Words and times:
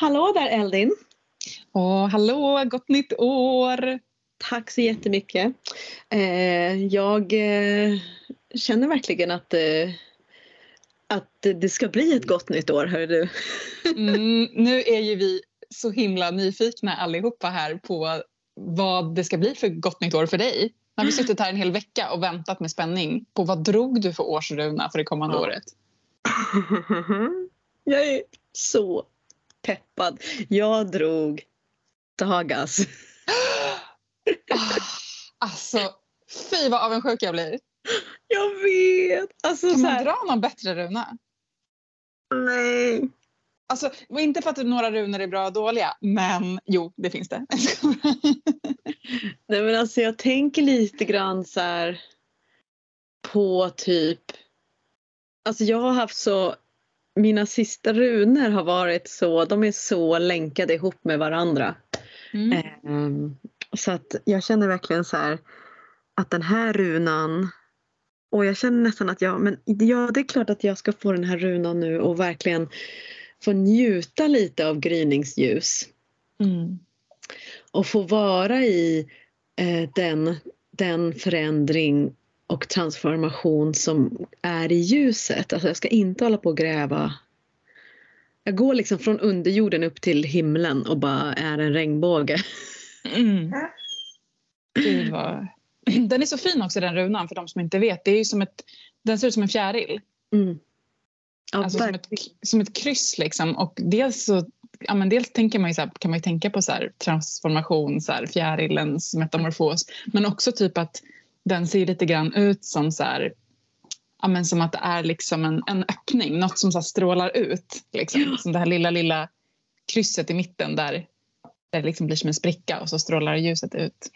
Hallå 0.00 0.32
där 0.34 0.48
Eldin! 0.48 0.96
Åh, 1.72 2.08
hallå, 2.08 2.64
gott 2.64 2.88
nytt 2.88 3.12
år! 3.18 3.98
Tack 4.38 4.70
så 4.70 4.80
jättemycket. 4.80 5.52
Eh, 6.08 6.86
jag 6.86 7.32
eh, 7.32 7.98
känner 8.54 8.88
verkligen 8.88 9.30
att, 9.30 9.54
eh, 9.54 9.90
att 11.06 11.30
det 11.40 11.68
ska 11.68 11.88
bli 11.88 12.16
ett 12.16 12.26
gott 12.26 12.48
nytt 12.48 12.70
år, 12.70 12.86
hör 12.86 13.06
du. 13.06 13.28
Mm, 13.96 14.48
nu 14.52 14.78
är 14.80 15.00
ju 15.00 15.16
vi 15.16 15.40
så 15.74 15.90
himla 15.90 16.30
nyfikna 16.30 16.96
allihopa 16.96 17.46
här 17.48 17.74
på 17.74 18.22
vad 18.54 19.14
det 19.14 19.24
ska 19.24 19.38
bli 19.38 19.54
för 19.54 19.68
gott 19.68 20.00
nytt 20.00 20.14
år 20.14 20.26
för 20.26 20.38
dig. 20.38 20.62
Nu 20.96 21.00
har 21.00 21.04
vi 21.06 21.12
suttit 21.12 21.40
här 21.40 21.50
en 21.50 21.56
hel 21.56 21.72
vecka 21.72 22.10
och 22.12 22.22
väntat 22.22 22.60
med 22.60 22.70
spänning 22.70 23.24
på 23.34 23.44
vad 23.44 23.64
drog 23.64 24.00
du 24.00 24.12
för 24.12 24.22
årsruna 24.22 24.90
för 24.90 24.98
det 24.98 25.04
kommande 25.04 25.36
Ja. 25.36 25.40
året? 25.40 25.62
jag 27.84 28.08
är 28.08 28.22
så 28.52 29.06
peppad. 29.62 30.22
Jag 30.48 30.90
drog 30.90 31.42
Dagas. 32.18 32.78
Ah, 34.52 34.78
alltså, 35.38 35.78
fy 36.50 36.68
vad 36.68 36.82
avundsjuk 36.82 37.22
jag 37.22 37.34
blir. 37.34 37.58
Jag 38.26 38.62
vet! 38.62 39.30
Alltså 39.42 39.66
Kan 39.66 39.76
så 39.76 39.82
man 39.82 39.92
här, 39.92 40.04
dra 40.04 40.16
någon 40.28 40.40
bättre 40.40 40.74
runa? 40.74 41.18
nej. 42.34 43.08
Alltså, 43.68 43.90
inte 44.08 44.42
för 44.42 44.50
att 44.50 44.66
några 44.66 44.90
runor 44.90 45.20
är 45.20 45.26
bra 45.26 45.46
och 45.46 45.52
dåliga, 45.52 45.96
men 46.00 46.60
jo, 46.66 46.92
det 46.96 47.10
finns 47.10 47.28
det. 47.28 47.46
Nej 49.48 49.62
men 49.62 49.74
alltså 49.74 50.00
jag 50.00 50.18
tänker 50.18 50.62
lite 50.62 51.04
grann 51.04 51.44
så 51.44 51.60
här 51.60 52.00
på 53.32 53.70
typ 53.76 54.22
Alltså 55.44 55.64
jag 55.64 55.80
har 55.80 55.92
haft 55.92 56.16
så 56.16 56.54
mina 57.20 57.46
sista 57.46 57.92
runor 57.92 58.50
har 58.50 58.64
varit 58.64 59.08
så, 59.08 59.44
de 59.44 59.64
är 59.64 59.72
så 59.72 60.18
länkade 60.18 60.74
ihop 60.74 61.04
med 61.04 61.18
varandra. 61.18 61.74
Mm. 62.32 62.52
Ehm, 62.52 63.36
så 63.76 63.90
att 63.90 64.14
jag 64.24 64.42
känner 64.42 64.68
verkligen 64.68 65.04
så 65.04 65.16
här 65.16 65.38
att 66.14 66.30
den 66.30 66.42
här 66.42 66.72
runan 66.72 67.48
och 68.30 68.44
jag 68.44 68.56
känner 68.56 68.82
nästan 68.82 69.10
att 69.10 69.22
jag, 69.22 69.40
men 69.40 69.56
ja 69.64 70.10
det 70.14 70.20
är 70.20 70.28
klart 70.28 70.50
att 70.50 70.64
jag 70.64 70.78
ska 70.78 70.92
få 70.92 71.12
den 71.12 71.24
här 71.24 71.38
runan 71.38 71.80
nu 71.80 72.00
och 72.00 72.20
verkligen 72.20 72.68
få 73.42 73.52
njuta 73.52 74.26
lite 74.26 74.68
av 74.68 74.80
gryningsljus 74.80 75.88
Mm. 76.40 76.78
och 77.70 77.86
få 77.86 78.02
vara 78.02 78.62
i 78.64 79.06
eh, 79.56 79.90
den, 79.94 80.36
den 80.70 81.14
förändring 81.14 82.14
och 82.50 82.68
transformation 82.68 83.74
som 83.74 84.26
är 84.42 84.72
i 84.72 84.74
ljuset. 84.74 85.52
Alltså 85.52 85.68
jag 85.68 85.76
ska 85.76 85.88
inte 85.88 86.24
hålla 86.24 86.36
på 86.36 86.48
och 86.48 86.56
gräva. 86.56 87.14
Jag 88.44 88.56
går 88.56 88.74
liksom 88.74 88.98
från 88.98 89.20
underjorden 89.20 89.84
upp 89.84 90.00
till 90.00 90.24
himlen 90.24 90.86
och 90.86 90.98
bara 90.98 91.32
är 91.32 91.58
en 91.58 91.72
regnbåge. 91.72 92.36
Mm. 93.16 93.52
Gud 94.74 95.10
vad... 95.10 95.46
Den 96.08 96.22
är 96.22 96.26
så 96.26 96.38
fin 96.38 96.62
också 96.62 96.80
den 96.80 96.94
runan 96.94 97.28
för 97.28 97.34
de 97.34 97.48
som 97.48 97.60
inte 97.60 97.78
vet. 97.78 98.04
Det 98.04 98.10
är 98.10 98.18
ju 98.18 98.24
som 98.24 98.42
ett, 98.42 98.64
den 99.02 99.18
ser 99.18 99.28
ut 99.28 99.34
som 99.34 99.42
en 99.42 99.48
fjäril. 99.48 100.00
Mm. 100.32 100.58
Ja, 101.52 101.64
Alltså 101.64 101.78
som 101.78 101.94
ett, 101.94 102.08
som 102.42 102.60
ett 102.60 102.76
kryss 102.76 103.18
liksom. 103.18 103.56
Och 103.56 103.74
dels 103.76 104.24
så 104.24 104.46
Ja, 104.82 104.94
men 104.94 105.08
dels 105.08 105.32
tänker 105.32 105.58
man 105.58 105.70
ju 105.70 105.74
så 105.74 105.80
här, 105.80 105.90
kan 105.98 106.10
man 106.10 106.18
ju 106.18 106.22
tänka 106.22 106.50
på 106.50 106.62
så 106.62 106.72
här, 106.72 106.92
transformation, 107.04 108.00
så 108.00 108.12
här, 108.12 108.26
fjärilens 108.26 109.14
metamorfos. 109.14 109.86
Men 110.06 110.26
också 110.26 110.52
typ 110.52 110.78
att 110.78 111.02
den 111.44 111.66
ser 111.66 111.86
lite 111.86 112.06
grann 112.06 112.34
ut 112.34 112.64
som 112.64 112.92
så 112.92 113.02
här, 113.02 113.32
ja, 114.22 114.28
men 114.28 114.44
som 114.44 114.60
att 114.60 114.72
det 114.72 114.80
är 114.82 115.02
liksom 115.02 115.44
en, 115.44 115.62
en 115.66 115.82
öppning, 115.82 116.38
något 116.38 116.58
som 116.58 116.72
så 116.72 116.82
strålar 116.82 117.36
ut. 117.36 117.82
Liksom. 117.92 118.36
Som 118.38 118.52
det 118.52 118.58
här 118.58 118.66
lilla, 118.66 118.90
lilla 118.90 119.28
krysset 119.92 120.30
i 120.30 120.34
mitten 120.34 120.76
där, 120.76 120.92
där 121.72 121.80
det 121.80 121.86
liksom 121.86 122.06
blir 122.06 122.16
som 122.16 122.28
en 122.28 122.34
spricka 122.34 122.80
och 122.80 122.88
så 122.88 122.98
strålar 122.98 123.36
ljuset 123.36 123.74
ut. 123.74 124.10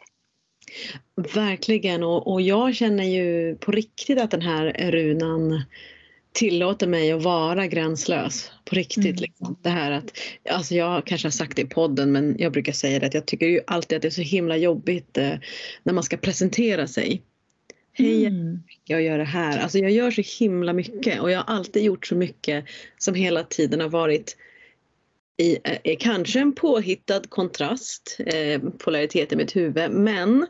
Verkligen 1.34 2.02
och, 2.02 2.33
och 2.33 2.42
jag 2.42 2.75
känner 2.75 3.05
ju 3.05 3.56
på 3.56 3.73
riktigt 3.73 4.20
att 4.20 4.30
den 4.30 4.42
här 4.42 4.91
runan 4.91 5.64
tillåter 6.34 6.86
mig 6.86 7.12
att 7.12 7.22
vara 7.22 7.67
gränslös. 7.67 8.50
På 8.64 8.74
riktigt. 8.74 9.05
Mm. 9.05 9.17
Liksom. 9.17 9.56
Det 9.62 9.70
här 9.70 9.90
att, 9.90 10.18
alltså 10.50 10.74
jag 10.74 11.06
kanske 11.06 11.27
har 11.27 11.30
sagt 11.33 11.56
det 11.56 11.62
i 11.62 11.67
podden 11.67 12.12
men 12.12 12.36
jag 12.39 12.52
brukar 12.52 12.72
säga 12.72 12.98
det 12.98 13.06
att 13.06 13.14
jag 13.14 13.27
tycker 13.27 13.46
ju 13.46 13.61
alltid 13.67 13.96
att 13.96 14.02
det 14.02 14.08
är 14.08 14.11
så 14.11 14.22
himla 14.22 14.56
jobbigt 14.56 15.18
eh, 15.18 15.33
när 15.83 15.92
man 15.92 16.05
ska 16.05 16.17
presentera 16.17 16.86
sig. 16.86 17.23
Hej, 17.92 18.27
Mm. 18.27 18.62
jag 18.84 19.02
gör 19.02 19.18
det 19.18 19.24
här. 19.24 19.58
Alltså 19.58 19.78
jag 19.78 19.90
gör 19.90 20.11
så 20.11 20.23
himla 20.44 20.73
mycket 20.73 21.20
och 21.20 21.30
jag 21.30 21.39
har 21.39 21.55
alltid 21.55 21.83
gjort 21.83 22.06
så 22.06 22.14
mycket 22.14 22.64
som 22.98 23.14
hela 23.14 23.42
tiden 23.42 23.80
har 23.80 23.89
varit 23.89 24.36
i 25.36 25.58
eh, 25.84 25.96
kanske 25.98 26.40
en 26.40 26.55
påhittad 26.55 27.23
kontrast, 27.28 28.18
eh, 28.27 28.61
polaritet 28.78 29.33
i 29.33 29.36
mitt 29.36 29.56
huvud, 29.56 29.90
men 29.90 30.46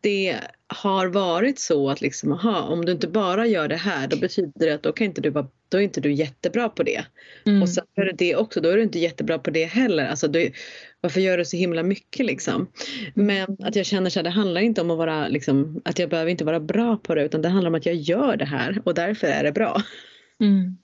det 0.00 0.40
har 0.66 1.06
varit 1.06 1.58
så 1.58 1.90
att 1.90 2.00
liksom, 2.00 2.32
aha, 2.32 2.60
om 2.60 2.84
du 2.84 2.92
inte 2.92 3.08
bara 3.08 3.46
gör 3.46 3.68
det 3.68 3.76
här 3.76 4.08
då 4.08 4.16
betyder 4.16 4.66
det 4.66 4.74
att 4.74 4.82
då, 4.82 4.92
kan 4.92 5.04
inte 5.04 5.20
du 5.20 5.30
vara, 5.30 5.46
då 5.68 5.78
är 5.78 5.82
inte 5.82 6.00
du 6.00 6.12
jättebra 6.12 6.68
på 6.68 6.82
det. 6.82 7.04
Mm. 7.46 7.62
Och 7.62 7.68
sen 7.68 7.84
gör 7.96 8.04
du 8.04 8.12
det 8.12 8.36
också, 8.36 8.60
då 8.60 8.68
är 8.68 8.76
du 8.76 8.82
inte 8.82 8.98
jättebra 8.98 9.38
på 9.38 9.50
det 9.50 9.64
heller. 9.64 10.06
Alltså, 10.06 10.28
du, 10.28 10.52
varför 11.00 11.20
gör 11.20 11.38
du 11.38 11.44
så 11.44 11.56
himla 11.56 11.82
mycket 11.82 12.26
liksom? 12.26 12.68
Men 13.14 13.56
att 13.60 13.76
jag 13.76 13.86
känner 13.86 14.10
så 14.10 14.18
här, 14.18 14.24
det 14.24 14.30
handlar 14.30 14.60
inte 14.60 14.80
om 14.80 14.90
att 14.90 14.98
vara, 14.98 15.28
liksom, 15.28 15.80
att 15.84 15.98
jag 15.98 16.10
behöver 16.10 16.30
inte 16.30 16.44
vara 16.44 16.60
bra 16.60 16.96
på 16.96 17.14
det 17.14 17.24
utan 17.24 17.42
det 17.42 17.48
handlar 17.48 17.70
om 17.70 17.74
att 17.74 17.86
jag 17.86 17.94
gör 17.94 18.36
det 18.36 18.44
här 18.44 18.82
och 18.84 18.94
därför 18.94 19.26
är 19.26 19.44
det 19.44 19.52
bra. 19.52 19.82
Mm. 20.40 20.78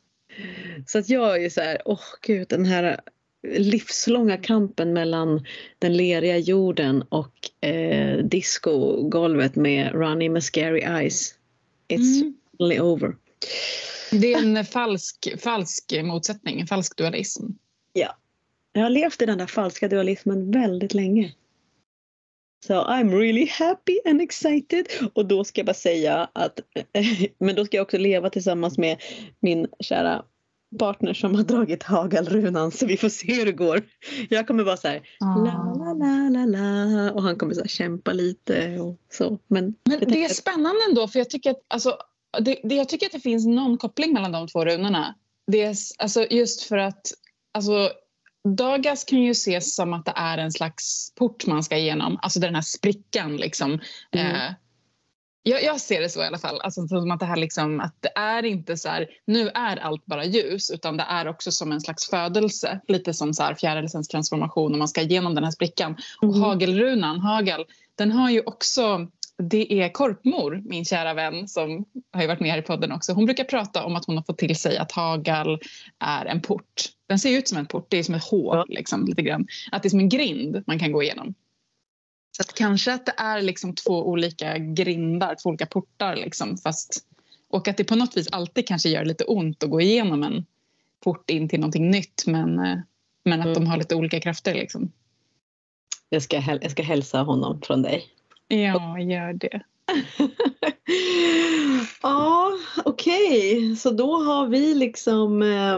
Så 0.87 0.99
att 0.99 1.09
jag 1.09 1.37
är 1.37 1.41
ju 1.41 1.51
så 1.51 1.61
här, 1.61 1.83
åh 1.85 2.01
gud 2.23 2.47
den 2.49 2.65
här 2.65 3.01
livslånga 3.45 4.37
kampen 4.37 4.93
mellan 4.93 5.47
den 5.79 5.97
leriga 5.97 6.39
jorden 6.39 7.03
och 7.09 7.67
eh, 7.69 8.19
discogolvet 8.19 9.57
med 9.57 9.93
Running 9.93 10.33
med 10.33 10.45
Scary 10.45 10.81
Eyes. 10.81 11.35
It's 11.89 12.21
Mm. 12.23 12.35
only 12.59 12.81
over. 12.81 13.17
Det 14.11 14.33
är 14.33 14.43
en 14.43 14.65
falsk, 14.65 15.41
falsk 15.41 15.95
motsättning, 16.03 16.61
en 16.61 16.67
falsk 16.67 16.97
dualism. 16.97 17.47
Jag 18.77 18.83
har 18.83 18.91
levt 18.91 19.23
i 19.23 19.27
den 19.27 19.39
där 19.39 19.47
falska 19.47 19.89
dualismen 19.89 20.51
väldigt 20.51 20.95
länge. 20.95 21.33
So 22.67 22.75
I'm 22.75 23.19
really 23.19 23.47
happy 23.47 23.99
and 24.05 24.21
excited. 24.21 24.87
Och 25.13 25.27
då 25.27 25.45
ska 25.45 25.59
jag 25.61 25.67
bara 25.67 25.75
säga 25.75 26.31
att, 26.33 26.61
men 27.39 27.55
då 27.55 27.65
ska 27.65 27.77
jag 27.77 27.85
också 27.85 27.99
leva 27.99 28.31
tillsammans 28.31 28.79
med 28.79 29.03
min 29.41 29.67
kära 29.81 30.25
partner 30.79 31.15
som 31.15 31.35
har 31.35 31.43
dragit 31.43 31.83
hagelrunan 31.83 32.71
så 32.71 32.87
vi 32.87 32.97
får 32.97 33.09
se 33.09 33.35
hur 33.35 33.45
det 33.47 33.53
går. 33.53 33.83
Jag 34.29 34.47
kommer 34.47 34.65
vara 34.65 34.77
så 34.77 34.89
här 34.89 35.03
Ah. 35.21 35.37
la 35.37 35.75
la 35.75 35.93
la 35.93 36.29
la 36.29 36.45
la 36.47 37.13
och 37.13 37.23
han 37.23 37.37
kommer 37.37 37.55
så 37.55 37.65
kämpa 37.65 38.13
lite 38.13 38.79
och 38.79 38.99
så. 39.13 39.39
Men, 39.47 39.65
Men 39.85 40.01
det 40.01 40.07
tänker 40.07 40.25
är 40.25 40.29
spännande 40.29 40.81
ändå 40.89 41.09
för 41.09 41.19
jag 41.19 41.31
tycker 41.31 41.51
att, 41.51 41.61
alltså, 41.69 41.97
det, 42.41 42.61
det, 42.65 42.75
jag 42.75 42.89
tycker 42.89 43.07
att 43.07 43.13
det 43.13 43.21
finns 43.21 43.47
någon 43.47 43.79
koppling 43.79 44.13
mellan 44.13 44.33
de 44.33 44.49
två 44.49 44.65
runorna. 44.65 45.15
Det 45.47 45.63
är, 45.63 45.77
alltså, 45.99 46.27
just 46.31 46.63
för 46.63 46.79
att 46.79 47.13
alltså, 47.53 47.91
Dagas 48.49 49.05
kan 49.05 49.23
ju 49.23 49.31
ses 49.31 49.75
som 49.75 49.93
att 49.93 50.05
det 50.05 50.13
är 50.17 50.39
en 50.39 50.53
slags 50.53 51.15
port 51.15 51.47
man 51.47 51.63
ska 51.63 51.77
igenom, 51.77 52.19
alltså 52.23 52.41
den 52.41 52.55
här 52.55 52.63
sprickan 52.63 53.37
liksom. 53.37 53.81
Mm. 54.13 54.37
Eh, 54.37 54.53
jag, 55.47 55.63
jag 55.65 55.81
ser 55.81 56.01
det 56.01 56.09
så 56.09 56.23
i 56.23 56.27
alla 56.27 56.39
fall, 56.39 56.61
alltså, 56.61 56.89
som 56.89 57.11
att 57.11 57.21
det 57.21 57.27
här 57.27 57.37
liksom, 57.37 57.81
att 57.81 57.95
det 58.01 58.13
är 58.19 58.45
inte 58.45 58.77
så 58.77 58.89
här, 58.89 59.07
nu 59.27 59.49
är 59.49 59.77
allt 59.77 60.07
bara 60.07 60.25
ljus 60.25 60.71
utan 60.71 60.97
det 60.97 61.07
är 61.09 61.29
också 61.29 61.53
som 61.53 61.73
en 61.73 61.81
slags 61.81 62.11
födelse, 62.11 62.81
lite 62.89 63.15
som 63.15 63.35
så 63.35 63.43
här 63.43 63.55
fjärilsens 63.55 64.09
transformation 64.09 64.73
och 64.73 64.79
man 64.79 64.89
ska 64.89 65.01
igenom 65.01 65.35
den 65.35 65.45
här 65.45 65.51
sprickan. 65.51 65.97
Och 66.23 66.29
Mhm. 66.29 66.41
hagelrunan, 66.43 67.19
hagel, 67.21 67.65
den 67.99 68.13
har 68.13 68.31
ju 68.31 68.43
också 68.47 69.07
det 69.39 69.73
är 69.83 69.89
Korpmor, 69.93 70.63
min 70.65 70.85
kära 70.85 71.15
vän 71.15 71.49
som 71.49 71.85
har 72.13 72.21
ju 72.23 72.27
varit 72.29 72.41
med 72.41 72.51
här 72.51 72.59
i 72.59 72.63
podden 72.63 72.93
också. 72.93 73.13
Hon 73.13 73.25
brukar 73.27 73.45
prata 73.45 73.85
om 73.85 73.97
att 73.97 74.05
hon 74.05 74.17
har 74.17 74.25
fått 74.25 74.39
till 74.39 74.57
sig 74.57 74.79
att 74.79 74.93
hagel 74.93 75.59
är 75.99 76.27
en 76.27 76.41
port. 76.43 76.85
Den 77.09 77.19
ser 77.19 77.39
ut 77.39 77.49
som 77.49 77.59
en 77.59 77.67
port, 77.67 77.87
det 77.91 77.99
är 77.99 78.03
som 78.03 78.15
ett 78.15 78.25
H 78.31 78.55
Ja. 78.55 78.65
liksom, 78.69 79.07
lite 79.07 79.23
grann. 79.23 79.47
Att 79.73 79.83
det 79.83 79.87
är 79.89 79.91
som 79.91 79.99
en 80.01 80.09
grind 80.09 80.63
man 80.67 80.79
kan 80.79 80.93
gå 80.93 81.03
igenom. 81.03 81.35
Så 82.37 82.43
att 82.43 82.55
kanske 82.55 82.95
att 82.95 83.07
det 83.07 83.15
är 83.17 83.43
liksom 83.43 83.75
två 83.75 84.09
olika 84.09 84.59
grindar, 84.59 85.35
två 85.43 85.49
olika 85.49 85.67
portar 85.67 86.17
liksom, 86.17 86.59
fast 86.59 87.05
och 87.51 87.69
att 87.69 87.77
det 87.77 87.85
på 87.85 87.97
något 87.97 88.17
vis 88.17 88.29
alltid 88.33 88.69
kanske 88.69 88.89
gör 88.89 89.05
lite 89.05 89.25
ont 89.25 89.63
att 89.63 89.71
gå 89.71 89.81
igenom 89.81 90.23
en 90.23 90.45
port 91.05 91.31
in 91.31 91.49
till 91.49 91.61
någonting 91.61 91.91
nytt 91.91 92.27
men, 92.27 92.59
eh, 92.59 92.79
men 93.25 93.41
att 93.41 93.47
Mm. 93.47 93.55
de 93.55 93.67
har 93.67 93.77
lite 93.77 93.95
olika 93.95 94.21
krafter 94.21 94.55
liksom. 94.55 94.93
jag, 96.09 96.23
ska, 96.23 96.43
jag 96.63 96.71
ska 96.71 96.83
hälsa 96.83 97.23
honom 97.23 97.61
från 97.63 97.83
dig. 97.83 98.05
Ja, 98.49 98.99
gör 98.99 99.33
det. 99.33 99.61
ja, 102.03 102.53
okej. 102.85 103.77
Så 103.77 103.91
då 103.91 104.17
har 104.23 104.47
vi 104.47 104.75
liksom... 104.75 105.43
Eh, 105.43 105.75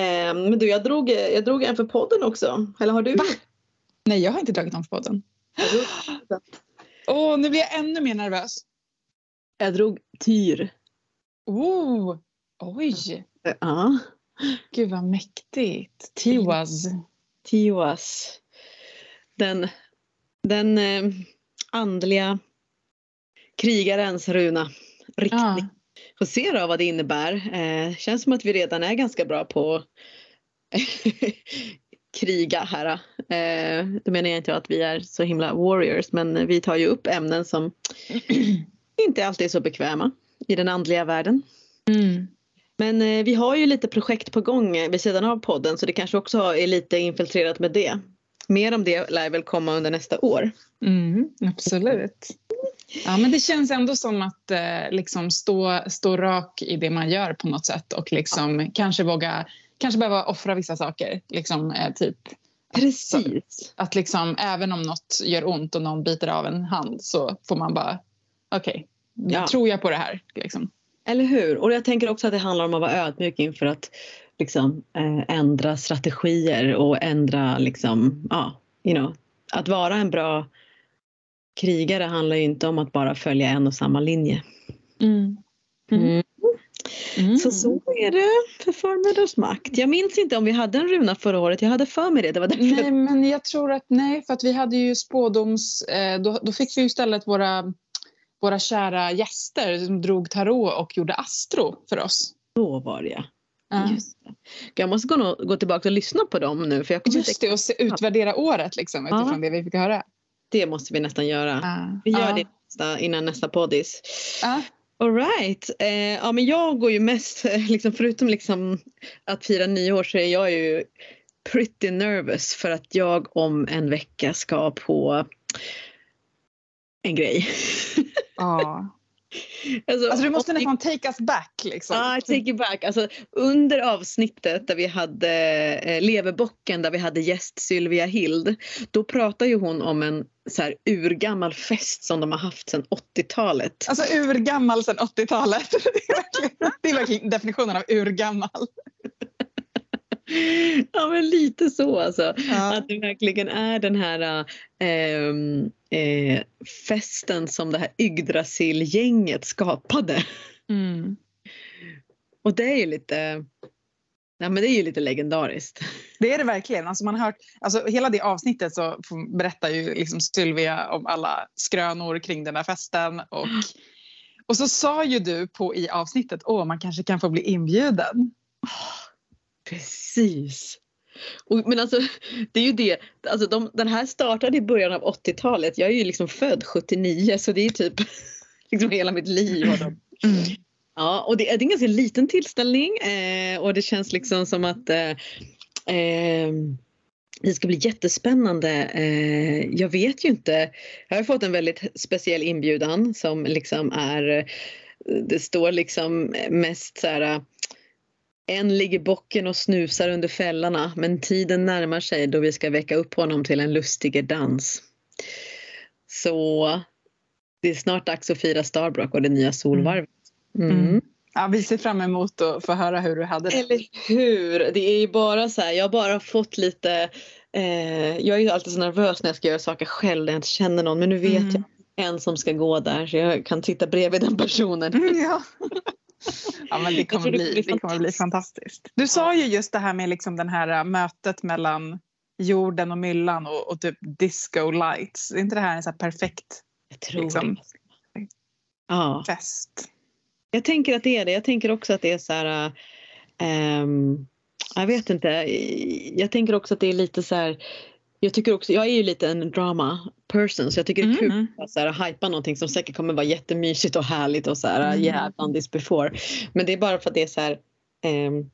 eh, 0.00 0.34
men 0.34 0.58
du, 0.58 0.68
jag 0.68 0.84
drog, 0.84 1.10
jag 1.10 1.44
drog 1.44 1.62
en 1.62 1.76
för 1.76 1.84
podden 1.84 2.22
också. 2.22 2.66
Eller 2.80 2.92
har 2.92 3.02
du? 3.02 3.16
Va? 3.16 3.24
Nej, 4.04 4.20
jag 4.20 4.32
har 4.32 4.40
inte 4.40 4.52
dragit 4.52 4.72
någon 4.72 4.84
på 4.84 4.96
podden. 4.96 5.22
Åh, 7.06 7.38
nu 7.38 7.50
blir 7.50 7.60
jag 7.60 7.78
ännu 7.78 8.00
mer 8.00 8.14
nervös. 8.14 8.56
jag 9.58 9.74
drog 9.74 9.98
Tyr. 10.20 10.70
Oh, 11.46 12.18
oj, 12.58 13.24
Ja. 13.60 13.98
gud 14.70 14.90
vad 14.90 15.04
mäktigt. 15.04 16.14
Tiwaz. 16.14 16.84
Tioas. 17.44 18.38
Den, 19.38 19.68
den 20.48 20.78
eh, 20.78 21.02
andliga 21.72 22.38
krigarens 23.56 24.28
runa. 24.28 24.70
Riktning. 25.16 25.40
Ja. 25.40 25.68
Får 26.18 26.26
se 26.26 26.50
då 26.52 26.66
vad 26.66 26.78
det 26.78 26.84
innebär. 26.84 27.54
Eh, 27.54 27.96
känns 27.96 28.22
som 28.22 28.32
att 28.32 28.44
vi 28.44 28.52
redan 28.52 28.82
är 28.82 28.94
ganska 28.94 29.24
bra 29.24 29.44
på 29.44 29.84
kriga 32.10 32.60
här. 32.60 32.86
Eh, 33.28 33.86
då 34.04 34.10
menar 34.10 34.28
jag 34.30 34.36
inte 34.36 34.56
att 34.56 34.70
vi 34.70 34.82
är 34.82 35.00
så 35.00 35.22
himla 35.22 35.54
warriors 35.54 36.12
men 36.12 36.46
vi 36.46 36.60
tar 36.60 36.76
ju 36.76 36.86
upp 36.86 37.06
ämnen 37.06 37.44
som 37.44 37.72
inte 39.06 39.26
alltid 39.26 39.44
är 39.44 39.48
så 39.48 39.60
bekväma 39.60 40.10
i 40.48 40.56
den 40.56 40.68
andliga 40.68 41.04
världen. 41.04 41.42
Mm. 41.88 42.26
Men 42.76 43.02
eh, 43.02 43.24
vi 43.24 43.34
har 43.34 43.56
ju 43.56 43.66
lite 43.66 43.88
projekt 43.88 44.32
på 44.32 44.40
gång 44.40 44.76
eh, 44.76 44.90
vid 44.90 45.00
sidan 45.00 45.24
av 45.24 45.36
podden 45.36 45.78
så 45.78 45.86
det 45.86 45.92
kanske 45.92 46.16
också 46.16 46.38
är 46.38 46.66
lite 46.66 46.98
infiltrerat 46.98 47.58
med 47.58 47.72
det. 47.72 47.98
Mer 48.48 48.74
om 48.74 48.84
det 48.84 49.10
lär 49.10 49.30
väl 49.30 49.42
komma 49.42 49.72
under 49.72 49.90
nästa 49.90 50.18
år. 50.18 50.50
Mm, 50.86 51.28
absolut. 51.40 52.28
Ja, 53.04 53.16
men 53.16 53.30
det 53.30 53.40
känns 53.40 53.70
ändå 53.70 53.96
som 53.96 54.22
att 54.22 54.50
eh, 54.50 54.90
liksom 54.90 55.30
stå, 55.30 55.80
stå 55.86 56.16
rak 56.16 56.62
i 56.62 56.76
det 56.76 56.90
man 56.90 57.10
gör 57.10 57.32
på 57.32 57.48
något 57.48 57.66
sätt 57.66 57.92
och 57.92 58.12
liksom 58.12 58.70
kanske 58.74 59.02
våga, 59.02 59.46
kanske 59.80 59.98
behöva 59.98 60.24
offra 60.24 60.54
vissa 60.54 60.76
saker. 60.76 61.20
Liksom, 61.28 61.70
eh, 61.70 61.92
typ 61.92 62.16
Precis. 62.74 63.72
att 63.76 63.94
liksom, 63.94 64.36
även 64.38 64.72
om 64.72 64.82
något 64.82 65.20
gör 65.24 65.48
ont 65.48 65.74
och 65.74 65.82
någon 65.82 66.02
biter 66.02 66.28
av 66.28 66.46
en 66.46 66.64
hand 66.64 67.02
så 67.02 67.36
får 67.48 67.56
man 67.56 67.74
bara, 67.74 67.98
okej, 68.56 68.86
Ja. 69.14 69.46
tror 69.46 69.68
jag 69.68 69.82
på 69.82 69.90
det 69.90 69.96
här? 69.96 70.20
Liksom. 70.34 70.70
Eller 71.04 71.24
hur? 71.24 71.58
Och 71.58 71.72
jag 71.72 71.84
tänker 71.84 72.08
också 72.10 72.26
att 72.26 72.32
det 72.32 72.38
handlar 72.38 72.64
om 72.64 72.74
att 72.74 72.80
vara 72.80 72.92
ödmjuk 72.92 73.38
inför 73.38 73.66
att 73.66 73.90
liksom, 74.38 74.82
eh, 74.96 75.36
ändra 75.36 75.76
strategier 75.76 76.74
och 76.74 77.02
ändra 77.02 77.58
liksom, 77.58 78.26
ja, 78.30 78.60
you 78.84 78.96
know, 78.96 79.14
att 79.52 79.68
vara 79.68 79.96
en 79.96 80.10
bra 80.10 80.46
krigare 81.60 82.04
handlar 82.04 82.36
ju 82.36 82.42
inte 82.42 82.68
om 82.68 82.78
att 82.78 82.92
bara 82.92 83.14
följa 83.14 83.48
en 83.48 83.66
och 83.66 83.74
samma 83.74 84.00
linje. 84.00 84.42
Mm. 85.00 85.36
Mm. 85.90 86.04
Mm. 86.04 86.22
Så 87.42 87.50
så 87.50 87.82
är 87.96 88.10
det 88.10 88.64
för 88.64 88.72
förmiddags 88.72 89.36
makt. 89.36 89.78
Jag 89.78 89.88
minns 89.88 90.18
inte 90.18 90.36
om 90.36 90.44
vi 90.44 90.50
hade 90.52 90.78
en 90.78 90.88
runa 90.88 91.14
förra 91.14 91.40
året, 91.40 91.62
jag 91.62 91.68
hade 91.68 91.86
för 91.86 92.10
mig 92.10 92.22
det. 92.22 92.32
Det 92.32 92.40
var 92.40 92.46
därför 92.48 92.82
Nej, 92.82 92.92
men 92.92 93.24
jag 93.24 93.44
tror 93.44 93.72
att 93.72 93.84
nej, 93.88 94.22
för 94.26 94.32
att 94.34 94.44
vi 94.44 94.52
hade 94.52 94.76
ju 94.76 94.94
spådoms... 94.94 95.82
Eh, 95.82 96.20
då, 96.20 96.38
då 96.42 96.52
fick 96.52 96.78
vi 96.78 96.82
istället 96.82 97.26
våra, 97.26 97.64
våra 98.42 98.58
kära 98.58 99.12
gäster 99.12 99.78
som 99.78 100.02
drog 100.02 100.30
tarot 100.30 100.74
och 100.78 100.96
gjorde 100.96 101.14
astro 101.14 101.76
för 101.88 101.98
oss. 101.98 102.32
så 102.56 102.80
var 102.80 103.02
det 103.02 103.08
ja. 103.08 103.24
Ja. 103.70 103.88
Det. 104.74 104.82
Jag 104.82 104.88
måste 104.88 105.08
gå, 105.08 105.36
gå 105.38 105.56
tillbaka 105.56 105.88
och 105.88 105.92
lyssna 105.92 106.20
på 106.30 106.38
dem 106.38 106.68
nu 106.68 106.84
för 106.84 106.94
jag 106.94 107.02
Just 107.06 107.28
inte, 107.28 107.46
det, 107.46 107.52
och 107.52 107.60
se, 107.60 107.82
utvärdera 107.82 108.36
året 108.36 108.76
liksom, 108.76 109.06
Ja. 109.06 109.20
utifrån 109.20 109.40
det 109.40 109.50
vi 109.50 109.64
fick 109.64 109.74
höra. 109.74 110.02
det 110.48 110.66
måste 110.66 110.92
vi 110.94 111.00
nästan 111.00 111.26
göra. 111.26 111.60
Ja. 111.62 112.00
Vi 112.04 112.10
gör 112.10 112.20
ja. 112.28 112.34
det 112.34 112.46
nästa, 112.64 112.98
innan 112.98 113.24
nästa 113.24 113.48
poddis. 113.48 114.02
Alright! 115.00 115.30
All 115.30 115.38
right. 115.38 115.70
Eh, 115.78 116.14
ja, 116.14 116.32
men 116.32 116.44
jag 116.46 116.78
går 116.78 116.90
ju 116.90 117.00
mest, 117.00 117.44
liksom, 117.68 117.92
förutom 117.92 118.28
liksom 118.28 118.78
att 119.24 119.46
fira 119.46 119.66
nyår 119.66 120.02
så 120.02 120.18
är 120.18 120.26
jag 120.26 120.52
ju 120.52 120.84
pretty 121.52 121.90
nervous 121.90 122.54
för 122.54 122.70
att 122.70 122.94
jag 122.94 123.36
om 123.36 123.68
en 123.68 123.90
vecka 123.90 124.34
ska 124.34 124.70
på 124.70 125.26
en 127.02 127.14
grej. 127.14 127.48
Ja. 128.36 128.88
Alltså 129.86 130.22
du 130.22 130.30
måste 130.30 130.52
nästan 130.52 130.78
take 130.78 131.08
us 131.08 131.18
back 131.18 131.52
liksom. 131.64 131.96
Ja, 131.96 132.18
I 132.18 132.20
take 132.20 132.50
it 132.50 132.56
back. 132.56 132.84
Alltså, 132.84 133.08
under 133.36 133.80
avsnittet 133.80 134.66
där 134.66 134.74
vi 134.74 134.86
hade 134.86 135.30
eh, 135.74 136.02
Leverbocken 136.02 136.82
där 136.82 136.90
vi 136.90 136.98
hade 136.98 137.20
gäst 137.20 137.58
Sylvia 137.58 138.06
Hild. 138.06 138.56
Då 138.90 139.04
pratar 139.04 139.46
ju 139.46 139.54
hon 139.54 139.82
om 139.82 140.02
en 140.02 140.24
så 140.50 140.62
här, 140.62 140.74
urgammal 140.90 141.54
fest 141.54 142.04
som 142.04 142.20
de 142.20 142.32
har 142.32 142.38
haft 142.38 142.70
sedan 142.70 142.84
80-talet. 143.16 143.86
Alltså 143.88 144.14
urgammal 144.14 144.84
sedan 144.84 144.96
80-talet. 144.96 145.70
Det 145.72 146.08
är, 146.08 146.14
verkligen, 146.14 146.72
det 146.82 146.90
är 146.90 146.94
verkligen 146.94 147.30
definitionen 147.30 147.76
av 147.76 147.82
urgammal. 147.88 148.66
Ja 150.92 151.08
men 151.08 151.30
lite 151.30 151.70
så 151.70 152.00
alltså. 152.00 152.34
Ja. 152.36 152.76
Att 152.76 152.88
det 152.88 152.98
verkligen 152.98 153.48
är 153.48 153.78
den 153.78 153.96
här 153.96 154.44
ehm, 154.78 155.70
eh, 155.90 156.42
festen 156.88 157.48
som 157.48 157.72
det 157.72 157.78
här 157.78 157.88
Yggdrasil-gänget 157.98 159.44
skapade. 159.44 160.24
Mm. 160.70 161.16
Och 162.44 162.54
det 162.54 162.72
är 162.72 162.76
ju 162.76 162.86
lite, 162.86 163.44
nej, 164.40 164.50
men 164.50 164.54
det 164.54 164.68
är 164.68 164.76
ju 164.76 164.82
lite 164.82 165.00
legendariskt. 165.00 165.80
Det 166.18 166.34
är 166.34 166.38
det 166.38 166.44
verkligen. 166.44 166.88
Alltså 166.88 167.04
man 167.04 167.14
har 167.14 167.26
hört, 167.26 167.36
alltså 167.60 167.86
hela 167.86 168.10
det 168.10 168.20
avsnittet 168.20 168.74
så 168.74 169.00
berättar 169.38 169.68
ju 169.68 169.94
liksom 169.94 170.20
Sylvia 170.20 170.90
om 170.90 171.06
alla 171.06 171.46
skrönor 171.54 172.18
kring 172.18 172.44
den 172.44 172.56
här 172.56 172.64
festen. 172.64 173.20
Och, 173.20 173.46
och 174.46 174.56
så 174.56 174.68
sa 174.68 175.04
ju 175.04 175.18
du 175.18 175.48
på 175.48 175.74
i 175.74 175.88
avsnittet 175.88 176.40
att 176.44 176.66
man 176.66 176.78
kanske 176.78 177.02
kan 177.02 177.20
få 177.20 177.28
bli 177.28 177.42
inbjuden. 177.42 178.34
Precis. 179.70 180.78
Och, 181.44 181.68
men 181.68 181.78
alltså 181.78 182.00
det 182.52 182.60
är 182.60 182.64
ju 182.64 182.72
det, 182.72 182.98
alltså 183.30 183.46
de, 183.46 183.70
den 183.74 183.88
här 183.88 184.06
startade 184.06 184.56
i 184.56 184.60
början 184.60 184.92
av 184.92 185.02
80-talet. 185.02 185.78
Jag 185.78 185.88
är 185.88 185.94
ju 185.94 186.04
liksom 186.04 186.28
född 186.28 186.64
79 186.64 187.38
så 187.38 187.52
det 187.52 187.66
är 187.66 187.70
typ 187.70 187.94
liksom 188.70 188.90
hela 188.90 189.12
mitt 189.12 189.28
liv. 189.28 189.70
Och 189.70 189.78
de, 189.78 189.96
Ja, 190.96 191.24
och 191.28 191.36
det 191.36 191.50
är 191.50 191.58
det 191.58 191.62
är 191.62 191.66
en 191.66 191.68
ganska 191.68 191.86
liten 191.86 192.28
tillställning 192.28 192.96
eh, 192.96 193.60
och 193.60 193.74
det 193.74 193.82
känns 193.82 194.12
liksom 194.12 194.46
som 194.46 194.64
att 194.64 194.90
eh, 194.90 195.10
eh, 195.96 196.52
det 197.40 197.54
ska 197.54 197.66
bli 197.66 197.78
jättespännande. 197.80 198.70
Eh, 198.94 199.66
jag 199.66 199.88
vet 199.88 200.24
ju 200.24 200.28
inte. 200.28 200.70
Jag 201.08 201.16
har 201.16 201.24
fått 201.24 201.42
en 201.42 201.52
väldigt 201.52 201.80
speciell 201.94 202.42
inbjudan 202.42 203.14
som 203.14 203.44
liksom 203.44 203.92
är, 203.92 204.50
det 205.28 205.38
står 205.38 205.72
liksom 205.72 206.34
mest 206.50 206.98
så 206.98 207.06
här 207.06 207.40
en 208.46 208.78
ligger 208.78 208.98
bocken 208.98 209.46
och 209.46 209.56
snusar 209.56 210.08
under 210.08 210.28
fällarna 210.28 210.92
men 210.96 211.20
tiden 211.20 211.66
närmar 211.66 212.00
sig 212.00 212.26
då 212.26 212.40
vi 212.40 212.52
ska 212.52 212.70
väcka 212.70 212.96
upp 212.96 213.14
honom 213.14 213.44
till 213.44 213.60
en 213.60 213.72
lustiger 213.72 214.22
dans. 214.22 214.82
Så 216.06 216.80
det 217.62 217.70
är 217.70 217.74
snart 217.74 218.06
dags 218.06 218.30
att 218.30 218.38
fira 218.38 218.64
Starbrook 218.64 219.14
och 219.14 219.22
det 219.22 219.28
nya 219.28 219.52
solvarvet. 219.52 220.08
Mm. 220.58 220.70
Mm. 220.70 221.00
Ja, 221.34 221.48
vi 221.52 221.62
ser 221.62 221.76
fram 221.78 222.00
emot 222.00 222.40
att 222.40 222.64
få 222.66 222.72
höra 222.72 223.00
hur 223.00 223.16
du 223.16 223.24
hade 223.24 223.50
det. 223.50 223.56
Eller 223.56 223.80
hur! 224.08 224.58
Det 224.58 224.80
är 224.80 225.00
ju 225.00 225.08
bara 225.08 225.48
så 225.48 225.60
här, 225.60 225.72
jag 225.72 225.84
har 225.84 225.88
bara 225.88 226.20
fått 226.20 226.58
lite... 226.58 227.10
Eh, 227.52 228.18
jag 228.18 228.36
är 228.36 228.40
ju 228.40 228.48
alltid 228.50 228.72
så 228.72 228.78
nervös 228.78 229.22
när 229.22 229.28
jag 229.28 229.36
ska 229.36 229.48
göra 229.48 229.58
saker 229.58 229.86
själv 229.86 230.26
där 230.26 230.32
jag 230.32 230.38
inte 230.38 230.48
känner 230.48 230.82
någon 230.82 230.98
men 230.98 231.08
nu 231.08 231.18
vet 231.18 231.40
Mm. 231.40 231.64
jag 231.96 232.06
en 232.06 232.20
som 232.20 232.36
ska 232.36 232.52
gå 232.52 232.80
där 232.80 233.06
så 233.06 233.16
jag 233.16 233.46
kan 233.46 233.62
sitta 233.62 233.86
bredvid 233.86 234.20
den 234.20 234.36
personen. 234.36 234.94
Mm, 234.94 235.18
ja. 235.22 235.42
ja, 236.70 236.78
men 236.78 236.94
det 236.94 237.04
kommer, 237.04 237.24
det 237.24 237.38
bli, 237.38 237.52
bli 237.52 237.62
det 237.62 237.78
kommer 237.78 237.98
bli 237.98 238.12
fantastiskt. 238.12 238.88
Du 238.94 239.08
sa 239.08 239.34
ju 239.34 239.44
just 239.44 239.72
det 239.72 239.78
här 239.78 239.94
med 239.94 240.08
liksom 240.08 240.36
den 240.36 240.48
här 240.48 240.68
äh, 240.68 240.84
mötet 240.84 241.42
mellan 241.42 242.00
jorden 242.38 242.92
och 242.92 242.98
myllan 242.98 243.46
och, 243.46 243.72
och 243.72 243.80
typ 243.80 243.98
disco 244.18 244.70
lights. 244.70 245.30
Är 245.30 245.38
inte 245.38 245.54
det 245.54 245.60
här 245.60 245.76
en 245.76 245.82
så 245.82 245.90
här 245.90 245.96
perfekt 245.98 246.62
Jag 246.88 247.00
tror 247.00 247.22
Liksom. 247.22 247.54
det. 247.54 247.60
Ja, 248.88 249.24
fest? 249.26 249.88
jag 250.50 250.64
tänker 250.64 250.96
att 250.96 251.02
det 251.02 251.16
är 251.16 251.24
det. 251.24 251.32
Jag 251.32 251.44
tänker 251.44 251.70
också 251.70 251.92
att 251.92 252.02
det 252.02 252.12
är 252.12 252.18
så 252.18 252.32
här... 252.32 252.66
äh, 252.66 252.72
ehm, 253.38 254.26
jag 254.74 254.86
vet 254.86 255.10
inte. 255.10 255.28
Jag 256.16 256.30
tänker 256.30 256.54
också 256.54 256.74
att 256.74 256.80
det 256.80 256.86
är 256.86 256.92
lite 256.92 257.22
så 257.22 257.34
här... 257.34 257.56
Jag 258.20 258.34
tycker 258.34 258.52
också, 258.52 258.72
jag 258.72 258.84
är 258.86 258.90
ju 258.92 259.02
lite 259.02 259.28
en 259.28 259.50
drama 259.50 260.12
person 260.32 260.72
så 260.72 260.78
jag 260.78 260.86
tycker 260.86 261.06
det 261.06 261.12
är 261.12 261.16
kul 261.16 261.30
Mm. 261.30 261.46
att 261.58 261.70
så 261.70 261.80
här, 261.80 262.06
hypa 262.06 262.28
någonting 262.28 262.56
som 262.56 262.68
säkert 262.68 262.96
kommer 262.96 263.14
vara 263.14 263.24
jättemysigt 263.24 263.96
och 263.96 264.04
härligt 264.04 264.46
och 264.46 264.58
så 264.58 264.68
här 264.68 264.92
Mm. 264.92 265.04
yeah, 265.04 265.30
I've 265.30 265.52
this 265.54 265.70
before. 265.70 266.12
Men 266.52 266.66
det 266.66 266.72
är 266.72 266.76
bara 266.76 266.98
för 266.98 267.10
att 267.10 267.14
det 267.14 267.22
är 267.22 267.26
så 267.26 267.40
här 267.40 267.58
ehm, 268.04 268.50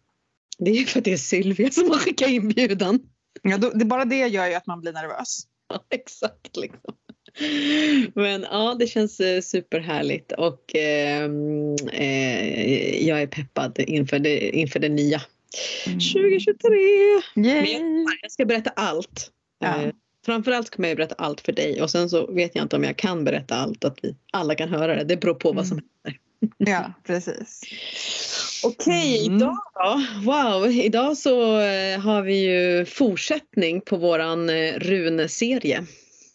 det 0.58 0.70
är 0.70 0.85
för 0.85 0.99
att 0.99 1.04
det 1.04 1.12
är 1.12 1.16
Sylvia 1.16 1.70
som 1.70 1.90
har 1.90 1.99
skickat 1.99 2.28
inbjudan. 2.30 3.00
Ja, 3.42 3.58
då, 3.58 3.70
det, 3.70 3.85
bara 3.85 4.04
det 4.04 4.26
gör 4.28 4.46
ju 4.46 4.54
att 4.54 4.66
man 4.66 4.80
blir 4.80 4.92
nervös. 4.92 5.38
Ja, 5.68 5.85
exakt 5.90 6.56
liksom. 6.56 6.94
Men 8.14 8.42
ja, 8.50 8.76
det 8.78 8.87
känns 8.87 9.20
eh, 9.20 9.40
superhärligt 9.40 10.32
och 10.32 10.75
ehm, 10.75 11.75
eh, 11.92 13.06
jag 13.08 13.23
är 13.23 13.26
peppad 13.26 13.78
inför 13.78 14.18
det, 14.18 14.50
inför 14.56 14.78
det 14.80 14.88
nya. 14.88 15.20
2023! 15.85 16.68
Yay. 17.37 17.78
Jag 18.23 18.30
ska 18.32 18.44
berätta 18.44 18.70
allt. 18.70 19.30
Ja. 19.58 19.82
Eh, 19.82 19.92
framförallt 20.26 20.70
kommer 20.70 20.88
jag 20.88 20.96
berätta 20.96 21.14
allt 21.18 21.40
för 21.40 21.52
dig 21.52 21.82
och 21.82 21.90
sen 21.90 22.10
så 22.10 22.26
vet 22.32 22.54
jag 22.54 22.64
inte 22.64 22.76
om 22.76 22.84
jag 22.84 22.96
kan 22.96 23.25
berätta 23.25 23.54
allt, 23.56 23.84
att 23.84 23.98
vi 24.02 24.16
alla 24.32 24.54
kan 24.54 24.68
höra 24.68 24.94
det. 24.96 25.04
Det 25.04 25.16
beror 25.16 25.34
på 25.34 25.52
vad 25.52 25.66
som 25.66 25.78
Mm. 25.78 25.88
händer. 26.04 26.20
Ja, 26.72 26.92
precis. 27.06 27.60
Okej, 28.64 29.26
Mm. 29.26 29.36
idag 29.36 29.56
då? 29.75 30.02
Wow, 30.32 30.70
idag 30.70 31.16
så 31.16 31.60
eh, 31.60 32.00
har 32.00 32.22
vi 32.22 32.34
ju 32.38 32.84
fortsättning 32.84 33.80
på 33.80 33.96
våran 33.96 34.50
eh, 34.50 34.72
runeserie. 34.78 35.86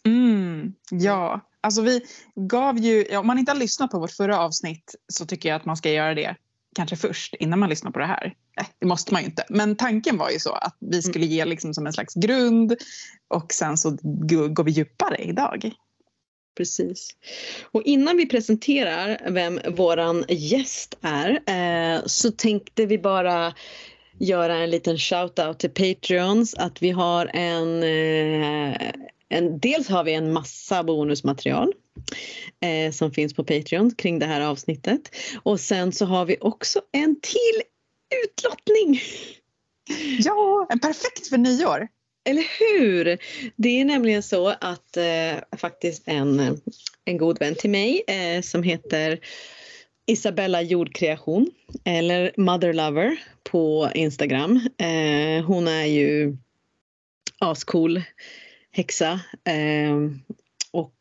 Mm, 0.06 0.72
ja, 0.90 1.40
alltså 1.60 1.82
vi 1.82 2.00
gav 2.34 2.78
ju, 2.78 3.16
om 3.16 3.26
man 3.26 3.38
inte 3.38 3.52
har 3.52 3.58
lyssnat 3.58 3.90
på 3.90 3.98
vårt 3.98 4.10
förra 4.12 4.38
avsnitt 4.40 4.94
så 5.12 5.26
tycker 5.26 5.48
jag 5.48 5.56
att 5.56 5.64
man 5.64 5.76
ska 5.76 5.90
göra 5.90 6.14
det. 6.14 6.36
Kanske 6.74 6.96
först 6.96 7.34
innan 7.34 7.58
man 7.58 7.68
lyssnar 7.68 7.90
på 7.90 7.98
det 7.98 8.06
här. 8.06 8.34
Nej, 8.56 8.66
det 8.78 8.86
måste 8.86 9.12
man 9.12 9.22
ju 9.22 9.26
inte. 9.28 9.44
Men 9.48 9.76
tanken 9.76 10.18
var 10.18 10.30
ju 10.30 10.38
så 10.38 10.52
att 10.52 10.76
vi 10.80 10.86
Mm. 10.86 11.02
skulle 11.02 11.26
ge 11.26 11.44
liksom 11.44 11.74
som 11.74 11.86
en 11.86 11.92
slags 11.92 12.14
grund 12.14 12.76
och 13.28 13.52
sen 13.52 13.76
så 13.76 13.90
går 14.50 14.64
vi 14.64 14.70
djupare 14.70 15.16
idag. 15.16 15.70
Precis. 16.56 17.10
Och 17.72 17.82
innan 17.82 18.16
vi 18.16 18.26
presenterar 18.26 19.30
vem 19.30 19.60
våran 19.76 20.24
gäst 20.28 20.98
är 21.00 21.30
eh, 21.46 22.02
så 22.06 22.30
tänkte 22.30 22.86
vi 22.86 22.98
bara 22.98 23.54
göra 24.18 24.56
en 24.56 24.70
liten 24.70 24.96
shout-out 24.96 25.54
till 25.58 25.70
Patreons 25.70 26.54
att 26.54 26.82
vi 26.82 26.90
har 26.90 27.30
en, 27.34 27.82
eh, 27.82 28.92
en 29.28 29.58
dels 29.58 29.88
har 29.88 30.04
vi 30.04 30.14
en 30.14 30.32
massa 30.32 30.82
bonusmaterial 30.84 31.72
eh, 32.60 32.92
som 32.92 33.12
finns 33.12 33.34
på 33.34 33.44
Patreon 33.44 33.94
kring 33.94 34.18
det 34.18 34.26
här 34.26 34.40
avsnittet 34.40 35.10
och 35.42 35.60
sen 35.60 35.92
så 35.92 36.06
har 36.06 36.24
vi 36.24 36.36
också 36.40 36.80
en 36.92 37.20
till 37.20 37.62
utlottning. 38.24 39.00
Ja, 40.18 40.66
en 40.70 40.78
perfekt 40.78 41.26
för 41.28 41.38
nyår. 41.38 41.88
Eller 42.24 42.44
hur? 42.58 43.18
Det 43.56 43.80
är 43.80 43.84
nämligen 43.84 44.22
så 44.22 44.48
att 44.48 44.96
eh, 44.96 45.58
faktiskt 45.58 46.02
en, 46.06 46.60
en 47.04 47.18
god 47.18 47.38
vän 47.38 47.54
till 47.54 47.70
mig 47.70 48.04
eh, 48.06 48.42
som 48.42 48.62
heter 48.62 49.20
Isabella 50.06 50.62
jordkreation 50.62 51.50
eller 51.84 52.32
Mother 52.36 52.72
Lover 52.72 53.16
på 53.42 53.90
Instagram. 53.94 54.68
Eh, 54.78 55.44
hon 55.44 55.68
är 55.68 55.86
ju 55.86 56.36
ascool 57.38 58.02
häxa 58.70 59.20
eh, 59.44 59.96
och 60.70 60.96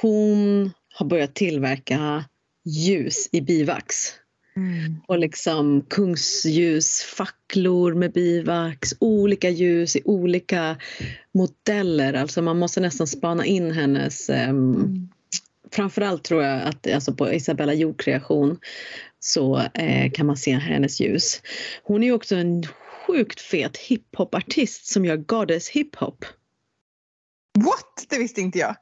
hon 0.00 0.72
har 0.94 1.06
börjat 1.06 1.34
tillverka 1.34 2.24
ljus 2.64 3.28
i 3.32 3.40
bivax 3.40 4.14
och 5.06 5.18
liksom 5.18 5.82
kungsljus, 5.88 7.00
facklor 7.00 7.94
med 7.94 8.12
bivax, 8.12 8.94
olika 8.98 9.50
ljus 9.50 9.96
i 9.96 10.02
olika 10.04 10.76
modeller. 11.34 12.14
Alltså 12.14 12.42
man 12.42 12.58
måste 12.58 12.80
nästan 12.80 13.06
spana 13.06 13.44
in 13.44 13.70
hennes 13.70 14.30
ehm, 14.30 14.74
Mm. 14.74 15.08
Framförallt 15.72 16.24
tror 16.24 16.42
jag 16.42 16.62
att 16.62 16.92
alltså 16.92 17.14
på 17.14 17.32
Isabella 17.32 17.74
jordkreation 17.74 18.58
så 19.20 19.58
eh, 19.74 20.10
kan 20.12 20.26
man 20.26 20.36
se 20.36 20.52
hennes 20.52 21.00
ljus. 21.00 21.42
Hon 21.82 22.02
är 22.02 22.12
också 22.12 22.36
en 22.36 22.66
sjukt 23.06 23.40
fet 23.40 23.76
hiphopartist 23.76 24.86
som 24.86 25.04
gör 25.04 25.16
goddess 25.16 25.68
hiphop. 25.68 26.24
What? 27.58 28.06
Det 28.08 28.18
visste 28.18 28.40
inte 28.40 28.58
jag. 28.58 28.76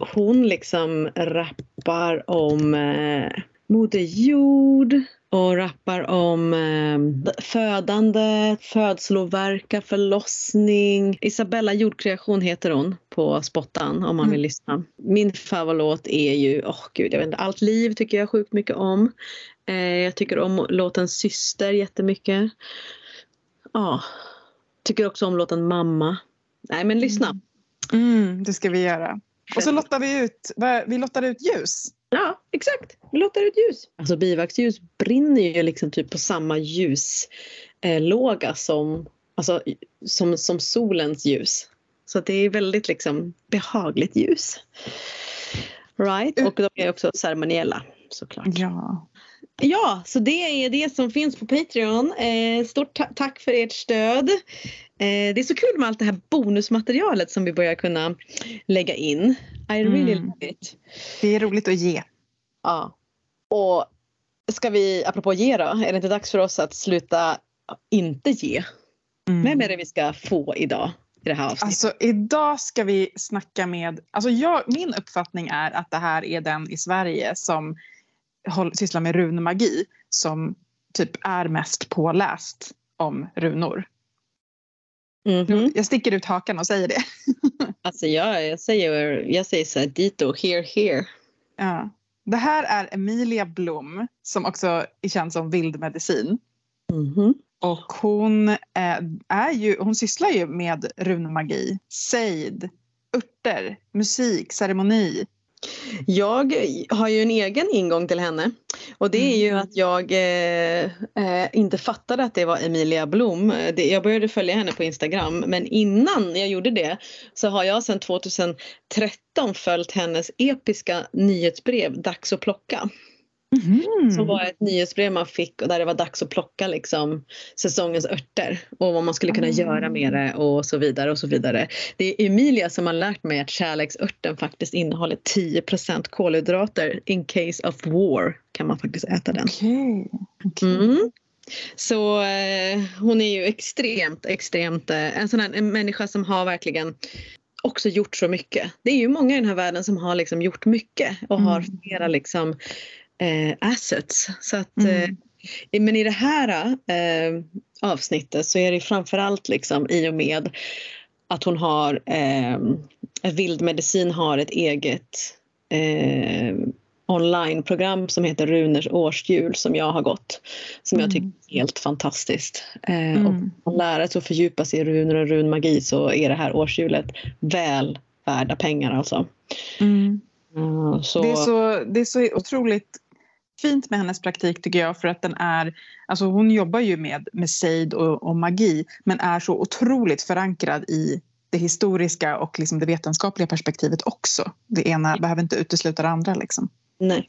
Hon 0.00 0.46
liksom 0.48 1.08
rappar 1.14 2.30
om 2.30 2.74
eh, 2.74 3.32
Moder 3.66 4.00
Jord 4.00 5.00
och 5.30 5.56
rappar 5.56 6.10
om 6.10 6.54
eh, 6.54 7.32
födande, 7.42 8.56
födslovärka, 8.60 9.80
förlossning. 9.80 11.18
Isabella 11.20 11.72
jordkreation 11.72 12.40
heter 12.40 12.70
hon 12.70 12.96
på 13.08 13.42
Spottan 13.42 14.04
om 14.04 14.16
man 14.16 14.26
vill 14.26 14.34
Mm. 14.34 14.42
lyssna. 14.42 14.84
Min 14.96 15.32
favoritlåt 15.32 16.06
är 16.06 16.34
ju, 16.34 16.62
åh 16.66 16.84
gud 16.94 17.14
jag 17.14 17.18
vet 17.18 17.26
inte, 17.26 17.36
Allt 17.38 17.60
liv 17.60 17.94
tycker 17.94 18.18
jag 18.18 18.30
sjukt 18.30 18.52
mycket 18.52 18.76
om. 18.76 19.12
Eh, 19.66 19.74
jag 19.76 20.14
tycker 20.14 20.38
om 20.38 20.66
låten 20.68 21.08
Syster 21.08 21.72
jättemycket. 21.72 22.50
Ja, 23.72 24.02
tycker 24.82 25.06
också 25.06 25.26
om 25.26 25.36
låten 25.36 25.68
Mamma. 25.68 26.16
Nej 26.68 26.84
men 26.84 27.00
lyssna. 27.00 27.40
Mm, 27.92 28.42
det 28.44 28.52
ska 28.52 28.70
vi 28.70 28.82
göra. 28.82 29.20
Och 29.56 29.62
så 29.62 29.70
lottar 29.70 30.00
vi 30.00 30.18
ut, 30.24 30.52
vi 30.86 30.98
lottar 30.98 31.22
ut 31.22 31.36
ljus. 31.46 31.88
Ja, 32.10 32.40
exakt. 32.50 32.96
Låter 33.12 33.42
ut 33.46 33.54
ljus. 33.56 33.88
Alltså 33.96 34.16
bivaxljus 34.16 34.80
brinner 34.98 35.42
ju 35.42 35.62
liksom 35.62 35.90
typ 35.90 36.10
på 36.10 36.18
samma 36.18 36.58
ljuslåga 36.58 37.32
eh, 37.80 38.00
låga 38.00 38.54
som, 38.54 39.06
alltså, 39.34 39.62
som, 40.06 40.38
som 40.38 40.60
solens 40.60 41.24
ljus. 41.24 41.68
Så 42.06 42.20
det 42.20 42.34
är 42.34 42.50
väldigt 42.50 42.88
liksom 42.88 43.34
behagligt 43.46 44.16
ljus. 44.16 44.60
Right? 45.96 46.46
Och 46.46 46.54
de 46.54 46.68
är 46.74 46.90
också 46.90 47.10
ceremoniella 47.14 47.82
såklart. 48.08 48.46
Ja. 48.58 49.08
Ja, 49.60 50.02
så 50.06 50.18
det 50.18 50.64
är 50.64 50.70
det 50.70 50.94
som 50.94 51.10
finns 51.10 51.36
på 51.36 51.46
Patreon. 51.46 52.12
Eh, 52.12 52.64
stort 52.66 52.94
ta- 52.94 53.10
tack 53.16 53.40
för 53.40 53.52
ert 53.52 53.72
stöd. 53.72 54.30
Eh, 54.98 55.34
det 55.34 55.38
är 55.38 55.42
så 55.42 55.54
kul 55.54 55.78
med 55.78 55.88
allt 55.88 55.98
det 55.98 56.04
här 56.04 56.20
bonusmaterialet 56.30 57.30
som 57.30 57.44
vi 57.44 57.52
börjar 57.52 57.74
kunna 57.74 58.14
lägga 58.66 58.94
in. 58.94 59.34
I 59.70 59.72
really 59.72 60.12
Mm. 60.12 60.24
love 60.24 60.48
it. 60.48 60.76
Det 61.20 61.28
är 61.34 61.40
roligt 61.40 61.68
att 61.68 61.74
ge. 61.74 62.02
Ja. 62.62 62.96
Och 63.50 63.84
ska 64.52 64.70
vi, 64.70 65.04
apropå 65.06 65.32
ge 65.34 65.56
då, 65.56 65.64
är 65.64 65.90
det 65.92 65.96
inte 65.96 66.08
dags 66.08 66.30
för 66.30 66.38
oss 66.38 66.58
att 66.58 66.74
sluta 66.74 67.38
inte 67.90 68.30
ge? 68.30 68.64
Mm. 69.28 69.42
Vem 69.42 69.60
är 69.60 69.68
det 69.68 69.76
vi 69.76 69.86
ska 69.86 70.12
få 70.12 70.54
idag 70.56 70.90
i 71.24 71.28
det 71.28 71.34
här 71.34 71.44
avsnittet? 71.44 71.62
Alltså 71.64 71.92
idag 72.00 72.60
ska 72.60 72.84
vi 72.84 73.10
snacka 73.16 73.66
med, 73.66 74.00
alltså 74.10 74.30
jag, 74.30 74.62
min 74.66 74.94
uppfattning 74.94 75.48
är 75.48 75.70
att 75.70 75.90
det 75.90 75.96
här 75.96 76.24
är 76.24 76.40
den 76.40 76.70
i 76.70 76.76
Sverige 76.76 77.32
som 77.36 77.76
sysslar 78.74 79.00
med 79.00 79.14
runmagi 79.14 79.84
som 80.08 80.54
typ 80.94 81.10
är 81.20 81.48
mest 81.48 81.88
påläst 81.88 82.72
om 82.96 83.26
runor. 83.34 83.84
Mhm. 85.24 85.72
Jag 85.74 85.86
sticker 85.86 86.12
ut 86.12 86.24
hakan 86.24 86.58
och 86.58 86.66
säger 86.66 86.88
det. 86.88 87.02
Alltså 87.84 88.06
jag, 88.06 88.48
jag 88.48 88.60
säger, 88.60 89.24
jag 89.28 89.46
säger 89.46 89.64
så 89.64 89.78
här, 89.78 89.86
dito, 89.86 90.34
here, 90.42 90.62
here. 90.62 91.06
Ja. 91.56 91.90
Det 92.24 92.36
här 92.36 92.64
är 92.64 92.94
Emilia 92.94 93.46
Blom 93.46 94.06
som 94.22 94.46
också 94.46 94.86
är 95.00 95.08
känd 95.08 95.32
som 95.32 95.50
vildmedicin. 95.50 96.38
Mhm. 96.92 97.34
Och 97.60 97.92
hon, 97.92 98.48
eh, 98.48 98.98
är 99.28 99.50
ju, 99.52 99.76
hon 99.80 99.94
sysslar 99.94 100.28
ju 100.28 100.46
med 100.46 100.86
runmagi, 100.96 101.78
sejd, 101.88 102.68
örter, 103.16 103.76
musik, 103.92 104.52
ceremoni. 104.52 105.26
Jag 106.06 106.54
har 106.90 107.08
ju 107.08 107.22
en 107.22 107.30
egen 107.30 107.68
ingång 107.72 108.08
till 108.08 108.20
henne 108.20 108.50
och 108.98 109.10
det 109.10 109.32
är 109.32 109.36
ju 109.36 109.48
Mm. 109.48 109.62
att 109.62 109.76
jag 109.76 110.12
eh, 110.12 110.84
eh, 110.84 111.48
inte 111.52 111.78
fattade 111.78 112.24
att 112.24 112.34
det 112.34 112.44
var 112.44 112.58
Emilia 112.58 113.06
Blom. 113.06 113.52
Jag 113.76 114.02
började 114.02 114.28
följa 114.28 114.54
henne 114.54 114.72
på 114.72 114.84
Instagram 114.84 115.44
men 115.46 115.66
innan 115.66 116.36
jag 116.36 116.48
gjorde 116.48 116.70
det 116.70 116.98
så 117.34 117.48
har 117.48 117.64
jag 117.64 117.82
sedan 117.82 117.98
2013 117.98 119.54
följt 119.54 119.92
hennes 119.92 120.30
episka 120.38 121.06
nyhetsbrev 121.12 122.02
Dags 122.02 122.32
att 122.32 122.40
plocka. 122.40 122.88
Som 124.16 124.26
var 124.26 124.42
ett 124.44 124.60
nyhetsbrev 124.60 125.12
man 125.12 125.26
fick 125.26 125.62
och 125.62 125.68
där 125.68 125.78
det 125.78 125.84
var 125.84 125.94
dags 125.94 126.22
att 126.22 126.30
plocka 126.30 126.66
liksom 126.66 127.24
säsongens 127.60 128.06
örter 128.06 128.60
och 128.78 128.94
vad 128.94 129.04
man 129.04 129.14
skulle 129.14 129.32
kunna 129.32 129.46
Ah. 129.46 129.50
göra 129.50 129.88
med 129.90 130.12
det 130.12 130.34
och 130.34 130.66
så 130.66 130.78
vidare 130.78 131.10
och 131.10 131.18
så 131.18 131.26
vidare. 131.26 131.68
Det 131.96 132.04
är 132.22 132.26
Emilia 132.26 132.70
som 132.70 132.86
har 132.86 132.92
lärt 132.94 133.22
mig 133.24 133.40
att 133.40 133.50
kärleksörten 133.50 134.36
faktiskt 134.36 134.74
innehåller 134.74 135.16
10% 135.34 136.08
kolhydrater. 136.10 137.00
In 137.06 137.24
case 137.24 137.68
of 137.68 137.86
war 137.86 138.36
kan 138.52 138.66
man 138.66 138.78
faktiskt 138.78 139.04
äta 139.04 139.32
den. 139.32 139.44
Okej. 139.44 140.06
okej. 140.44 140.74
Mm. 140.76 141.10
Så 141.76 142.22
eh, 142.22 142.80
hon 143.00 143.20
är 143.20 143.32
ju 143.34 143.44
extremt, 143.44 144.26
extremt 144.26 144.90
eh, 144.90 145.18
en 145.18 145.28
sån 145.28 145.40
här 145.40 145.50
en 145.54 145.72
människa 145.72 146.06
som 146.08 146.24
har 146.24 146.44
verkligen 146.44 146.94
också 147.62 147.88
gjort 147.88 148.16
så 148.16 148.28
mycket. 148.28 148.72
Det 148.82 148.90
är 148.90 148.96
ju 148.96 149.08
många 149.08 149.34
i 149.34 149.40
den 149.40 149.48
här 149.48 149.54
världen 149.54 149.84
som 149.84 149.96
har 149.96 150.14
liksom 150.14 150.42
gjort 150.42 150.66
mycket 150.66 151.16
och 151.28 151.40
har 151.40 151.56
Mm. 151.58 151.78
flera 151.82 152.08
liksom 152.08 152.56
eh, 153.22 153.56
assets. 153.60 154.26
Så 154.40 154.56
att, 154.56 154.78
eh, 154.78 155.02
Mm. 155.72 155.84
men 155.84 155.96
i 155.96 156.04
det 156.04 156.10
här 156.10 156.66
eh, 156.86 157.42
avsnittet 157.80 158.46
så 158.46 158.58
är 158.58 158.72
det 158.72 158.80
framförallt 158.80 159.48
liksom 159.48 159.86
i 159.90 160.08
och 160.08 160.14
med 160.14 160.50
att 161.28 161.44
hon 161.44 161.56
har 161.56 162.00
eh, 162.06 162.58
Vildmedicin 163.32 164.10
har 164.10 164.38
ett 164.38 164.50
eget 164.50 165.34
eh, 165.68 166.54
onlineprogram 167.06 168.08
som 168.08 168.24
heter 168.24 168.46
Runers 168.46 168.88
årsjul 168.90 169.54
som 169.54 169.74
jag 169.74 169.92
har 169.92 170.02
gått. 170.02 170.40
Som 170.82 171.00
jag 171.00 171.10
tycker 171.10 171.22
Mm. 171.22 171.32
är 171.48 171.58
helt 171.58 171.78
fantastiskt. 171.78 172.62
Eh, 172.82 172.94
Mm. 172.94 173.26
Och 173.26 173.32
om 173.32 173.50
man 173.64 173.76
lära 173.76 174.08
sig 174.08 174.18
att 174.18 174.26
fördjupa 174.26 174.64
sig 174.64 174.80
i 174.80 174.84
runor 174.84 175.14
och 175.14 175.28
runmagi 175.28 175.80
så 175.80 176.10
är 176.12 176.28
det 176.28 176.34
här 176.34 176.56
årshjulet 176.56 177.06
väl 177.40 177.98
värda 178.26 178.56
pengar 178.56 178.92
alltså. 178.92 179.26
Mm. 179.80 180.20
Eh, 180.56 181.00
så, 181.02 181.22
Det, 181.22 181.30
är 181.30 181.34
så, 181.36 181.84
det 181.84 182.00
är 182.00 182.04
så 182.04 182.28
otroligt 182.34 182.98
fint 183.62 183.90
med 183.90 183.98
hennes 183.98 184.20
praktik 184.20 184.62
tycker 184.62 184.78
jag 184.78 185.00
för 185.00 185.08
att 185.08 185.22
den 185.22 185.34
är, 185.34 185.74
alltså 186.06 186.24
hon 186.24 186.50
jobbar 186.50 186.80
ju 186.80 186.96
med, 186.96 187.28
med 187.32 187.50
sejd 187.50 187.94
och, 187.94 188.22
och 188.22 188.36
magi 188.36 188.84
men 189.04 189.20
är 189.20 189.40
så 189.40 189.60
otroligt 189.60 190.22
förankrad 190.22 190.84
i 190.90 191.22
det 191.50 191.58
historiska 191.58 192.38
och 192.38 192.58
liksom 192.58 192.78
det 192.78 192.86
vetenskapliga 192.86 193.46
perspektivet 193.46 194.06
också. 194.06 194.50
Det 194.66 194.88
ena 194.88 195.16
behöver 195.16 195.42
inte 195.42 195.56
utesluta 195.56 196.02
det 196.02 196.08
andra 196.08 196.34
liksom. 196.34 196.68
Nej. 197.00 197.28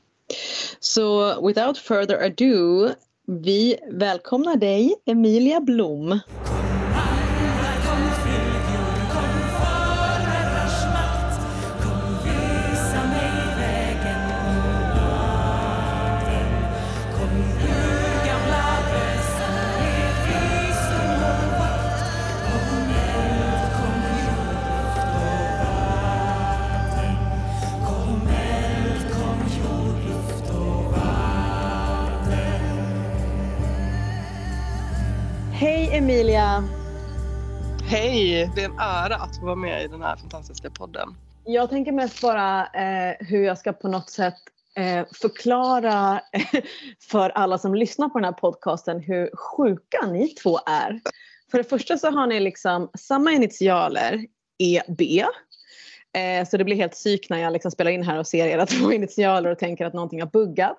Så 0.80 1.36
without 1.48 1.78
further 1.78 2.26
ado, 2.26 2.90
vi 3.28 3.78
välkomnar 3.92 4.56
dig 4.56 4.96
Emilia 5.06 5.62
Blom. 5.62 6.20
Emilia! 35.94 36.64
Hej! 37.84 38.52
Det 38.56 38.62
är 38.62 38.66
en 38.66 38.80
ära 38.80 39.16
att 39.16 39.40
få 39.40 39.46
vara 39.46 39.56
med 39.56 39.84
i 39.84 39.88
den 39.88 40.02
här 40.02 40.16
fantastiska 40.16 40.70
podden. 40.70 41.16
Jag 41.46 41.70
tänker 41.70 41.92
mest 41.92 42.22
bara 42.22 42.66
eh, 42.66 43.16
hur 43.20 43.44
jag 43.44 43.58
ska 43.58 43.74
på 43.74 43.88
något 43.88 44.10
sätt 44.10 44.36
eh, 44.76 45.06
förklara 45.22 46.22
för 47.12 47.30
alla 47.30 47.58
som 47.58 47.76
lyssnar 47.76 48.10
på 48.10 48.20
den 48.20 48.26
här 48.26 48.32
podcasten 48.32 49.00
hur 49.00 49.30
sjuka 49.36 50.06
ni 50.08 50.28
två 50.28 50.60
är. 50.66 51.00
För 51.52 51.58
det 51.58 51.64
första 51.64 51.98
så 51.98 52.12
har 52.12 52.28
ni 52.28 52.40
liksom 52.40 52.90
samma 53.00 53.32
initialer, 53.32 54.26
EB. 54.58 55.02
Eh, 56.18 56.48
så 56.48 56.58
det 56.58 56.64
blir 56.64 56.76
helt 56.76 56.94
psyk 56.94 57.30
när 57.30 57.38
jag 57.38 57.54
liksom 57.54 57.72
spelar 57.72 57.92
in 57.92 58.04
här 58.04 58.20
och 58.20 58.28
ser 58.28 58.48
era 58.48 58.66
två 58.80 58.92
initialer 58.92 59.52
och 59.52 59.60
tänker 59.60 59.86
att 59.86 59.94
någonting 59.94 60.22
har 60.22 60.30
buggat. 60.30 60.78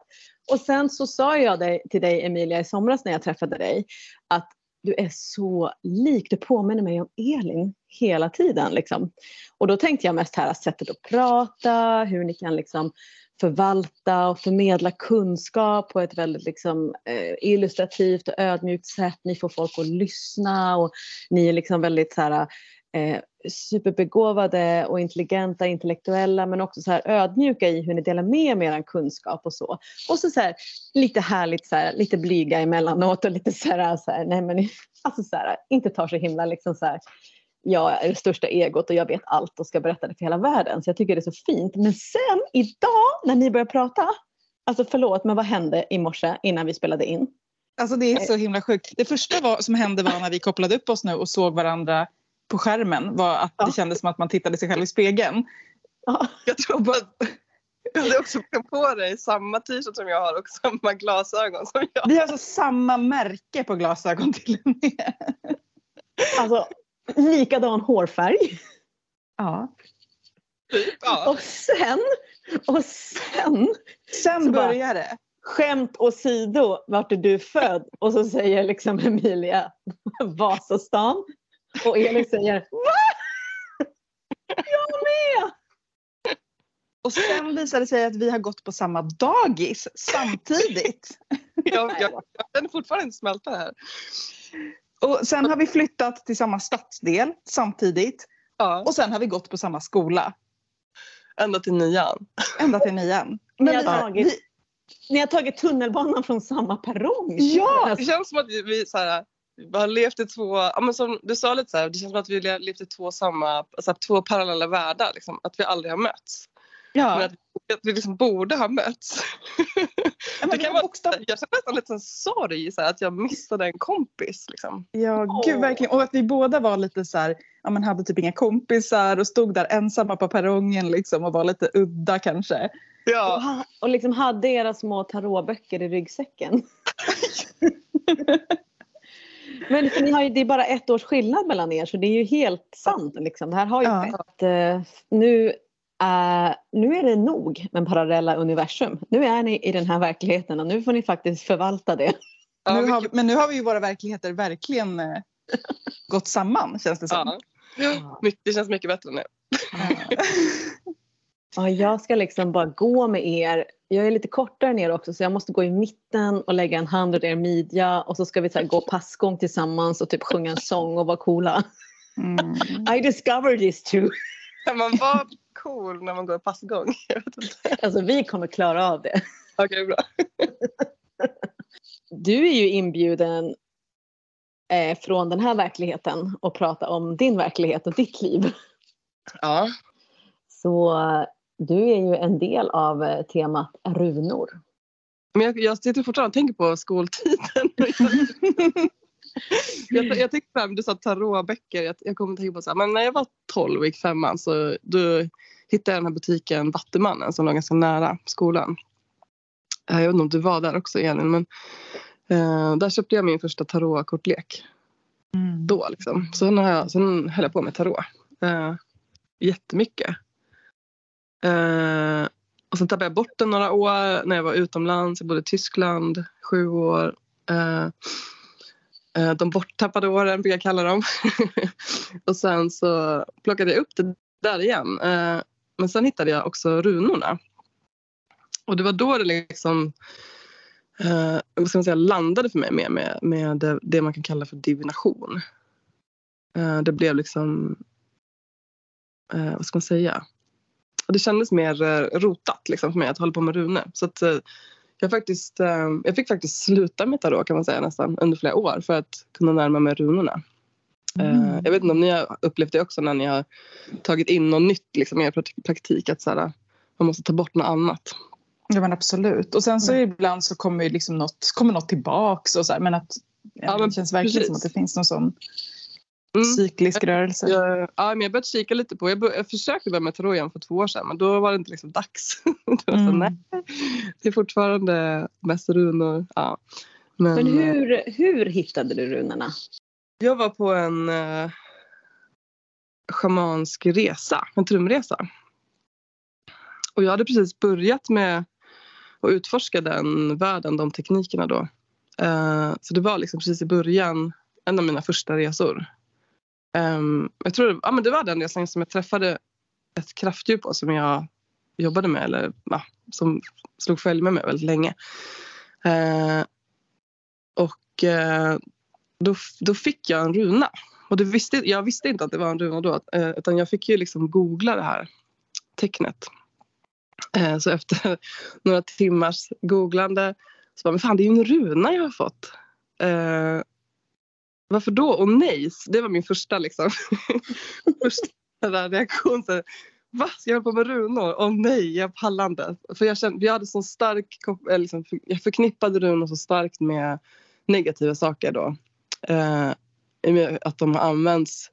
Och 0.52 0.60
sen 0.60 0.90
så 0.90 1.06
sa 1.06 1.38
jag 1.38 1.80
till 1.90 2.00
dig 2.00 2.22
Emilia 2.22 2.60
i 2.60 2.64
somras 2.64 3.04
när 3.04 3.12
jag 3.12 3.22
träffade 3.22 3.58
dig 3.58 3.86
att 4.28 4.48
du 4.84 4.94
är 4.98 5.08
så 5.12 5.72
lik, 5.82 6.30
du 6.30 6.36
påminner 6.36 6.82
mig 6.82 7.00
om 7.00 7.08
Elin 7.16 7.74
hela 8.00 8.30
tiden. 8.30 8.72
Liksom. 8.72 9.10
Och 9.58 9.66
då 9.66 9.76
tänkte 9.76 10.06
jag 10.06 10.14
mest 10.14 10.36
här 10.36 10.54
sättet 10.54 10.90
att 10.90 11.02
prata, 11.02 12.04
hur 12.04 12.24
ni 12.24 12.34
kan 12.34 12.56
liksom 12.56 12.92
förvalta 13.40 14.28
och 14.28 14.38
förmedla 14.38 14.90
kunskap 14.90 15.92
på 15.92 16.00
ett 16.00 16.18
väldigt 16.18 16.44
liksom, 16.44 16.94
eh, 17.08 17.50
illustrativt 17.50 18.28
och 18.28 18.34
ödmjukt 18.38 18.86
sätt. 18.86 19.18
Ni 19.24 19.36
får 19.36 19.48
folk 19.48 19.78
att 19.78 19.86
lyssna 19.86 20.76
och 20.76 20.90
ni 21.30 21.46
är 21.46 21.52
liksom 21.52 21.80
väldigt 21.80 22.12
så 22.12 22.20
här, 22.20 22.46
eh, 22.96 23.18
superbegåvade 23.48 24.86
och 24.86 25.00
intelligenta, 25.00 25.66
intellektuella 25.66 26.46
men 26.46 26.60
också 26.60 26.80
så 26.80 26.90
här 26.90 27.02
ödmjuka 27.04 27.68
i 27.68 27.82
hur 27.82 27.94
ni 27.94 28.02
delar 28.02 28.22
med 28.22 28.62
er 28.62 28.72
av 28.72 28.82
kunskap 28.82 29.40
och 29.44 29.54
så. 29.54 29.78
Och 30.08 30.18
så, 30.18 30.30
så 30.30 30.40
här, 30.40 30.54
lite 30.94 31.20
härligt, 31.20 31.66
så 31.66 31.76
här, 31.76 31.92
lite 31.92 32.16
blyga 32.16 32.60
emellanåt 32.60 33.24
och 33.24 33.30
lite 33.30 33.52
så 33.52 33.68
här, 33.68 33.96
så 33.96 34.10
här 34.10 34.24
nej 34.24 34.42
men 34.42 34.68
alltså 35.02 35.22
så 35.22 35.36
här, 35.36 35.56
inte 35.70 35.90
tar 35.90 36.08
så 36.08 36.16
himla 36.16 36.46
liksom 36.46 36.74
så 36.74 36.86
här, 36.86 36.98
jag 37.64 38.04
är 38.04 38.08
det 38.08 38.14
största 38.14 38.46
egot 38.46 38.90
och 38.90 38.96
jag 38.96 39.06
vet 39.06 39.20
allt 39.24 39.60
och 39.60 39.66
ska 39.66 39.80
berätta 39.80 40.08
det 40.08 40.14
för 40.14 40.24
hela 40.24 40.38
världen. 40.38 40.82
Så 40.82 40.90
jag 40.90 40.96
tycker 40.96 41.14
det 41.14 41.20
är 41.20 41.32
så 41.32 41.44
fint. 41.46 41.76
Men 41.76 41.92
sen 41.92 42.40
idag 42.52 43.20
när 43.24 43.34
ni 43.34 43.50
börjar 43.50 43.64
prata, 43.64 44.08
alltså 44.66 44.84
förlåt 44.84 45.24
men 45.24 45.36
vad 45.36 45.44
hände 45.44 45.86
i 45.90 45.98
morse 45.98 46.36
innan 46.42 46.66
vi 46.66 46.74
spelade 46.74 47.04
in? 47.04 47.26
Alltså 47.80 47.96
det 47.96 48.12
är 48.12 48.20
så 48.20 48.36
himla 48.36 48.62
sjukt. 48.62 48.92
Det 48.96 49.04
första 49.04 49.40
var, 49.40 49.60
som 49.60 49.74
hände 49.74 50.02
var 50.02 50.20
när 50.20 50.30
vi 50.30 50.40
kopplade 50.40 50.76
upp 50.76 50.88
oss 50.88 51.04
nu 51.04 51.14
och 51.14 51.28
såg 51.28 51.54
varandra 51.54 52.06
på 52.48 52.58
skärmen 52.58 53.16
var 53.16 53.36
att 53.36 53.54
ja. 53.56 53.66
det 53.66 53.72
kändes 53.72 54.00
som 54.00 54.08
att 54.08 54.18
man 54.18 54.28
tittade 54.28 54.56
sig 54.56 54.68
själv 54.68 54.82
i 54.82 54.86
spegeln. 54.86 55.44
Ja. 56.06 56.26
Jag 56.46 56.58
tror 56.58 56.90
att 56.90 57.16
du 57.94 58.00
hade 58.00 58.18
också 58.18 58.40
på 58.70 58.94
dig 58.94 59.18
samma 59.18 59.60
t-shirt 59.60 59.96
som 59.96 60.08
jag 60.08 60.20
har 60.20 60.38
och 60.38 60.48
samma 60.48 60.92
glasögon 60.92 61.66
som 61.66 61.86
jag 61.92 62.08
Vi 62.08 62.14
har 62.14 62.22
alltså 62.22 62.38
samma 62.38 62.96
märke 62.96 63.64
på 63.64 63.74
glasögon 63.74 64.32
till 64.32 64.58
och 64.64 64.76
med. 64.82 65.14
Alltså 66.40 66.68
likadan 67.16 67.80
hårfärg. 67.80 68.58
Ja. 69.36 69.74
Ja. 71.00 71.30
Och 71.30 71.40
sen, 71.40 72.00
och 72.66 72.84
sen. 72.84 73.74
Sen 74.22 74.52
börjar 74.52 74.94
det. 74.94 75.16
Skämt 75.42 75.96
åsido, 75.98 76.84
vart 76.86 77.12
är 77.12 77.16
du 77.16 77.38
född? 77.38 77.88
Och 77.98 78.12
så 78.12 78.24
säger 78.24 78.64
liksom 78.64 78.98
Emilia 78.98 79.72
Vasastan. 80.24 81.24
Och 81.84 81.98
Elin 81.98 82.24
säger 82.24 82.66
Va? 82.70 82.94
Jag 84.48 84.90
med! 84.90 85.52
Och 87.04 87.12
sen 87.12 87.56
visar 87.56 87.80
det 87.80 87.86
sig 87.86 88.04
att 88.04 88.16
vi 88.16 88.30
har 88.30 88.38
gått 88.38 88.64
på 88.64 88.72
samma 88.72 89.02
dagis 89.02 89.88
samtidigt. 89.94 91.18
jag, 91.64 91.90
jag, 92.00 92.12
jag 92.12 92.46
kan 92.52 92.68
fortfarande 92.70 93.04
inte 93.04 93.16
smälta 93.16 93.50
det 93.50 93.56
här. 93.56 93.72
Och 95.04 95.26
sen 95.26 95.44
har 95.44 95.56
vi 95.56 95.66
flyttat 95.66 96.26
till 96.26 96.36
samma 96.36 96.60
stadsdel 96.60 97.32
samtidigt. 97.48 98.26
Ja. 98.56 98.82
Och 98.86 98.94
sen 98.94 99.12
har 99.12 99.18
vi 99.18 99.26
gått 99.26 99.50
på 99.50 99.58
samma 99.58 99.80
skola. 99.80 100.32
Ända 101.40 101.60
till 101.60 101.72
nian. 101.72 102.26
Ända 102.58 102.78
till 102.78 102.94
nian. 102.94 103.38
Men 103.58 103.66
ni, 103.66 103.74
har 103.74 104.00
tagit, 104.00 104.26
vi... 104.26 104.38
ni 105.10 105.20
har 105.20 105.26
tagit 105.26 105.56
tunnelbanan 105.56 106.22
från 106.22 106.40
samma 106.40 106.76
perrong. 106.76 107.36
Ja! 107.38 107.94
Det 107.96 108.04
känns 108.04 108.28
som 108.28 108.38
att 108.38 108.46
vi 108.48 108.86
så 108.86 108.98
här, 108.98 109.24
vi 109.56 109.78
har 109.78 109.86
levt 109.86 110.20
i 110.20 110.26
två, 110.26 110.56
ja, 110.56 110.80
men 110.82 110.94
som 110.94 111.18
du 111.22 111.36
sa 111.36 111.54
lite 111.54 111.70
så 111.70 111.76
här, 111.76 111.88
det 111.88 111.98
känns 111.98 112.12
som 112.12 112.20
att 112.20 112.28
vi 112.28 112.50
har 112.50 112.58
levt 112.58 112.80
i 112.80 112.86
två 112.86 113.10
samma, 113.10 113.58
alltså, 113.58 113.94
två 114.06 114.22
parallella 114.22 114.66
världar. 114.66 115.10
Liksom, 115.14 115.40
att 115.42 115.60
vi 115.60 115.64
aldrig 115.64 115.92
har 115.92 115.98
mötts. 115.98 116.44
Ja. 116.96 117.16
Men 117.16 117.24
att, 117.24 117.32
att 117.74 117.80
vi 117.82 117.92
liksom 117.92 118.16
borde 118.16 118.56
ha 118.56 118.68
mötts. 118.68 119.22
Ja, 120.40 120.46
det 120.50 120.58
kan 120.58 120.72
vara, 120.72 120.82
bokstav... 120.82 121.12
Jag 121.26 121.38
känner 121.38 121.56
nästan 121.56 121.74
lite 121.74 121.92
en 121.92 122.00
sorg 122.00 122.72
så 122.72 122.80
här, 122.80 122.90
att 122.90 123.00
jag 123.00 123.12
missade 123.12 123.66
en 123.66 123.78
kompis. 123.78 124.46
Liksom. 124.50 124.86
Ja, 124.90 125.24
oh. 125.24 125.42
gud 125.46 125.60
verkligen. 125.60 125.92
Och 125.92 126.02
att 126.02 126.10
vi 126.12 126.22
båda 126.22 126.60
var 126.60 126.76
lite 126.76 127.04
så 127.04 127.18
här, 127.18 127.36
ja, 127.62 127.70
men 127.70 127.84
hade 127.84 128.04
typ 128.04 128.18
inga 128.18 128.32
kompisar 128.32 129.16
och 129.16 129.26
stod 129.26 129.54
där 129.54 129.66
ensamma 129.70 130.16
på 130.16 130.28
perrongen 130.28 130.90
liksom, 130.90 131.24
och 131.24 131.32
var 131.32 131.44
lite 131.44 131.70
udda 131.74 132.18
kanske. 132.18 132.70
Ja. 133.04 133.36
Och, 133.36 133.82
och 133.82 133.88
liksom 133.88 134.12
hade 134.12 134.48
era 134.48 134.74
små 134.74 135.04
tarotböcker 135.04 135.82
i 135.82 135.88
ryggsäcken. 135.88 136.62
Men 139.68 139.90
ni 140.00 140.10
har 140.10 140.22
ju, 140.22 140.28
det 140.28 140.40
är 140.40 140.44
bara 140.44 140.64
ett 140.64 140.90
års 140.90 141.04
skillnad 141.04 141.46
mellan 141.46 141.72
er 141.72 141.86
så 141.86 141.96
det 141.96 142.06
är 142.06 142.12
ju 142.12 142.24
helt 142.24 142.68
sant. 142.76 143.14
Liksom. 143.14 143.50
Det 143.50 143.56
här 143.56 143.66
har 143.66 143.82
ju 143.82 143.88
ja. 143.88 144.02
skett. 144.02 144.42
Uh, 144.42 144.82
nu, 145.08 145.52
uh, 146.02 146.54
nu 146.72 146.96
är 146.96 147.02
det 147.02 147.16
nog 147.16 147.66
med 147.72 147.86
parallella 147.86 148.36
universum. 148.36 148.98
Nu 149.08 149.24
är 149.24 149.42
ni 149.42 149.58
i 149.62 149.72
den 149.72 149.86
här 149.86 149.98
verkligheten 149.98 150.60
och 150.60 150.66
nu 150.66 150.82
får 150.82 150.92
ni 150.92 151.02
faktiskt 151.02 151.42
förvalta 151.42 151.96
det. 151.96 152.12
Ja, 152.64 152.80
nu 152.80 152.90
har, 152.90 153.06
men 153.12 153.26
nu 153.26 153.34
har 153.34 153.48
vi 153.48 153.54
ju 153.54 153.62
våra 153.62 153.80
verkligheter 153.80 154.32
verkligen 154.32 155.00
uh, 155.00 155.18
gått 156.08 156.28
samman 156.28 156.78
känns 156.78 157.00
det 157.00 157.08
som. 157.08 157.38
Ja. 157.76 158.20
Det 158.44 158.52
känns 158.52 158.68
mycket 158.68 158.88
bättre 158.88 159.10
nu. 159.10 159.22
Ja, 161.56 161.68
jag 161.68 162.00
ska 162.00 162.14
liksom 162.14 162.52
bara 162.52 162.66
gå 162.66 163.08
med 163.08 163.26
er. 163.26 163.64
Jag 163.88 164.06
är 164.06 164.10
lite 164.10 164.28
kortare 164.28 164.70
än 164.70 164.78
er 164.78 164.90
också 164.90 165.12
så 165.12 165.22
jag 165.22 165.32
måste 165.32 165.52
gå 165.52 165.64
i 165.64 165.70
mitten 165.70 166.42
och 166.42 166.54
lägga 166.54 166.78
en 166.78 166.86
hand 166.86 167.14
runt 167.14 167.24
er 167.24 167.36
midja 167.36 168.02
och 168.02 168.16
så 168.16 168.26
ska 168.26 168.40
vi 168.40 168.50
så 168.50 168.62
gå 168.62 168.80
passgång 168.80 169.38
tillsammans 169.38 170.00
och 170.00 170.10
typ 170.10 170.22
sjunga 170.22 170.50
en 170.50 170.56
sång 170.56 170.98
och 170.98 171.06
vara 171.06 171.16
coola. 171.16 171.62
Mm. 172.16 172.54
I 172.96 173.00
discovered 173.00 173.58
this 173.58 173.82
too. 173.82 174.08
Kan 174.64 174.78
man 174.78 174.96
vara 174.96 175.26
cool 175.62 176.04
när 176.04 176.14
man 176.14 176.26
går 176.26 176.38
passgång? 176.38 176.94
Alltså 177.82 178.00
vi 178.00 178.24
kommer 178.24 178.46
klara 178.46 178.90
av 178.90 179.02
det. 179.02 179.22
Okej, 179.56 179.64
okay, 179.64 179.86
bra. 179.86 179.96
Du 182.10 182.48
är 182.48 182.52
ju 182.52 182.68
inbjuden 182.68 183.54
eh, 184.72 184.98
från 184.98 185.28
den 185.28 185.40
här 185.40 185.54
verkligheten 185.54 186.36
och 186.40 186.54
prata 186.54 186.88
om 186.88 187.16
din 187.16 187.36
verklighet 187.36 187.86
och 187.86 187.94
ditt 187.94 188.22
liv. 188.22 188.52
Ja. 189.42 189.68
Så 190.48 190.94
du 191.58 191.90
är 191.90 191.96
ju 191.96 192.16
en 192.16 192.38
del 192.38 192.70
av 192.70 193.02
eh, 193.02 193.22
temat 193.22 193.70
runor. 193.88 194.60
Men 195.34 195.46
jag, 195.46 195.58
jag 195.58 195.78
sitter 195.78 196.02
fortfarande 196.02 196.28
och 196.28 196.34
tänker 196.34 196.54
på 196.54 196.76
skoltiden. 196.76 197.70
jag, 199.88 200.06
jag 200.06 200.30
tänkte 200.30 200.50
fram, 200.52 200.74
du 200.74 200.82
sa 200.82 200.94
tarotböcker. 200.94 201.82
Jag, 201.82 201.96
jag 202.00 202.16
kommer 202.16 202.32
att 202.32 202.38
tänka 202.38 202.52
på 202.52 202.62
så 202.62 202.70
här, 202.70 202.74
men 202.74 202.92
när 202.92 203.00
jag 203.00 203.12
var 203.12 203.26
12 203.52 203.78
och 203.78 203.86
gick 203.86 203.96
femman 203.96 204.38
så 204.38 204.76
då 204.82 204.98
hittade 205.68 205.96
jag 205.96 206.02
den 206.02 206.06
här 206.06 206.14
butiken 206.14 206.70
Vattumannen 206.70 207.32
som 207.32 207.46
låg 207.46 207.54
ganska 207.54 207.74
nära 207.74 208.18
skolan. 208.24 208.76
Jag 209.86 209.96
vet 209.96 210.10
inte 210.10 210.22
om 210.22 210.28
du 210.28 210.38
var 210.38 210.60
där 210.60 210.76
också 210.76 210.98
Elin 210.98 211.30
men 211.30 211.46
eh, 212.28 212.76
där 212.76 212.90
köpte 212.90 213.14
jag 213.14 213.24
min 213.24 213.40
första 213.40 213.64
tarotkortlek. 213.64 214.64
Mm. 215.34 215.66
Då 215.66 215.88
liksom. 215.90 216.32
Sen, 216.34 216.58
har 216.58 216.70
jag, 216.70 216.90
sen 216.90 217.28
höll 217.28 217.42
jag 217.42 217.52
på 217.52 217.62
med 217.62 217.74
tarot. 217.74 218.04
Eh, 218.40 218.74
jättemycket. 219.40 220.16
Eh, 221.44 222.28
och 222.68 222.78
sen 222.78 222.88
tappade 222.88 223.04
jag 223.04 223.14
bort 223.14 223.38
den 223.38 223.50
några 223.50 223.72
år 223.72 224.26
när 224.26 224.36
jag 224.36 224.42
var 224.42 224.54
utomlands. 224.54 225.20
Jag 225.20 225.28
bodde 225.28 225.40
i 225.40 225.44
Tyskland 225.44 226.24
sju 226.50 226.68
år. 226.68 227.16
Eh, 227.50 227.82
eh, 227.82 227.88
Eh, 229.16 229.30
de 229.34 229.50
borttappade 229.50 230.08
åren 230.08 230.42
brukar 230.42 230.54
jag 230.54 230.62
kalla 230.62 230.82
dem. 230.82 231.02
och 232.24 232.36
sen 232.36 232.70
så 232.70 233.24
plockade 233.42 233.72
jag 233.72 233.80
upp 233.80 233.96
det 233.96 234.14
där 234.42 234.60
igen. 234.60 235.00
Eh, 235.00 235.42
men 235.78 235.88
sen 235.88 236.04
hittade 236.04 236.30
jag 236.30 236.46
också 236.46 236.82
runorna. 236.82 237.38
Och 238.64 238.76
det 238.76 238.82
var 238.82 238.92
då 238.92 239.18
det 239.18 239.24
liksom 239.24 239.92
eh, 240.98 241.38
vad 241.54 241.68
ska 241.68 241.78
man 241.78 241.84
säga, 241.84 241.94
landade 241.94 242.50
för 242.50 242.58
mig 242.58 242.72
mer 242.72 242.88
med, 242.88 243.18
med 243.22 243.78
det, 243.82 244.02
man 244.02 244.12
kan 244.12 244.22
kalla 244.22 244.46
för 244.46 244.56
divination. 244.56 245.40
Det 246.82 246.92
blev 246.92 247.16
liksom, 247.16 247.76
vad 249.32 249.66
ska 249.66 249.76
man 249.76 249.82
säga, 249.82 250.26
det 251.08 251.18
kändes 251.18 251.52
mer 251.52 251.74
rotat 252.18 252.68
liksom, 252.68 252.92
för 252.92 252.98
mig 252.98 253.08
att 253.08 253.18
hålla 253.18 253.32
på 253.32 253.40
med 253.40 253.54
runor. 253.54 253.82
Så 253.92 254.04
att, 254.04 254.22
jag, 255.04 255.10
faktiskt, 255.10 255.60
eh, 255.60 255.88
jag 256.04 256.16
fick 256.16 256.28
faktiskt 256.28 256.62
sluta 256.62 257.06
med 257.06 257.20
tarot 257.20 257.46
kan 257.46 257.56
man 257.56 257.64
säga 257.64 257.80
nästan 257.80 258.18
under 258.18 258.36
flera 258.36 258.54
år 258.54 258.80
för 258.80 258.92
att 258.94 259.26
kunna 259.38 259.52
närma 259.52 259.78
mig 259.80 259.94
runorna. 259.94 260.42
Mm. 261.18 261.60
Jag 261.64 261.70
vet 261.70 261.82
inte 261.82 261.92
om 261.92 262.00
ni 262.00 262.10
har 262.10 262.36
upplevt 262.42 262.72
det 262.72 262.80
också 262.80 263.00
när 263.00 263.14
ni 263.14 263.26
har 263.26 263.44
tagit 264.02 264.30
in 264.30 264.50
något 264.50 264.62
nytt 264.62 264.96
liksom, 264.96 265.20
i 265.20 265.24
er 265.24 265.42
praktik. 265.64 266.08
Att 266.08 266.22
så 266.22 266.30
här, 266.30 266.52
man 266.98 267.06
måste 267.06 267.22
ta 267.22 267.32
bort 267.32 267.54
något 267.54 267.66
annat. 267.66 268.02
Ja 268.68 268.80
men 268.80 268.92
absolut. 268.92 269.54
Och 269.54 269.64
sen 269.64 269.80
så 269.80 269.92
mm. 269.92 270.10
ibland 270.10 270.44
så 270.44 270.54
kommer, 270.56 270.90
liksom 270.90 271.18
något, 271.18 271.52
kommer 271.54 271.72
något 271.72 271.88
tillbaks. 271.88 272.56
Och 272.56 272.66
så 272.66 272.72
här, 272.72 272.80
men 272.80 272.94
att 272.94 273.12
Ja, 273.54 273.78
men 273.78 273.88
det 273.88 273.94
känns 273.94 274.12
verkligen 274.12 274.34
precis. 274.34 274.46
som 274.46 274.56
att 274.56 274.62
det 274.62 274.68
finns 274.68 274.96
någon 274.96 275.04
sån 275.04 275.32
Mm. 276.34 276.44
cyklisk 276.44 277.04
rörelse. 277.04 277.48
Jag, 277.48 277.90
ja, 277.96 278.08
men 278.08 278.20
jag 278.20 278.32
började 278.32 278.46
kika 278.46 278.74
lite 278.74 278.96
på, 278.96 279.10
jag, 279.10 279.18
bör, 279.18 279.32
jag 279.32 279.50
försökte 279.50 279.90
börja 279.90 280.00
med 280.00 280.14
tarot 280.14 280.34
igen 280.34 280.50
för 280.50 280.58
två 280.58 280.74
år 280.74 280.86
sedan 280.86 281.08
men 281.08 281.18
då 281.18 281.40
var 281.40 281.50
det 281.52 281.56
inte 281.56 281.70
liksom 281.70 281.92
dags. 281.92 282.42
det, 282.44 282.86
var 282.86 282.98
så, 282.98 283.02
Mm. 283.02 283.18
nej, 283.18 283.36
det 284.22 284.28
är 284.28 284.32
fortfarande 284.32 285.28
mest 285.40 285.68
runor. 285.68 286.26
Ja. 286.34 286.58
Men, 287.16 287.34
Men 287.34 287.58
eh, 287.58 287.64
hur, 287.64 288.02
hur 288.06 288.46
hittade 288.46 288.94
du 288.94 289.06
runorna? 289.06 289.52
Jag 290.18 290.36
var 290.36 290.48
på 290.48 290.72
en 290.74 291.08
eh, 291.08 291.50
schamansk 293.12 293.86
resa, 293.86 294.48
en 294.54 294.64
trumresa. 294.64 295.16
Och 296.94 297.04
jag 297.04 297.10
hade 297.10 297.24
precis 297.24 297.58
börjat 297.60 298.08
med 298.08 298.44
att 299.20 299.30
utforska 299.30 299.80
den 299.80 300.36
världen, 300.36 300.76
de 300.76 300.90
teknikerna 300.90 301.46
då. 301.46 301.68
Eh, 302.18 302.72
så 302.80 302.94
det 302.94 303.00
var 303.00 303.18
liksom 303.18 303.40
precis 303.40 303.62
i 303.62 303.66
början, 303.66 304.32
en 304.64 304.78
av 304.78 304.84
mina 304.84 305.02
första 305.02 305.36
resor. 305.36 305.84
Um, 306.78 307.32
jag 307.44 307.54
tror 307.54 307.68
det, 307.68 307.78
ja, 307.82 307.90
men 307.90 308.04
det 308.04 308.10
var 308.10 308.24
den 308.24 308.40
resan 308.40 308.66
som 308.66 308.80
jag 308.80 308.88
träffade 308.88 309.38
ett 309.98 310.14
kraftdjur 310.14 310.56
på 310.56 310.74
som 310.74 310.90
jag 310.90 311.26
jobbade 311.76 312.08
med 312.08 312.24
eller 312.24 312.52
ja, 312.64 312.82
som 313.12 313.40
slog 313.78 314.00
följe 314.00 314.22
med 314.22 314.32
mig 314.32 314.44
väldigt 314.44 314.66
länge. 314.66 314.94
Uh, 315.86 316.44
och 317.54 318.04
uh, 318.04 318.58
då, 319.18 319.34
då 319.60 319.74
fick 319.74 320.10
jag 320.10 320.24
en 320.24 320.34
runa. 320.34 320.70
Och 321.08 321.16
det 321.16 321.24
visste, 321.24 321.56
jag 321.64 321.82
visste 321.82 322.08
inte 322.08 322.24
att 322.24 322.30
det 322.30 322.38
var 322.38 322.50
en 322.50 322.58
runa 322.58 322.80
då. 322.80 322.94
uh, 323.16 323.30
Utan 323.36 323.58
jag 323.58 323.68
fick 323.68 323.88
ju 323.88 323.96
liksom 323.96 324.30
googla 324.30 324.76
det 324.76 324.82
här 324.82 325.08
tecknet. 325.74 326.26
Ehm, 327.36 327.60
så 327.60 327.70
efter 327.70 328.18
några 328.62 328.82
timmars 328.82 329.48
googlande 329.62 330.34
så 330.74 330.88
bara, 330.88 330.92
men 330.92 330.98
fan 330.98 331.16
det 331.16 331.22
är 331.22 331.24
ju 331.24 331.38
en 331.38 331.44
runa 331.44 331.92
jag 331.92 332.02
har 332.02 332.10
fått. 332.10 332.52
Varför 334.68 334.90
då? 334.90 335.08
Och 335.08 335.28
nej, 335.28 335.70
det 335.86 336.00
var 336.00 336.08
min 336.08 336.22
första 336.22 336.58
liksom. 336.58 336.90
första 338.02 338.88
reaktion. 338.88 339.42
Så, 339.42 339.62
Va? 340.18 340.28
Ska 340.38 340.50
jag 340.50 340.60
hålla 340.60 340.72
på 340.72 340.72
med 340.72 340.86
runor? 340.86 341.34
Åh 341.38 341.52
nej, 341.54 341.96
jag 341.96 342.14
pallar 342.14 342.46
inte. 342.46 342.76
För 342.94 343.04
jag, 343.04 343.18
kände, 343.18 343.46
jag 343.46 343.52
hade 343.52 343.66
sån 343.66 343.82
stark, 343.82 344.26
eh, 344.70 344.78
liksom, 344.78 345.04
jag 345.24 345.42
förknippade 345.42 345.98
runor 345.98 346.26
så 346.26 346.36
starkt 346.36 346.80
med 346.80 347.18
negativa 347.66 348.14
saker 348.14 348.52
då. 348.52 348.76
Eh, 349.28 349.72
att 350.60 350.78
de 350.78 350.94
har 350.94 351.02
använts, 351.10 351.70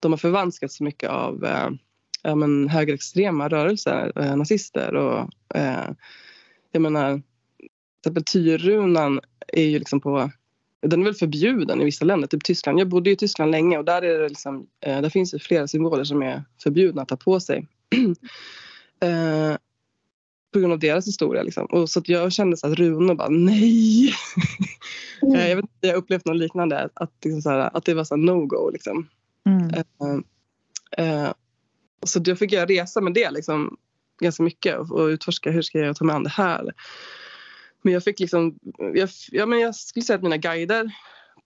de 0.00 0.12
har 0.12 0.16
förvanskats 0.16 0.76
så 0.76 0.84
mycket 0.84 1.10
av 1.10 1.44
eh, 1.44 1.70
ja, 2.22 2.34
men 2.34 2.68
högerextrema 2.68 3.48
rörelser, 3.48 4.12
eh, 4.16 4.36
nazister 4.36 4.94
och 4.96 5.30
eh, 5.54 5.90
jag 6.72 6.82
menar 6.82 7.22
till 8.02 8.16
exempel 8.18 9.20
är 9.48 9.64
ju 9.64 9.78
liksom 9.78 10.00
på 10.00 10.30
den 10.80 11.00
är 11.00 11.04
väl 11.04 11.14
förbjuden 11.14 11.80
i 11.80 11.84
vissa 11.84 12.04
länder, 12.04 12.28
typ 12.28 12.44
Tyskland. 12.44 12.80
Jag 12.80 12.88
bodde 12.88 13.10
i 13.10 13.16
Tyskland 13.16 13.50
länge 13.50 13.78
och 13.78 13.84
där, 13.84 14.02
är 14.02 14.18
det 14.18 14.28
liksom, 14.28 14.66
eh, 14.80 15.00
där 15.00 15.10
finns 15.10 15.30
det 15.30 15.38
flera 15.38 15.68
symboler 15.68 16.04
som 16.04 16.22
är 16.22 16.44
förbjudna 16.62 17.02
att 17.02 17.08
ta 17.08 17.16
på 17.16 17.40
sig. 17.40 17.66
eh, 19.00 19.56
på 20.52 20.58
grund 20.58 20.72
av 20.72 20.78
deras 20.78 21.06
historia. 21.06 21.42
Liksom. 21.42 21.64
Och 21.64 21.90
så 21.90 22.02
jag 22.04 22.32
kände 22.32 22.56
så 22.56 22.66
att 22.66 22.78
runor 22.78 23.14
bara 23.14 23.28
nej. 23.28 24.14
Eh, 25.34 25.48
jag, 25.48 25.56
vet, 25.56 25.64
jag 25.80 25.96
upplevt 25.96 26.24
något 26.24 26.36
liknande, 26.36 26.88
att, 26.94 27.12
liksom 27.24 27.42
så 27.42 27.50
här, 27.50 27.76
att 27.76 27.84
det 27.84 27.94
var 27.94 28.04
så 28.04 28.16
no-go. 28.16 28.70
Liksom. 28.70 29.08
Mm. 29.46 29.74
Eh, 29.74 31.24
eh, 31.24 31.32
så 32.06 32.20
jag 32.24 32.38
fick 32.38 32.52
göra 32.52 32.66
resa 32.66 33.00
med 33.00 33.14
det 33.14 33.30
liksom, 33.30 33.76
ganska 34.20 34.42
mycket 34.42 34.78
och, 34.78 34.90
och 34.90 35.06
utforska 35.06 35.50
hur 35.50 35.62
ska 35.62 35.78
jag 35.78 35.96
ta 35.96 36.04
mig 36.04 36.16
an 36.16 36.22
det 36.22 36.30
här. 36.30 36.72
Men 37.82 37.92
jag 37.92 38.04
fick 38.04 38.20
liksom, 38.20 38.58
jag, 38.94 39.08
ja, 39.30 39.46
men 39.46 39.60
jag 39.60 39.74
skulle 39.74 40.04
säga 40.04 40.16
att 40.16 40.22
mina 40.22 40.36
guider 40.36 40.92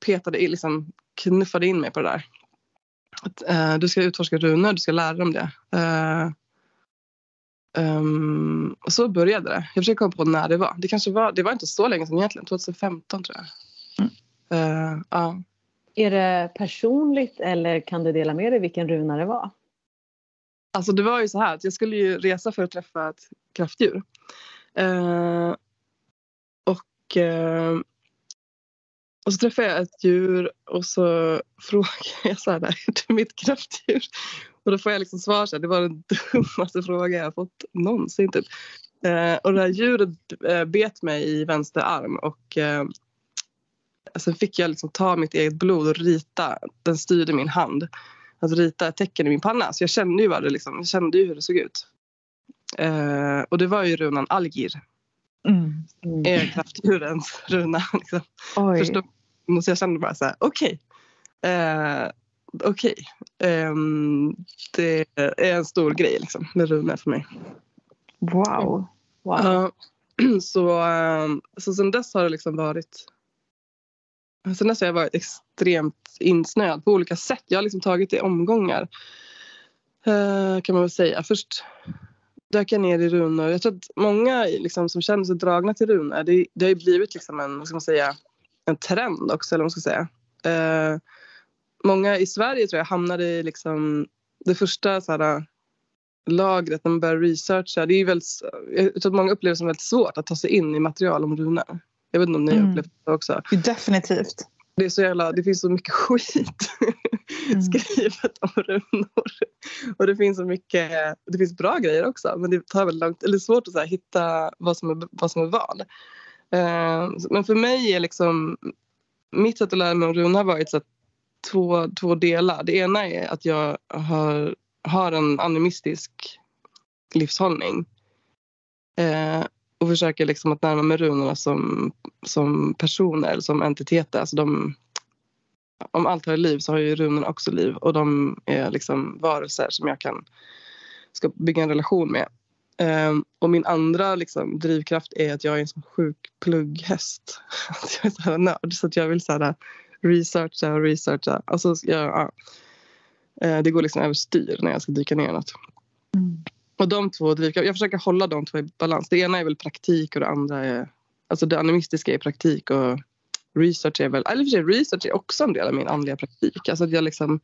petade 0.07 0.43
in, 0.43 0.51
liksom, 0.51 0.93
knuffade 1.15 1.67
in 1.67 1.81
mig 1.81 1.91
på 1.91 2.03
det 2.03 2.09
där. 2.09 2.27
Att, 3.23 3.43
eh, 3.49 3.79
du 3.79 3.89
ska 3.89 4.03
utforska 4.03 4.39
runor, 4.39 4.73
du 4.73 4.79
ska 4.79 4.93
lära 4.93 5.13
dig 5.13 5.23
om 5.23 5.33
det. 5.33 5.51
Eh, 5.73 6.31
ehm, 7.79 8.77
och 8.81 8.93
så 8.93 9.09
började 9.09 9.51
det. 9.51 9.69
Jag 9.75 9.83
försöker 9.83 9.99
komma 9.99 10.13
på 10.13 10.25
när 10.25 10.49
det 10.49 10.57
var. 10.57 10.75
Det 10.79 10.89
kanske 10.89 11.11
var, 11.11 11.33
det 11.33 11.43
var 11.43 11.53
inte 11.53 11.67
så 11.67 11.89
länge 11.89 12.07
sedan 12.07 12.19
egentligen, 12.19 12.47
2015 12.47 13.23
tror 13.23 13.37
jag. 13.37 13.47
Eh, 14.53 14.99
ja. 15.11 15.43
Är 15.95 16.11
det 16.11 16.53
personligt 16.55 17.41
eller 17.41 17.81
kan 17.81 18.05
du 18.05 18.13
dela 18.13 18.35
med 18.35 18.53
dig 18.53 18.61
vilken 18.61 18.89
runa 18.89 19.17
det 19.17 19.25
var? 19.25 19.51
Alltså 20.73 20.93
det 20.93 21.03
var 21.03 21.21
ju 21.21 21.29
så 21.29 21.39
här 21.39 21.55
att 21.55 21.65
jag 21.65 21.73
skulle 21.73 21.97
ju 21.97 22.19
resa 22.19 22.53
för 22.53 22.63
att 22.63 22.71
träffa 22.71 23.09
ett 23.09 23.29
kraftdjur. 23.53 24.03
Eh, 27.17 27.69
och, 27.69 27.83
och 29.27 29.33
så 29.33 29.39
träffade 29.39 29.69
jag 29.69 29.83
ett 29.83 30.05
djur 30.05 30.51
och 30.71 30.85
så 30.85 31.41
frågade 31.63 32.23
jag 32.25 32.41
så 32.41 32.51
här, 32.51 32.61
"Det 32.61 33.05
är 33.09 33.13
mitt 33.13 33.37
kraftdjur? 33.37 34.03
Och 34.65 34.71
då 34.71 34.79
får 34.79 34.93
jag 34.93 34.99
liksom 34.99 35.19
svar 35.19 35.47
så 35.47 35.57
här, 35.57 35.61
det 35.61 35.69
var 35.69 35.81
den 35.81 36.03
dummaste 36.33 36.83
frågan 36.83 37.19
jag 37.19 37.25
har 37.25 37.33
fått 37.33 37.65
någonsin. 37.73 38.31
Typ. 38.33 38.45
Eh, 39.05 39.35
och 39.35 39.53
det 39.53 39.61
här 39.61 39.69
djuret 39.69 40.09
eh, 40.49 40.65
bet 40.65 41.03
mig 41.03 41.29
i 41.29 41.45
vänster 41.45 41.81
arm 41.81 42.17
och 42.17 42.59
eh, 42.59 42.85
sen 44.17 44.35
fick 44.35 44.59
jag 44.59 44.71
liksom 44.71 44.91
ta 44.91 45.17
mitt 45.17 45.35
eget 45.35 45.55
blod 45.55 45.89
och 45.89 45.97
rita, 45.97 46.59
den 46.83 46.99
styrde 46.99 47.33
min 47.33 47.49
hand 47.49 47.89
att 48.39 48.53
rita 48.53 48.89
ett 48.89 48.97
tecken 48.97 49.27
i 49.27 49.31
min 49.31 49.41
panna. 49.41 49.73
Så 49.73 49.83
jag 49.83 49.91
kände 49.91 50.23
ju, 50.23 50.29
vad 50.29 50.43
det 50.43 50.51
liksom, 50.51 50.77
jag 50.77 50.87
kände 50.87 51.19
ju 51.19 51.27
hur 51.27 51.35
det 51.35 51.43
såg 51.43 51.57
ut. 51.57 51.87
Eh, 52.79 53.41
och 53.49 53.59
det 53.59 53.67
var 53.67 53.85
ju 53.85 53.97
runan 53.97 54.27
Algir. 54.29 54.73
Mm. 55.49 55.85
Är 56.25 56.47
kraftdjurens 56.47 57.43
runa. 57.47 57.79
Liksom. 57.93 58.21
Förstår? 58.79 59.03
Så 59.63 59.71
jag 59.71 59.79
kände 59.79 60.01
bara 60.01 60.15
så 60.15 60.25
här, 60.25 60.35
okej. 60.39 60.81
Eh, 61.43 62.11
okej. 62.65 62.95
Ehm, 63.39 64.37
det 64.77 65.05
är 65.17 65.55
en 65.57 65.65
stor 65.65 65.91
grej 65.91 66.19
liksom, 66.21 66.49
med 66.55 66.69
runor 66.69 66.97
för 66.97 67.11
mig. 67.11 67.27
Wow. 68.19 68.87
Wow. 69.23 69.41
Ja, 69.45 69.71
så, 70.43 70.83
ehm, 70.83 71.41
så 71.57 71.75
sen 71.75 71.91
dess 71.91 72.15
har 72.15 72.23
det 72.23 72.29
liksom 72.29 72.57
varit 72.57 73.07
Sen 74.59 74.69
dess 74.69 74.81
har 74.81 74.87
jag 74.87 74.95
varit 74.95 75.15
extremt 75.15 76.17
insnöad 76.21 76.85
på 76.85 76.93
olika 76.93 77.17
sätt. 77.17 77.45
Jag 77.47 77.59
har 77.59 77.63
liksom 77.63 77.81
tagit 77.81 78.11
det 78.11 78.17
i 78.17 78.21
omgångar. 78.21 78.89
eh, 80.07 80.61
kan 80.63 80.75
man 80.75 80.83
väl 80.83 80.91
säga. 80.91 81.23
Först 81.23 81.65
dök 82.53 82.73
jag 82.73 82.81
ner 82.81 82.99
i 82.99 83.09
runor. 83.09 83.49
Jag 83.51 83.63
tror 83.63 83.77
att 83.77 83.91
många 83.97 84.45
liksom, 84.45 84.89
som 84.89 85.03
känner 85.03 85.25
sig 85.25 85.37
dragna 85.37 85.75
till 85.75 85.87
runor. 85.87 86.23
Det, 86.25 86.47
det 86.55 86.65
har 86.65 86.71
ju 86.71 86.75
blivit 86.75 87.15
liksom 87.15 87.41
en, 87.41 87.59
vad 87.59 87.67
ska 87.67 87.75
man 87.75 87.81
säga, 87.81 88.17
en 88.65 88.77
trend 88.77 89.33
också. 89.33 89.55
Eller 89.55 89.63
vad 89.63 89.65
man 89.65 89.71
ska 89.71 89.81
säga. 89.81 90.09
Eh, 90.45 90.99
många 91.85 92.19
i 92.19 92.27
Sverige 92.27 92.67
tror 92.67 92.79
jag 92.79 92.85
hamnade 92.85 93.25
i 93.25 93.43
liksom, 93.43 94.07
det 94.45 94.55
första 94.55 95.01
så 95.01 95.13
här, 95.13 95.47
lagret 96.31 96.85
när 96.85 96.91
man 96.91 97.01
börjar 97.01 97.17
researcha. 97.19 97.87
Det 97.87 97.95
är 97.95 97.99
ju 97.99 98.05
väldigt, 98.05 98.29
jag 98.77 99.03
tror 99.03 99.13
att 99.13 99.17
många 99.17 99.33
upplever 99.33 99.53
det 99.53 99.57
som 99.57 99.67
väldigt 99.67 99.83
svårt 99.83 100.19
att 100.19 100.27
ta 100.27 100.37
sig 100.37 100.51
in 100.51 100.75
i 100.75 100.81
material 100.81 101.25
om 101.25 101.37
runor. 101.37 101.79
Jag 102.11 102.21
vet 102.21 102.27
inte 102.29 102.37
om 102.37 102.45
ni 102.45 102.53
har 102.53 102.59
Mm. 102.59 102.71
upplevt 102.71 102.93
det 103.05 103.13
också. 103.13 103.43
Definitivt. 103.65 104.35
Det, 104.77 104.85
är 104.85 104.89
så 104.89 105.03
jävla, 105.03 105.33
det 105.33 105.43
finns 105.43 105.61
så 105.61 105.71
mycket 105.71 105.95
skit 105.95 106.71
Mm. 107.51 107.63
skrivet 107.63 108.39
om 108.41 108.63
runor. 108.63 109.33
Och 109.99 110.07
det 110.07 110.17
finns 110.17 110.37
så 110.37 110.45
mycket, 110.45 110.91
det 111.27 111.39
finns 111.39 111.57
bra 111.57 111.79
grejer 111.79 112.07
också 112.07 112.35
men 112.39 112.51
det 112.51 112.67
tar 112.67 112.85
väldigt 112.87 113.01
långt, 113.01 113.23
eller 113.23 113.39
svårt 113.39 113.69
att 113.69 113.73
så 113.73 113.79
här, 113.79 113.87
hitta 113.87 114.51
vad 114.59 114.77
som 114.77 114.91
är 114.91 115.09
vad. 115.11 115.31
Som 115.31 115.43
är 115.43 115.47
vad. 115.47 115.81
Eh, 116.51 117.11
men 117.31 117.45
för 117.45 117.55
mig 117.55 117.93
är 117.93 118.01
liksom, 118.01 118.57
mitt 119.33 119.59
sätt 119.59 119.73
att 119.73 119.79
lära 119.79 119.95
mig 119.95 120.09
om 120.09 120.15
runor 120.15 120.37
har 120.37 120.45
varit 120.45 120.71
så 120.71 120.77
att 120.77 120.87
två, 121.51 121.89
två 122.01 122.15
delar. 122.15 122.63
Det 122.63 122.77
ena 122.77 123.09
är 123.09 123.29
att 123.29 123.45
jag 123.45 123.79
har, 123.89 124.57
har 124.89 125.13
en 125.13 125.41
animistisk 125.41 126.39
livshållning. 127.15 127.87
Eh, 128.99 129.45
och 129.83 129.89
försöker 129.89 130.27
liksom 130.27 130.53
att 130.53 130.63
närma 130.63 130.83
mig 130.83 130.97
runorna 130.97 131.37
som, 131.37 131.93
som 132.27 132.75
personer 132.75 133.29
eller 133.29 133.41
som 133.41 133.63
entiteter. 133.63 134.21
Alltså 134.21 134.37
de, 134.37 134.75
om 135.91 136.07
allt 136.07 136.27
har 136.27 136.37
liv 136.37 136.59
så 136.59 136.73
har 136.73 136.79
ju 136.79 136.95
runorna 136.95 137.27
också 137.27 137.51
liv 137.51 137.77
och 137.77 137.93
de 137.93 138.37
är 138.47 138.71
liksom 138.71 139.19
varelser 139.21 139.67
som 139.71 139.89
jag 139.89 139.99
kan 139.99 140.25
ska 141.13 141.31
bygga 141.35 141.63
en 141.63 141.69
relation 141.69 142.13
med. 142.13 142.29
Ehm, 142.77 143.25
och 143.39 143.51
min 143.51 143.67
andra 143.67 144.15
liksom, 144.15 144.59
drivkraft 144.59 145.13
är 145.17 145.35
att 145.35 145.45
jag 145.45 145.57
är 145.57 145.61
en 145.61 145.69
sån 145.69 145.83
sjuk 145.83 146.17
plugghäst. 146.41 147.41
Jag 148.03 148.07
är 148.07 148.11
så 148.11 148.23
här 148.23 148.39
nörd 148.39 148.73
så 148.73 148.87
att 148.87 148.97
jag 148.97 149.09
vill 149.09 149.21
så 149.21 149.33
här, 149.33 149.55
researcha 150.01 150.73
och 150.73 150.83
researcha. 150.83 151.43
Alltså, 151.45 151.75
jag, 151.83 152.05
ja. 152.05 152.31
Ehm, 153.41 153.63
det 153.63 153.71
går 153.71 153.83
liksom 153.83 154.03
överstyr 154.03 154.59
när 154.63 154.71
jag 154.71 154.83
ska 154.83 154.93
dyka 154.93 155.15
ner 155.15 155.29
i 155.29 155.33
något. 155.33 155.53
Mm. 156.17 156.45
Och 156.77 156.89
de 156.89 157.11
två 157.11 157.35
drivkrafter, 157.35 157.67
jag 157.67 157.75
försöker 157.75 157.99
hålla 157.99 158.27
de 158.27 158.47
två 158.47 158.59
i 158.59 158.69
balans. 158.79 159.09
Det 159.09 159.19
ena 159.19 159.39
är 159.39 159.45
väl 159.45 159.57
praktik 159.57 160.17
och 160.17 160.21
det 160.21 160.29
andra 160.29 160.65
är... 160.65 160.89
Alltså 161.29 161.47
det 161.47 161.59
animistiska 161.59 162.15
är 162.15 162.19
praktik 162.19 162.71
och 162.71 162.99
research 163.55 164.01
är 164.01 164.09
väl... 164.09 164.25
Eller 164.31 164.45
för 164.45 164.51
sig, 164.51 164.63
research 164.63 165.07
är 165.07 165.15
också 165.15 165.45
en 165.45 165.53
del 165.53 165.69
av 165.69 165.75
min 165.75 165.89
andliga 165.89 166.17
praktik. 166.17 166.69
Alltså 166.69 166.85
att 166.85 166.91
jag 166.91 167.05
liksom... 167.05 167.41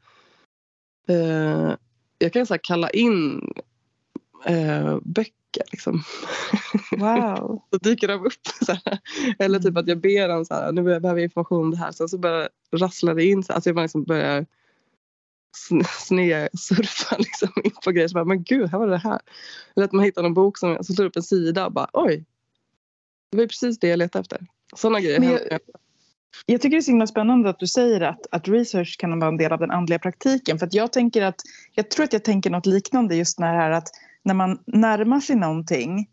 Eh, 1.09 1.75
jag 2.19 2.33
kan 2.33 2.47
så 2.47 2.55
här 2.55 2.61
kalla 2.63 2.91
in 2.91 3.53
eh, 4.45 4.99
böcker. 5.03 5.65
Liksom. 5.71 6.03
Wow. 6.91 7.63
Då 7.71 7.79
dyker 7.79 8.09
de 8.09 8.27
upp. 8.27 8.47
Så 8.67 8.73
här. 8.73 8.99
Eller 9.39 9.59
typ 9.59 9.77
att 9.77 9.89
jag 9.89 10.01
ber 10.01 10.29
dem 10.29 10.45
så 10.45 10.55
här, 10.55 10.73
nu 10.73 10.83
behöver 10.83 11.09
jag 11.09 11.21
information 11.21 11.61
om 11.61 11.71
det 11.71 11.77
här. 11.77 11.93
Sen 11.93 12.09
så 12.09 12.19
bara 12.19 12.49
rasslar 12.73 13.15
det 13.15 13.25
in. 13.25 13.43
Så 13.43 13.53
här. 13.53 13.55
Alltså 13.55 13.69
jag 13.71 13.75
bara 13.77 13.83
liksom 13.83 14.05
börjar 14.05 14.47
snedsurfa 15.89 17.17
liksom 17.19 17.49
in 17.65 17.71
på 17.85 17.91
grejer. 17.91 18.09
Så 18.09 18.15
bara, 18.15 18.25
men 18.25 18.43
gud, 18.43 18.71
här 18.71 18.79
var 18.79 18.87
det 18.87 18.99
här. 18.99 19.21
Eller 19.77 19.85
att 19.85 19.93
man 19.93 20.05
hittar 20.05 20.23
någon 20.23 20.35
bok 20.35 20.59
som 20.59 20.79
så 20.85 20.93
slår 20.93 21.07
upp 21.07 21.17
en 21.17 21.23
sida 21.23 21.67
och 21.67 21.73
bara 21.73 21.89
oj. 21.93 22.25
Det 23.31 23.37
var 23.37 23.43
ju 23.43 23.49
precis 23.49 23.79
det 23.79 23.89
jag 23.89 23.99
letade 23.99 24.21
efter. 24.21 24.47
Sådana 24.77 25.01
grejer 25.01 25.21
Men 25.21 25.31
jag, 25.31 25.61
jag 26.47 26.61
tycker 26.61 26.77
det 26.77 26.81
är 26.81 26.83
så 26.83 26.91
himla 26.91 27.07
spännande 27.07 27.51
att 27.51 27.59
du 27.59 27.67
säger 27.67 28.01
att, 28.01 28.27
att 28.31 28.49
research 28.49 28.97
kan 28.99 29.19
vara 29.19 29.29
en 29.29 29.37
del 29.37 29.53
av 29.53 29.59
den 29.59 29.71
andliga 29.71 29.99
praktiken. 29.99 30.59
För 30.59 30.67
att 30.67 30.75
jag 30.75 30.93
tänker 30.93 31.23
att, 31.23 31.41
jag 31.75 31.91
tror 31.91 32.05
att 32.05 32.13
jag 32.13 32.25
tänker 32.25 32.51
något 32.51 32.67
liknande 32.67 33.17
just 33.17 33.39
när 33.39 33.53
det 33.53 33.59
här 33.59 33.71
att 33.71 33.89
när 34.23 34.35
man 34.35 34.63
närmar 34.67 35.21
sig 35.21 35.37
någonting 35.37 36.09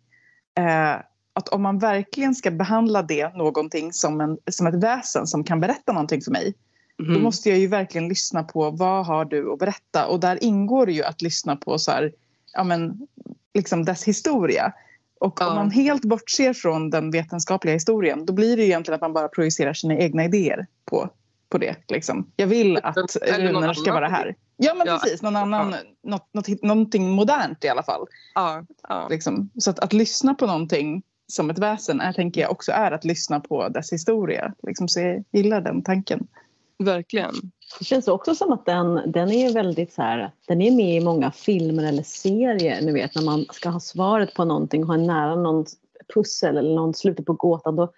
eh, 0.58 0.96
att 1.34 1.50
om 1.50 1.62
man 1.62 1.80
verkligen 1.80 2.36
ska 2.36 2.52
behandla 2.52 3.04
det 3.04 3.36
någonting 3.36 3.94
som, 3.94 4.22
en, 4.22 4.38
som 4.52 4.68
ett 4.68 4.84
väsen 4.84 5.28
som 5.28 5.44
kan 5.44 5.60
berätta 5.60 5.94
någonting 5.94 6.22
för 6.22 6.32
mig 6.32 6.54
Mhm. 6.98 7.14
då 7.14 7.20
måste 7.20 7.50
jag 7.50 7.60
ju 7.60 7.68
verkligen 7.68 8.08
lyssna 8.08 8.44
på 8.44 8.70
vad 8.72 9.06
har 9.06 9.26
du 9.26 9.52
att 9.54 9.60
berätta 9.60 10.08
och 10.08 10.20
där 10.20 10.44
ingår 10.44 10.86
det 10.86 10.92
ju 10.92 11.04
att 11.04 11.22
lyssna 11.22 11.56
på 11.56 11.80
så 11.80 11.92
här, 11.92 12.12
ja 12.54 12.64
men, 12.64 13.08
liksom 13.54 13.86
dess 13.86 14.04
historia. 14.04 14.74
Och 15.20 15.38
Ja. 15.40 15.50
om 15.50 15.56
man 15.56 15.72
helt 15.72 16.06
bortser 16.06 16.54
från 16.54 16.90
den 16.90 17.12
vetenskapliga 17.12 17.74
historien 17.74 18.26
då 18.26 18.34
blir 18.34 18.58
det 18.58 18.64
ju 18.64 18.68
egentligen 18.68 18.96
att 18.96 19.02
man 19.02 19.14
bara 19.14 19.28
projicerar 19.28 19.74
sina 19.74 19.96
egna 19.98 20.26
idéer 20.26 20.66
på, 20.86 21.10
på 21.50 21.58
det. 21.58 21.76
Liksom. 21.88 22.32
Jag 22.36 22.48
vill 22.48 22.78
att 22.84 22.98
runor 23.38 23.74
ska 23.74 23.94
vara 23.94 24.08
här. 24.08 24.36
Ja 24.58 24.74
men 24.74 24.88
Ja. 24.88 25.00
precis, 25.04 25.22
någon 25.22 25.36
annan, 25.36 25.76
något, 26.04 26.30
något, 26.34 26.64
någonting 26.64 27.10
modernt 27.12 27.64
i 27.64 27.70
alla 27.70 27.84
fall. 27.84 28.06
Ja, 28.36 28.66
ja. 28.90 29.08
Liksom. 29.10 29.50
Så 29.58 29.70
att, 29.70 29.80
att 29.80 29.94
lyssna 29.94 30.34
på 30.34 30.48
någonting 30.48 31.04
som 31.28 31.50
ett 31.50 31.60
väsen 31.60 32.02
är, 32.02 32.14
tänker 32.14 32.42
jag 32.42 32.52
också 32.52 32.72
är 32.72 32.92
att 32.92 33.06
lyssna 33.06 33.40
på 33.40 33.70
dess 33.70 33.94
historia. 33.94 34.54
Liksom, 34.68 34.88
så 34.88 35.00
jag 35.00 35.24
gillar 35.32 35.62
den 35.62 35.82
tanken. 35.84 36.28
Verkligen. 36.84 37.34
Det 37.80 37.86
känns 37.86 38.08
också 38.08 38.36
som 38.36 38.52
att 38.54 38.66
den, 38.66 39.12
den 39.12 39.32
är 39.32 39.54
väldigt 39.54 39.94
så 39.94 40.02
här, 40.02 40.32
den 40.48 40.62
är 40.62 40.72
med 40.72 40.96
i 40.96 41.00
många 41.06 41.32
filmer 41.32 41.84
eller 41.84 42.04
serier. 42.04 42.82
Ni 42.82 42.92
vet 42.92 43.16
när 43.16 43.22
man 43.24 43.46
ska 43.52 43.70
ha 43.70 43.80
svaret 43.80 44.34
på 44.34 44.46
någonting 44.46 44.82
och 44.84 44.88
ha 44.88 44.98
nära 44.98 45.36
någon 45.36 45.66
pussel 46.14 46.58
eller 46.58 46.76
någon 46.76 46.94
slutet 46.94 47.26
på 47.26 47.34
gåtan 47.34 47.76
då 47.76 47.92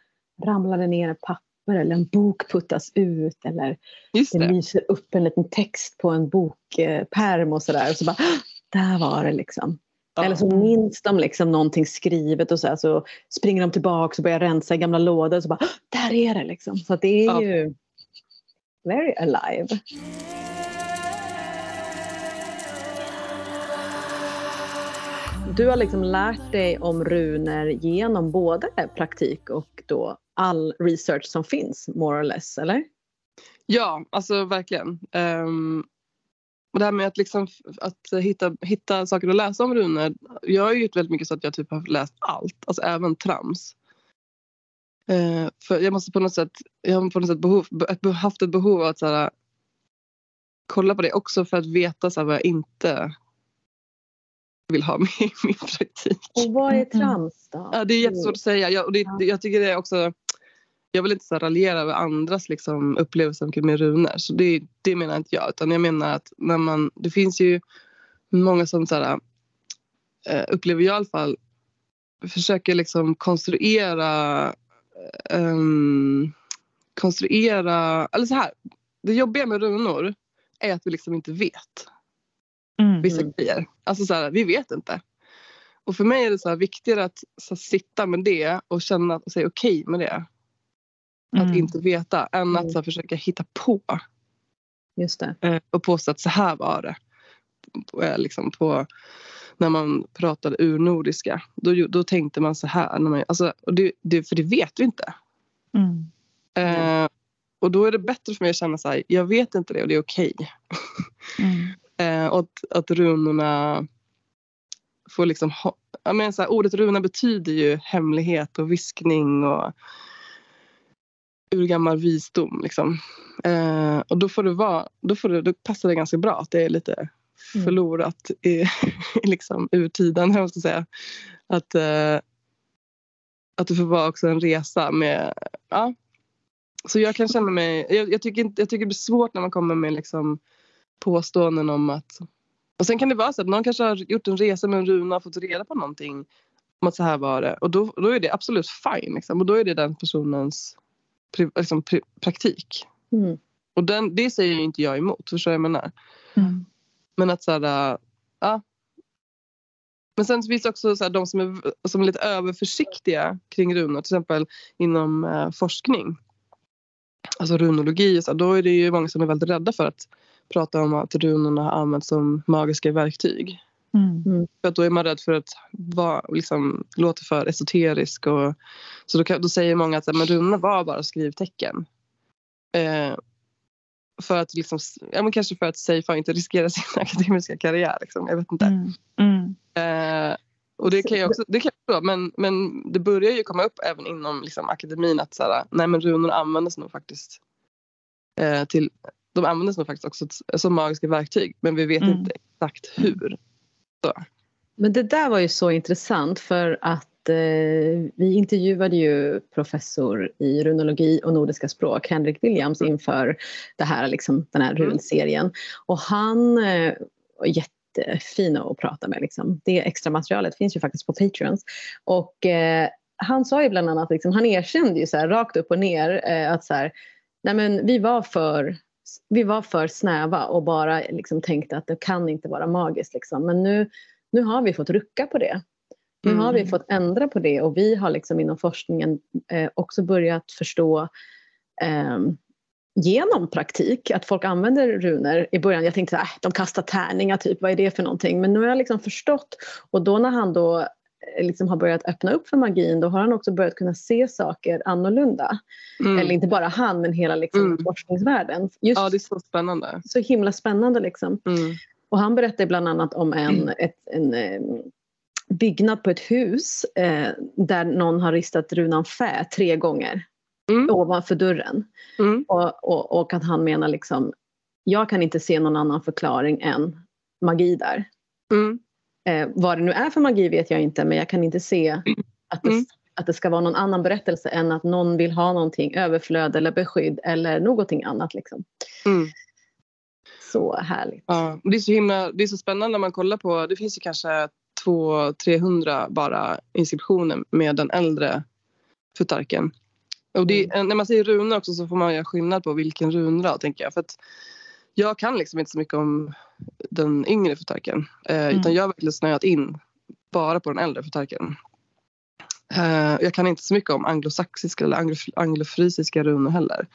ramlar 0.45 0.77
det 0.77 0.87
ner 0.87 1.09
ett 1.11 1.21
papper 1.21 1.75
eller 1.75 1.95
en 1.95 2.05
bok 2.05 2.51
puttas 2.51 2.91
ut 2.95 3.45
eller 3.45 3.77
Just 4.13 4.31
det 4.33 4.39
det. 4.39 4.47
lyser 4.47 4.81
upp 4.91 5.15
en 5.15 5.23
liten 5.23 5.49
text 5.49 5.97
på 5.97 6.09
en 6.09 6.29
bokperm 6.29 7.53
och 7.53 7.63
sådär 7.63 7.89
och 7.89 7.95
så 7.97 8.05
bara 8.05 8.15
"Ah, 8.19 8.39
där 8.73 8.99
var 8.99 9.23
det 9.25 9.31
liksom. 9.33 9.79
Ja. 10.15 10.23
Eller 10.25 10.35
så 10.35 10.47
minns 10.55 11.01
de 11.01 11.17
liksom 11.17 11.51
någonting 11.51 11.85
skrivet 11.85 12.51
och 12.51 12.59
så, 12.59 12.67
här, 12.67 12.75
så 12.75 13.05
springer 13.39 13.61
de 13.61 13.71
tillbaka 13.71 14.15
och 14.17 14.23
börjar 14.23 14.39
rensa 14.39 14.75
i 14.75 14.77
gamla 14.77 14.97
lådor 14.97 15.37
och 15.37 15.43
så 15.43 15.49
bara 15.49 15.59
"Ah, 15.61 15.67
där 16.09 16.13
är 16.13 16.33
det 16.35 16.43
liksom. 16.43 16.77
Så 16.77 16.93
att 16.93 17.01
det 17.01 17.07
är 17.21 17.25
Ja. 17.25 17.41
ju 17.41 17.73
very 18.88 19.13
alive. 19.17 19.67
Du 25.58 25.67
har 25.67 25.78
liksom 25.78 26.04
lärt 26.04 26.52
dig 26.52 26.78
om 26.78 27.04
runor 27.04 27.67
genom 27.67 28.32
både 28.32 28.67
praktik 28.95 29.50
och 29.50 29.84
då 29.86 30.17
all 30.34 30.73
research 30.80 31.26
som 31.26 31.43
finns, 31.43 31.89
more 31.95 32.19
or 32.19 32.23
less, 32.23 32.58
eller? 32.58 32.84
Ja, 33.65 34.06
alltså 34.10 34.45
verkligen. 34.45 35.00
Um, 35.15 35.84
och 36.73 36.80
det 36.80 36.86
här 36.86 36.91
med 36.91 37.08
att, 37.08 37.17
liksom, 37.17 37.47
att 37.82 38.21
hitta, 38.21 38.56
hitta 38.62 39.06
saker 39.06 39.28
att 39.28 39.36
läsa 39.36 39.63
om 39.63 39.76
runor. 39.76 40.13
Jag 40.41 40.63
har 40.63 40.73
ju 40.73 40.82
gjort 40.82 40.95
väldigt 40.95 41.12
mycket 41.12 41.28
så 41.28 41.34
att 41.34 41.43
jag 41.43 41.54
typ 41.54 41.71
har 41.71 41.91
läst 41.91 42.13
allt, 42.19 42.63
alltså 42.67 42.82
även 42.82 43.15
trams. 43.15 43.76
Eh, 45.07 45.49
för 45.67 45.79
jag 45.79 45.93
måste 45.93 46.11
på 46.11 46.19
något 46.19 46.33
sätt, 46.33 46.51
jag 46.81 47.01
har 47.01 47.09
på 47.09 47.19
något 47.19 47.29
sätt 47.29 47.39
behov, 47.39 47.67
haft 48.13 48.41
ett 48.41 48.49
behov 48.51 48.81
av 48.81 48.87
att 48.87 48.99
så 48.99 49.05
här, 49.05 49.29
kolla 50.67 50.95
på 50.95 51.01
det 51.01 51.13
också 51.13 51.45
för 51.45 51.57
att 51.57 51.65
veta 51.65 52.09
så 52.09 52.19
här, 52.19 52.25
vad 52.25 52.35
jag 52.35 52.45
inte 52.45 53.15
vill 54.73 54.83
ha 54.83 54.97
med 54.97 55.07
i 55.19 55.31
min 55.43 55.53
praktik. 55.77 56.17
Och 56.45 56.53
vad 56.53 56.73
är 56.73 56.77
Mm. 56.77 56.89
trams 56.89 57.49
då? 57.51 57.69
Ja, 57.73 57.85
det 57.85 57.93
är 57.93 58.01
jättesvårt 58.01 58.31
att 58.33 58.39
säga. 58.39 58.69
Jag, 58.69 58.85
och 58.85 58.91
det, 58.91 58.99
Ja. 59.01 59.15
det- 59.19 59.25
jag 59.25 59.41
tycker 59.41 59.59
det 59.59 59.71
är 59.71 59.77
också... 59.77 60.13
Jag 60.91 61.03
vill 61.03 61.11
inte 61.11 61.25
så 61.25 61.35
här 61.35 61.39
raljera 61.39 61.79
över 61.79 61.93
andras 61.93 62.49
liksom, 62.49 62.97
upplevelser 62.97 63.61
med 63.61 63.79
runor. 63.79 64.11
Så 64.17 64.33
det, 64.33 64.61
det 64.81 64.95
menar 64.95 65.17
inte 65.17 65.35
jag. 65.35 65.49
Utan 65.49 65.71
jag 65.71 65.81
menar 65.81 66.13
att 66.13 66.33
när 66.37 66.57
man, 66.57 66.91
det 66.95 67.09
finns 67.09 67.41
ju 67.41 67.59
många 68.31 68.65
som 68.65 68.87
så 68.87 68.95
här, 68.95 69.19
eh, 70.29 70.43
upplever 70.47 70.81
jag 70.81 70.93
i 70.93 70.95
alla 70.95 71.05
fall 71.05 71.37
försöker 72.27 72.75
liksom 72.75 73.15
konstruera 73.15 74.53
ehm, 75.29 76.31
konstruera, 77.01 78.05
eller 78.11 78.25
så 78.25 78.35
här. 78.35 78.51
Det 79.03 79.13
jobbiga 79.13 79.45
med 79.45 79.61
runor 79.61 80.13
är 80.59 80.73
att 80.73 80.87
vi 80.87 80.91
liksom 80.91 81.13
inte 81.13 81.31
vet 81.31 81.87
vissa 83.03 83.21
Mm. 83.21 83.33
grejer. 83.37 83.65
Alltså 83.83 84.05
så 84.05 84.13
här, 84.13 84.31
vi 84.31 84.43
vet 84.43 84.71
inte. 84.71 85.01
Och 85.83 85.95
för 85.95 86.03
mig 86.03 86.25
är 86.25 86.29
det 86.31 86.39
så 86.39 86.49
här 86.49 86.55
viktigare 86.55 87.03
att 87.03 87.19
så 87.41 87.55
här, 87.55 87.59
sitta 87.59 88.05
med 88.05 88.23
det 88.23 88.61
och 88.67 88.81
känna 88.81 89.15
och 89.15 89.31
säga 89.31 89.47
okej 89.47 89.83
med 89.87 89.99
det. 89.99 90.25
Att 91.37 91.43
Mm. 91.43 91.53
inte 91.57 91.79
veta 91.79 92.27
än 92.31 92.55
att 92.55 92.61
Mm. 92.61 92.69
så 92.71 92.77
här, 92.77 92.83
försöka 92.83 93.15
hitta 93.15 93.45
på 93.65 93.81
Just 94.95 95.19
det. 95.19 95.35
eh, 95.41 95.61
och 95.69 95.83
påstå 95.83 96.11
att 96.11 96.19
så 96.19 96.29
här 96.29 96.55
var 96.55 96.81
det. 96.81 96.95
Eh, 98.05 98.17
liksom 98.17 98.51
på, 98.51 98.85
när 99.57 99.69
man 99.69 100.03
pratade 100.13 100.55
urnordiska. 100.59 101.41
Då, 101.55 101.87
då 101.87 102.03
tänkte 102.03 102.41
man 102.41 102.55
så 102.55 102.67
här. 102.67 102.99
När 102.99 103.09
man, 103.09 103.23
alltså, 103.27 103.53
och 103.61 103.73
det, 103.73 103.91
det, 104.01 104.23
för 104.29 104.35
det 104.35 104.43
vet 104.43 104.79
vi 104.79 104.83
inte. 104.83 105.13
Mm. 105.73 106.11
Eh, 106.57 107.07
och 107.59 107.71
då 107.71 107.85
är 107.85 107.91
det 107.91 107.99
bättre 107.99 108.33
för 108.33 108.43
mig 108.43 108.49
att 108.49 108.55
känna 108.55 108.77
så 108.77 108.89
här, 108.89 109.03
jag 109.07 109.25
vet 109.25 109.55
inte 109.55 109.73
det 109.73 109.81
och 109.81 109.87
det 109.87 109.95
är 109.95 110.01
okej. 110.01 110.33
Mm. 111.39 111.67
Eh, 111.99 112.27
och 112.27 112.39
att, 112.39 112.77
att 112.77 112.91
runorna 112.91 113.87
får 115.09 115.25
liksom... 115.25 115.51
Ha, 115.51 115.75
jag 116.03 116.15
menar 116.15 116.31
så 116.31 116.41
här, 116.41 116.51
ordet 116.51 116.73
runa 116.73 117.01
betyder 117.01 117.51
ju 117.51 117.79
hemlighet 117.83 118.59
och 118.59 118.71
viskning 118.71 119.43
och 119.43 119.73
urgammal 121.55 121.97
visdom. 121.97 122.59
Liksom. 122.63 122.97
Eh, 123.43 123.99
och 123.99 124.17
då 124.17 124.29
får 124.29 124.43
det 124.43 124.53
vara, 124.53 124.87
då, 125.01 125.15
får 125.15 125.29
det, 125.29 125.41
då 125.41 125.53
passar 125.53 125.89
det 125.89 125.95
ganska 125.95 126.17
bra 126.17 126.39
att 126.39 126.51
det 126.51 126.63
är 126.63 126.69
lite. 126.69 127.09
Förlorat 127.63 128.32
i, 128.41 128.63
liksom, 129.23 129.69
ur 129.71 129.89
tiden. 129.89 130.34
Jag 130.34 130.50
ska 130.50 130.60
säga. 130.60 130.86
Att, 131.47 131.76
eh, 131.76 132.15
att 133.56 133.67
det 133.67 133.76
får 133.76 133.84
vara 133.84 134.08
också 134.10 134.28
en 134.28 134.39
resa 134.39 134.91
med... 134.91 135.34
Ja. 135.69 135.93
Så 136.86 137.00
jag 137.00 137.15
kan 137.15 137.28
känna 137.28 137.52
mig... 137.52 137.88
Jag, 137.89 138.13
jag, 138.13 138.21
tycker, 138.21 138.43
jag 138.43 138.69
tycker 138.69 138.80
det 138.80 138.86
blir 138.86 138.93
svårt 138.93 139.34
när 139.34 139.41
man 139.41 139.52
kommer 139.52 139.76
med 139.76 139.93
liksom, 139.93 140.39
påståenden 141.00 141.69
om 141.69 141.89
att... 141.89 142.19
Och 142.80 142.86
sen 142.86 143.00
kan 143.00 143.10
det 143.10 143.15
vara 143.15 143.34
så 143.34 143.41
att 143.41 143.47
någon 143.47 143.63
kanske 143.63 143.84
har 143.84 143.95
gjort 143.95 144.28
en 144.28 144.38
resa 144.38 144.67
med 144.67 144.80
en 144.80 144.86
runa 144.86 145.15
och 145.15 145.23
fått 145.23 145.38
reda 145.38 145.65
på 145.65 145.76
någonting 145.76 146.26
om 146.80 146.88
att 146.88 146.95
så 146.95 147.04
här 147.04 147.17
var 147.17 147.41
det. 147.41 147.54
Och 147.62 147.71
då, 147.71 147.93
då 147.95 148.08
är 148.08 148.19
det 148.19 148.32
absolut 148.32 148.67
fine. 148.67 149.13
Liksom. 149.15 149.39
Och 149.39 149.45
då 149.45 149.54
är 149.54 149.63
det 149.63 149.73
den 149.73 149.95
personens 149.95 150.78
liksom, 151.56 151.84
praktik. 152.21 152.86
Mm. 153.12 153.38
Och 153.73 153.84
den, 153.84 154.15
det 154.15 154.32
säger 154.32 154.54
ju 154.54 154.62
inte 154.62 154.82
jag 154.82 154.97
emot. 154.97 155.30
Förstår 155.30 155.54
jag 155.54 155.62
menar? 155.62 155.91
Mm. 156.34 156.65
Men 157.17 157.30
att 157.30 157.43
så 157.43 157.51
här, 157.51 157.91
äh, 157.91 157.97
ja. 158.39 158.62
Men 160.15 160.25
sen 160.25 160.43
finns 160.43 160.63
det 160.63 160.69
också 160.69 160.95
så 160.95 161.03
här, 161.03 161.12
de 161.12 161.27
som 161.27 161.39
är, 161.39 161.73
som 161.88 162.01
är 162.01 162.06
lite 162.06 162.19
överförsiktiga 162.19 163.39
kring 163.49 163.75
runor. 163.75 164.01
Till 164.01 164.15
exempel 164.15 164.45
inom 164.77 165.23
eh, 165.23 165.51
forskning. 165.51 166.17
Alltså 167.39 167.58
runologi. 167.58 168.21
Så 168.21 168.32
här, 168.32 168.38
då 168.38 168.53
är 168.53 168.63
det 168.63 168.69
ju 168.69 168.91
många 168.91 169.08
som 169.08 169.21
är 169.21 169.25
väldigt 169.25 169.49
rädda 169.49 169.71
för 169.71 169.86
att 169.86 170.08
prata 170.53 170.82
om 170.82 170.93
att 170.93 171.15
runorna 171.15 171.63
har 171.63 171.71
använts 171.71 172.08
som 172.08 172.43
magiska 172.47 172.91
verktyg. 172.91 173.60
Mm. 173.93 174.47
För 174.62 174.67
att 174.67 174.75
då 174.75 174.82
är 174.82 174.89
man 174.89 175.03
rädd 175.03 175.19
för 175.19 175.34
att 175.34 175.49
vara, 175.71 176.25
liksom, 176.30 176.84
låta 176.97 177.21
för 177.23 177.45
esoterisk. 177.45 178.27
Och, 178.27 178.53
så 179.06 179.17
då, 179.17 179.23
kan, 179.23 179.41
då 179.41 179.49
säger 179.49 179.75
många 179.75 179.97
att 179.97 180.15
men 180.15 180.27
runorna 180.27 180.58
var 180.58 180.84
bara 180.84 181.03
skrivtecken. 181.03 181.86
Eh, 182.71 183.15
för 184.21 184.38
att 184.38 184.53
liksom, 184.53 184.80
ja, 185.12 185.23
men 185.23 185.32
kanske 185.32 185.56
för 185.56 185.65
att 185.65 185.77
Seifa 185.77 186.17
inte 186.17 186.34
riskera 186.34 186.69
sin 186.69 186.84
akademiska 186.95 187.58
karriär. 187.58 187.97
Liksom. 188.01 188.27
Jag 188.27 188.38
vet 188.38 188.51
inte. 188.51 188.65
Mm. 188.65 188.93
Mm. 189.19 189.56
Eh, 190.32 190.38
och 190.77 190.91
det 190.91 191.03
kan 191.03 191.19
jag 191.19 191.30
också, 191.30 191.43
det 191.47 191.60
kan 191.60 191.71
jag 191.86 192.03
men, 192.03 192.32
men 192.38 192.84
det 192.91 192.99
börjar 192.99 193.32
ju 193.32 193.43
komma 193.43 193.63
upp 193.63 193.80
även 193.84 194.08
inom 194.08 194.41
liksom, 194.41 194.69
akademin 194.69 195.19
att 195.19 195.34
så 195.34 195.43
här, 195.43 195.63
nej, 195.71 195.88
men 195.88 196.01
runorna 196.01 196.34
användes 196.34 196.77
nog 196.77 196.91
faktiskt 196.91 197.41
eh, 198.39 198.65
till, 198.65 198.89
de 199.34 199.45
användes 199.45 199.77
nog 199.77 199.88
faktiskt 199.88 200.06
också 200.06 200.27
som 200.56 200.73
magiska 200.73 201.08
verktyg 201.08 201.58
men 201.62 201.75
vi 201.75 201.86
vet 201.86 202.01
Mm. 202.01 202.17
inte 202.17 202.32
exakt 202.32 202.91
hur. 202.95 203.38
Men 204.75 204.93
det 204.93 205.03
där 205.03 205.30
var 205.30 205.39
ju 205.39 205.47
så 205.47 205.71
intressant 205.71 206.39
för 206.39 206.80
att 206.82 207.08
eh, 207.29 208.09
vi 208.15 208.33
intervjuade 208.33 208.95
ju 208.95 209.39
professor 209.39 210.31
i 210.39 210.63
runologi 210.63 211.21
och 211.23 211.33
nordiska 211.33 211.67
språk, 211.67 212.07
Henrik 212.09 212.37
Williams, 212.41 212.81
inför 212.81 213.37
det 213.75 213.83
här, 213.83 214.07
liksom, 214.07 214.45
den 214.51 214.61
här 214.61 214.71
Mm. 214.71 214.89
runserien. 214.89 215.51
Och 215.85 215.99
han 215.99 216.57
eh, 216.57 216.93
var 217.39 217.45
jätte 217.47 217.71
jättefina 217.97 218.63
att 218.63 218.77
prata 218.77 219.07
med. 219.07 219.21
Liksom. 219.21 219.61
Det 219.65 219.87
extra 219.87 220.09
materialet 220.11 220.57
finns 220.57 220.75
ju 220.75 220.79
faktiskt 220.79 221.05
på 221.05 221.13
Patreons. 221.13 221.63
Och 222.03 222.45
eh, 222.45 222.89
han 223.15 223.45
sa 223.45 223.63
ju 223.63 223.69
bland 223.69 223.89
annat, 223.89 224.11
liksom, 224.11 224.31
han 224.31 224.45
erkände 224.45 224.99
ju 224.99 225.07
så 225.07 225.17
här, 225.17 225.27
rakt 225.27 225.57
upp 225.57 225.71
och 225.71 225.79
ner 225.79 226.21
eh, 226.29 226.51
att 226.51 226.63
så 226.63 226.73
här, 226.73 226.91
nej 227.43 227.53
men 227.53 227.85
vi 227.85 227.99
var 227.99 228.21
för 228.21 228.77
vi 229.29 229.43
var 229.43 229.61
för 229.61 229.87
snäva 229.87 230.45
och 230.45 230.63
bara 230.63 230.99
liksom 230.99 231.41
tänkte 231.41 231.77
att 231.77 231.87
det 231.87 231.99
kan 231.99 232.29
inte 232.29 232.47
vara 232.47 232.67
magiskt. 232.67 233.13
Liksom. 233.13 233.45
Men 233.45 233.63
nu, 233.63 233.89
nu 234.31 234.41
har 234.41 234.61
vi 234.61 234.73
fått 234.73 234.89
rucka 234.89 235.27
på 235.27 235.37
det. 235.37 235.61
Nu 236.27 236.35
har 236.35 236.53
vi 236.53 236.59
Mm. 236.59 236.69
fått 236.69 236.85
ändra 236.89 237.27
på 237.27 237.39
det 237.39 237.61
och 237.61 237.77
vi 237.77 237.95
har 237.95 238.09
liksom 238.09 238.39
inom 238.39 238.57
forskningen 238.57 239.19
eh, 239.51 239.69
också 239.73 240.03
börjat 240.03 240.51
förstå 240.51 241.07
eh, 241.81 242.17
genom 242.95 243.47
praktik 243.49 244.11
att 244.11 244.25
folk 244.25 244.45
använder 244.45 244.87
runor. 244.99 245.47
I 245.51 245.59
början 245.59 245.83
jag 245.85 245.93
tänkte 245.93 246.17
att 246.17 246.23
äh, 246.23 246.29
de 246.41 246.51
kastar 246.51 246.81
tärningar, 246.81 247.37
typ, 247.37 247.61
vad 247.61 247.71
är 247.71 247.75
det 247.75 247.95
för 247.95 248.03
någonting? 248.03 248.41
Men 248.41 248.53
nu 248.53 248.59
har 248.59 248.67
jag 248.67 248.77
liksom 248.77 248.99
förstått 248.99 249.55
och 249.91 250.01
då 250.01 250.17
när 250.17 250.29
han 250.29 250.53
då 250.53 250.79
eh, 250.79 251.45
liksom 251.45 251.67
har 251.67 251.77
börjat 251.77 252.05
öppna 252.07 252.31
upp 252.31 252.47
för 252.47 252.57
magin 252.57 252.99
då 252.99 253.07
har 253.09 253.19
han 253.19 253.33
också 253.33 253.51
börjat 253.51 253.75
kunna 253.75 253.93
se 253.93 254.27
saker 254.27 254.81
annorlunda. 254.85 255.59
Mm. 255.99 256.19
Eller 256.19 256.31
inte 256.31 256.47
bara 256.47 256.67
han 256.67 257.01
men 257.01 257.13
hela 257.13 257.35
liksom, 257.35 257.61
Mm. 257.65 257.83
forskningsvärlden. 257.83 258.61
Just 258.81 258.99
Ja, 259.01 259.09
det 259.09 259.17
är 259.17 259.19
så 259.19 259.39
spännande. 259.39 260.01
så 260.05 260.19
himla 260.19 260.51
spännande 260.51 260.99
liksom. 260.99 261.39
Mm. 261.45 261.59
Och 262.09 262.19
han 262.19 262.35
berättade 262.35 262.67
bland 262.67 262.87
annat 262.87 263.13
om 263.13 263.33
en, 263.33 263.69
ett, 263.77 263.95
en 264.11 264.33
eh, 264.33 264.61
byggnad 265.49 266.03
på 266.03 266.10
ett 266.10 266.19
hus 266.19 266.86
eh, 266.95 267.29
där 267.55 267.86
någon 267.86 268.21
har 268.21 268.31
ristat 268.31 268.73
runan 268.73 269.05
fä 269.05 269.45
tre 269.55 269.75
gånger 269.75 270.25
Mm. 270.71 270.89
ovanför 270.89 271.36
dörren. 271.36 271.86
Mm. 272.19 272.45
Och, 272.47 272.83
och, 272.83 273.19
och 273.19 273.33
att 273.33 273.43
han 273.43 273.63
menar 273.63 273.88
liksom, 273.88 274.33
jag 274.83 275.10
kan 275.10 275.23
inte 275.23 275.39
se 275.39 275.60
någon 275.60 275.75
annan 275.75 276.01
förklaring 276.01 276.62
än 276.62 276.99
magi 277.45 277.75
där. 277.75 278.03
Mm. 278.53 278.79
Eh, 279.29 279.49
vad 279.55 279.77
det 279.77 279.83
nu 279.83 279.91
är 279.91 280.10
för 280.10 280.21
magi 280.21 280.49
vet 280.49 280.71
jag 280.71 280.81
inte 280.81 281.05
men 281.05 281.17
jag 281.17 281.29
kan 281.29 281.43
inte 281.43 281.60
se 281.60 282.01
att 282.47 282.63
det, 282.63 282.69
Mm. 282.69 282.86
att 283.13 283.25
det 283.25 283.33
ska 283.33 283.49
vara 283.49 283.62
någon 283.62 283.75
annan 283.75 284.03
berättelse 284.03 284.49
än 284.49 284.71
att 284.71 284.83
någon 284.83 285.17
vill 285.17 285.31
ha 285.31 285.53
någonting, 285.53 285.95
överflöd 285.95 286.55
eller 286.55 286.71
beskydd 286.71 287.19
eller 287.23 287.60
någonting 287.60 288.03
annat. 288.03 288.33
Liksom. 288.33 288.63
Mm. 289.05 289.27
Så 290.53 290.77
härligt. 290.77 291.23
Ja, 291.27 291.60
det 291.63 291.75
är 291.75 291.79
så 291.79 291.91
himla, 291.91 292.31
det 292.31 292.43
är 292.43 292.47
så 292.47 292.57
spännande 292.57 292.91
när 292.91 292.99
man 292.99 293.12
kollar 293.12 293.38
på, 293.38 293.67
det 293.67 293.75
finns 293.75 293.97
ju 293.97 293.99
kanske 293.99 294.49
200-300 294.85 296.07
bara 296.09 296.59
inskriptioner 296.73 297.43
med 297.51 297.75
den 297.75 297.91
äldre 297.91 298.43
futarken. 299.17 299.71
Och 300.33 300.47
det, 300.47 300.65
Mm. 300.65 300.87
När 300.87 300.95
man 300.95 301.05
säger 301.05 301.23
runor 301.23 301.57
också 301.57 301.73
så 301.73 301.87
får 301.87 301.95
man 301.95 302.13
göra 302.13 302.25
skillnad 302.25 302.63
på 302.63 302.73
vilken 302.73 303.11
runrad 303.11 303.59
tänker 303.59 303.83
jag. 303.83 303.93
För 303.93 304.01
att 304.01 304.15
jag 304.93 305.17
kan 305.19 305.37
liksom 305.37 305.59
inte 305.59 305.71
så 305.71 305.77
mycket 305.77 305.93
om 305.93 306.33
den 306.89 307.27
yngre 307.27 307.55
futarken. 307.55 308.05
Eh, 308.25 308.45
Mm. 308.47 308.59
Utan 308.59 308.73
jag 308.73 308.83
har 308.83 308.87
verkligen 308.87 309.13
snöat 309.13 309.43
in 309.43 309.77
bara 310.31 310.59
på 310.59 310.69
den 310.69 310.79
äldre 310.83 311.03
futarken. 311.03 311.55
Eh, 312.75 313.17
jag 313.21 313.33
kan 313.33 313.47
inte 313.47 313.63
så 313.63 313.73
mycket 313.73 313.89
om 313.89 314.05
anglosaxiska 314.05 314.83
eller 314.85 314.97
anglo- 314.97 315.33
anglofrisiska 315.35 316.23
runor 316.23 316.49
heller. 316.49 316.87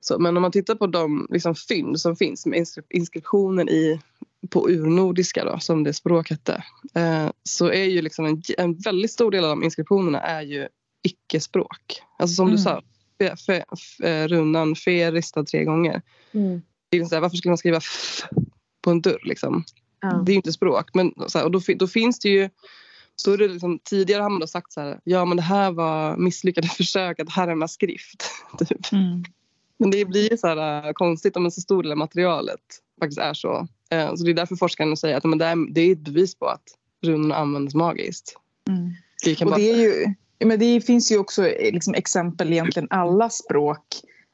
Så, 0.00 0.18
men 0.18 0.36
om 0.36 0.42
man 0.42 0.52
tittar 0.52 0.74
på 0.74 0.86
de 0.86 1.26
liksom, 1.30 1.54
fynd 1.54 2.00
som 2.00 2.16
finns 2.16 2.46
med 2.46 2.58
inskri- 2.58 2.86
inskriptionen 2.90 3.68
i, 3.68 4.00
på 4.50 4.68
urnordiska 4.70 5.44
då, 5.44 5.58
som 5.58 5.84
det 5.84 5.92
språk 5.92 6.30
hette. 6.30 6.64
Eh, 6.94 7.30
så 7.42 7.66
är 7.66 7.84
ju 7.84 8.02
liksom 8.02 8.26
en, 8.26 8.42
en 8.58 8.74
väldigt 8.78 9.10
stor 9.10 9.30
del 9.30 9.44
av 9.44 9.50
de 9.50 9.62
inskriptionerna 9.62 10.20
är 10.20 10.42
ju 10.42 10.68
icke-språk. 11.02 12.02
Alltså 12.18 12.34
som 12.34 12.46
Mm. 12.46 12.56
du 12.56 12.62
sa, 12.62 12.82
fe, 13.18 13.36
fe, 13.36 13.64
eh, 14.08 14.28
runan 14.28 14.74
fe 14.74 15.10
ristad 15.10 15.44
tre 15.44 15.64
gånger. 15.64 16.02
Mm. 16.32 16.62
Det 16.88 16.98
är 16.98 17.04
så 17.04 17.14
här, 17.14 17.22
varför 17.22 17.36
skulle 17.36 17.50
man 17.50 17.58
skriva 17.58 17.76
f 17.76 18.22
på 18.82 18.90
en 18.90 19.02
dörr 19.02 19.20
liksom? 19.24 19.64
Ja. 20.00 20.22
Det 20.26 20.30
är 20.30 20.34
ju 20.34 20.36
inte 20.36 20.52
språk. 20.52 20.90
Men, 20.94 21.12
så 21.26 21.38
här, 21.38 21.44
och 21.44 21.50
då, 21.50 21.60
då 21.76 21.86
finns 21.86 22.18
det 22.18 22.28
ju 22.28 22.50
då 23.24 23.32
är 23.32 23.38
det 23.38 23.48
liksom, 23.48 23.78
tidigare 23.84 24.22
har 24.22 24.30
man 24.30 24.40
då 24.40 24.46
sagt 24.46 24.72
så 24.72 24.80
här, 24.80 25.00
ja 25.04 25.24
men 25.24 25.36
det 25.36 25.42
här 25.42 25.70
var 25.70 26.16
misslyckade 26.16 26.68
försök 26.76 27.20
att 27.20 27.32
härma 27.32 27.68
skrift. 27.68 28.30
Typ. 28.58 28.92
Mm. 28.92 29.24
Men 29.78 29.90
det 29.90 30.04
blir 30.04 30.36
så 30.36 30.46
här, 30.46 30.86
äh, 30.86 30.92
konstigt 30.92 31.36
om 31.36 31.44
en 31.44 31.50
så 31.50 31.60
stor 31.60 31.82
del 31.82 31.92
av 31.92 31.98
materialet 31.98 32.60
faktiskt 33.00 33.20
är 33.20 33.34
så. 33.34 33.68
Eh, 33.90 34.14
Så 34.14 34.24
det 34.24 34.30
är 34.30 34.34
därför 34.34 34.56
forskarna 34.56 34.96
säger 34.96 35.16
att 35.16 35.24
men 35.24 35.38
det, 35.38 35.46
är, 35.46 35.74
det 35.74 35.80
är 35.80 35.92
ett 35.92 35.98
bevis 35.98 36.34
på 36.38 36.46
att 36.46 36.62
runorna 37.06 37.34
används 37.34 37.74
magiskt. 37.74 38.36
Mm. 38.68 38.90
Kan 39.36 39.48
Och 39.48 39.52
bara, 39.52 39.56
det, 39.56 39.70
är 39.70 39.76
ju, 39.76 40.14
men 40.44 40.58
det 40.58 40.80
finns 40.80 41.12
ju 41.12 41.18
också 41.18 41.46
eh, 41.48 41.72
liksom 41.72 41.94
exempel 41.94 42.48
i 42.48 42.52
egentligen 42.52 42.88
alla 42.90 43.30
språk 43.30 43.84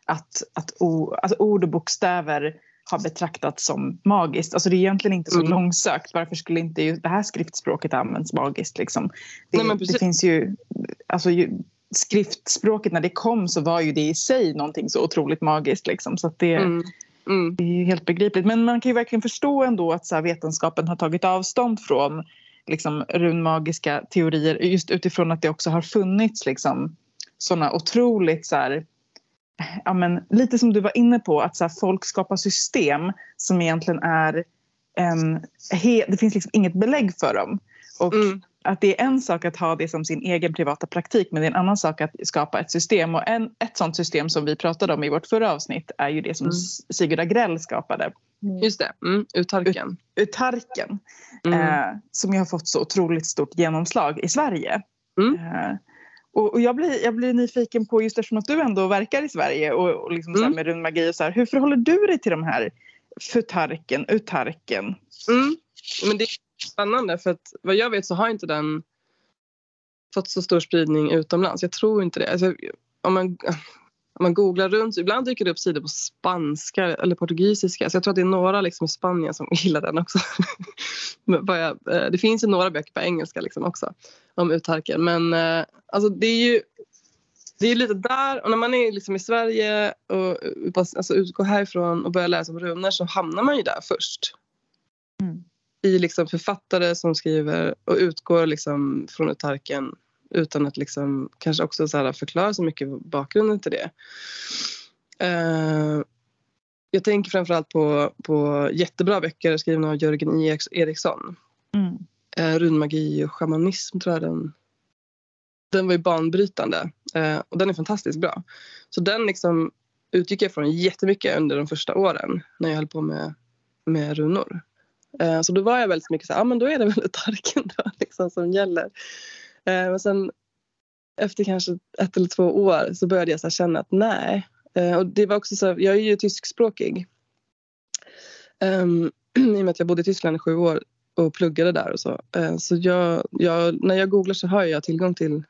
att, 0.06 0.42
att 0.54 0.72
o, 0.80 1.14
alltså 1.14 1.36
ord 1.38 1.64
och 1.64 1.70
bokstäver 1.70 2.54
har 2.90 2.98
betraktats 2.98 3.64
som 3.64 4.00
magiskt. 4.04 4.54
Alltså 4.54 4.70
det 4.70 4.76
är 4.76 4.78
egentligen 4.78 5.16
inte 5.16 5.30
så 5.30 5.38
Mm. 5.38 5.50
långsökt. 5.50 6.14
Varför 6.14 6.34
skulle 6.34 6.60
inte 6.60 6.82
just 6.82 7.02
det 7.02 7.08
här 7.08 7.22
skriftspråket 7.22 7.94
användas 7.94 8.32
magiskt? 8.32 8.78
Liksom? 8.78 9.10
Det, 9.50 9.62
Nej, 9.62 9.76
det 9.78 9.98
finns 9.98 10.24
ju, 10.24 10.56
alltså 11.06 11.30
ju, 11.30 11.50
skriftspråket 11.94 12.92
när 12.92 13.00
det 13.00 13.10
kom 13.10 13.48
så 13.48 13.60
var 13.60 13.80
ju 13.80 13.92
det 13.92 14.08
i 14.08 14.14
sig 14.14 14.54
någonting 14.54 14.88
så 14.88 15.04
otroligt 15.04 15.40
magiskt. 15.40 15.86
Liksom, 15.86 16.18
så 16.18 16.32
det, 16.36 16.54
mm, 16.54 16.84
mm, 17.30 17.56
det 17.56 17.64
är 17.64 17.78
ju 17.78 17.84
helt 17.84 18.06
begripligt. 18.06 18.46
Men 18.46 18.64
man 18.64 18.80
kan 18.80 18.90
ju 18.90 18.94
verkligen 18.94 19.22
förstå 19.22 19.64
ändå 19.64 19.92
att 19.92 20.06
så 20.06 20.14
här, 20.14 20.22
vetenskapen 20.22 20.88
har 20.88 20.96
tagit 20.96 21.24
avstånd 21.24 21.80
från 21.80 22.24
liksom, 22.66 23.04
runmagiska 23.08 24.02
teorier 24.10 24.54
just 24.54 24.90
utifrån 24.90 25.32
att 25.32 25.42
det 25.42 25.48
också 25.48 25.70
har 25.70 25.82
funnits 25.82 26.46
liksom, 26.46 26.96
såna 27.38 27.72
otroligt 27.72 28.46
så 28.46 28.56
här, 28.56 28.86
ja, 29.84 29.94
men, 29.94 30.24
lite 30.30 30.58
som 30.58 30.72
du 30.72 30.80
var 30.80 30.96
inne 30.96 31.18
på, 31.18 31.40
att 31.40 31.56
så 31.56 31.64
här, 31.64 31.72
folk 31.80 32.04
skapar 32.04 32.36
system 32.36 33.12
som 33.36 33.62
egentligen 33.62 34.02
är 34.02 34.44
en... 34.96 35.44
He, 35.72 36.04
det 36.08 36.16
finns 36.16 36.34
liksom 36.34 36.50
inget 36.52 36.74
belägg 36.74 37.18
för 37.20 37.34
dem. 37.34 37.58
Och 38.00 38.14
mm, 38.14 38.42
att 38.64 38.80
det 38.80 39.00
är 39.00 39.04
en 39.06 39.20
sak 39.20 39.44
att 39.44 39.56
ha 39.56 39.76
det 39.76 39.88
som 39.88 40.04
sin 40.04 40.22
egen 40.22 40.52
privata 40.52 40.86
praktik 40.86 41.28
men 41.32 41.42
det 41.42 41.46
är 41.46 41.50
en 41.50 41.56
annan 41.56 41.76
sak 41.76 42.00
att 42.00 42.10
skapa 42.22 42.60
ett 42.60 42.70
system. 42.70 43.14
Och 43.14 43.28
en, 43.28 43.50
ett 43.58 43.76
sånt 43.76 43.96
system 43.96 44.28
som 44.28 44.44
vi 44.44 44.56
pratade 44.56 44.94
om 44.94 45.04
i 45.04 45.08
vårt 45.08 45.26
förra 45.26 45.52
avsnitt 45.52 45.90
är 45.98 46.08
ju 46.08 46.20
det 46.20 46.34
som 46.36 46.46
Mm. 46.46 46.56
Sigurd 46.90 47.20
Agrell 47.20 47.60
skapade. 47.60 48.12
just 48.62 48.78
det, 48.78 48.92
mm, 49.06 49.26
utarken. 49.34 49.96
Utarken. 50.16 50.98
Mm, 51.46 51.60
Eh, 51.60 51.96
som 52.12 52.32
ju 52.32 52.38
har 52.38 52.46
fått 52.46 52.68
så 52.68 52.80
otroligt 52.80 53.26
stort 53.26 53.58
genomslag 53.58 54.20
i 54.24 54.28
Sverige. 54.28 54.82
Mm. 55.20 55.34
Eh, 55.34 55.76
och, 56.32 56.52
och 56.52 56.60
jag, 56.60 56.76
blir, 56.76 57.04
jag 57.04 57.14
blir 57.14 57.32
nyfiken 57.32 57.86
på, 57.86 58.02
just 58.02 58.18
eftersom 58.18 58.38
att 58.38 58.44
du 58.46 58.60
ändå 58.60 58.86
verkar 58.86 59.22
i 59.22 59.28
Sverige 59.28 59.72
och, 59.72 60.04
och 60.04 60.12
liksom 60.12 60.34
så 60.34 60.40
Mm. 60.42 60.52
med 60.56 60.66
runmagi 60.66 61.10
och 61.10 61.14
så 61.14 61.24
här, 61.24 61.30
hur 61.32 61.46
förhåller 61.46 61.76
du 61.76 62.06
dig 62.06 62.18
till 62.18 62.30
de 62.30 62.42
här 62.44 62.70
futarken, 63.32 64.04
utarken? 64.08 64.84
mm. 65.28 65.56
Men 66.08 66.18
det 66.18 66.24
är 66.24 66.28
spännande 66.68 67.18
för 67.18 67.30
att 67.30 67.52
vad 67.62 67.74
jag 67.74 67.90
vet 67.90 68.06
så 68.06 68.14
har 68.14 68.28
inte 68.28 68.46
den 68.46 68.82
fått 70.14 70.28
så 70.28 70.42
stor 70.42 70.60
spridning 70.60 71.10
utomlands. 71.12 71.62
Jag 71.62 71.72
tror 71.72 72.02
inte 72.02 72.20
det. 72.20 72.32
Alltså, 72.32 72.54
om, 73.00 73.14
man, 73.14 73.38
om 74.12 74.22
man 74.22 74.34
googlar 74.34 74.68
runt, 74.68 74.96
ibland 74.96 75.26
dyker 75.26 75.44
det 75.44 75.50
upp 75.50 75.58
sidor 75.58 75.80
på 75.80 75.88
spanska 75.88 76.84
eller 76.84 77.14
portugisiska. 77.14 77.90
Så 77.90 77.96
jag 77.96 78.02
tror 78.02 78.12
att 78.12 78.16
det 78.16 78.22
är 78.22 78.24
några 78.24 78.60
liksom 78.60 78.84
i 78.84 78.88
Spanien 78.88 79.34
som 79.34 79.48
gillar 79.52 79.80
den 79.80 79.98
också. 79.98 80.18
Jag, 81.24 81.60
eh, 81.70 82.10
det 82.10 82.18
finns 82.18 82.44
ju 82.44 82.48
några 82.48 82.70
böcker 82.70 82.92
på 82.92 83.00
engelska 83.00 83.40
liksom 83.40 83.64
också 83.64 83.92
om 84.34 84.50
utarken. 84.50 85.04
Men 85.04 85.32
eh, 85.32 85.64
alltså, 85.92 86.08
det 86.08 86.26
är 86.26 86.52
ju 86.52 86.60
det 87.58 87.66
är 87.66 87.74
lite 87.74 87.94
där 87.94 88.44
och 88.44 88.50
när 88.50 88.56
man 88.56 88.74
är 88.74 88.92
liksom 88.92 89.16
i 89.16 89.18
Sverige 89.18 89.94
och 90.08 90.36
alltså, 90.76 91.14
utgår 91.14 91.44
härifrån 91.44 92.04
och 92.04 92.12
börjar 92.12 92.28
läsa 92.28 92.52
om 92.52 92.60
runor 92.60 92.90
så 92.90 93.04
hamnar 93.04 93.42
man 93.42 93.56
ju 93.56 93.62
där 93.62 93.80
först 93.82 94.34
Mm 95.20 95.44
i 95.82 95.98
liksom 95.98 96.26
författare 96.26 96.94
som 96.94 97.14
skriver 97.14 97.74
och 97.84 97.96
utgår 97.96 98.46
liksom 98.46 99.06
från 99.10 99.30
utarken 99.30 99.94
utan 100.30 100.66
att 100.66 100.76
liksom 100.76 101.28
kanske 101.38 101.62
också 101.62 101.88
så 101.88 102.12
förklara 102.12 102.54
så 102.54 102.62
mycket 102.62 102.88
bakgrunden 102.88 103.60
till 103.60 103.72
det. 103.72 103.90
Eh, 105.18 106.02
jag 106.90 107.04
tänker 107.04 107.30
framförallt 107.30 107.68
på, 107.68 108.14
på 108.24 108.68
jättebra 108.72 109.20
böcker 109.20 109.56
skrivna 109.56 109.88
av 109.88 110.02
Jörgen 110.02 110.40
I. 110.40 110.58
Eriksson. 110.70 111.36
Mm. 111.74 111.98
Eh, 112.36 112.58
runmagi 112.58 113.24
och 113.24 113.32
shamanism 113.32 113.98
tror 113.98 114.14
jag 114.14 114.22
den. 114.22 114.52
Den 115.72 115.86
var 115.86 115.92
ju 115.92 115.98
banbrytande 115.98 116.90
eh, 117.14 117.42
och 117.48 117.58
den 117.58 117.70
är 117.70 117.74
fantastiskt 117.74 118.18
bra. 118.18 118.42
Så 118.90 119.00
den 119.00 119.26
liksom 119.26 119.70
utgick 120.10 120.42
jag 120.42 120.54
från 120.54 120.72
jättemycket 120.72 121.36
under 121.36 121.56
de 121.56 121.66
första 121.66 121.94
åren 121.94 122.42
när 122.58 122.68
jag 122.68 122.76
höll 122.76 122.86
på 122.86 123.00
med, 123.00 123.34
med 123.86 124.16
runor. 124.16 124.62
Eh, 125.18 125.40
så 125.40 125.52
då 125.52 125.62
var 125.62 125.78
jag 125.78 125.88
väldigt 125.88 126.10
mycket 126.10 126.26
så 126.26 126.32
här, 126.32 126.40
ja 126.40 126.44
men 126.44 126.58
då 126.58 126.66
är 126.66 126.78
det 126.78 126.84
väl 126.84 127.04
utarken 127.04 127.62
då 127.76 127.90
liksom 128.00 128.30
som 128.30 128.52
gäller. 128.52 128.84
Eh, 129.64 129.90
men 129.90 130.00
sen 130.00 130.30
efter 131.20 131.44
kanske 131.44 131.78
ett 131.98 132.16
eller 132.16 132.28
två 132.28 132.44
år 132.64 132.92
så 132.94 133.06
började 133.06 133.30
jag 133.30 133.40
så 133.40 133.50
känna 133.50 133.80
att 133.80 133.92
nej. 133.92 134.48
Eh, 134.74 134.96
och 134.96 135.06
det 135.06 135.26
var 135.26 135.36
också 135.36 135.56
så 135.56 135.66
här, 135.66 135.76
jag 135.78 135.94
är 135.94 136.00
ju 136.00 136.16
tyskspråkig. 136.16 137.06
Um, 138.64 139.12
I 139.38 139.60
och 139.60 139.64
med 139.64 139.68
att 139.68 139.78
jag 139.78 139.88
bodde 139.88 140.00
i 140.00 140.04
Tyskland 140.04 140.36
i 140.36 140.38
sju 140.38 140.54
år 140.54 140.82
och 141.14 141.34
pluggade 141.34 141.72
där 141.72 141.92
och 141.92 142.00
så. 142.00 142.20
Eh, 142.36 142.56
så 142.56 142.76
jag, 142.76 143.26
jag, 143.30 143.84
när 143.84 143.94
jag 143.94 144.10
googlar 144.10 144.34
så 144.34 144.46
har 144.46 144.64
jag 144.64 144.82
tillgång 144.82 145.14
till 145.14 145.42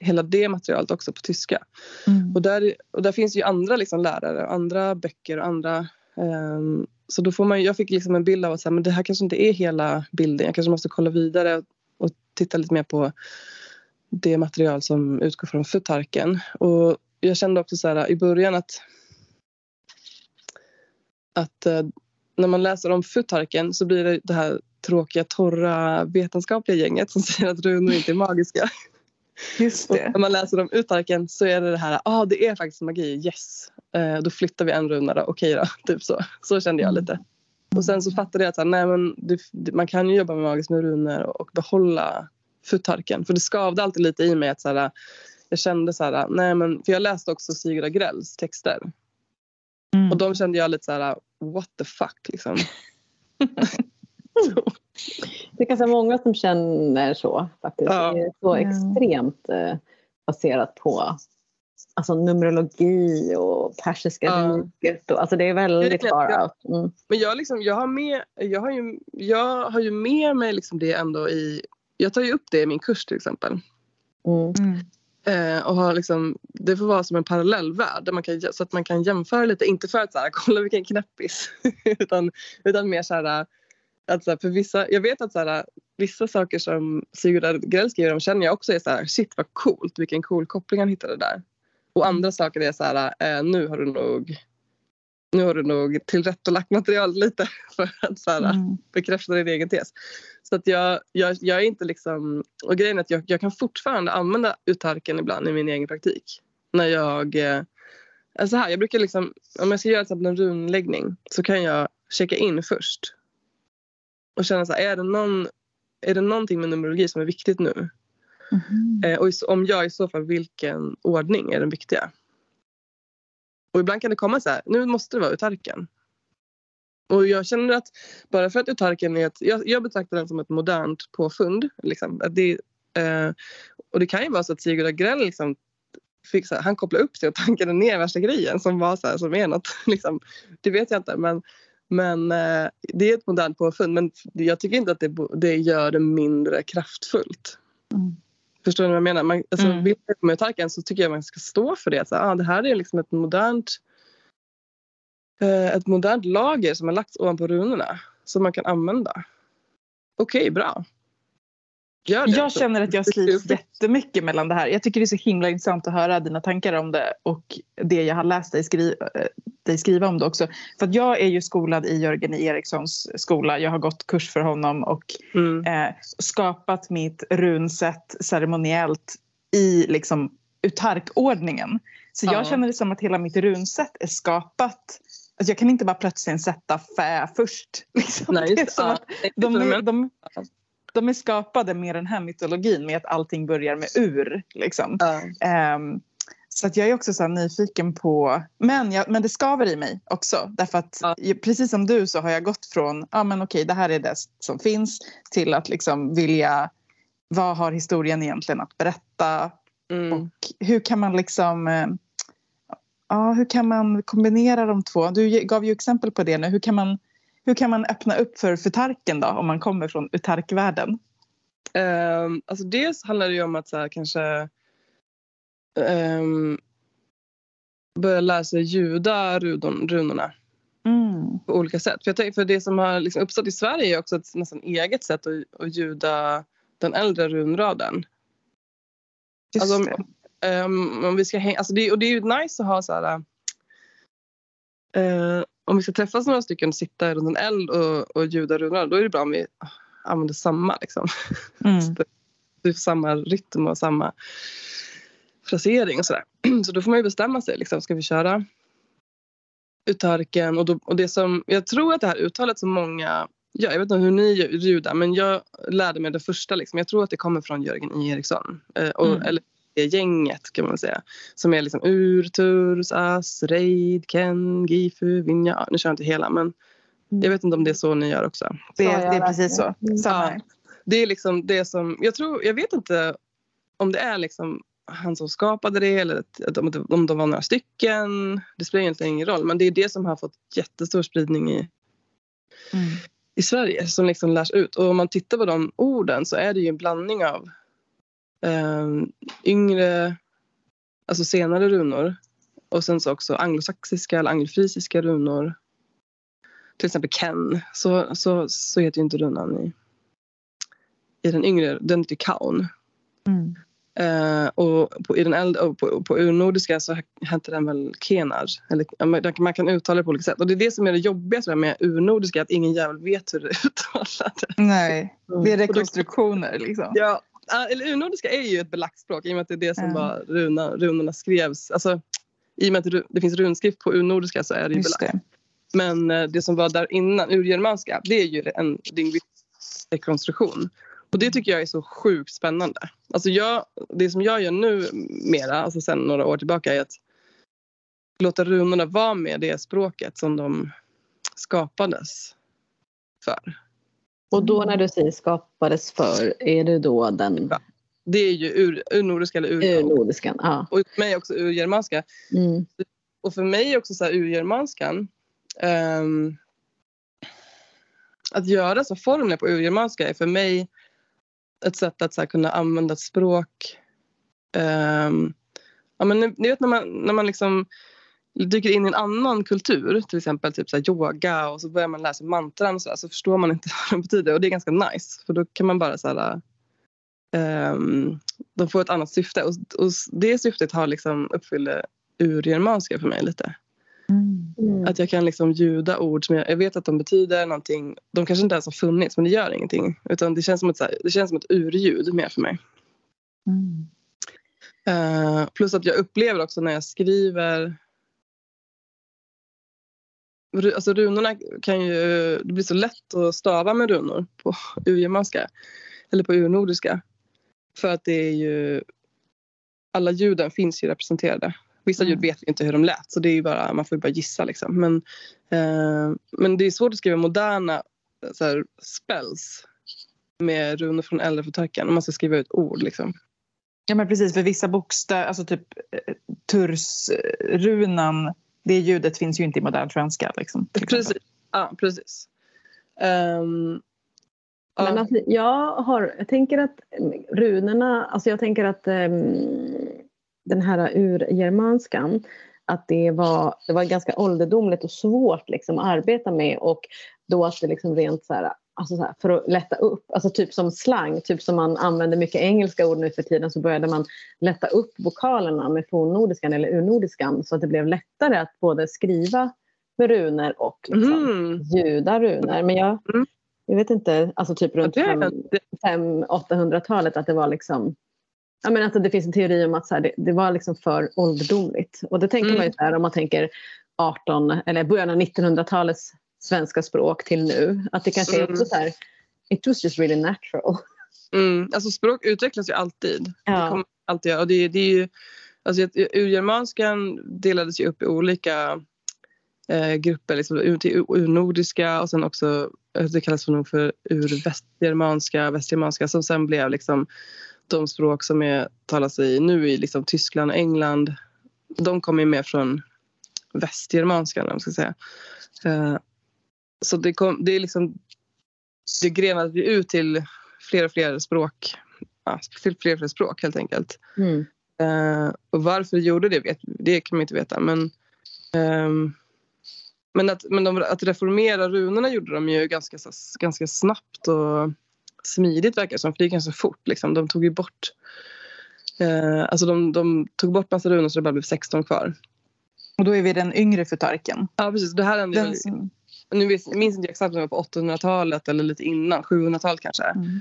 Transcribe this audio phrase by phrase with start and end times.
[0.00, 1.64] hela det materialet också på tyska.
[2.06, 2.34] Mm.
[2.34, 7.22] Och där, och där finns ju andra liksom lärare, andra böcker och andra Um, så
[7.22, 9.02] då får man, jag fick liksom en bild av att så här, men det här
[9.02, 10.46] kanske inte är hela bilden.
[10.46, 11.64] Jag kanske måste kolla vidare och,
[11.98, 13.12] och titta lite mer på
[14.10, 16.40] det material som utgår från futarken.
[16.60, 18.82] Och jag kände också så här, i början att,
[21.32, 21.88] att uh,
[22.36, 27.22] när man läser om futarken så blir det det här tråkiga, torra vetenskapliga gänget som
[27.22, 28.70] säger att runor inte är magiska.
[29.58, 30.10] Just det.
[30.12, 33.26] när man läser om utarken så är det det här, ah, det är faktiskt magi,
[33.26, 33.68] yes.
[33.94, 35.64] Eh, då flyttar vi en runa då, okej då.
[35.92, 36.20] Typ så.
[36.42, 37.00] så kände jag Mm.
[37.04, 37.18] lite.
[37.76, 40.34] Och sen så fattade jag att så här, nej, men det, man kan ju jobba
[40.34, 42.28] med magiskt med runor och behålla
[42.64, 43.24] futarken.
[43.24, 44.90] För det skavde alltid lite i mig att så här,
[45.48, 48.78] jag kände så här, nej men, för jag läste också Sigurd Agrells texter.
[49.94, 50.10] Mm.
[50.10, 52.56] Och de kände jag lite så här, what the fuck liksom.
[55.52, 57.90] Det är ganska många som känner så faktiskt.
[57.90, 58.12] Ja.
[58.12, 59.76] Det är så extremt eh,
[60.26, 61.16] baserat på
[61.94, 64.62] alltså, numerologi och persiska Ja.
[64.82, 65.10] riket.
[65.10, 66.42] Och, alltså det är väldigt Verkligen, far ja.
[66.42, 66.74] out.
[66.74, 66.92] Mm.
[67.08, 70.78] Men jag, liksom, jag, har med, jag, har ju, jag har ju med mig liksom
[70.78, 71.62] det ändå i...
[71.96, 73.60] Jag tar ju upp det i min kurs till exempel.
[74.26, 74.54] Mm.
[74.58, 74.78] Mm.
[75.26, 78.72] Eh, och har liksom, det får vara som en parallellvärld där man kan, så att
[78.72, 79.64] man kan jämföra lite.
[79.64, 81.50] Inte för att så här, kolla vilken knäppis.
[81.84, 82.30] utan,
[82.64, 83.46] utan mer så här,
[84.06, 85.64] att så för vissa, jag vet att så här,
[85.96, 89.46] vissa saker som Sigurd Agrell skriver om känner jag också är så här, shit vad
[89.52, 91.42] coolt, vilken cool koppling han hittade där.
[91.92, 94.36] Och andra saker är så här, eh, nu har du nog
[95.32, 98.76] nu har du nog tillrättalagt materialet lite för att så här, Mm.
[98.92, 99.92] bekräfta din egen tes.
[100.42, 102.44] Så att jag, jag, jag är inte liksom...
[102.64, 106.40] Och grejen är att jag, jag kan fortfarande använda utarken ibland i min egen praktik.
[106.72, 107.36] När jag...
[108.38, 109.32] Alltså här, jag brukar liksom...
[109.60, 113.14] Om jag ska göra till exempel en runläggning så kan jag checka in först.
[114.34, 115.46] Och känna så här, är det, någon,
[116.00, 117.90] är det någonting med numerologi som är viktigt nu?
[118.52, 119.02] Mhm.
[119.04, 122.10] Eh, och om jag i så fall, vilken ordning är den viktiga?
[123.72, 125.86] Och ibland kan det komma så här, nu måste det vara utarken.
[127.08, 127.88] Och jag känner att
[128.28, 131.68] bara för att utarken är ett, jag, jag betraktar den som ett modernt påfund.
[131.82, 132.50] Liksom, att det,
[132.98, 133.32] eh,
[133.92, 135.56] och det kan ju vara så att Sigurd Agrell liksom
[136.26, 139.06] fick så här, han kopplade upp sig och tankade ner värsta grejen som var så
[139.06, 139.68] här, som är något.
[139.86, 140.20] Liksom,
[140.60, 141.42] det vet jag inte men,
[141.92, 145.90] men eh, det är ett modernt påfund men jag tycker inte att det, det gör
[145.90, 147.58] det mindre kraftfullt.
[147.92, 148.16] Mm.
[148.64, 149.22] Förstår ni vad jag menar?
[149.22, 149.84] Man, alltså, Mm.
[149.84, 152.08] Vill man med utarken så tycker jag man ska stå för det.
[152.08, 153.70] Så, ah, det här är liksom ett modernt
[155.40, 159.24] eh, ett modernt lager som har lagts ovanpå runorna som man kan använda.
[160.16, 160.84] Okej, bra.
[162.04, 164.66] Jag känner att jag slits jättemycket mellan det här.
[164.66, 167.44] Jag tycker det är så himla intressant att höra dina tankar om det och
[167.82, 169.22] det jag har läst dig, skri eh,
[169.66, 170.48] dig skriva om det också.
[170.78, 173.58] För att jag är ju skolad i Jörgen Erikssons skola.
[173.58, 175.02] Jag har gått kurs för honom och
[175.34, 175.66] Mm.
[175.88, 179.14] eh, skapat mitt runsätt ceremoniellt
[179.56, 180.30] i liksom
[180.62, 181.78] utarkordningen.
[182.12, 182.44] Så jag Ja.
[182.44, 185.00] känner det som att hela mitt runsätt är skapat.
[185.36, 187.68] Alltså jag kan inte bara plötsligt sätta fä först.
[187.94, 188.34] Liksom.
[188.34, 188.92] Nej, det är som ja.
[188.92, 189.02] att
[189.36, 190.10] de, är, de,
[190.92, 194.42] de är skapade med den här mytologin med att allting börjar med ur.
[194.54, 194.96] Liksom.
[195.00, 195.20] ja.
[195.40, 196.00] Ehm,
[196.48, 198.42] så att jag är också så nyfiken på...
[198.58, 200.50] Men, jag, men det skaver i mig också.
[200.50, 203.74] Därför att ju- precis som du så har jag gått från ja men okej, det
[203.74, 204.98] här är det som finns
[205.30, 206.70] till att liksom vilja...
[207.28, 209.50] Vad har historien egentligen att berätta?
[209.90, 210.12] Mm.
[210.12, 210.28] Och
[210.60, 211.68] hur kan man liksom...
[211.68, 211.86] eh,
[213.08, 215.10] Ja, hur kan man kombinera de två?
[215.10, 216.46] Du gav ju exempel på det nu.
[216.48, 216.98] Hur kan man,
[217.46, 220.98] hur kan man öppna upp för futarken då om man kommer från utarkvärlden?
[221.74, 224.48] Ehm, alltså dels handlar det ju om att så här, kanske
[225.80, 226.58] ehm,
[227.98, 230.32] börja lära sig ljuda rudon, runorna
[230.84, 231.38] Mm.
[231.46, 232.04] på olika sätt.
[232.04, 234.62] För, jag tänker, för det som har liksom uppstått i Sverige är också ett nästan
[234.62, 236.44] eget sätt att, att ljuda
[236.78, 238.04] den äldre runraden.
[239.54, 239.94] Just Alltså, det.
[239.94, 240.06] om,
[240.40, 242.92] ehm, om vi ska häng, alltså det, och det är ju nice att ha så
[242.92, 243.22] här...
[244.96, 248.58] eh, om vi ska träffas några stycken och sitta runt en eld och, och ljuda
[248.58, 249.46] runor, då är det bra om vi
[250.04, 250.78] använder samma.
[250.80, 251.06] Liksom.
[251.64, 251.94] Mm.
[252.62, 254.12] Det samma rytm och samma
[255.46, 256.24] frasering och sådär.
[256.64, 257.58] Så då får man ju bestämma sig.
[257.58, 257.80] Liksom.
[257.80, 258.44] Ska vi köra
[259.90, 260.58] utarken?
[260.58, 263.78] Och, då, och det som, jag tror att det här uttalet som många Ja, jag
[263.78, 266.54] vet inte hur ni ljudar men jag lärde mig det första.
[266.54, 266.78] Liksom.
[266.78, 268.08] Jag tror att det kommer från Jörgen I.
[268.08, 268.60] Eriksson.
[268.74, 269.22] Eh, och, Mm.
[269.22, 269.42] Eller
[269.74, 271.02] det gänget kan man säga.
[271.34, 275.66] Som är liksom Ur, Turs, As, Reid, Ken, Gifu, Vinja.
[275.70, 276.52] Nu kör jag inte hela men
[277.08, 278.56] jag vet inte om det är så ni gör också.
[278.76, 279.74] Det, Ja, är- det är precis så.
[279.80, 280.40] Ja.
[280.84, 283.14] Det är liksom det som, jag tror, jag vet inte
[283.76, 286.16] om det är liksom han som skapade det eller
[286.46, 288.40] att, om, det- om de var några stycken.
[288.58, 291.68] Det spelar egentligen ingen roll men det är det som har fått jättestor spridning i,
[292.72, 292.84] Mm.
[293.34, 294.76] i Sverige som liksom lärs ut.
[294.76, 297.48] Och om man tittar på de orden så är det ju en blandning av
[299.44, 300.16] yngre,
[301.06, 302.16] alltså senare runor
[302.68, 305.54] och sen så också anglosaxiska eller anglofrisiska runor
[306.76, 309.72] till exempel Ken så, så, så heter ju inte runan i,
[311.28, 312.66] i den yngre, den heter Kaun.
[313.26, 313.54] Mm.
[313.94, 318.44] Eh, och på, i den äldre, och på, på urnordiska så hette den väl Kenar.
[318.70, 320.40] Eller, man, kan uttala det på olika sätt.
[320.40, 322.98] Och det är det som är det jobbiga tror jag, med urnordiska, att ingen jävel
[322.98, 324.22] vet hur det uttalas.
[324.56, 325.44] Nej, Mm.
[325.44, 326.92] det är rekonstruktioner liksom.
[326.94, 327.20] Ja,
[327.70, 329.92] eller urnordiska är ju ett belagt språk i och med att det är det som
[329.92, 331.70] var runa, runorna skrevs.
[331.70, 332.00] Alltså,
[332.56, 335.14] I och med att det, finns runskrift på urnordiska så är det ju Just belagt.
[335.14, 335.20] det.
[335.78, 340.70] Men eh, det som var där innan, urgermanska, det är ju en lingvistisk rekonstruktion.
[341.12, 342.80] Och det tycker jag är så sjukt spännande.
[343.14, 344.88] Alltså jag, det som jag gör nu
[345.24, 346.92] mera, alltså sen några år tillbaka, är att
[348.18, 350.70] låta runorna vara med det språket som de
[351.36, 352.34] skapades
[353.24, 353.58] för.
[354.32, 357.60] Och då när du säger skapades för, är det då den Ja.
[358.04, 360.36] Det är ju ur, urnordiska eller ur, urnordiskan?
[360.38, 360.66] Ja.
[360.70, 362.02] och för mig också urgermanska.
[362.32, 362.66] Mm.
[363.20, 365.08] Och för mig också så här urgermanskan.
[365.56, 366.36] ehm,
[368.32, 370.68] att göra så formler på urgermanska är för mig
[371.66, 373.78] ett sätt att så kunna använda ett språk.
[374.52, 375.34] ehm,
[375.98, 377.66] ja, men ni, ni vet när man, när man liksom
[378.34, 382.02] dyker in i en annan kultur, till exempel typ så yoga och så börjar man
[382.02, 384.50] läsa mantran och så, där, så förstår man inte vad de betyder och det är
[384.50, 386.40] ganska nice för då kan man bara så här,
[387.32, 388.18] ehm,
[388.54, 391.86] de får ett annat syfte och, och det syftet har liksom uppfyller
[392.18, 393.54] urgermanska för mig lite.
[394.08, 394.84] Mm.
[394.86, 397.96] Att jag kan liksom ljuda ord som jag, jag vet att de betyder någonting.
[398.12, 400.00] De kanske inte ens har funnits men det gör ingenting.
[400.10, 402.58] Utan det känns som ett, så här, det känns som ett urljud mer för mig.
[403.46, 403.86] Mm.
[404.86, 407.76] Eh, plus att jag upplever också när jag skriver
[410.74, 411.94] Alltså runorna kan ju,
[412.44, 414.54] det blir så lätt att stava med runor på
[414.86, 415.48] urgermanska
[416.12, 417.02] eller på urnordiska.
[417.78, 418.82] För att det är ju,
[419.92, 421.54] alla ljuden finns ju representerade.
[421.84, 422.22] Vissa ljud Mm.
[422.22, 424.44] vet vi inte hur de lät så det är bara, man får ju bara gissa
[424.44, 424.80] liksom.
[424.80, 424.96] Men,
[425.50, 427.82] eh, men det är svårt att skriva moderna
[428.32, 429.64] så här, spells
[430.38, 433.12] med runor från äldre förtöken om man ska skriva ut ord liksom.
[433.86, 436.14] Ja men precis, för vissa bokstäver, alltså typ eh,
[436.52, 438.34] tursrunan,
[438.64, 440.32] det ljudet finns ju inte i modern svenska.
[440.36, 440.68] Liksom.
[440.72, 441.12] Precis.
[441.52, 442.28] Ja, precis.
[443.00, 444.84] Ja.
[444.84, 446.80] Men alltså, jag, har, jag tänker att
[447.30, 449.36] runorna, alltså jag tänker att um,
[450.44, 452.24] den här urgermanskan,
[452.64, 456.80] att det var, det var ganska ålderdomligt och svårt liksom, att arbeta med och
[457.28, 458.52] då att det liksom rent så här,
[458.82, 462.16] alltså så här, för att lätta upp, alltså typ som slang, typ som man använder
[462.16, 464.04] mycket engelska ord nu för tiden så började man
[464.40, 469.52] lätta upp vokalerna med fornnordiskan eller urnordiskan så att det blev lättare att både skriva
[469.98, 471.62] med runor och liksom, Mm.
[471.62, 472.62] ljuda runor.
[472.62, 473.26] Men jag, Mm.
[473.66, 475.44] jag vet inte, alltså typ runt Det är- fem-
[475.86, 477.94] 500-800-talet att det var liksom
[478.64, 480.74] jag menar att det finns en teori om att så här, det, det var liksom
[480.74, 482.00] för ålderdomligt.
[482.10, 482.58] Och det tänker Mm.
[482.58, 483.48] man ju här, om man tänker
[483.98, 486.12] 18 eller början av 1900-talets
[486.42, 487.86] svenska språk till nu.
[487.92, 488.52] Att det kanske är Mm.
[488.52, 488.92] också så här,
[489.50, 490.76] it was just really natural.
[491.32, 491.68] Mm.
[491.74, 493.24] Alltså språk utvecklas ju alltid.
[493.24, 493.68] Det Ja.
[493.68, 494.38] kommer alltid.
[494.38, 495.08] Och det, det är ju,
[495.62, 495.82] alltså,
[496.14, 498.80] urgermanskan delades ju upp i olika
[499.68, 500.36] eh, grupper.
[500.36, 506.22] Liksom, till urnordiska och sen också eh, det kallas för nog för urvästgermanska, västgermanska som
[506.22, 507.06] sen blev liksom
[507.66, 511.14] de språk som är, talas i nu i liksom Tyskland och England.
[511.78, 512.82] De kommer ju mer från
[513.52, 514.94] västgermanskan, om man ska säga.
[515.64, 515.96] Eh,
[516.82, 517.94] så det, kom, det är liksom
[519.02, 520.22] det grenade ju ut till
[520.70, 521.74] fler och fler språk.
[522.24, 523.98] Ja, till fler och fler språk helt enkelt.
[524.16, 524.46] Mm.
[524.80, 527.60] Eh, och varför det gjorde det, vet, det kan man inte veta.
[527.60, 527.90] Men,
[528.54, 529.12] ehm,
[530.14, 532.98] men, att, men de, att reformera runorna gjorde de ju ganska,
[533.40, 534.72] ganska snabbt och
[535.22, 536.12] smidigt verkar det som.
[536.12, 536.88] För det gick ganska fort.
[536.88, 537.14] Liksom.
[537.14, 537.92] De tog ju bort
[539.00, 542.14] eh, alltså de, de tog bort massa runor så det bara blev 16 kvar.
[542.98, 544.48] Och då är vi den yngre förtarken.
[544.56, 545.90] Ja precis, det här hände Den som,
[546.32, 550.04] nu jag minns inte exakt om det var på 800-talet eller lite innan, 700-talet kanske.
[550.04, 550.40] mm.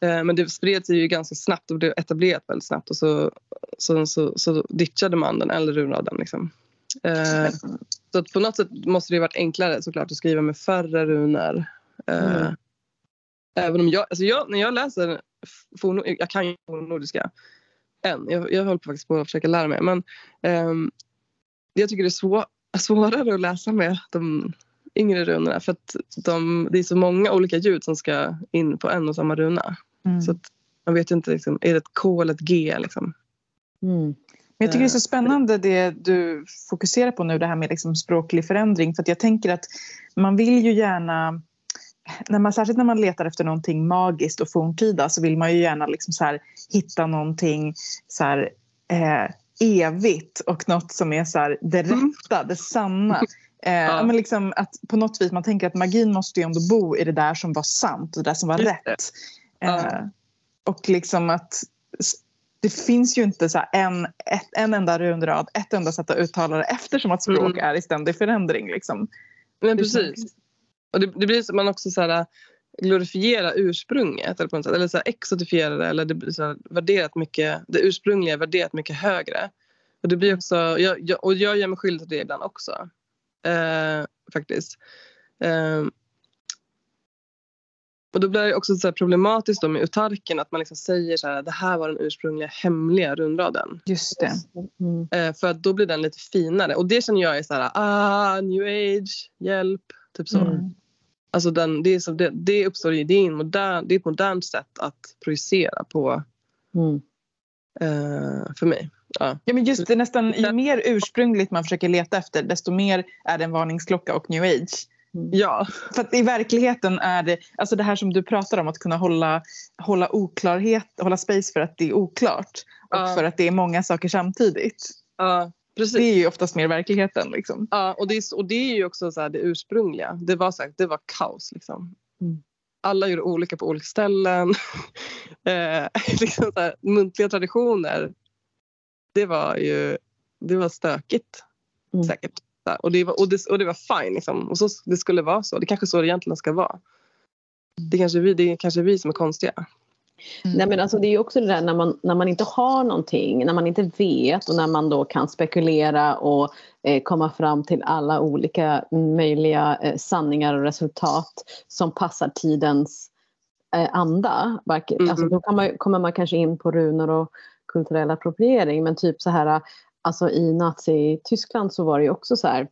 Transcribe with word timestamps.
Eh, 0.00 0.24
Men 0.24 0.36
det 0.36 0.50
spred 0.50 0.86
sig 0.86 0.96
ju 0.98 1.08
ganska 1.08 1.34
snabbt 1.34 1.70
och 1.70 1.78
blev 1.78 1.92
etablerat 1.96 2.44
väldigt 2.46 2.66
snabbt 2.66 2.90
och 2.90 2.96
så, 2.96 3.32
så, 3.78 4.06
så, 4.06 4.32
så 4.38 4.66
ditchade 4.68 5.16
man 5.16 5.38
den 5.38 5.50
äldre 5.50 5.74
runraden. 5.74 6.16
Liksom. 6.18 6.50
Eh, 7.02 7.50
så 8.12 8.24
på 8.24 8.40
något 8.40 8.56
sätt 8.56 8.86
måste 8.86 9.12
det 9.12 9.16
ju 9.16 9.20
varit 9.20 9.36
enklare 9.36 9.82
såklart 9.82 10.10
att 10.10 10.16
skriva 10.16 10.42
med 10.42 10.56
färre 10.56 11.06
runor. 11.06 11.64
Eh, 12.06 12.46
Mm. 13.54 13.64
Även 13.66 13.80
om 13.80 13.88
jag, 13.88 14.06
alltså 14.10 14.24
jag, 14.24 14.50
när 14.50 14.60
jag 14.60 14.74
läser, 14.74 15.20
forno, 15.80 16.02
jag 16.06 16.30
kan 16.30 16.46
ju 16.46 16.56
fornnordiska 16.66 17.30
än, 18.06 18.26
jag, 18.30 18.52
jag 18.52 18.64
håller 18.64 18.78
på 18.78 18.84
faktiskt 18.88 19.08
på 19.08 19.16
att 19.16 19.26
försöka 19.26 19.48
lära 19.48 19.68
mig 19.68 19.82
men 19.82 20.02
ehm, 20.42 20.90
jag 21.72 21.88
tycker 21.88 22.02
det 22.02 22.08
är 22.08 22.10
svår, 22.10 22.44
svårare 22.78 23.34
att 23.34 23.40
läsa 23.40 23.72
med 23.72 23.98
de 24.10 24.52
yngre 24.94 25.24
runorna 25.24 25.60
för 25.60 25.72
att 25.72 25.96
de, 26.24 26.68
det 26.72 26.78
är 26.78 26.82
så 26.82 26.96
många 26.96 27.32
olika 27.32 27.56
ljud 27.56 27.84
som 27.84 27.96
ska 27.96 28.36
in 28.50 28.78
på 28.78 28.90
en 28.90 29.08
och 29.08 29.14
samma 29.14 29.34
runa. 29.34 29.76
Mm. 30.06 30.22
Så 30.22 30.34
man 30.86 30.94
vet 30.94 31.10
ju 31.10 31.14
inte, 31.14 31.30
liksom, 31.30 31.58
är 31.60 31.72
det 31.72 31.78
ett 31.78 31.94
K 32.02 32.22
eller 32.22 32.34
ett 32.34 32.40
G? 32.40 32.76
Liksom. 32.78 33.14
Mm. 33.82 34.14
Men 34.58 34.66
jag 34.66 34.72
tycker 34.72 34.80
det 34.80 34.86
är 34.86 34.88
så 34.88 35.00
spännande 35.00 35.58
det 35.58 35.90
du 35.90 36.44
fokuserar 36.70 37.10
på 37.10 37.24
nu, 37.24 37.38
det 37.38 37.46
här 37.46 37.56
med 37.56 37.70
liksom 37.70 37.96
språklig 37.96 38.46
förändring. 38.46 38.94
För 38.94 39.02
att 39.02 39.08
jag 39.08 39.18
tänker 39.18 39.52
att 39.52 39.64
man 40.16 40.36
vill 40.36 40.64
ju 40.64 40.72
gärna, 40.72 41.42
när 42.28 42.38
man, 42.38 42.52
särskilt 42.52 42.78
när 42.78 42.84
man 42.84 43.00
letar 43.00 43.24
efter 43.24 43.44
någonting 43.44 43.86
magiskt 43.86 44.40
och 44.40 44.50
forntida 44.50 45.08
så 45.08 45.22
vill 45.22 45.36
man 45.38 45.52
ju 45.52 45.58
gärna 45.58 45.86
liksom 45.86 46.12
så 46.12 46.24
här, 46.24 46.40
hitta 46.72 47.06
någonting 47.06 47.74
så 48.08 48.24
här, 48.24 48.50
eh, 48.90 49.30
evigt 49.60 50.40
och 50.40 50.68
något 50.68 50.92
som 50.92 51.12
är 51.12 51.24
så 51.24 51.38
här, 51.38 51.58
det 51.62 51.78
Mm. 51.78 52.12
rätta, 52.30 52.44
det 52.44 52.56
sanna. 52.56 53.20
Eh, 53.62 53.72
ja. 53.72 54.02
men 54.02 54.16
liksom 54.16 54.52
att 54.56 54.74
på 54.88 54.96
något 54.96 55.20
vis 55.20 55.32
man 55.32 55.42
tänker 55.42 55.66
att 55.66 55.74
magin 55.74 56.12
måste 56.12 56.40
ju 56.40 56.44
ändå 56.44 56.60
bo 56.70 56.96
i 56.96 57.04
det 57.04 57.12
där 57.12 57.34
som 57.34 57.52
var 57.52 57.62
sant 57.62 58.16
och 58.16 58.22
det 58.22 58.30
där 58.30 58.34
som 58.34 58.48
var 58.48 58.58
Just 58.58 58.70
rätt. 58.70 59.12
Ja. 59.58 59.78
Eh, 59.78 60.06
och 60.64 60.88
liksom 60.88 61.30
att 61.30 61.62
det 62.60 62.72
finns 62.72 63.18
ju 63.18 63.22
inte 63.22 63.48
så 63.48 63.62
en, 63.72 64.04
ett, 64.04 64.48
en 64.52 64.74
enda 64.74 64.98
runrad, 64.98 65.48
ett 65.54 65.72
enda 65.72 65.92
sätt 65.92 66.10
att 66.10 66.16
uttala 66.16 66.56
det 66.56 66.64
eftersom 66.64 67.10
att 67.10 67.22
språk 67.22 67.52
mm. 67.52 67.64
är 67.64 67.74
i 67.74 67.82
ständig 67.82 68.16
förändring. 68.16 68.66
Liksom. 68.66 69.08
Men 69.60 69.76
precis. 69.76 70.34
Och 70.90 71.00
det, 71.00 71.06
det 71.06 71.26
blir 71.26 71.42
som 71.42 71.56
man 71.56 71.68
också 71.68 71.90
så 71.90 72.00
här, 72.00 72.26
glorifiera 72.82 73.52
ursprunget 73.52 74.40
eller, 74.40 74.48
på 74.48 74.56
något 74.56 74.64
sätt, 74.64 74.74
eller 74.74 74.88
så 74.88 74.96
här, 74.96 75.08
exotifiera 75.08 75.76
det 75.76 75.86
eller 75.86 76.04
det 76.04 76.14
blir 76.14 76.30
så 76.30 76.44
här, 76.44 76.56
värderat 76.70 77.14
mycket, 77.14 77.62
det 77.68 77.78
ursprungliga 77.78 78.34
är 78.34 78.38
värderat 78.38 78.72
mycket 78.72 78.96
högre. 78.96 79.50
Och 80.02 80.08
det 80.08 80.16
blir 80.16 80.34
också, 80.34 80.56
jag, 80.56 81.00
jag, 81.00 81.24
och 81.24 81.34
jag 81.34 81.56
gör 81.56 81.66
mig 81.66 81.76
skyldig 81.76 82.08
till 82.08 82.18
det 82.18 82.22
ibland 82.22 82.42
också. 82.42 82.88
Eh, 83.42 84.06
faktiskt. 84.32 84.78
Eh, 85.44 85.84
och 88.14 88.20
då 88.20 88.28
blir 88.28 88.42
det 88.42 88.54
också 88.54 88.76
så 88.76 88.92
problematiskt 88.92 89.62
då 89.62 89.68
med 89.68 89.82
utarken 89.82 90.40
att 90.40 90.52
man 90.52 90.58
liksom 90.58 90.76
säger 90.76 91.16
så 91.16 91.26
här 91.26 91.42
det 91.42 91.50
här 91.50 91.78
var 91.78 91.88
den 91.88 91.98
ursprungliga 92.00 92.48
hemliga 92.48 93.14
rundraden. 93.14 93.80
Just 93.86 94.20
det. 94.20 94.32
Mm. 94.80 95.08
Eh, 95.10 95.34
för 95.34 95.46
att 95.46 95.62
då 95.62 95.72
blir 95.72 95.86
den 95.86 96.02
lite 96.02 96.18
finare 96.18 96.74
och 96.74 96.86
det 96.86 97.04
känner 97.04 97.22
jag 97.22 97.38
är 97.38 97.42
så 97.42 97.54
här 97.54 97.70
ah 97.74 98.40
new 98.40 98.62
age, 98.62 99.30
hjälp, 99.38 99.82
typ 100.16 100.28
så. 100.28 100.38
Mm. 100.38 100.70
Alltså 101.30 101.50
den, 101.50 101.82
det, 101.82 101.90
är 101.90 102.00
så, 102.00 102.12
det, 102.12 102.30
det 102.32 102.66
uppstår 102.66 102.90
det 102.90 103.14
är, 103.14 103.30
modern, 103.30 103.88
det 103.88 103.94
är 103.94 103.98
ett 103.98 104.04
modernt 104.04 104.44
sätt 104.44 104.78
att 104.78 105.00
projicera 105.24 105.84
på 105.84 106.22
mm. 106.74 106.94
eh, 107.80 108.52
för 108.56 108.66
mig. 108.66 108.90
Ja. 109.20 109.38
ja 109.44 109.54
men 109.54 109.64
just 109.64 109.86
det, 109.86 109.96
nästan 109.96 110.32
ju 110.32 110.52
mer 110.52 110.82
ursprungligt 110.84 111.50
man 111.50 111.64
försöker 111.64 111.88
leta 111.88 112.16
efter 112.16 112.42
desto 112.42 112.72
mer 112.72 113.04
är 113.24 113.38
det 113.38 113.44
en 113.44 113.50
varningsklocka 113.50 114.14
och 114.14 114.30
new 114.30 114.42
age. 114.42 114.88
Mm. 115.14 115.30
Ja. 115.32 115.66
För 115.94 116.00
att 116.00 116.14
i 116.14 116.22
verkligheten 116.22 116.98
är 116.98 117.22
det, 117.22 117.38
alltså 117.58 117.76
det 117.76 117.82
här 117.82 117.96
som 117.96 118.12
du 118.12 118.22
pratar 118.22 118.58
om 118.58 118.68
att 118.68 118.78
kunna 118.78 118.96
hålla, 118.96 119.42
hålla 119.82 120.08
oklarhet, 120.12 120.86
hålla 121.02 121.16
space 121.16 121.52
för 121.52 121.60
att 121.60 121.74
det 121.78 121.88
är 121.88 121.92
oklart 121.92 122.50
och 122.90 122.96
ja. 122.96 123.14
för 123.14 123.24
att 123.24 123.36
det 123.36 123.48
är 123.48 123.50
många 123.50 123.82
saker 123.82 124.08
samtidigt. 124.08 124.90
Ja. 125.18 125.52
Precis. 125.76 125.96
Det 125.96 126.02
är 126.02 126.14
ju 126.14 126.26
oftast 126.26 126.56
mer 126.56 126.68
verkligheten. 126.68 127.30
Liksom. 127.30 127.68
Ja, 127.70 127.94
och 127.98 128.08
det, 128.08 128.16
är, 128.16 128.36
och 128.36 128.44
det 128.44 128.54
är 128.54 128.74
ju 128.74 128.84
också 128.84 129.12
så 129.12 129.28
det 129.28 129.38
ursprungliga. 129.38 130.12
Det 130.12 130.36
var, 130.36 130.50
så 130.50 130.62
här, 130.62 130.72
det 130.76 130.86
var 130.86 130.98
kaos. 131.18 131.52
Liksom. 131.52 131.94
Mm. 132.20 132.42
Alla 132.80 133.08
gjorde 133.08 133.22
olika 133.22 133.56
på 133.56 133.66
olika 133.66 133.84
ställen. 133.84 134.48
eh, 135.46 135.86
liksom 136.20 136.52
här, 136.56 136.74
muntliga 136.80 137.28
traditioner. 137.28 138.12
Det 139.12 139.26
var 139.26 139.56
ju 139.56 139.98
det 140.40 140.56
var 140.56 140.68
stökigt 140.68 141.44
mm. 141.94 142.04
säkert. 142.04 142.32
Och 142.78 142.92
det 142.92 143.04
var, 143.04 143.20
och 143.20 143.28
det, 143.28 143.46
och 143.50 143.58
det 143.58 143.64
var 143.64 144.02
fine. 144.02 144.14
Liksom. 144.14 144.48
Och 144.48 144.58
så, 144.58 144.68
det 144.84 144.96
skulle 144.96 145.22
vara 145.22 145.42
så. 145.42 145.58
Det 145.58 145.66
kanske 145.66 145.84
är 145.84 145.88
så 145.88 146.00
det 146.00 146.06
egentligen 146.06 146.36
ska 146.36 146.52
vara. 146.52 146.78
Det 147.90 147.98
kanske 147.98 148.18
är 148.18 148.22
vi, 148.22 148.34
det 148.34 148.52
är 148.52 148.56
kanske 148.56 148.82
vi 148.82 148.98
som 148.98 149.08
är 149.08 149.12
konstiga. 149.12 149.52
Mm. 150.44 150.56
Nej, 150.56 150.66
men 150.66 150.80
alltså 150.80 150.98
det 150.98 151.06
är 151.06 151.18
också 151.18 151.40
det 151.40 151.46
där 151.46 151.60
när 151.60 151.74
man, 151.74 151.98
när 152.02 152.14
man 152.14 152.28
inte 152.28 152.44
har 152.44 152.84
någonting, 152.84 153.46
när 153.46 153.54
man 153.54 153.66
inte 153.66 153.90
vet 153.96 154.48
och 154.48 154.56
när 154.56 154.66
man 154.66 154.88
då 154.88 155.04
kan 155.04 155.28
spekulera 155.28 156.16
och 156.16 156.54
eh, 156.82 157.02
komma 157.02 157.30
fram 157.30 157.64
till 157.64 157.82
alla 157.82 158.20
olika 158.20 158.84
möjliga 158.90 159.78
eh, 159.82 159.96
sanningar 159.96 160.54
och 160.54 160.62
resultat 160.62 161.32
som 161.68 161.92
passar 161.92 162.30
tidens 162.34 163.10
eh, 163.76 163.88
anda. 163.92 164.58
Mm. 164.70 165.10
Alltså, 165.10 165.26
då 165.26 165.40
kan 165.40 165.56
man, 165.56 165.78
kommer 165.78 165.98
man 165.98 166.12
kanske 166.12 166.36
in 166.36 166.58
på 166.58 166.70
runor 166.70 167.10
och 167.10 167.30
kulturell 167.72 168.10
appropriering 168.10 168.84
men 168.84 168.96
typ 168.96 169.22
så 169.22 169.30
här 169.30 169.62
alltså 170.02 170.30
i 170.30 170.52
Nazityskland 170.52 171.72
så 171.72 171.84
var 171.84 171.98
det 171.98 172.04
ju 172.04 172.10
också 172.10 172.36
så 172.36 172.48
här 172.48 172.68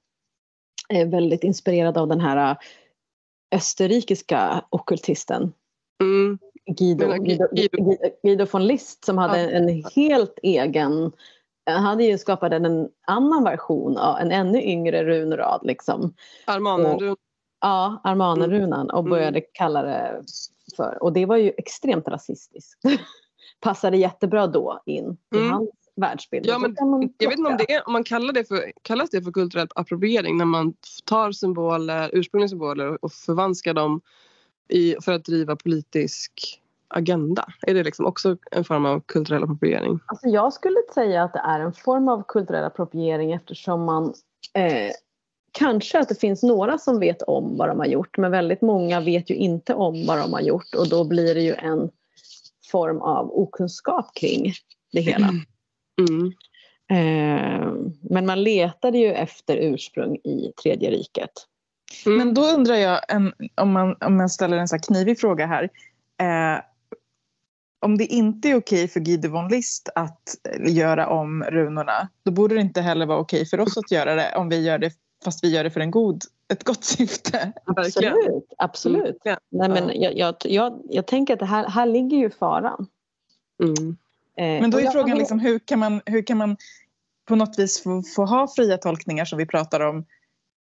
eh, 0.88 1.08
väldigt 1.08 1.44
inspirerad 1.44 1.98
av 1.98 2.08
den 2.08 2.20
här 2.20 2.56
österrikiska 3.54 4.64
okultisten. 4.70 5.52
Mm. 6.02 6.38
Guido, 6.66 7.06
Guido, 7.06 7.48
Guido, 7.52 7.96
Guido 8.22 8.46
von 8.52 8.66
List 8.66 9.04
som 9.04 9.18
hade 9.18 9.42
ja. 9.42 9.50
en 9.50 9.84
helt 9.96 10.38
egen 10.42 11.12
han 11.66 11.82
hade 11.82 12.04
ju 12.04 12.18
skapat 12.18 12.52
en 12.52 12.88
annan 13.06 13.44
version, 13.44 13.96
en 13.96 14.32
ännu 14.32 14.62
yngre 14.62 15.04
runrad. 15.04 15.60
Liksom. 15.64 16.14
Armanenrunan. 16.44 17.16
Ja, 17.60 18.00
Armanenrunan 18.04 18.90
och 18.90 18.98
mm. 18.98 19.10
började 19.10 19.38
mm. 19.38 19.50
kalla 19.52 19.82
det 19.82 20.22
för, 20.76 21.02
och 21.02 21.12
det 21.12 21.26
var 21.26 21.36
ju 21.36 21.52
extremt 21.56 22.08
rasistiskt. 22.08 22.80
Passade 23.60 23.96
jättebra 23.96 24.46
då 24.46 24.82
in 24.86 25.16
i 25.34 25.38
mm. 25.38 25.50
hans 25.50 25.70
världsbild. 25.96 26.46
Ja, 26.46 26.58
men, 26.58 26.76
jag 27.18 27.28
vet 27.28 27.38
inte 27.38 27.50
om, 27.50 27.56
det, 27.68 27.82
om 27.86 27.92
man 27.92 28.04
kallar 28.04 28.32
det 28.32 28.48
för, 28.48 28.72
kallas 28.82 29.10
det 29.10 29.22
för 29.22 29.32
kulturell 29.32 29.68
appropriering 29.74 30.36
när 30.36 30.44
man 30.44 30.74
tar 31.04 31.32
symboler, 31.32 32.10
ursprungliga 32.12 32.48
symboler 32.48 33.04
och 33.04 33.12
förvanskar 33.12 33.74
dem 33.74 34.00
i, 34.68 34.96
för 35.00 35.12
att 35.12 35.24
driva 35.24 35.56
politisk 35.56 36.60
agenda? 36.88 37.44
Är 37.62 37.74
det 37.74 37.84
liksom 37.84 38.06
också 38.06 38.36
en 38.50 38.64
form 38.64 38.86
av 38.86 39.00
kulturell 39.00 39.42
appropriering? 39.42 40.00
Alltså 40.06 40.28
jag 40.28 40.52
skulle 40.52 40.80
säga 40.94 41.22
att 41.22 41.32
det 41.32 41.42
är 41.44 41.60
en 41.60 41.72
form 41.72 42.08
av 42.08 42.24
kulturell 42.28 42.64
appropriering 42.64 43.32
eftersom 43.32 43.84
man 43.84 44.14
eh, 44.54 44.90
Kanske 45.52 45.98
att 45.98 46.08
det 46.08 46.20
finns 46.20 46.42
några 46.42 46.78
som 46.78 47.00
vet 47.00 47.22
om 47.22 47.56
vad 47.56 47.68
de 47.68 47.78
har 47.78 47.86
gjort 47.86 48.18
men 48.18 48.30
väldigt 48.30 48.60
många 48.60 49.00
vet 49.00 49.30
ju 49.30 49.34
inte 49.34 49.74
om 49.74 50.06
vad 50.06 50.18
de 50.18 50.32
har 50.32 50.40
gjort 50.40 50.74
och 50.78 50.88
då 50.88 51.04
blir 51.04 51.34
det 51.34 51.40
ju 51.40 51.54
en 51.54 51.90
form 52.70 53.02
av 53.02 53.30
okunskap 53.32 54.14
kring 54.14 54.52
det 54.92 55.00
hela. 55.00 55.28
Mm. 55.28 56.32
Eh, 56.90 57.72
men 58.00 58.26
man 58.26 58.42
letade 58.42 58.98
ju 58.98 59.12
efter 59.12 59.56
ursprung 59.56 60.16
i 60.16 60.52
Tredje 60.62 60.90
riket. 60.90 61.30
Mm. 62.06 62.18
Men 62.18 62.34
då 62.34 62.42
undrar 62.42 62.74
jag, 62.74 63.00
en, 63.08 63.32
om, 63.54 63.72
man, 63.72 63.96
om 64.00 64.16
man 64.16 64.28
ställer 64.28 64.56
en 64.56 64.68
så 64.68 64.78
knivig 64.78 65.20
fråga 65.20 65.46
här. 65.46 65.64
Eh, 66.20 66.62
om 67.82 67.98
det 67.98 68.06
inte 68.06 68.48
är 68.48 68.54
okej 68.54 68.88
för 68.88 69.00
Guy 69.00 69.28
von 69.28 69.48
List 69.48 69.88
att 69.94 70.22
göra 70.66 71.08
om 71.08 71.42
runorna, 71.42 72.08
då 72.22 72.32
borde 72.32 72.54
det 72.54 72.60
inte 72.60 72.80
heller 72.80 73.06
vara 73.06 73.18
okej 73.18 73.46
för 73.46 73.60
oss 73.60 73.78
att 73.78 73.90
göra 73.90 74.14
det 74.14 74.36
om 74.36 74.48
vi 74.48 74.60
gör 74.60 74.78
det 74.78 74.92
fast 75.24 75.44
vi 75.44 75.48
gör 75.48 75.64
det 75.64 75.70
för 75.70 75.80
en 75.80 75.90
god, 75.90 76.22
ett 76.52 76.64
gott 76.64 76.84
syfte. 76.84 77.52
Absolut. 77.64 78.44
absolut. 78.58 79.26
Mm. 79.26 79.38
Nej, 79.48 79.68
men 79.68 80.00
jag, 80.00 80.18
jag, 80.18 80.34
jag, 80.44 80.82
jag 80.88 81.06
tänker 81.06 81.34
att 81.34 81.40
det 81.40 81.46
här, 81.46 81.68
här 81.68 81.86
ligger 81.86 82.16
ju 82.16 82.30
faran. 82.30 82.86
Mm. 83.62 83.96
Eh, 84.36 84.60
men 84.60 84.70
då 84.70 84.80
är 84.80 84.90
frågan 84.90 85.18
liksom, 85.18 85.38
hur, 85.38 85.58
kan 85.58 85.78
man, 85.78 86.00
hur 86.06 86.22
kan 86.22 86.38
man 86.38 86.56
på 87.28 87.36
något 87.36 87.58
vis 87.58 87.82
få, 87.82 88.02
få 88.02 88.24
ha 88.24 88.48
fria 88.56 88.76
tolkningar 88.76 89.24
som 89.24 89.38
vi 89.38 89.46
pratar 89.46 89.80
om 89.80 90.04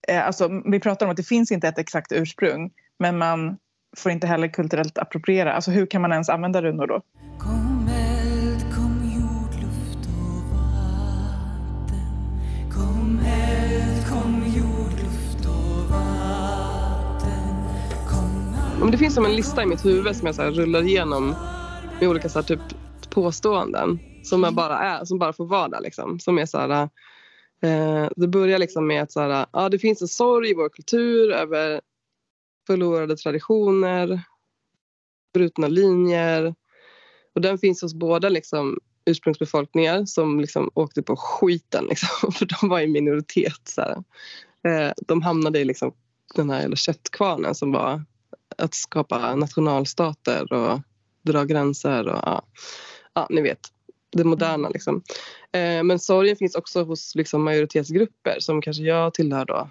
Eh, 0.08 0.28
alltså, 0.28 0.50
vi 0.66 0.80
pratar 0.80 1.06
om 1.06 1.10
att 1.10 1.18
det 1.18 1.28
finns 1.28 1.52
inte 1.52 1.68
ett 1.68 1.78
exakt 1.78 2.12
ursprung 2.12 2.72
men 3.00 3.18
man 3.18 3.58
får 3.98 4.12
inte 4.12 4.28
heller 4.28 4.48
kulturellt 4.48 4.98
appropriera. 4.98 5.54
Alltså, 5.54 5.72
hur 5.72 5.86
kan 5.86 6.02
man 6.02 6.12
ens 6.12 6.30
använda 6.30 6.62
runor 6.62 6.88
då? 6.88 7.02
Kom 18.84 18.92
Det 18.92 18.98
finns 18.98 19.16
som 19.16 19.26
en 19.26 19.36
lista 19.36 19.64
i 19.64 19.66
mitt 19.66 19.86
huvud 19.86 20.16
som 20.16 20.26
jag 20.26 20.36
så 20.36 20.44
rullar 20.44 20.84
igenom 20.84 21.36
med 22.00 22.10
olika 22.10 22.30
så 22.30 22.40
här, 22.40 22.44
typ, 22.44 22.60
påståenden 23.10 24.00
som, 24.24 24.44
jag 24.44 24.54
bara 24.54 24.80
är, 24.80 25.06
som 25.06 25.20
bara 25.20 25.34
får 25.34 25.46
vara 25.46 25.68
där. 25.68 25.82
Liksom. 25.82 26.20
Som 26.20 26.38
är 26.38 26.46
så 26.46 26.58
här, 26.58 26.90
Eh, 27.64 28.10
det 28.16 28.28
börjar 28.28 28.60
liksom 28.60 28.88
med 28.88 29.04
att 29.04 29.12
så 29.12 29.20
här, 29.20 29.46
ja, 29.54 29.70
det 29.70 29.80
finns 29.80 30.02
en 30.02 30.08
sorg 30.08 30.50
i 30.50 30.54
vår 30.54 30.70
kultur 30.70 31.32
över 31.32 31.82
förlorade 32.68 33.18
traditioner, 33.18 34.22
brutna 35.34 35.68
linjer. 35.68 36.56
Och 37.36 37.42
den 37.42 37.58
finns 37.58 37.82
hos 37.82 37.94
båda 37.94 38.30
liksom, 38.30 38.80
ursprungsbefolkningar 39.06 40.06
som 40.06 40.40
liksom 40.40 40.70
åkte 40.74 41.04
på 41.04 41.16
skiten 41.16 41.86
liksom, 41.86 42.32
för 42.34 42.46
de 42.46 42.70
var 42.70 42.80
i 42.80 42.88
minoritet. 42.88 43.62
Så 43.64 43.82
eh, 44.68 44.92
de 45.08 45.22
hamnade 45.22 45.60
i 45.60 45.66
liksom, 45.66 45.94
den 46.36 46.50
här 46.50 46.62
jävla 46.62 46.76
köttkvarnen 46.76 47.56
som 47.56 47.72
var 47.72 48.06
att 48.58 48.74
skapa 48.74 49.36
nationalstater 49.36 50.54
och 50.54 50.80
dra 51.22 51.44
gränser. 51.44 52.08
Och, 52.08 52.20
ja, 52.24 52.42
ja, 53.14 53.28
ni 53.30 53.42
vet 53.42 53.60
det 54.12 54.24
moderna. 54.24 54.70
Liksom. 54.70 55.02
Eh, 55.52 55.84
men 55.84 56.00
sorgen 56.00 56.36
finns 56.36 56.56
också 56.56 56.84
hos 56.84 57.16
liksom, 57.16 57.44
majoritetsgrupper 57.44 58.40
som 58.40 58.62
kanske 58.62 58.84
jag 58.84 59.14
tillhör 59.14 59.46
då. 59.46 59.70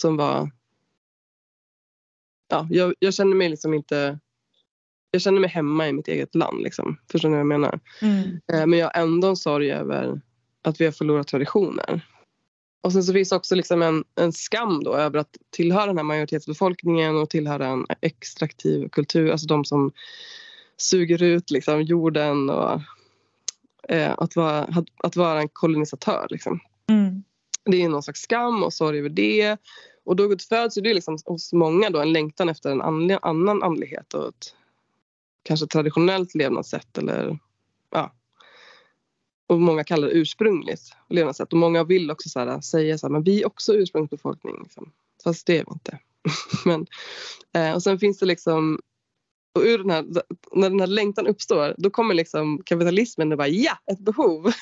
Som 0.00 0.16
var... 0.16 0.50
Ja, 2.48 2.66
jag, 2.70 2.94
jag 2.98 3.14
känner 3.14 3.36
mig 3.36 3.48
liksom 3.48 3.74
inte... 3.74 4.18
Jag 5.10 5.22
känner 5.22 5.40
mig 5.40 5.50
hemma 5.50 5.88
i 5.88 5.92
mitt 5.92 6.08
eget 6.08 6.34
land. 6.34 6.62
Liksom. 6.62 6.96
Förstår 7.12 7.28
ni 7.28 7.32
vad 7.32 7.40
jag 7.40 7.46
menar? 7.46 7.80
Mm. 8.02 8.40
Eh, 8.52 8.66
men 8.66 8.78
jag 8.78 8.86
har 8.86 9.02
ändå 9.02 9.28
en 9.28 9.36
sorg 9.36 9.70
över 9.72 10.20
att 10.62 10.80
vi 10.80 10.84
har 10.84 10.92
förlorat 10.92 11.28
traditioner. 11.28 12.06
Och 12.82 12.92
sen 12.92 13.04
så 13.04 13.12
finns 13.12 13.32
också 13.32 13.54
liksom 13.54 13.82
en, 13.82 14.04
en 14.14 14.32
skam 14.32 14.84
då 14.84 14.94
över 14.94 15.18
att 15.18 15.36
tillhöra 15.50 15.86
den 15.86 15.96
här 15.96 16.04
majoritetsbefolkningen 16.04 17.16
och 17.16 17.30
tillhöra 17.30 17.66
en 17.66 17.86
extraktiv 18.00 18.88
kultur. 18.88 19.30
Alltså 19.30 19.46
de 19.46 19.64
som 19.64 19.92
suger 20.76 21.22
ut 21.22 21.50
liksom 21.50 21.82
jorden 21.82 22.50
och 22.50 22.80
eh, 23.88 24.14
att, 24.18 24.36
vara, 24.36 24.84
att 24.96 25.16
vara 25.16 25.40
en 25.40 25.48
kolonisatör. 25.48 26.26
Liksom. 26.30 26.60
Mm. 26.88 27.24
Det 27.64 27.82
är 27.82 27.88
någon 27.88 28.02
slags 28.02 28.20
skam 28.20 28.62
och 28.62 28.72
sorg 28.72 28.98
över 28.98 29.08
det. 29.08 29.56
Och 30.04 30.16
då 30.16 30.38
föds 30.48 30.74
det 30.74 30.94
liksom 30.94 31.18
hos 31.24 31.52
många 31.52 31.90
då 31.90 32.00
en 32.00 32.12
längtan 32.12 32.48
efter 32.48 32.70
en 32.70 32.80
annan 33.22 33.62
andlighet 33.62 34.14
och 34.14 34.28
ett 34.28 34.54
kanske 35.42 35.66
traditionellt 35.66 36.34
levnadssätt 36.34 36.98
eller. 36.98 37.38
Och 39.50 39.60
många 39.60 39.84
kallar 39.84 40.08
det 40.08 40.14
ursprungligt 40.14 40.92
levnadssätt 41.08 41.52
och 41.52 41.58
många 41.58 41.84
vill 41.84 42.10
också 42.10 42.28
så 42.28 42.40
här, 42.40 42.60
säga 42.60 42.98
så 42.98 43.06
här, 43.06 43.12
men 43.12 43.22
vi 43.22 43.42
är 43.42 43.46
också 43.46 43.74
ursprungsbefolkning. 43.74 44.56
Liksom. 44.62 44.92
Fast 45.24 45.46
det 45.46 45.58
är 45.58 45.64
vi 45.64 45.72
inte. 45.72 45.98
men, 46.64 46.86
eh, 47.54 47.74
och 47.74 47.82
sen 47.82 47.98
finns 47.98 48.18
det 48.18 48.26
liksom 48.26 48.80
och 49.54 49.62
ur 49.62 49.78
den 49.78 49.90
här, 49.90 50.04
när 50.52 50.70
den 50.70 50.80
här 50.80 50.86
längtan 50.86 51.26
uppstår 51.26 51.74
då 51.78 51.90
kommer 51.90 52.14
liksom 52.14 52.62
kapitalismen 52.64 53.32
och 53.32 53.38
bara 53.38 53.48
ja, 53.48 53.78
ett 53.92 53.98
behov. 53.98 54.52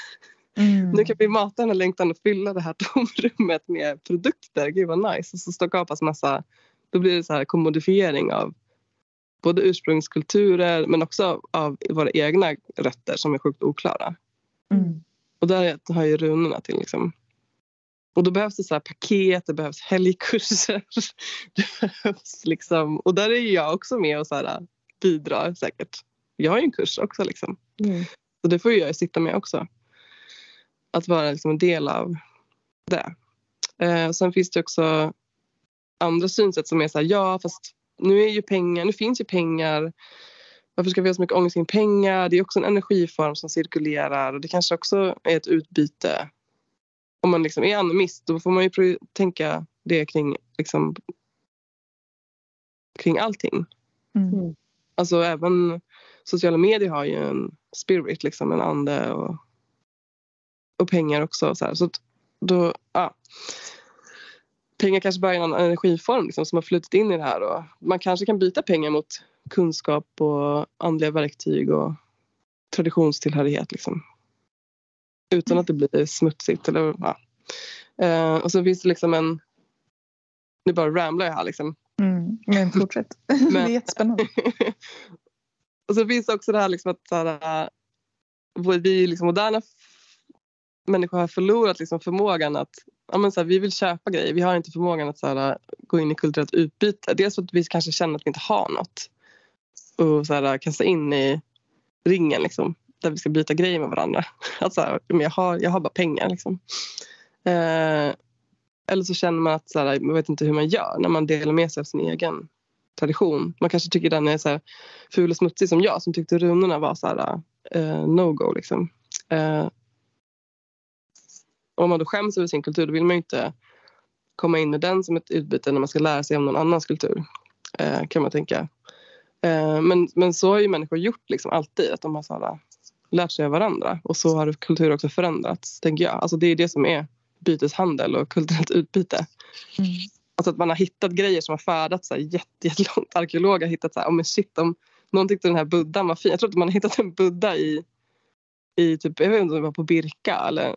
Mm. 0.56 0.90
Nu 0.90 1.04
kan 1.04 1.16
vi 1.18 1.28
mata 1.28 1.62
den 1.62 1.68
här 1.68 1.74
längtan 1.74 2.10
och 2.10 2.18
fylla 2.22 2.52
det 2.52 2.60
här 2.60 2.74
tomrummet 2.94 3.68
med 3.68 4.04
produkter. 4.04 4.68
Gud 4.68 4.88
vad 4.88 5.16
nice. 5.16 5.30
Och 5.36 5.40
så 5.40 5.52
skapas 5.52 6.02
massa, 6.02 6.44
då 6.90 6.98
blir 6.98 7.16
det 7.16 7.24
så 7.24 7.32
här 7.32 7.44
kommodifiering 7.44 8.32
av 8.32 8.54
både 9.42 9.62
ursprungskulturer 9.62 10.86
men 10.86 11.02
också 11.02 11.40
av 11.50 11.76
våra 11.90 12.10
egna 12.10 12.54
rötter 12.76 13.16
som 13.16 13.34
är 13.34 13.38
sjukt 13.38 13.62
oklara. 13.62 14.16
Mm. 14.74 15.04
Och 15.38 15.46
där 15.46 15.78
har 15.94 16.04
ju 16.04 16.16
runorna 16.16 16.60
till 16.60 16.78
liksom. 16.78 17.12
Och 18.14 18.22
då 18.22 18.30
behövs 18.30 18.56
det 18.56 18.64
så 18.64 18.80
paket, 18.80 19.46
det 19.46 19.54
behövs 19.54 19.80
helgkurser. 19.80 20.82
Det 21.54 21.66
behövs 21.80 22.44
liksom, 22.44 23.00
och 23.00 23.14
där 23.14 23.30
är 23.30 23.40
jag 23.40 23.74
också 23.74 23.98
med 23.98 24.18
och 24.18 24.26
så 24.26 24.34
här, 24.34 24.66
bidrar 25.02 25.54
säkert. 25.54 25.96
Jag 26.36 26.52
har 26.52 26.58
ju 26.58 26.64
en 26.64 26.72
kurs 26.72 26.98
också 26.98 27.24
liksom. 27.24 27.56
Mm. 27.84 28.04
Så 28.40 28.48
det 28.48 28.58
får 28.58 28.72
jag 28.72 28.96
sitta 28.96 29.20
med 29.20 29.34
också. 29.34 29.66
Att 30.90 31.08
vara 31.08 31.30
liksom 31.30 31.50
en 31.50 31.58
del 31.58 31.88
av 31.88 32.14
det. 32.86 33.14
Eh, 33.78 34.10
sen 34.10 34.32
finns 34.32 34.50
det 34.50 34.60
också 34.60 35.12
andra 35.98 36.28
synsätt 36.28 36.68
som 36.68 36.80
är 36.80 36.88
så 36.88 36.98
här, 36.98 37.04
ja 37.04 37.38
fast 37.42 37.74
nu 37.98 38.22
är 38.22 38.28
ju 38.28 38.42
pengar, 38.42 38.84
nu 38.84 38.92
finns 38.92 39.20
ju 39.20 39.24
pengar. 39.24 39.92
Varför 40.78 40.90
ska 40.90 41.02
vi 41.02 41.08
ha 41.08 41.14
så 41.14 41.22
mycket 41.22 41.36
ångest 41.36 41.54
kring 41.54 41.66
pengar? 41.66 42.28
Det 42.28 42.38
är 42.38 42.42
också 42.42 42.58
en 42.58 42.64
energiform 42.64 43.36
som 43.36 43.48
cirkulerar 43.48 44.32
och 44.32 44.40
det 44.40 44.48
kanske 44.48 44.74
också 44.74 45.18
är 45.24 45.36
ett 45.36 45.46
utbyte. 45.46 46.30
Om 47.20 47.30
man 47.30 47.42
liksom 47.42 47.64
är 47.64 47.76
animist 47.76 48.26
då 48.26 48.40
får 48.40 48.50
man 48.50 48.62
ju 48.64 48.98
tänka 49.12 49.66
det 49.84 50.06
kring, 50.06 50.36
liksom, 50.58 50.94
kring 52.98 53.18
allting. 53.18 53.66
Mm. 54.14 54.56
Alltså 54.94 55.22
även 55.22 55.80
sociala 56.24 56.56
medier 56.56 56.90
har 56.90 57.04
ju 57.04 57.16
en 57.16 57.56
spirit, 57.76 58.22
liksom, 58.22 58.52
en 58.52 58.60
ande 58.60 59.12
och, 59.12 59.36
och 60.76 60.90
pengar 60.90 61.22
också. 61.22 61.54
Så, 61.54 61.64
här. 61.64 61.74
så 61.74 61.90
då, 62.40 62.74
ja. 62.92 63.14
Pengar 64.78 65.00
kanske 65.00 65.20
bara 65.20 65.34
är 65.34 65.40
en 65.40 65.52
energiform 65.52 66.24
liksom, 66.24 66.46
som 66.46 66.56
har 66.56 66.62
flutit 66.62 66.94
in 66.94 67.12
i 67.12 67.16
det 67.16 67.22
här. 67.22 67.40
Och 67.40 67.64
man 67.80 67.98
kanske 67.98 68.26
kan 68.26 68.38
byta 68.38 68.62
pengar 68.62 68.90
mot 68.90 69.06
kunskap 69.50 70.06
och 70.20 70.66
andliga 70.78 71.10
verktyg 71.10 71.70
och 71.70 71.92
traditionstillhörighet. 72.76 73.72
Liksom. 73.72 74.02
Utan 75.34 75.58
att 75.58 75.66
det 75.66 75.72
blir 75.72 76.06
smutsigt. 76.06 76.68
Eller, 76.68 76.94
ja. 76.98 77.18
eh, 78.04 78.34
och 78.36 78.52
så 78.52 78.64
finns 78.64 78.82
det 78.82 78.88
liksom 78.88 79.14
en... 79.14 79.40
Nu 80.64 80.72
bara 80.72 80.94
ramlar 80.94 81.26
jag 81.26 81.32
här. 81.32 81.44
Liksom. 81.44 81.76
Mm, 82.00 82.38
men 82.46 82.72
fortsätt. 82.72 83.18
Men, 83.26 83.52
det 83.52 83.60
är 83.60 83.68
jättespännande. 83.68 84.28
och 85.88 85.94
så 85.94 86.06
finns 86.06 86.26
det 86.26 86.34
också 86.34 86.52
det 86.52 86.58
här 86.58 86.68
liksom 86.68 86.90
att 86.90 87.08
så 87.08 87.14
här, 87.14 87.70
vi 88.80 89.06
liksom 89.06 89.26
moderna 89.26 89.62
människor 90.88 91.18
har 91.18 91.28
förlorat 91.28 91.78
liksom 91.78 92.00
förmågan 92.00 92.56
att 92.56 92.74
ja, 93.12 93.18
men 93.18 93.32
så 93.32 93.40
här, 93.40 93.46
vi 93.46 93.58
vill 93.58 93.72
köpa 93.72 94.10
grejer. 94.10 94.34
Vi 94.34 94.40
har 94.40 94.56
inte 94.56 94.70
förmågan 94.70 95.08
att 95.08 95.18
så 95.18 95.26
här, 95.26 95.58
gå 95.78 96.00
in 96.00 96.10
i 96.10 96.14
kulturellt 96.14 96.54
utbyte. 96.54 97.14
Dels 97.14 97.34
för 97.34 97.42
att 97.42 97.52
vi 97.54 97.64
kanske 97.64 97.92
känner 97.92 98.14
att 98.14 98.26
vi 98.26 98.28
inte 98.28 98.40
har 98.40 98.68
något 98.68 99.10
och 99.96 100.26
så 100.26 100.34
här, 100.34 100.58
kasta 100.58 100.84
in 100.84 101.12
i 101.12 101.40
ringen 102.04 102.42
liksom, 102.42 102.74
där 103.02 103.10
vi 103.10 103.16
ska 103.16 103.30
byta 103.30 103.54
grejer 103.54 103.80
med 103.80 103.88
varandra. 103.88 104.24
Alltså, 104.60 104.98
jag, 105.06 105.30
har, 105.30 105.58
jag 105.62 105.70
har 105.70 105.80
bara 105.80 105.88
pengar. 105.88 106.28
Liksom. 106.28 106.58
Eh, 107.44 108.14
eller 108.90 109.02
så 109.02 109.14
känner 109.14 109.40
man 109.40 109.52
att 109.52 109.70
så 109.70 109.78
här, 109.78 110.00
man 110.00 110.14
vet 110.14 110.28
inte 110.28 110.44
hur 110.44 110.52
man 110.52 110.68
gör 110.68 110.96
när 110.98 111.08
man 111.08 111.26
delar 111.26 111.52
med 111.52 111.72
sig 111.72 111.80
av 111.80 111.84
sin 111.84 112.00
egen 112.00 112.48
tradition. 112.98 113.54
Man 113.60 113.70
kanske 113.70 113.90
tycker 113.90 114.10
den 114.10 114.28
är 114.28 114.38
så 114.38 114.48
här 114.48 114.60
ful 115.14 115.30
och 115.30 115.36
smutsig 115.36 115.68
som 115.68 115.80
jag 115.80 116.02
som 116.02 116.12
tyckte 116.12 116.38
runorna 116.38 116.78
var 116.78 116.94
så 116.94 117.06
här, 117.06 117.40
eh, 117.70 118.06
no-go. 118.06 118.52
Liksom. 118.52 118.90
Eh, 119.28 119.68
om 121.78 121.90
man 121.90 121.98
då 121.98 122.04
skäms 122.04 122.38
över 122.38 122.46
sin 122.46 122.62
kultur 122.62 122.86
då 122.86 122.92
vill 122.92 123.04
man 123.04 123.14
ju 123.14 123.16
inte 123.16 123.52
komma 124.36 124.58
in 124.58 124.70
med 124.70 124.80
den 124.80 125.04
som 125.04 125.16
ett 125.16 125.30
utbyte 125.30 125.72
när 125.72 125.80
man 125.80 125.88
ska 125.88 125.98
lära 125.98 126.22
sig 126.22 126.36
om 126.36 126.44
någon 126.44 126.56
annans 126.56 126.86
kultur. 126.86 127.24
Uh, 127.80 128.06
kan 128.08 128.22
man 128.22 128.30
tänka. 128.30 128.68
men, 129.82 130.08
men 130.14 130.34
så 130.34 130.50
har 130.50 130.58
ju 130.58 130.68
människor 130.68 130.98
gjort 130.98 131.30
liksom 131.30 131.50
alltid. 131.50 131.90
Att 131.90 132.00
de 132.00 132.14
har 132.14 132.22
så 132.22 132.34
här, 132.34 132.58
lärt 133.10 133.32
sig 133.32 133.44
av 133.44 133.50
varandra. 133.50 134.00
Och 134.04 134.16
så 134.16 134.36
har 134.36 134.52
kultur 134.52 134.92
också 134.92 135.08
förändrats. 135.08 135.80
tänker 135.80 136.04
jag. 136.04 136.14
Alltså 136.14 136.36
det 136.36 136.46
är 136.46 136.56
det 136.56 136.68
som 136.68 136.86
är 136.86 137.06
byteshandel 137.38 138.16
och 138.16 138.28
kulturellt 138.28 138.70
utbyte. 138.70 139.26
Mm. 139.78 139.90
Alltså 140.34 140.50
att 140.50 140.56
man 140.56 140.68
har 140.68 140.76
hittat 140.76 141.12
grejer 141.12 141.40
som 141.40 141.52
har 141.52 141.58
färdats 141.58 142.12
jättelångt. 142.62 143.14
Arkeologer 143.14 143.66
har 143.66 143.70
hittat 143.70 143.94
så 143.94 144.00
här, 144.00 144.08
oh 144.08 144.12
men 144.12 144.24
shit, 144.24 144.58
om 144.58 144.74
någon 145.10 145.28
tyckte 145.28 145.48
den 145.48 145.56
här 145.56 145.64
buddhan 145.64 146.08
var 146.08 146.14
fin. 146.14 146.30
Jag 146.30 146.40
tror 146.40 146.50
att 146.50 146.56
man 146.56 146.68
har 146.68 146.72
hittat 146.72 146.98
en 146.98 147.14
buddha 147.14 147.56
i, 147.56 147.84
i 148.76 148.98
typ, 148.98 149.20
jag 149.20 149.30
vet 149.30 149.42
inte 149.42 149.54
om 149.54 149.60
det 149.60 149.66
var 149.66 149.72
på 149.72 149.82
Birka 149.82 150.36
eller 150.36 150.76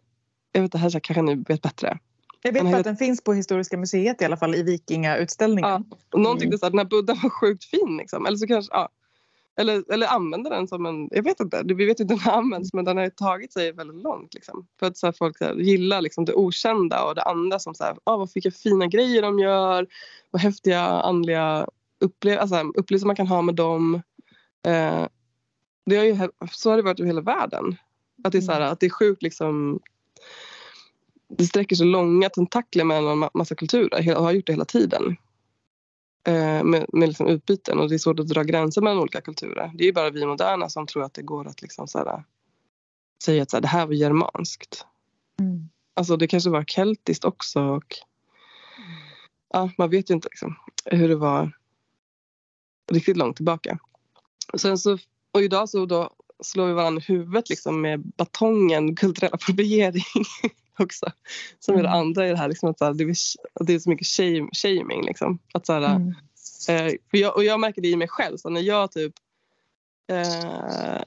jag 0.51 0.61
vet 0.61 0.67
inte, 0.67 0.77
här 0.77 0.99
kanske 0.99 1.21
ni 1.21 1.35
vet 1.35 1.61
bättre. 1.61 1.99
Jag 2.41 2.53
vet 2.53 2.63
bara 2.63 2.77
att 2.77 2.83
den 2.83 2.97
finns 2.97 3.23
på 3.23 3.33
Historiska 3.33 3.77
museet 3.77 4.21
i 4.21 4.25
alla 4.25 4.37
fall 4.37 4.55
i 4.55 4.63
Vikingautställningen. 4.63 5.85
Ja, 6.11 6.19
någon 6.19 6.39
tyckte 6.39 6.57
så 6.57 6.65
att 6.65 6.71
den 6.71 6.79
här 6.79 6.85
buddhan 6.85 7.17
var 7.23 7.29
sjukt 7.29 7.63
fin. 7.63 7.97
Liksom. 7.97 8.25
Eller 8.25 8.37
så 8.37 8.47
kanske, 8.47 8.73
ja, 8.73 8.89
eller, 9.55 9.93
eller 9.93 10.07
använda 10.07 10.49
den 10.49 10.67
som 10.67 10.85
en, 10.85 11.09
jag 11.11 11.23
vet 11.23 11.39
inte, 11.39 11.61
vi 11.65 11.85
vet 11.85 11.99
inte 11.99 12.13
hur 12.13 12.21
den 12.21 12.33
används 12.33 12.73
men 12.73 12.85
den 12.85 12.97
har 12.97 13.09
tagit 13.09 13.53
sig 13.53 13.71
väldigt 13.71 14.03
långt. 14.03 14.33
Liksom. 14.33 14.67
För 14.79 14.87
att 14.87 14.97
så 14.97 15.07
här, 15.07 15.11
folk 15.11 15.37
så 15.37 15.45
här, 15.45 15.55
gillar 15.55 16.01
liksom, 16.01 16.25
det 16.25 16.33
okända 16.33 17.03
och 17.03 17.15
det 17.15 17.21
andra 17.21 17.59
som 17.59 17.75
så 17.75 17.83
här, 17.83 17.97
ah, 18.03 18.17
vad 18.17 18.33
vilka 18.33 18.51
fina 18.51 18.87
grejer 18.87 19.21
de 19.21 19.39
gör, 19.39 19.87
vad 20.31 20.41
häftiga 20.41 20.81
andliga 20.81 21.67
upplev 21.99 22.39
alltså, 22.39 22.71
upplevelser 22.75 23.07
man 23.07 23.15
kan 23.15 23.27
ha 23.27 23.41
med 23.41 23.55
dem. 23.55 23.95
Eh, 24.67 25.07
det 25.85 25.97
har 25.97 26.03
ju, 26.03 26.17
så 26.51 26.69
har 26.69 26.77
det 26.77 26.83
varit 26.83 26.99
över 26.99 27.07
hela 27.07 27.21
världen. 27.21 27.75
Att 28.23 28.31
det 28.31 28.37
är, 28.37 28.41
så 28.41 28.51
här, 28.51 28.61
att 28.61 28.79
det 28.79 28.85
är 28.85 28.89
sjukt 28.89 29.23
liksom 29.23 29.79
det 31.37 31.45
sträcker 31.45 31.75
sig 31.75 31.85
långa 31.85 32.29
tentakler 32.29 32.83
mellan 32.83 33.23
en 33.23 33.29
massa 33.33 33.55
kulturer 33.55 34.17
och 34.17 34.23
har 34.23 34.31
gjort 34.31 34.47
det 34.47 34.53
hela 34.53 34.65
tiden. 34.65 35.17
Eh, 36.27 36.63
med, 36.63 36.85
med 36.93 37.07
liksom 37.09 37.27
utbyten 37.27 37.79
och 37.79 37.89
det 37.89 37.95
är 37.95 37.99
svårt 37.99 38.19
att 38.19 38.27
dra 38.27 38.43
gränser 38.43 38.81
mellan 38.81 38.99
olika 38.99 39.21
kulturer. 39.21 39.71
Det 39.73 39.87
är 39.87 39.93
bara 39.93 40.09
vi 40.09 40.25
moderna 40.25 40.69
som 40.69 40.87
tror 40.87 41.03
att 41.03 41.13
det 41.13 41.21
går 41.21 41.47
att 41.47 41.61
liksom 41.61 41.87
så 41.87 41.97
här, 41.97 42.23
säga 43.23 43.43
att 43.43 43.49
så 43.51 43.57
här, 43.57 43.61
det 43.61 43.67
här 43.67 43.85
var 43.85 43.93
germanskt. 43.93 44.85
Mm. 45.39 45.69
Alltså 45.93 46.17
det 46.17 46.27
kanske 46.27 46.49
var 46.49 46.63
keltiskt 46.63 47.25
också. 47.25 47.61
Och, 47.61 47.95
ja, 49.53 49.69
man 49.77 49.89
vet 49.89 50.09
ju 50.09 50.13
inte 50.13 50.27
liksom, 50.31 50.55
hur 50.85 51.09
det 51.09 51.15
var 51.15 51.51
riktigt 52.91 53.17
långt 53.17 53.35
tillbaka. 53.35 53.79
Och, 54.53 54.61
sen 54.61 54.77
så, 54.77 54.97
och 55.31 55.41
idag 55.41 55.69
så 55.69 55.85
då 55.85 56.09
slår 56.43 56.67
vi 56.67 56.73
varandra 56.73 57.01
i 57.01 57.13
huvudet 57.13 57.49
liksom 57.49 57.81
med 57.81 57.99
batongen 57.99 58.95
kulturell 58.95 59.33
appropriering 59.33 60.03
också. 60.79 61.05
Som 61.59 61.75
är 61.75 61.83
det 61.83 61.89
mm. 61.89 61.99
andra 61.99 62.27
i 62.27 62.29
det 62.29 62.37
här. 62.37 62.47
Liksom, 62.47 62.69
att, 62.69 62.77
det, 62.77 63.03
är, 63.03 63.15
det 63.65 63.73
är 63.73 63.79
så 63.79 63.89
mycket 63.89 64.07
shame, 64.07 64.49
shaming. 64.53 65.05
Liksom. 65.05 65.39
Att, 65.53 65.65
så 65.65 65.73
mm. 65.73 66.07
eh, 66.69 66.93
för 67.11 67.17
jag, 67.17 67.35
och 67.35 67.43
jag 67.43 67.59
märker 67.59 67.81
det 67.81 67.87
i 67.87 67.95
mig 67.95 68.07
själv. 68.07 68.37
Så 68.37 68.49
när 68.49 68.61
jag 68.61 68.91
typ 68.91 69.13
eh, 70.11 71.01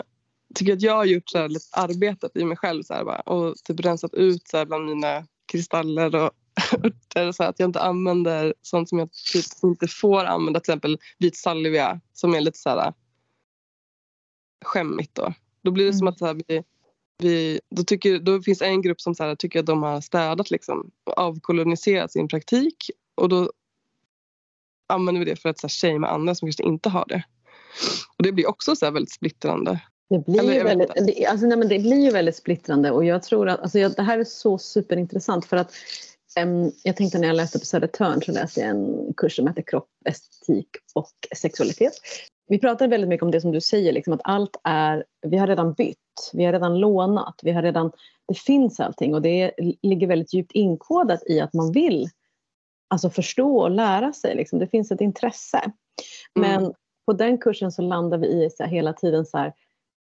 tycker 0.55 0.73
att 0.73 0.83
jag 0.83 0.97
har 0.97 1.05
gjort 1.05 1.29
så 1.29 1.39
här, 1.39 1.49
lite 1.49 1.67
arbetet 1.73 2.37
i 2.37 2.45
mig 2.45 2.57
själv 2.57 2.83
så 2.83 2.95
här, 2.95 3.05
bara, 3.05 3.21
och 3.21 3.57
typ 3.57 3.81
rensat 3.81 4.15
ut 4.15 4.49
så 4.49 4.57
här, 4.57 4.65
bland 4.67 4.85
mina 4.85 5.27
kristaller 5.53 6.15
och 6.15 6.31
så 7.35 7.45
att 7.45 7.59
jag 7.59 7.69
inte 7.69 7.81
använder 7.81 8.55
sånt 8.62 8.89
som 8.89 8.99
jag 8.99 9.09
typ 9.33 9.45
inte 9.62 9.89
får 9.89 10.25
använda. 10.25 10.61
Till 10.61 10.73
exempel 10.73 10.99
vit 11.19 11.37
salvia 11.37 12.01
som 12.12 12.35
är 12.35 12.41
lite 12.41 12.59
så 12.59 12.71
här 12.71 12.93
skämmigt 14.65 15.15
då. 15.15 15.35
Då 15.62 15.71
blir 15.71 15.85
det 15.85 15.91
mm. 15.91 15.99
som 15.99 16.09
att 16.09 16.19
så 16.19 16.27
här, 16.27 16.43
vi, 16.49 16.62
vi, 17.19 17.61
då, 17.71 17.83
tycker, 17.83 18.19
då 18.19 18.43
finns 18.43 18.62
en 18.62 18.83
grupp 18.83 19.01
som 19.01 19.15
så 19.15 19.25
här, 19.25 19.35
tycker 19.35 19.61
att 19.61 19.67
de 19.67 19.83
har 19.83 20.01
städat 20.01 20.51
liksom, 20.51 20.91
avkoloniserat 21.17 22.12
sin 22.12 22.29
praktik 22.29 22.91
och 23.15 23.29
då 23.29 23.53
använder 24.87 25.19
vi 25.19 25.31
det 25.31 25.37
för 25.37 25.49
att 25.49 25.59
så 25.59 25.67
här, 25.67 25.93
shamea 25.93 26.11
andra 26.11 26.35
som 26.35 26.47
kanske 26.47 26.65
inte 26.65 26.89
har 26.89 27.05
det. 27.09 27.25
Och 28.17 28.25
det 28.25 28.33
blir 28.33 28.49
också 28.49 28.77
så 28.77 28.91
väldigt 28.91 29.12
splittrande. 29.12 29.81
Det 30.11 30.19
blir, 30.19 30.41
Eller, 30.41 30.65
väldigt, 30.65 30.91
det, 31.07 31.27
alltså, 31.27 31.47
nej, 31.47 31.59
men 31.59 31.69
det 31.69 31.79
blir 31.79 32.05
ju 32.05 32.11
väldigt 32.11 32.37
splittrande 32.37 32.91
och 32.91 33.05
jag 33.05 33.23
tror 33.23 33.49
att 33.49 33.61
alltså, 33.61 33.79
jag, 33.79 33.95
det 33.95 34.03
här 34.03 34.19
är 34.19 34.25
så 34.25 34.59
superintressant 34.59 35.45
för 35.45 35.57
att 35.57 35.73
um, 36.43 36.73
jag 36.83 36.97
tänkte 36.97 37.19
när 37.19 37.29
jag 37.29 37.37
läste 37.37 37.59
på 37.59 37.65
Södertörn 37.65 38.23
så 38.23 38.33
läste 38.33 38.61
jag 38.61 38.71
en 38.71 39.15
kurs 39.17 39.37
som 39.37 39.47
heter 39.47 39.62
kropp, 39.62 39.89
estetik 40.05 40.69
och 40.95 41.12
sexualitet. 41.37 41.93
Vi 42.47 42.59
pratar 42.59 42.88
väldigt 42.88 43.09
mycket 43.09 43.22
om 43.22 43.30
det 43.30 43.40
som 43.40 43.53
du 43.53 43.61
säger, 43.61 43.92
liksom 43.92 44.12
att 44.12 44.20
allt 44.24 44.57
är, 44.64 45.05
vi 45.22 45.36
har 45.36 45.47
redan 45.47 45.72
bytt 45.72 45.99
vi 46.32 46.45
har 46.45 46.53
redan 46.53 46.78
lånat, 46.78 47.40
vi 47.42 47.53
har 47.53 47.62
redan, 47.62 47.92
det 48.28 48.38
finns 48.38 48.80
allting 48.80 49.14
och 49.14 49.22
det 49.22 49.53
ligger 49.82 50.07
väldigt 50.07 50.34
djupt 50.34 50.53
inkodat 50.53 51.22
i 51.26 51.40
att 51.40 51.55
man 51.55 51.72
vill 51.72 52.09
alltså 52.88 53.11
förstå 53.11 53.57
och 53.59 53.70
lära 53.70 54.12
sig. 54.12 54.34
Liksom. 54.34 54.59
Det 54.59 54.66
finns 54.66 54.92
ett 54.92 55.01
intresse. 55.01 55.72
Men 56.34 56.61
mm. 56.61 56.72
på 57.07 57.12
den 57.12 57.38
kursen 57.38 57.72
så 57.72 57.82
landar 57.82 58.18
vi 58.18 58.45
i 58.45 58.51
så 58.51 58.62
här, 58.62 58.70
hela 58.70 58.92
tiden 58.92 59.26
så 59.26 59.38
här, 59.38 59.53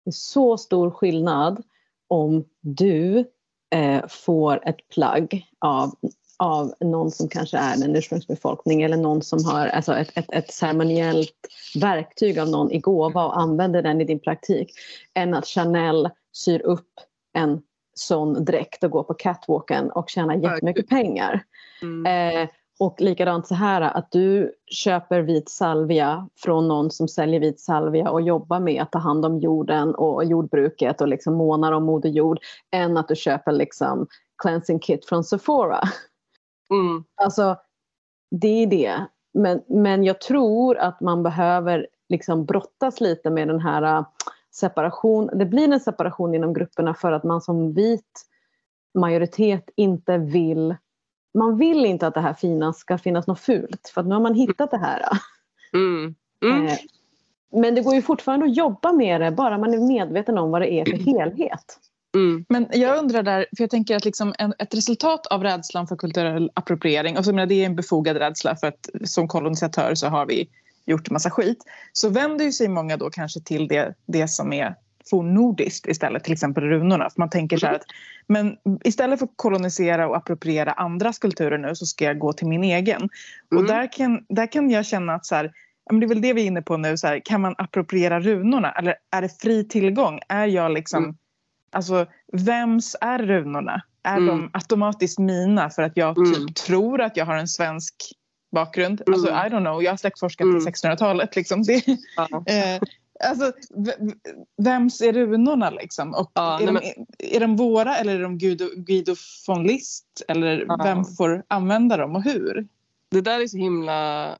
det 0.04 0.08
är 0.08 0.12
så 0.12 0.56
stor 0.56 0.90
skillnad 0.90 1.62
om 2.08 2.44
du 2.60 3.24
eh, 3.74 4.06
får 4.08 4.68
ett 4.68 4.88
plagg 4.88 5.46
av, 5.58 5.94
av 6.40 6.74
någon 6.80 7.10
som 7.10 7.28
kanske 7.28 7.58
är 7.58 7.84
en 7.84 7.96
ursprungsbefolkning 7.96 8.82
eller 8.82 8.96
någon 8.96 9.22
som 9.22 9.44
har 9.44 9.66
alltså 9.66 9.94
ett, 9.94 10.10
ett, 10.14 10.32
ett 10.32 10.52
ceremoniellt 10.52 11.36
verktyg 11.80 12.38
av 12.38 12.48
någon 12.48 12.70
i 12.70 12.78
gåva 12.78 13.26
och 13.26 13.40
använder 13.40 13.82
den 13.82 14.00
i 14.00 14.04
din 14.04 14.20
praktik 14.20 14.72
än 15.14 15.34
att 15.34 15.46
Chanel 15.46 16.10
syr 16.32 16.62
upp 16.62 16.88
en 17.32 17.62
sån 17.94 18.44
dräkt 18.44 18.84
och 18.84 18.90
går 18.90 19.02
på 19.02 19.14
catwalken 19.14 19.90
och 19.90 20.10
tjänar 20.10 20.34
jättemycket 20.34 20.88
pengar. 20.88 21.42
Mm. 21.82 22.42
Eh, 22.42 22.48
och 22.78 23.00
likadant 23.00 23.46
så 23.46 23.54
här 23.54 23.80
att 23.80 24.10
du 24.10 24.52
köper 24.66 25.20
vit 25.20 25.48
salvia 25.48 26.28
från 26.36 26.68
någon 26.68 26.90
som 26.90 27.08
säljer 27.08 27.40
vit 27.40 27.60
salvia 27.60 28.10
och 28.10 28.20
jobbar 28.20 28.60
med 28.60 28.82
att 28.82 28.92
ta 28.92 28.98
hand 28.98 29.24
om 29.24 29.38
jorden 29.38 29.94
och 29.94 30.24
jordbruket 30.24 31.00
och 31.00 31.08
liksom 31.08 31.34
månar 31.34 31.72
om 31.72 31.84
moder 31.84 32.08
jord 32.08 32.38
än 32.70 32.96
att 32.96 33.08
du 33.08 33.16
köper 33.16 33.52
liksom 33.52 34.06
cleansing 34.42 34.78
kit 34.78 35.06
från 35.06 35.24
Sephora. 35.24 35.80
Mm. 36.70 37.04
Alltså, 37.14 37.56
det 38.30 38.62
är 38.62 38.66
det. 38.66 39.06
Men, 39.34 39.62
men 39.68 40.04
jag 40.04 40.20
tror 40.20 40.78
att 40.78 41.00
man 41.00 41.22
behöver 41.22 41.86
liksom 42.08 42.44
brottas 42.44 43.00
lite 43.00 43.30
med 43.30 43.48
den 43.48 43.60
här 43.60 43.82
äh, 43.82 44.06
separation. 44.54 45.30
Det 45.34 45.46
blir 45.46 45.72
en 45.72 45.80
separation 45.80 46.34
inom 46.34 46.52
grupperna 46.52 46.94
för 46.94 47.12
att 47.12 47.24
man 47.24 47.40
som 47.40 47.72
vit 47.72 48.26
majoritet 48.94 49.70
inte 49.76 50.18
vill 50.18 50.76
man 51.34 51.58
vill 51.58 51.84
inte 51.84 52.06
att 52.06 52.14
det 52.14 52.20
här 52.20 52.34
fina 52.34 52.72
ska 52.72 52.98
finnas 52.98 53.26
något 53.26 53.40
fult 53.40 53.90
för 53.94 54.00
att 54.00 54.06
nu 54.06 54.14
har 54.14 54.22
man 54.22 54.34
hittat 54.34 54.70
det 54.70 54.78
här. 54.78 55.02
Mm. 55.72 56.14
Mm. 56.44 56.66
Eh, 56.66 56.78
men 57.52 57.74
det 57.74 57.80
går 57.80 57.94
ju 57.94 58.02
fortfarande 58.02 58.46
att 58.46 58.56
jobba 58.56 58.92
med 58.92 59.20
det 59.20 59.30
bara 59.30 59.58
man 59.58 59.74
är 59.74 59.78
medveten 59.78 60.38
om 60.38 60.50
vad 60.50 60.62
det 60.62 60.72
är 60.72 60.84
för 60.84 60.96
helhet. 61.18 61.78
Mm. 62.14 62.44
Men 62.48 62.66
jag 62.72 62.98
undrar 62.98 63.22
där, 63.22 63.46
för 63.56 63.62
jag 63.62 63.70
tänker 63.70 63.96
att 63.96 64.04
liksom 64.04 64.34
en, 64.38 64.54
ett 64.58 64.74
resultat 64.74 65.26
av 65.26 65.42
rädslan 65.42 65.86
för 65.86 65.96
kulturell 65.96 66.50
appropriering, 66.54 67.18
och 67.18 67.24
så 67.24 67.32
menar, 67.32 67.46
det 67.46 67.54
är 67.54 67.66
en 67.66 67.76
befogad 67.76 68.16
rädsla 68.16 68.56
för 68.56 68.66
att 68.66 68.88
som 69.04 69.28
kolonisatör 69.28 69.94
så 69.94 70.06
har 70.06 70.26
vi 70.26 70.48
gjort 70.86 71.10
massa 71.10 71.30
skit, 71.30 71.64
så 71.92 72.08
vänder 72.08 72.44
ju 72.44 72.52
sig 72.52 72.68
många 72.68 72.96
då 72.96 73.10
kanske 73.10 73.40
till 73.40 73.68
det, 73.68 73.94
det 74.06 74.28
som 74.28 74.52
är 74.52 74.74
fornnordiskt 75.10 75.86
istället, 75.86 76.24
till 76.24 76.32
exempel 76.32 76.64
runorna. 76.64 77.10
För 77.10 77.20
man 77.20 77.30
tänker 77.30 77.56
så 77.56 77.66
här 77.66 77.74
att 77.74 77.84
men 78.26 78.56
istället 78.84 79.18
för 79.18 79.26
att 79.26 79.32
kolonisera 79.36 80.08
och 80.08 80.16
appropriera 80.16 80.72
andras 80.72 81.18
kulturer 81.18 81.58
nu 81.58 81.74
så 81.74 81.86
ska 81.86 82.04
jag 82.04 82.18
gå 82.18 82.32
till 82.32 82.46
min 82.46 82.64
egen. 82.64 82.96
Mm. 83.00 83.10
Och 83.56 83.64
där 83.64 83.92
kan, 83.92 84.24
där 84.28 84.52
kan 84.52 84.70
jag 84.70 84.86
känna 84.86 85.14
att 85.14 85.26
så 85.26 85.34
här, 85.34 85.52
det 85.90 86.06
är 86.06 86.08
väl 86.08 86.20
det 86.20 86.32
vi 86.32 86.42
är 86.42 86.46
inne 86.46 86.62
på 86.62 86.76
nu, 86.76 86.96
så 86.96 87.06
här, 87.06 87.20
kan 87.24 87.40
man 87.40 87.54
appropriera 87.58 88.20
runorna 88.20 88.72
eller 88.72 88.94
är 89.10 89.22
det 89.22 89.40
fri 89.40 89.64
tillgång? 89.64 90.20
Är 90.28 90.46
jag 90.46 90.72
liksom, 90.72 91.04
mm. 91.04 91.16
Alltså 91.70 92.06
vems 92.32 92.96
är 93.00 93.18
runorna? 93.18 93.82
Är 94.02 94.16
mm. 94.16 94.26
de 94.26 94.50
automatiskt 94.52 95.18
mina 95.18 95.70
för 95.70 95.82
att 95.82 95.96
jag 95.96 96.16
typ 96.16 96.36
mm. 96.36 96.52
tror 96.52 97.00
att 97.00 97.16
jag 97.16 97.26
har 97.26 97.36
en 97.36 97.48
svensk 97.48 97.94
bakgrund? 98.52 99.02
Alltså 99.06 99.28
mm. 99.28 99.46
I 99.46 99.50
don't 99.50 99.64
know, 99.64 99.82
jag 99.82 99.92
har 99.92 99.96
släktforskat 99.96 100.44
mm. 100.44 100.60
till 100.60 100.72
1600-talet. 100.72 101.36
Liksom. 101.36 101.62
Det, 101.62 101.84
ja. 102.16 102.44
eh, 102.46 102.80
Alltså, 103.24 103.52
vems 104.62 105.00
är 105.00 105.12
runorna 105.12 105.70
liksom? 105.70 106.14
Och 106.14 106.30
ja, 106.34 106.60
är, 106.60 106.66
de, 106.66 106.72
men... 106.72 106.82
är 107.18 107.40
de 107.40 107.56
våra 107.56 107.96
eller 107.96 108.14
är 108.14 108.22
de 108.22 108.38
Guido, 108.38 108.68
Guido 108.76 109.14
von 109.46 109.62
List? 109.62 110.22
Eller 110.28 110.64
ja. 110.68 110.80
vem 110.84 111.04
får 111.04 111.44
använda 111.48 111.96
dem 111.96 112.16
och 112.16 112.22
hur? 112.22 112.68
Det 113.10 113.20
där 113.20 113.40
är 113.40 113.46
så 113.46 113.56
himla 113.56 114.38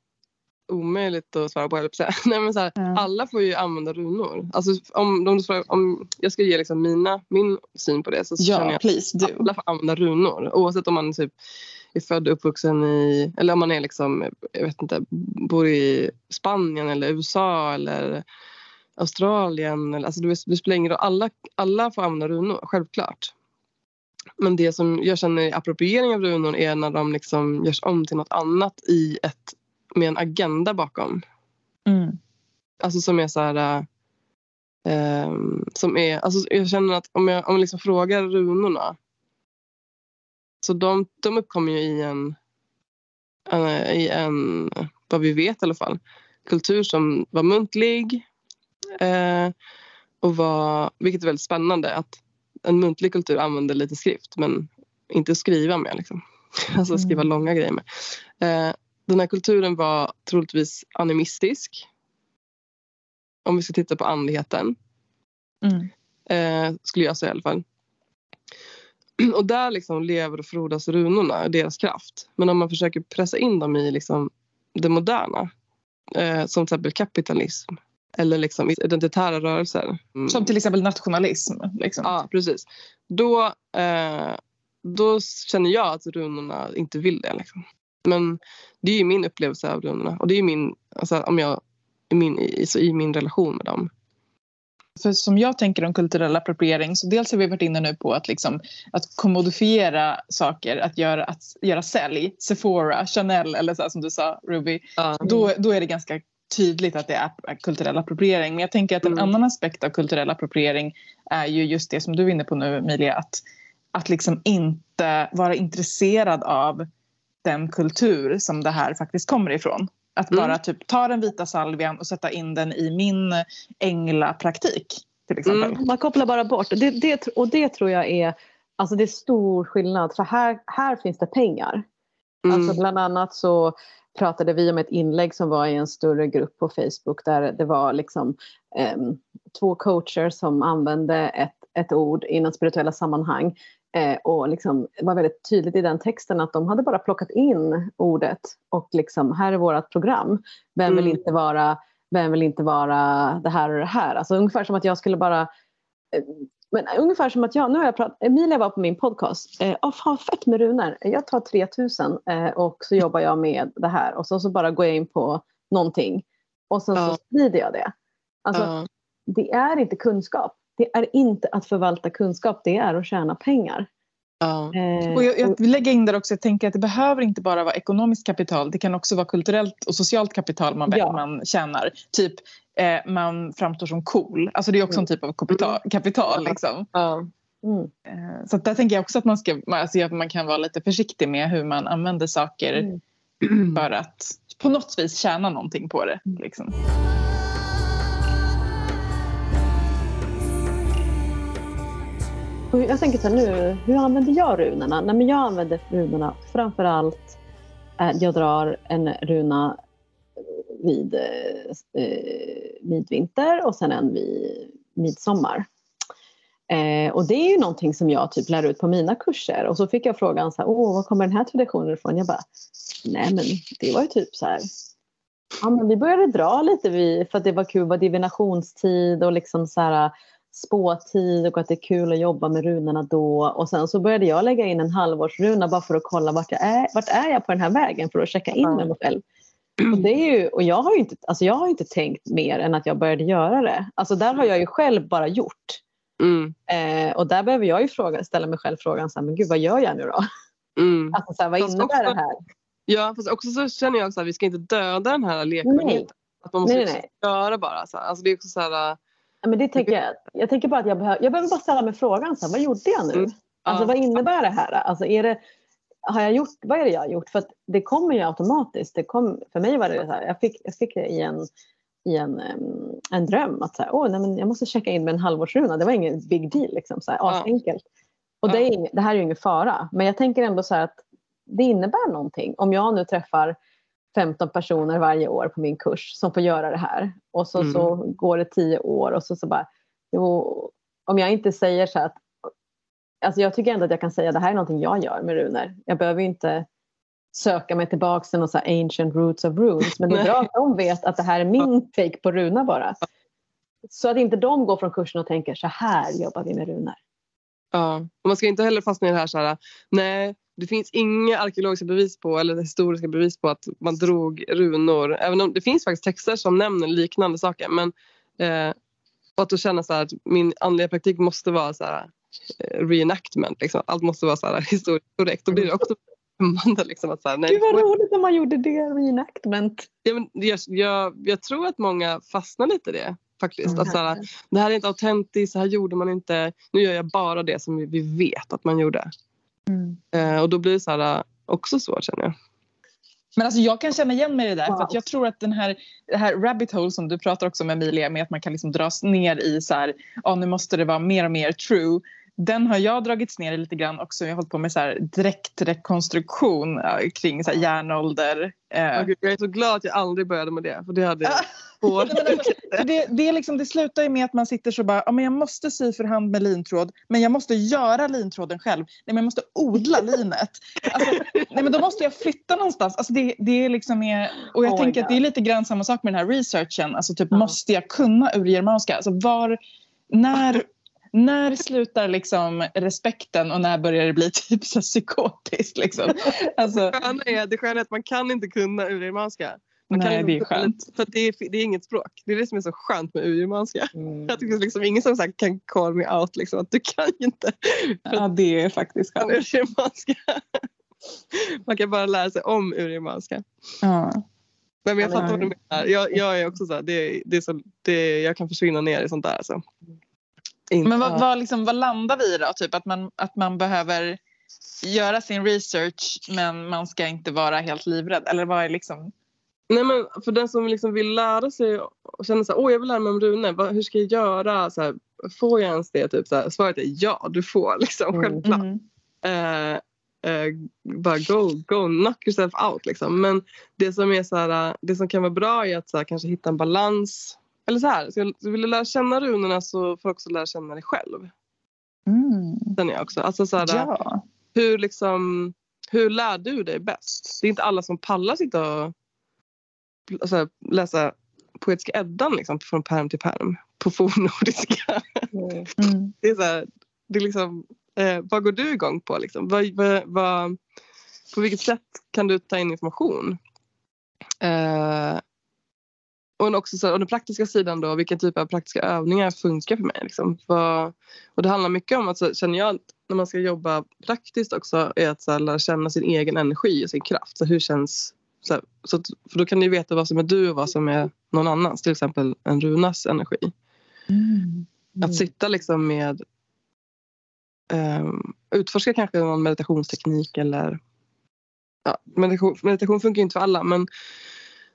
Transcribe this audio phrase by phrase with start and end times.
[0.71, 1.77] omöjligt att svara på.
[2.25, 2.99] Nej, men så här, ja.
[2.99, 4.51] Alla får ju använda runor.
[4.53, 8.59] Alltså, om, om, om jag ska ge liksom mina, min syn på det så ja,
[8.59, 10.55] känner jag please, att alla får använda runor.
[10.55, 11.33] Oavsett om man typ
[11.95, 15.01] är född och uppvuxen i, eller om man är liksom, jag vet inte,
[15.49, 18.25] bor i Spanien eller USA eller
[18.97, 20.05] Australien.
[20.05, 21.01] Alltså det, det spelar ingen roll.
[21.01, 23.33] Alla, alla får använda runor, självklart.
[24.37, 28.07] Men det som jag känner är appropriering av runor är när de liksom görs om
[28.07, 29.55] till något annat i ett,
[29.95, 31.23] med en agenda bakom.
[31.87, 32.19] Mm.
[32.83, 33.87] Alltså som är så här...
[34.85, 35.35] Eh,
[35.75, 38.97] som är, alltså jag känner att om jag, om jag liksom frågar runorna
[40.61, 42.35] så de, de uppkommer ju i en,
[43.51, 43.67] en,
[43.97, 44.71] i en,
[45.09, 45.99] vad vi vet i alla fall,
[46.49, 48.31] kultur som var muntlig
[48.99, 49.51] Eh,
[50.21, 52.19] och var, vilket är väldigt spännande att
[52.63, 54.69] en muntlig kultur använder lite skrift men
[55.09, 55.97] inte skriva med.
[55.97, 56.23] Liksom.
[56.77, 57.29] Alltså skriva mm.
[57.29, 57.85] långa grejer med.
[58.41, 58.75] Eh,
[59.11, 61.87] den här kulturen var troligtvis animistisk.
[63.43, 64.75] Om vi ska titta på andligheten.
[65.65, 65.89] Mm.
[66.31, 67.65] Eh, skulle jag säga i alla fall.
[69.35, 72.31] Och där liksom lever och frodas runorna, deras kraft.
[72.37, 74.31] Men om man försöker pressa in dem i liksom
[74.73, 75.51] det moderna.
[76.15, 77.75] Eh, som till exempel kapitalism
[78.19, 79.99] eller liksom identitära rörelser.
[80.15, 80.29] Mm.
[80.29, 81.55] Som till exempel nationalism?
[81.79, 82.05] Liksom.
[82.05, 82.65] Ja, precis.
[83.09, 84.35] Då, eh,
[84.83, 87.35] då känner jag att runorna inte vill det.
[87.35, 87.65] Liksom.
[88.09, 88.39] Men
[88.81, 91.61] det är ju min upplevelse av runorna och det är min, alltså, om jag,
[92.11, 93.91] min, i, i min relation med dem.
[95.03, 98.13] För som jag tänker om kulturell appropriering så dels har vi varit inne nu på
[98.13, 98.61] att, liksom,
[98.93, 104.41] att kommodifiera saker, att göra, att göra sälj, Sephora, Chanel eller så som du sa
[104.49, 104.81] Ruby.
[104.99, 105.17] Mm.
[105.21, 106.21] Då, då är det ganska
[106.57, 108.55] tydligt att det är kulturell appropriering.
[108.55, 109.25] Men jag tänker att en mm.
[109.25, 110.95] annan aspekt av kulturell appropriering
[111.31, 113.15] är ju just det som du är inne på nu Emilia.
[113.15, 113.35] Att,
[113.91, 116.87] att liksom inte vara intresserad av
[117.45, 119.89] den kultur som det här faktiskt kommer ifrån.
[120.15, 120.59] Att bara mm.
[120.59, 123.33] typ ta den vita salvian och sätta in den i min
[123.79, 124.87] änglapraktik.
[125.29, 125.73] Till exempel.
[125.73, 125.87] Mm.
[125.87, 126.71] Man kopplar bara bort.
[126.71, 128.35] Det, det, och det tror jag är,
[128.77, 130.15] alltså det är stor skillnad.
[130.17, 131.83] För här, här finns det pengar.
[132.45, 132.57] Mm.
[132.57, 133.73] Alltså bland annat så
[134.19, 137.65] pratade vi om ett inlägg som var i en större grupp på Facebook där det
[137.65, 138.37] var liksom
[138.77, 138.97] eh,
[139.61, 143.57] två coacher som använde ett, ett ord inom spirituella sammanhang
[143.97, 147.91] eh, och liksom var väldigt tydligt i den texten att de hade bara plockat in
[147.97, 150.43] ordet och liksom här är vårt program.
[150.75, 151.19] Vem vill mm.
[151.19, 151.79] inte vara
[152.11, 154.15] vem vill inte vara det här och det här?
[154.15, 155.41] Alltså ungefär som att jag skulle bara
[156.17, 156.25] eh,
[156.73, 159.77] men ungefär som att jag, nu har jag pratat, Emilia var på min podcast, eh,
[159.83, 163.89] oh, fan fett med runor, jag tar 3000 eh, och så jobbar jag med det
[163.89, 166.23] här och så, så bara går jag in på någonting
[166.69, 167.09] och sen ja.
[167.09, 167.93] så sprider jag det.
[168.43, 168.87] Alltså, ja.
[169.27, 173.87] Det är inte kunskap, det är inte att förvalta kunskap, det är att tjäna pengar.
[174.39, 174.71] Ja.
[174.75, 177.41] Eh, Och jag, jag vill lägga in där också, jag tänker att det behöver inte
[177.41, 178.71] bara vara ekonomiskt kapital.
[178.71, 181.13] Det kan också vara kulturellt och socialt kapital man, Ja.
[181.13, 181.91] man tjänar.
[182.17, 182.33] Typ
[182.79, 184.51] eh, man framstår som cool.
[184.55, 185.79] Alltså det är också en typ av kapital.
[185.91, 186.87] kapital liksom.
[186.93, 187.27] Ja.
[187.65, 187.83] mm.
[188.09, 190.81] eh, så där tänker jag också att man, ska, alltså att man kan vara lite
[190.81, 193.01] försiktig med hur man använder saker
[193.43, 193.75] Mm.
[193.77, 194.27] för att
[194.63, 196.21] på något vis tjäna någonting på det.
[196.25, 196.73] Liksom.
[202.73, 205.01] Jag tänker så här nu, hur använder jag runorna?
[205.01, 207.39] Nej, men jag använder runorna framför allt
[208.01, 209.77] eh, jag drar en runa
[210.37, 215.65] eh, vid eh, eh, midvinter och sen en vid midsommar.
[216.69, 219.77] Eh, och det är ju någonting som jag typ lär ut på mina kurser och
[219.77, 222.17] så fick jag frågan så här, åh, var kommer den här traditionen ifrån?
[222.17, 222.41] Jag bara,
[223.05, 223.45] nej men
[223.81, 224.61] det var ju typ så här,
[225.63, 229.25] ja men vi började dra lite vid, för att det var kul, det var divinationstid
[229.25, 230.11] och liksom så här
[230.53, 233.47] spåtid och att det är kul att jobba med runorna då.
[233.47, 236.63] Och sen så började jag lägga in en halvårsruna bara för att kolla vart jag
[236.63, 239.21] är, vart är jag på den här vägen för att checka in med mig själv.
[239.93, 242.75] Och, det är ju, och jag, har inte, alltså jag har inte tänkt mer än
[242.75, 243.91] att jag började göra det.
[243.95, 245.81] Alltså där har jag ju själv bara gjort.
[246.23, 246.55] Mm.
[246.67, 249.49] Eh, och där behöver jag ju fråga, ställa mig själv frågan, så här, men gud
[249.49, 250.25] vad gör jag nu då?
[250.83, 251.15] Mm.
[251.15, 252.31] Alltså, så här, vad Fast innebär också- det här?
[252.85, 256.17] Ja, fast också så känner jag att vi ska inte döda den här lekfullheten.
[256.45, 257.11] Att man måste Nej, nej.
[257.23, 257.87] göra bara.
[257.87, 258.05] Så här.
[258.05, 258.97] Alltså, det är också så här,
[259.47, 261.93] men det tänker jag, jag tänker bara att jag behöver, jag behöver bara ställa mig
[261.93, 263.15] frågan, så här, vad gjorde jag nu?
[263.15, 263.31] Mm.
[263.63, 264.73] Alltså vad innebär det här?
[264.73, 265.39] Alltså, är det,
[266.01, 267.31] har jag gjort, vad är det jag har gjort?
[267.31, 268.95] För att det kommer ju automatiskt.
[268.95, 271.47] Det kom, för mig var det så här, jag fick, jag fick det i en,
[272.05, 272.43] i en,
[273.11, 275.77] en dröm att så här, Åh, nej, men jag måste checka in med en halvårsruna.
[275.77, 277.43] Det var ingen big deal, liksom, så här, Ja.
[277.47, 277.85] enkelt.
[278.41, 279.89] Och det, är, det här är ju ingen fara.
[279.93, 280.97] Men jag tänker ändå så här att
[281.45, 282.55] det innebär någonting.
[282.59, 283.57] Om jag nu träffar
[284.15, 287.13] 15 personer varje år på min kurs som får göra det här.
[287.31, 287.73] Och så, Mm.
[287.73, 289.69] så går det 10 år och så, så bara,
[290.13, 290.71] jo,
[291.05, 292.15] om jag inte säger så att
[293.25, 295.23] Alltså jag tycker ändå att jag kan säga att det här är någonting jag gör
[295.23, 295.75] med runor.
[295.85, 296.67] Jag behöver inte
[297.37, 300.01] söka mig tillbaka till någon så ancient roots of runes.
[300.01, 302.65] Men det är bra att de vet att det här är min take på runa
[302.65, 302.95] bara.
[303.91, 306.95] Så att inte de går från kursen och tänker så här jobbar vi med runor.
[307.73, 307.97] Ja.
[307.97, 309.57] Och man ska inte heller fastna i det här så här,
[309.91, 315.15] nej det finns inga arkeologiska bevis på eller historiska bevis på att man drog runor.
[315.15, 317.69] Även om det finns faktiskt texter som nämner liknande saker.
[317.69, 317.93] Men
[318.39, 318.75] eh,
[319.35, 322.11] att då känna så här att min andliga praktik måste vara så här
[322.59, 323.63] eh, reenactment.
[323.63, 323.83] Liksom.
[323.87, 325.47] Allt måste vara så här historiskt korrekt.
[325.47, 325.95] Då blir det också
[326.41, 326.85] främmande.
[326.85, 329.87] Liksom, att så här, nej, Gud vad roligt när man gjorde det, reenactment.
[330.03, 333.17] ja, men jag, jag, jag tror att många fastnar lite i det.
[333.41, 333.69] Faktiskt.
[333.69, 333.81] Mm.
[333.81, 334.19] Att så här,
[334.51, 336.53] det här är inte autentiskt, så här gjorde man inte.
[336.73, 339.11] Nu gör jag bara det som vi vet att man gjorde.
[340.15, 342.33] Eh, och då blir det så här, också svårt känner jag.
[343.37, 344.67] Men alltså jag kan känna igen mig i det där.
[344.67, 344.83] För Wow.
[344.83, 347.83] att jag tror att den här, det här rabbit hole som du pratar också med
[347.83, 349.95] Emilia med att man kan liksom dras ner i så här,
[350.25, 352.01] ja nu måste det vara mer och mer true.
[352.47, 354.25] Den har jag dragits ner i lite grann också.
[354.25, 358.53] Jag har hållit på med så här direktrekonstruktion ja, kring så här järnålder.
[358.75, 360.83] Eh, gud, jag är så glad att jag aldrig började med det.
[360.87, 361.29] För det hade
[361.83, 362.53] alltså,
[362.85, 365.25] det, det, är liksom, det slutar ju med att man sitter så bara, ja, men
[365.25, 368.85] jag måste sy för hand med lintråd, men jag måste göra lintråden själv.
[368.85, 370.51] Nej, men jag måste odla linet.
[370.93, 372.97] Alltså, nej, men då måste jag flytta någonstans.
[372.97, 375.65] Alltså, det, det är liksom med, och jag Oh tänker att det är lite grann
[375.65, 376.97] samma sak med den här researchen.
[376.97, 377.37] Alltså, typ, Ja.
[377.37, 378.97] Måste jag kunna urgermanska?
[378.97, 379.59] Alltså, var,
[380.09, 380.63] när,
[381.13, 385.79] när slutar liksom respekten och när börjar det bli typ så psykotiskt?
[385.79, 386.13] Liksom?
[386.57, 389.57] Alltså, Det sköna är, det sköna är att man kan inte kunna urgermanska.
[389.91, 390.97] Man kan nej, inte det är skönt.
[390.97, 392.23] För det, är, det är inget språk.
[392.27, 393.89] Det är det som är så skönt med urgermanska.
[393.95, 394.25] Mm.
[394.31, 396.37] Att det finns liksom ingen som så här kan call me out.
[396.37, 397.53] Liksom, att du kan ju inte
[398.03, 399.39] Ja, det är faktiskt kan skönt.
[399.39, 400.15] urgermanska.
[401.67, 403.43] Man kan bara lära sig om urgermanska.
[403.83, 404.13] Ja.
[404.85, 405.87] Men jag fattar vad du menar.
[405.87, 409.03] Jag, jag är också så här, det, det är så, det, jag kan försvinna ner
[409.03, 409.37] i sånt där.
[409.37, 409.63] Alltså.
[410.71, 412.53] Inte- Men vad, vad, liksom, vad landar vi i då?
[412.57, 414.19] Typ att man, att man behöver
[414.85, 418.23] göra sin research men man ska inte vara helt livrädd?
[418.27, 419.13] Eller vad är liksom...
[419.69, 422.79] Nej, men för den som liksom vill lära sig och känner så här, åh jag
[422.79, 424.71] vill lära mig om runor, vad, hur ska jag göra?
[424.71, 424.95] Så här,
[425.41, 426.09] får jag ens det?
[426.09, 427.79] Typ, så här, svaret är ja, du får.
[427.81, 428.23] Liksom, Mm.
[428.23, 428.61] Självklart.
[428.61, 428.81] Mm.
[429.25, 429.81] Eh,
[430.33, 430.53] eh,
[431.03, 432.87] bara go, go, knock yourself out.
[432.87, 433.21] Liksom.
[433.21, 433.43] Men
[433.77, 436.29] det som, är så här, det som kan vara bra är att så här, kanske
[436.29, 437.39] hitta en balans.
[437.71, 440.47] Eller så här, så jag- vill du lära känna runorna så får du också lära
[440.47, 441.29] känna dig själv.
[442.07, 442.77] Mm.
[442.77, 443.21] Känner jag också.
[443.21, 444.27] Alltså, så här, Ja.
[444.55, 445.53] hur, liksom,
[445.91, 447.39] hur lär du dig bäst?
[447.41, 448.93] Det är inte alla som pallar sitta och
[450.21, 451.13] alltså, läsa
[451.61, 455.03] poetiska Eddan liksom, från perm till perm på fornnordiska.
[455.33, 455.51] Mm.
[455.53, 456.13] Mm.
[456.21, 456.67] Det är så här,
[457.09, 459.19] det är liksom, eh, vad går du igång på?
[459.19, 459.49] Liksom?
[459.49, 460.57] Vad, vad, vad,
[461.35, 463.39] på vilket sätt kan du ta in information?
[464.41, 465.19] Eh,
[466.41, 469.85] och också så, och den praktiska sidan då, vilken typ av praktiska övningar funkar för
[469.85, 469.99] mig?
[470.03, 470.39] Liksom.
[470.47, 470.93] För,
[471.35, 472.79] och det handlar mycket om att, så, känner jag,
[473.09, 476.85] när man ska jobba praktiskt också, är att så här, lära känna sin egen energi
[476.85, 477.39] och sin kraft.
[477.39, 480.51] Så hur känns så, här, så För då kan du veta vad som är du
[480.51, 483.53] och vad som är någon annans, till exempel en runas energi.
[484.09, 484.67] Mm.
[485.05, 486.23] Att sitta liksom med
[487.73, 490.79] um, utforska kanske någon meditationsteknik eller
[491.85, 493.87] ja, meditation, meditation funkar inte för alla men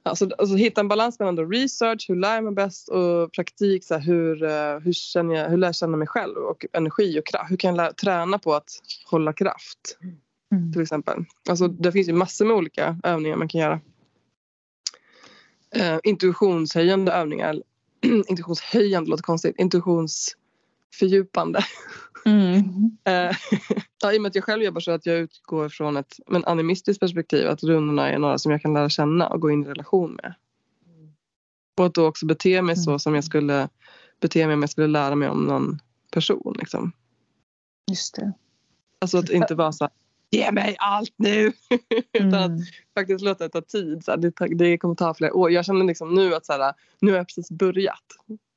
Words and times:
alltså, 0.06 0.30
alltså 0.38 0.56
hitta 0.56 0.82
en 0.82 0.88
balans 0.88 1.20
mellan 1.20 1.36
då 1.36 1.44
research, 1.44 2.06
hur 2.10 2.16
lär 2.16 2.36
jag 2.36 2.44
mig 2.44 2.54
bäst 2.54 2.90
och 2.90 3.34
praktik, 3.34 3.84
så 3.84 3.94
här, 3.94 4.02
hur, 4.02 4.44
uh, 4.44 4.80
hur, 4.80 4.94
känner 4.94 5.36
jag, 5.36 5.50
hur 5.50 5.58
lär 5.58 5.68
jag 5.68 5.76
känna 5.76 5.98
mig 5.98 6.08
själv 6.08 6.38
och 6.38 6.66
energi 6.74 7.20
och 7.20 7.26
kraft. 7.26 7.52
Hur 7.52 7.58
kan 7.58 7.68
jag 7.68 7.78
lära, 7.78 7.94
träna 7.94 8.40
på 8.40 8.54
att 8.54 8.70
hålla 9.06 9.34
kraft 9.34 9.98
Mm. 10.52 10.74
till 10.74 10.82
exempel. 10.82 11.26
Alltså, 11.50 11.68
det 11.68 11.92
finns 11.92 12.10
ju 12.10 12.14
massor 12.14 12.46
med 12.46 12.56
olika 12.56 13.00
övningar 13.04 13.38
man 13.38 13.48
kan 13.48 13.62
göra. 13.62 13.80
Uh, 15.78 16.00
intuitionshöjande 16.04 17.12
övningar. 17.12 17.64
intuitionshöjande 18.28 19.10
låter 19.10 19.24
konstigt. 19.24 19.56
Intuitionsfördjupande. 19.58 21.60
Mm. 22.26 22.58
Eh, 23.04 23.36
ja, 24.02 24.14
I 24.14 24.18
och 24.18 24.22
med 24.22 24.30
att 24.30 24.36
jag 24.36 24.44
själv 24.44 24.64
jobbar 24.64 24.82
så 24.82 24.92
att 24.92 25.06
jag 25.06 25.18
utgår 25.18 25.70
från 25.70 25.98
ett 25.98 26.14
men 26.28 26.46
animistiskt 26.46 27.00
perspektiv. 27.00 27.48
Att 27.48 27.64
runorna 27.64 28.10
är 28.10 28.20
några 28.20 28.38
som 28.38 28.52
jag 28.52 28.62
kan 28.62 28.74
lära 28.74 28.90
känna 28.90 29.28
och 29.28 29.42
gå 29.42 29.52
in 29.52 29.64
i 29.66 29.68
relation 29.68 30.14
med. 30.14 30.34
Och 31.78 31.86
att 31.86 31.94
då 31.94 32.08
också 32.08 32.26
bete 32.26 32.62
mig 32.62 32.76
så 32.76 33.00
som 33.00 33.16
jag 33.16 33.24
skulle 33.24 33.70
bete 34.22 34.46
mig 34.46 34.54
om 34.54 34.62
jag 34.62 34.70
skulle 34.70 34.88
lära 34.88 35.16
mig 35.16 35.30
om 35.30 35.46
någon 35.46 35.80
person. 36.12 36.56
Liksom. 36.60 36.92
Just 37.92 38.16
det. 38.16 38.34
Alltså 39.02 39.18
att 39.18 39.30
inte 39.30 39.56
vara 39.56 39.72
så 39.72 39.84
här, 39.84 39.92
ge 40.32 40.52
mig 40.52 40.76
allt 40.80 41.14
nu. 41.16 41.52
Utan 42.14 42.34
att 42.34 42.46
Mm. 42.46 42.62
faktiskt 42.94 43.24
låta 43.24 43.44
det 43.44 43.50
ta 43.50 43.62
tid. 43.62 44.06
Så 44.06 44.12
här, 44.12 44.18
det, 44.18 44.56
det 44.56 44.78
kommer 44.78 44.96
ta 44.96 45.14
flera 45.14 45.34
år. 45.34 45.52
Jag 45.52 45.66
känner 45.66 45.86
liksom 45.86 46.14
nu 46.16 46.36
att 46.36 46.46
så 46.46 46.54
här, 46.54 46.74
nu 47.02 47.12
har 47.12 47.18
jag 47.18 47.28
precis 47.28 47.52
börjat. 47.52 48.04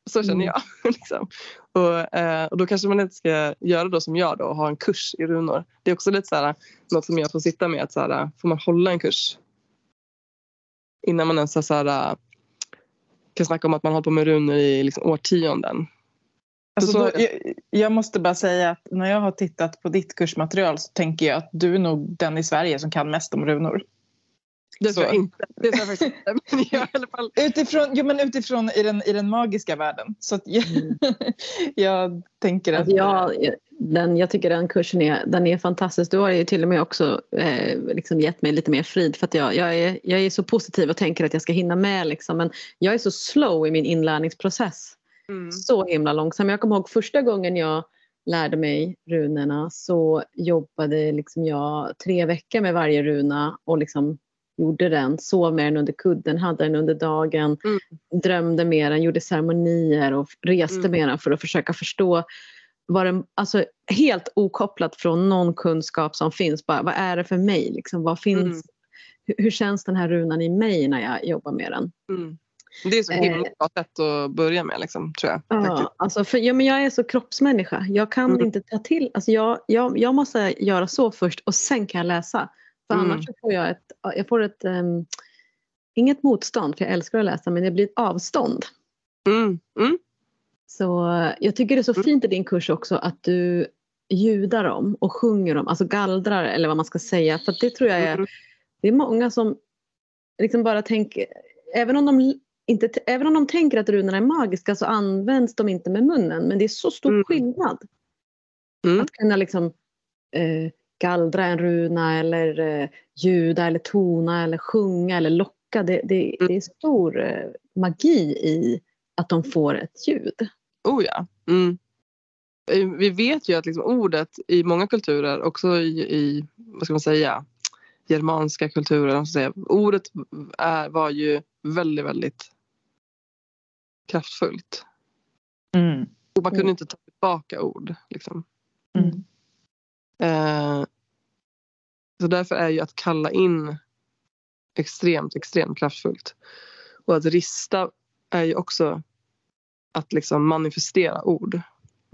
Så 0.08 0.22
känner 0.22 0.34
Mm. 0.34 0.46
jag. 0.46 0.62
liksom. 0.92 1.28
och, 1.72 2.14
eh, 2.18 2.46
och 2.46 2.56
då 2.56 2.66
kanske 2.66 2.88
man 2.88 3.00
inte 3.00 3.14
ska 3.14 3.54
göra 3.60 3.88
då 3.88 4.00
som 4.00 4.16
jag 4.16 4.38
då 4.38 4.44
och 4.44 4.56
ha 4.56 4.68
en 4.68 4.76
kurs 4.76 5.14
i 5.18 5.26
runor. 5.26 5.64
Det 5.82 5.90
är 5.90 5.94
också 5.94 6.10
lite 6.10 6.28
så 6.28 6.34
här, 6.36 6.54
något 6.92 7.04
som 7.04 7.18
jag 7.18 7.32
får 7.32 7.40
sitta 7.40 7.68
med. 7.68 7.82
Att 7.82 7.92
så 7.92 8.00
här, 8.00 8.30
får 8.40 8.48
man 8.48 8.58
hålla 8.66 8.90
en 8.90 8.98
kurs? 8.98 9.38
Innan 11.06 11.26
man 11.26 11.36
ens 11.36 11.66
så 11.66 11.74
här, 11.74 12.16
kan 13.34 13.46
snacka 13.46 13.66
om 13.66 13.74
att 13.74 13.82
man 13.82 13.92
håller 13.92 14.04
på 14.04 14.10
med 14.10 14.24
runor 14.24 14.56
i 14.56 14.82
liksom, 14.82 15.02
årtionden. 15.10 15.86
Alltså 16.80 16.92
Så- 16.92 16.98
då, 16.98 17.10
jag, 17.14 17.30
jag 17.70 17.92
måste 17.92 18.20
bara 18.20 18.34
säga 18.34 18.70
att 18.70 18.88
när 18.90 19.10
jag 19.10 19.20
har 19.20 19.32
tittat 19.32 19.82
på 19.82 19.88
ditt 19.88 20.14
kursmaterial 20.14 20.78
så 20.78 20.92
tänker 20.92 21.26
jag 21.26 21.36
att 21.38 21.48
du 21.52 21.74
är 21.74 21.78
nog 21.78 22.16
den 22.18 22.38
i 22.38 22.44
Sverige 22.44 22.78
som 22.78 22.90
kan 22.90 23.10
mest 23.10 23.34
om 23.34 23.46
runor. 23.46 23.82
Det 24.80 24.88
Så. 24.88 24.94
tror 24.94 25.06
jag 25.06 25.14
inte. 25.14 25.44
Det 25.56 25.62
tror 25.70 25.78
jag 25.78 25.86
faktiskt 25.88 26.02
inte. 26.02 26.34
Men 26.56 26.64
jag, 26.70 26.82
i 26.82 26.88
alla 26.92 27.06
fall, 27.06 27.30
Utifrån, 27.36 27.88
jo, 27.92 28.04
men 28.04 28.20
utifrån 28.20 28.70
i, 28.76 28.82
den, 28.82 29.02
i 29.06 29.12
den 29.12 29.28
magiska 29.30 29.76
världen. 29.76 30.14
Så 30.18 30.34
att 30.34 30.42
jag, 30.44 30.64
Mm. 30.66 30.98
jag 31.74 32.22
tänker 32.38 32.72
att... 32.72 32.78
Alltså 32.80 32.96
jag, 32.96 33.32
den, 33.70 34.16
jag 34.16 34.30
tycker 34.30 34.50
den 34.50 34.68
kursen 34.68 35.02
är, 35.02 35.26
den 35.26 35.46
är 35.46 35.58
fantastisk. 35.58 36.10
Du 36.10 36.18
har 36.18 36.30
ju 36.30 36.44
till 36.44 36.62
och 36.62 36.68
med 36.68 36.80
också 36.82 37.20
eh, 37.36 37.78
liksom 37.78 38.20
gett 38.20 38.42
mig 38.42 38.52
lite 38.52 38.70
mer 38.70 38.82
frid 38.82 39.16
för 39.16 39.26
att 39.26 39.34
jag, 39.34 39.54
jag, 39.54 39.74
är, 39.74 39.98
jag 40.02 40.20
är 40.20 40.30
så 40.30 40.42
positiv 40.42 40.90
och 40.90 40.96
tänker 40.96 41.24
att 41.24 41.32
jag 41.32 41.42
ska 41.42 41.52
hinna 41.52 41.76
med. 41.76 42.06
Liksom, 42.06 42.36
men 42.36 42.50
jag 42.78 42.94
är 42.94 42.98
så 42.98 43.10
slow 43.10 43.66
i 43.66 43.70
min 43.70 43.84
inlärningsprocess. 43.84 44.92
mm. 45.28 45.52
Så 45.52 45.84
himla 45.84 46.12
långsam. 46.12 46.48
Jag 46.48 46.60
kommer 46.60 46.76
ihåg 46.76 46.88
första 46.88 47.22
gången 47.22 47.56
jag 47.56 47.84
lärde 48.26 48.56
mig 48.56 48.96
runorna 49.10 49.70
så 49.70 50.22
jobbade 50.32 51.12
liksom 51.12 51.44
jag 51.44 51.98
tre 52.04 52.26
veckor 52.26 52.60
med 52.60 52.74
varje 52.74 53.02
runa 53.02 53.58
och 53.64 53.78
liksom 53.78 54.18
gjorde 54.58 54.88
den, 54.88 55.18
sov 55.18 55.54
med 55.54 55.66
den 55.66 55.76
under 55.76 55.92
kudden, 55.92 56.38
hade 56.38 56.64
den 56.64 56.74
under 56.74 56.94
dagen, 56.94 57.56
Mm. 57.64 57.78
drömde 58.22 58.64
med 58.64 58.92
den, 58.92 59.02
gjorde 59.02 59.20
ceremonier 59.20 60.12
och 60.12 60.28
reste 60.46 60.78
Mm. 60.78 60.90
med 60.90 61.08
den 61.08 61.18
för 61.18 61.30
att 61.30 61.40
försöka 61.40 61.72
förstå 61.72 62.24
vad 62.86 63.06
den, 63.06 63.24
alltså 63.34 63.64
helt 63.96 64.28
okopplat 64.34 64.96
från 64.96 65.28
någon 65.28 65.54
kunskap 65.54 66.16
som 66.16 66.32
finns. 66.32 66.66
Bara, 66.66 66.82
vad 66.82 66.94
är 66.96 67.16
det 67.16 67.24
för 67.24 67.36
mig? 67.38 67.70
Liksom, 67.72 68.02
vad 68.02 68.20
finns, 68.20 68.42
Mm. 68.42 68.62
hur, 69.26 69.34
hur 69.38 69.50
känns 69.50 69.84
den 69.84 69.96
här 69.96 70.08
runan 70.08 70.42
i 70.42 70.48
mig 70.48 70.88
när 70.88 71.00
jag 71.00 71.24
jobbar 71.26 71.52
med 71.52 71.72
den? 71.72 71.92
Mm. 72.18 72.38
Det 72.84 72.98
är 72.98 73.02
så 73.02 73.12
himla 73.12 73.36
Eh. 73.46 73.52
bra 73.58 73.68
sätt 73.76 73.98
att 74.00 74.30
börja 74.30 74.64
med 74.64 74.80
liksom, 74.80 75.12
tror 75.20 75.32
jag. 75.32 75.40
faktiskt. 75.48 75.78
Ja, 75.80 75.94
alltså 75.96 76.24
för, 76.24 76.38
ja, 76.38 76.52
men 76.52 76.66
jag 76.66 76.84
är 76.84 76.90
så 76.90 77.04
kroppsmänniska. 77.04 77.86
Jag 77.88 78.12
kan 78.12 78.30
Mm. 78.30 78.46
inte 78.46 78.60
ta 78.60 78.78
till... 78.78 79.10
Alltså 79.14 79.30
jag, 79.30 79.58
jag, 79.66 79.98
jag 79.98 80.14
måste 80.14 80.54
göra 80.64 80.86
så 80.86 81.10
först 81.10 81.40
och 81.46 81.54
sen 81.54 81.86
kan 81.86 81.98
jag 81.98 82.06
läsa. 82.06 82.48
För 82.88 82.94
Mm. 82.94 83.10
annars 83.10 83.26
får 83.40 83.52
jag 83.52 83.70
ett... 83.70 83.92
Jag 84.16 84.28
får 84.28 84.42
ett 84.42 84.64
ehm, 84.64 85.06
inget 85.94 86.22
motstånd, 86.22 86.78
för 86.78 86.84
jag 86.84 86.94
älskar 86.94 87.18
att 87.18 87.24
läsa, 87.24 87.50
men 87.50 87.62
det 87.62 87.70
blir 87.70 87.84
ett 87.84 87.92
avstånd. 87.96 88.64
Mm. 89.28 89.58
Mm. 89.80 89.98
Så 90.66 91.12
eh, 91.12 91.30
jag 91.40 91.56
tycker 91.56 91.74
det 91.76 91.80
är 91.80 91.82
så 91.82 91.92
Mm. 91.92 92.04
fint 92.04 92.24
i 92.24 92.28
din 92.28 92.44
kurs 92.44 92.70
också 92.70 92.96
att 92.96 93.22
du 93.22 93.66
ljudar 94.10 94.64
om 94.64 94.94
och 94.94 95.12
sjunger 95.12 95.56
om, 95.56 95.68
alltså 95.68 95.84
gallrar 95.84 96.44
eller 96.44 96.68
vad 96.68 96.76
man 96.76 96.86
ska 96.86 96.98
säga. 96.98 97.38
För 97.38 97.56
det 97.60 97.70
tror 97.74 97.90
jag 97.90 98.00
är, 98.00 98.14
Mm. 98.14 98.26
det 98.80 98.88
är 98.88 98.92
många 98.92 99.30
som 99.30 99.56
liksom 100.42 100.62
bara 100.62 100.82
tänker, 100.82 101.26
även 101.74 101.96
om 101.96 102.06
de 102.06 102.40
inte, 102.66 102.88
även 103.06 103.26
om 103.26 103.34
de 103.34 103.46
tänker 103.46 103.78
att 103.78 103.88
runorna 103.88 104.16
är 104.16 104.20
magiska 104.22 104.74
så 104.74 104.86
används 104.86 105.54
de 105.54 105.68
inte 105.68 105.90
med 105.90 106.04
munnen. 106.06 106.48
Men 106.48 106.58
det 106.58 106.64
är 106.64 106.68
så 106.68 106.90
stor 106.90 107.10
Mm. 107.10 107.24
skillnad. 107.24 107.78
Att 109.00 109.10
kunna 109.12 109.36
liksom 109.36 109.64
eh, 110.30 110.70
gallra 110.98 111.46
en 111.46 111.58
runa 111.58 112.18
eller 112.18 112.58
eh, 112.58 112.88
ljuda 113.16 113.66
eller 113.66 113.78
tona 113.78 114.44
eller 114.44 114.58
sjunga 114.58 115.16
eller 115.16 115.30
locka. 115.30 115.82
Det, 115.82 116.00
det, 116.04 116.36
Mm. 116.40 116.46
det 116.48 116.56
är 116.56 116.60
stor 116.60 117.20
eh, 117.20 117.46
magi 117.76 118.20
i 118.42 118.80
att 119.14 119.28
de 119.28 119.44
får 119.44 119.74
ett 119.78 120.08
ljud. 120.08 120.48
Oh 120.88 121.04
ja. 121.04 121.26
Mm. 121.48 121.78
Eh, 122.72 122.88
Vi 122.98 123.10
vet 123.10 123.48
ju 123.48 123.54
att 123.54 123.66
liksom 123.66 123.84
ordet 123.84 124.28
i 124.48 124.64
många 124.64 124.86
kulturer, 124.86 125.42
också 125.42 125.76
i, 125.76 126.00
i 126.16 126.44
vad 126.56 126.84
ska 126.84 126.92
man 126.92 127.00
säga, 127.00 127.44
germanska 128.08 128.68
kulturer, 128.68 129.24
säga, 129.24 129.52
ordet 129.56 130.02
är, 130.58 130.88
var 130.88 131.10
ju 131.10 131.42
väldigt, 131.62 132.04
väldigt 132.04 132.44
kraftfullt. 134.06 134.84
Mm. 135.76 136.06
Och 136.36 136.42
man 136.42 136.50
kunde 136.52 136.60
Mm. 136.62 136.70
inte 136.70 136.86
ta 136.86 136.96
tillbaka 137.04 137.62
ord. 137.62 137.94
Liksom. 138.10 138.44
Mm. 138.98 139.24
Eh, 140.18 140.84
så 142.20 142.26
därför 142.26 142.54
är 142.54 142.68
ju 142.68 142.80
att 142.80 142.94
kalla 142.94 143.30
in 143.30 143.76
extremt, 144.74 145.36
extremt 145.36 145.78
kraftfullt. 145.78 146.34
Och 147.04 147.16
att 147.16 147.24
rista 147.24 147.90
är 148.30 148.42
ju 148.42 148.54
också 148.54 149.02
att 149.92 150.12
liksom 150.12 150.46
manifestera 150.46 151.24
ord. 151.24 151.60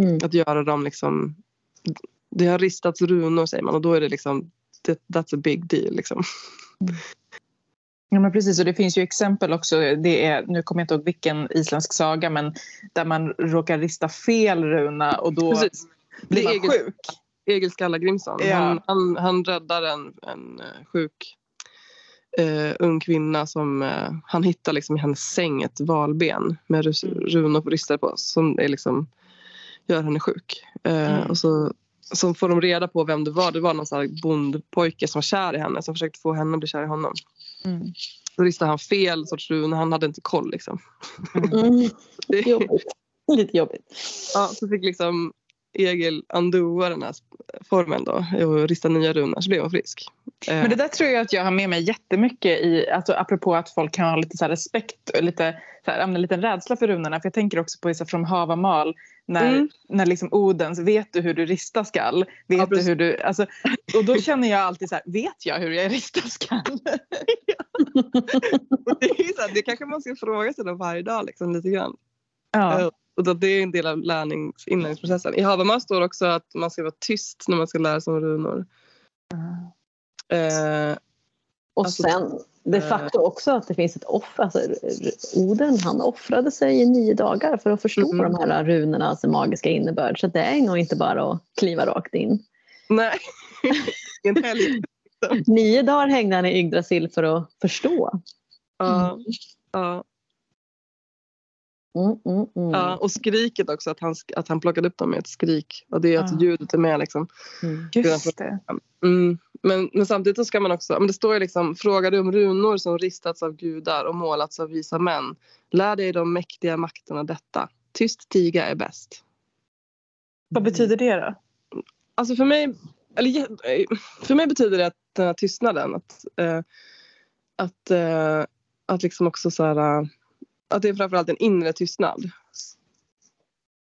Mm. 0.02 0.18
Att 0.22 0.35
göra 0.35 0.62
dem 0.62 0.85
liksom... 0.85 1.36
Det 2.31 2.47
har 2.47 2.59
ristats 2.59 3.02
runor 3.02 3.47
säger 3.47 3.64
man 3.64 3.74
och 3.74 3.81
då 3.81 3.93
är 3.94 4.01
det 4.01 4.09
liksom 4.09 4.51
that's 4.85 5.35
a 5.35 5.36
big 5.36 5.66
deal. 5.66 5.94
Liksom. 5.94 6.22
Ja, 8.09 8.20
men 8.20 8.32
precis, 8.32 8.59
och 8.59 8.64
det 8.64 8.74
finns 8.74 8.98
ju 8.98 9.02
exempel 9.02 9.52
också. 9.52 9.76
Det 9.81 10.24
är, 10.24 10.47
nu 10.47 10.62
kommer 10.62 10.81
jag 10.81 10.85
inte 10.85 10.94
ihåg 10.94 11.05
vilken 11.05 11.48
isländsk 11.52 11.93
saga, 11.93 12.31
men 12.31 12.55
där 12.93 13.05
man 13.05 13.28
råkar 13.28 13.78
rista 13.78 14.09
fel 14.09 14.64
runa 14.64 15.18
och 15.18 15.35
då 15.35 15.52
Precis. 15.52 15.86
blir 16.28 16.44
man 16.44 16.70
sjuk. 16.70 16.97
Egil 17.47 17.71
Skalla 17.71 17.99
Grimsson. 17.99 18.41
Ja. 18.43 18.57
Han, 18.57 18.81
han, 18.87 19.16
han 19.16 19.45
räddar 19.45 19.83
en, 19.83 20.15
en 20.23 20.61
eh, 20.61 20.87
sjuk 20.93 21.37
eh, 22.39 22.73
ung 22.79 23.01
kvinna 23.01 23.47
som 23.47 23.83
eh, 23.83 24.12
han 24.27 24.43
hittar 24.43 24.73
liksom 24.73 24.97
i 24.97 25.01
hennes 25.01 25.21
säng 25.21 25.62
ett 25.62 25.81
valben 25.81 26.57
med 26.66 26.87
Mm. 27.05 27.21
runor 27.21 27.61
på 27.61 27.71
ristar 27.71 27.97
på 27.97 28.12
som 28.16 28.59
är 28.59 28.69
liksom, 28.69 29.07
gör 29.87 30.03
henne 30.03 30.21
sjuk. 30.21 30.62
Eh, 30.85 31.15
Mm. 31.19 31.31
och 31.31 31.39
så, 31.39 31.73
så 32.01 32.35
får 32.35 32.49
de 32.49 32.61
reda 32.61 32.89
på 32.89 33.05
vem 33.05 33.25
det 33.25 33.31
var. 33.31 33.53
Det 33.53 33.61
var 33.61 33.75
någon 33.75 33.87
sån 33.87 33.99
här 33.99 34.23
bondpojke 34.23 35.09
som 35.09 35.19
var 35.19 35.23
kär 35.23 35.55
i 35.55 35.59
henne 35.59 35.83
som 35.83 35.95
försökte 35.95 36.21
få 36.21 36.33
henne 36.33 36.55
att 36.55 36.61
bli 36.61 36.69
kär 36.69 36.83
i 36.83 36.87
honom. 36.87 37.12
Mm. 37.65 37.93
Då 38.37 38.43
ristade 38.45 38.69
han 38.69 38.79
fel 38.79 39.27
sorts 39.27 39.51
runor. 39.51 39.77
Han 39.77 39.93
hade 39.93 40.07
inte 40.07 40.21
koll. 40.21 40.51
Liksom. 40.51 40.79
Mm. 41.35 41.91
Jobbigt. 42.47 42.71
Lite 43.37 43.57
jobbigt. 43.57 43.95
ja, 44.35 44.47
så 44.47 44.69
fick 44.69 44.85
liksom 44.85 45.33
Egil 45.74 46.22
undoa 46.34 46.88
den 46.88 47.02
här 47.02 47.14
formen 47.68 48.05
då 48.05 48.24
och 48.46 48.68
rista 48.68 48.88
nya 48.88 49.12
runor 49.12 49.40
så 49.40 49.48
blev 49.48 49.60
hon 49.60 49.70
frisk. 49.70 50.06
Eh, 50.48 50.55
Men 50.55 50.70
det 50.70 50.76
där 50.76 50.88
tror 50.88 51.10
jag 51.10 51.20
att 51.20 51.32
jag 51.32 51.44
har 51.44 51.51
med 51.51 51.68
mig 51.70 51.82
jättemycket 51.82 52.60
i, 52.60 52.90
alltså 52.90 53.12
apropå 53.12 53.55
att 53.55 53.70
folk 53.70 53.92
kan 53.92 54.09
ha 54.09 54.16
lite 54.16 54.36
så 54.36 54.48
respekt 54.48 55.10
och 55.16 55.22
lite, 55.22 55.60
så 55.84 55.90
här, 55.90 55.98
en 56.01 56.14
liten 56.14 56.42
rädsla 56.42 56.76
för 56.76 56.86
runorna. 56.86 57.20
För 57.20 57.26
jag 57.26 57.34
tänker 57.34 57.59
också 57.59 57.78
på 57.80 57.94
så 57.94 58.06
från 58.06 58.24
Havamal 58.24 58.94
när, 59.26 59.48
Mm. 59.55 59.68
när 59.88 60.06
liksom 60.06 60.28
Odens, 60.32 60.78
vet 60.78 61.12
du 61.12 61.20
hur 61.20 61.34
du 61.34 61.46
ristar 61.46 61.84
skall? 61.84 62.24
Vet 62.46 62.59
Ja, 62.59 62.66
du 62.66 62.82
hur 62.82 62.96
du, 62.96 63.20
alltså, 63.20 63.46
och 63.96 64.05
då 64.05 64.16
känner 64.16 64.48
jag 64.51 64.60
alltid 64.60 64.88
så 64.88 64.94
här, 64.94 65.02
vet 65.06 65.46
jag 65.46 65.59
hur 65.59 65.70
jag 65.70 65.92
ristar 65.92 66.20
skall? 66.20 66.62
det, 69.01 69.06
är 69.06 69.34
så 69.36 69.40
här, 69.42 69.55
det 69.55 69.62
kanske 69.62 69.84
man 69.84 70.01
ska 70.01 70.16
fråga 70.16 70.52
sig 70.52 70.64
då 70.64 70.74
varje 70.74 71.02
dag 71.02 71.24
liksom, 71.26 71.52
lite 71.52 71.70
grann. 71.70 71.96
Ja. 72.52 72.90
Eh, 73.19 73.28
Och 73.28 73.36
det 73.36 73.47
är 73.47 73.62
en 73.62 73.70
del 73.70 73.86
av 73.86 73.99
lärnings, 73.99 74.66
inlärningsprocessen. 74.69 75.35
I 75.35 75.41
Havamal 75.43 75.81
står 75.81 76.03
också 76.03 76.27
att 76.27 76.55
man 76.55 76.70
ska 76.70 76.82
vara 76.82 76.95
tyst 77.07 77.45
när 77.49 77.57
man 77.57 77.66
ska 77.66 77.78
lära 77.78 78.01
sig 78.01 78.12
om 78.12 78.20
runor. 78.20 78.66
Eh, 80.28 80.97
Och 81.74 81.85
Alltså, 81.85 82.03
sen 82.03 82.39
de 82.65 82.81
facto 82.81 83.19
också 83.19 83.51
att 83.51 83.69
det 83.69 83.74
finns 83.74 83.97
ett 83.97 84.05
offer. 84.05 84.43
Alltså, 84.43 84.61
Oden 85.41 85.78
han 85.78 86.01
offrade 86.01 86.51
sig 86.51 86.81
i 86.82 86.86
nio 86.86 87.15
dagar 87.15 87.57
för 87.57 87.70
att 87.70 87.82
förstå 87.82 88.12
Mm. 88.12 88.32
de 88.32 88.51
här 88.51 88.65
runornas 88.65 89.24
magiska 89.24 89.69
innebörd. 89.70 90.20
Så 90.20 90.27
det 90.27 90.41
är 90.41 90.61
nog 90.62 90.78
inte 90.78 90.97
bara 90.97 91.32
att 91.32 91.43
kliva 91.61 91.86
rakt 91.86 92.15
in. 92.15 92.45
nej, 92.89 93.19
inte 94.23 94.41
heller. 94.49 94.82
Nio 95.47 95.82
dagar 95.82 96.09
hängde 96.09 96.36
han 96.36 96.47
i 96.47 96.59
Yggdrasil 96.59 97.09
för 97.11 97.23
att 97.23 97.51
förstå. 97.61 98.20
Ja, 98.78 99.19
ja, 99.73 100.05
Mm, 101.97 102.19
mm, 102.25 102.47
mm. 102.57 102.71
ja. 102.71 102.97
Och 102.97 103.11
skriket 103.11 103.71
också, 103.71 103.91
att 103.91 104.01
han, 104.01 104.15
att 104.37 104.49
han 104.49 104.61
plockade 104.61 104.89
upp 104.89 104.97
dem 104.97 105.11
med 105.11 105.19
ett 105.19 105.27
skrik. 105.27 105.87
Och 105.91 106.01
det 106.01 106.15
är 106.15 106.21
att 106.21 106.33
Ja. 106.33 106.39
ljudet 106.41 106.75
är 106.75 106.79
med 106.79 106.99
liksom. 106.99 107.29
Mm. 107.62 107.89
Just 107.95 108.37
det. 108.37 108.59
Mm. 109.03 109.39
Men, 109.62 109.91
men 109.93 110.07
samtidigt 110.07 110.37
så 110.37 110.45
ska 110.45 110.61
man 110.61 110.73
också, 110.73 110.99
men 110.99 111.07
det 111.07 111.12
står 111.12 111.35
ju 111.35 111.41
liksom, 111.41 111.75
frågar 111.75 112.11
du 112.11 112.19
om 112.19 112.33
runor 112.33 112.77
som 112.77 112.99
ristats 112.99 113.43
av 113.43 113.57
gudar 113.57 114.05
och 114.05 114.15
målats 114.15 114.61
av 114.61 114.69
visa 114.69 114.99
män. 114.99 115.37
Lär 115.71 115.97
dig 115.97 116.12
de 116.12 116.33
mäktiga 116.33 116.77
makterna 116.77 117.25
detta. 117.25 117.69
Tyst 117.93 118.29
tiga 118.29 118.66
är 118.66 118.75
bäst. 118.75 119.25
Vad 120.49 120.62
betyder 120.62 120.97
det 120.97 121.16
då? 121.16 121.35
Alltså 122.15 122.37
för 122.37 122.45
mig, 122.45 122.75
eller, 123.16 123.39
eh, 123.41 123.87
för 124.23 124.35
mig 124.35 124.47
betyder 124.47 124.79
det 124.79 124.87
att 124.87 124.97
den 125.12 125.27
här 125.27 125.35
tystnaden, 125.35 125.95
att, 125.95 126.25
eh, 126.37 126.61
att, 127.57 127.91
eh, 127.91 128.45
att 128.87 129.03
liksom 129.03 129.27
också 129.27 129.51
så 129.51 129.65
här, 129.65 129.77
eh, 129.77 130.07
att 130.74 130.82
det 130.82 130.88
är 130.88 130.94
framförallt 130.94 131.28
en 131.28 131.36
inre 131.36 131.72
tystnad. 131.72 132.30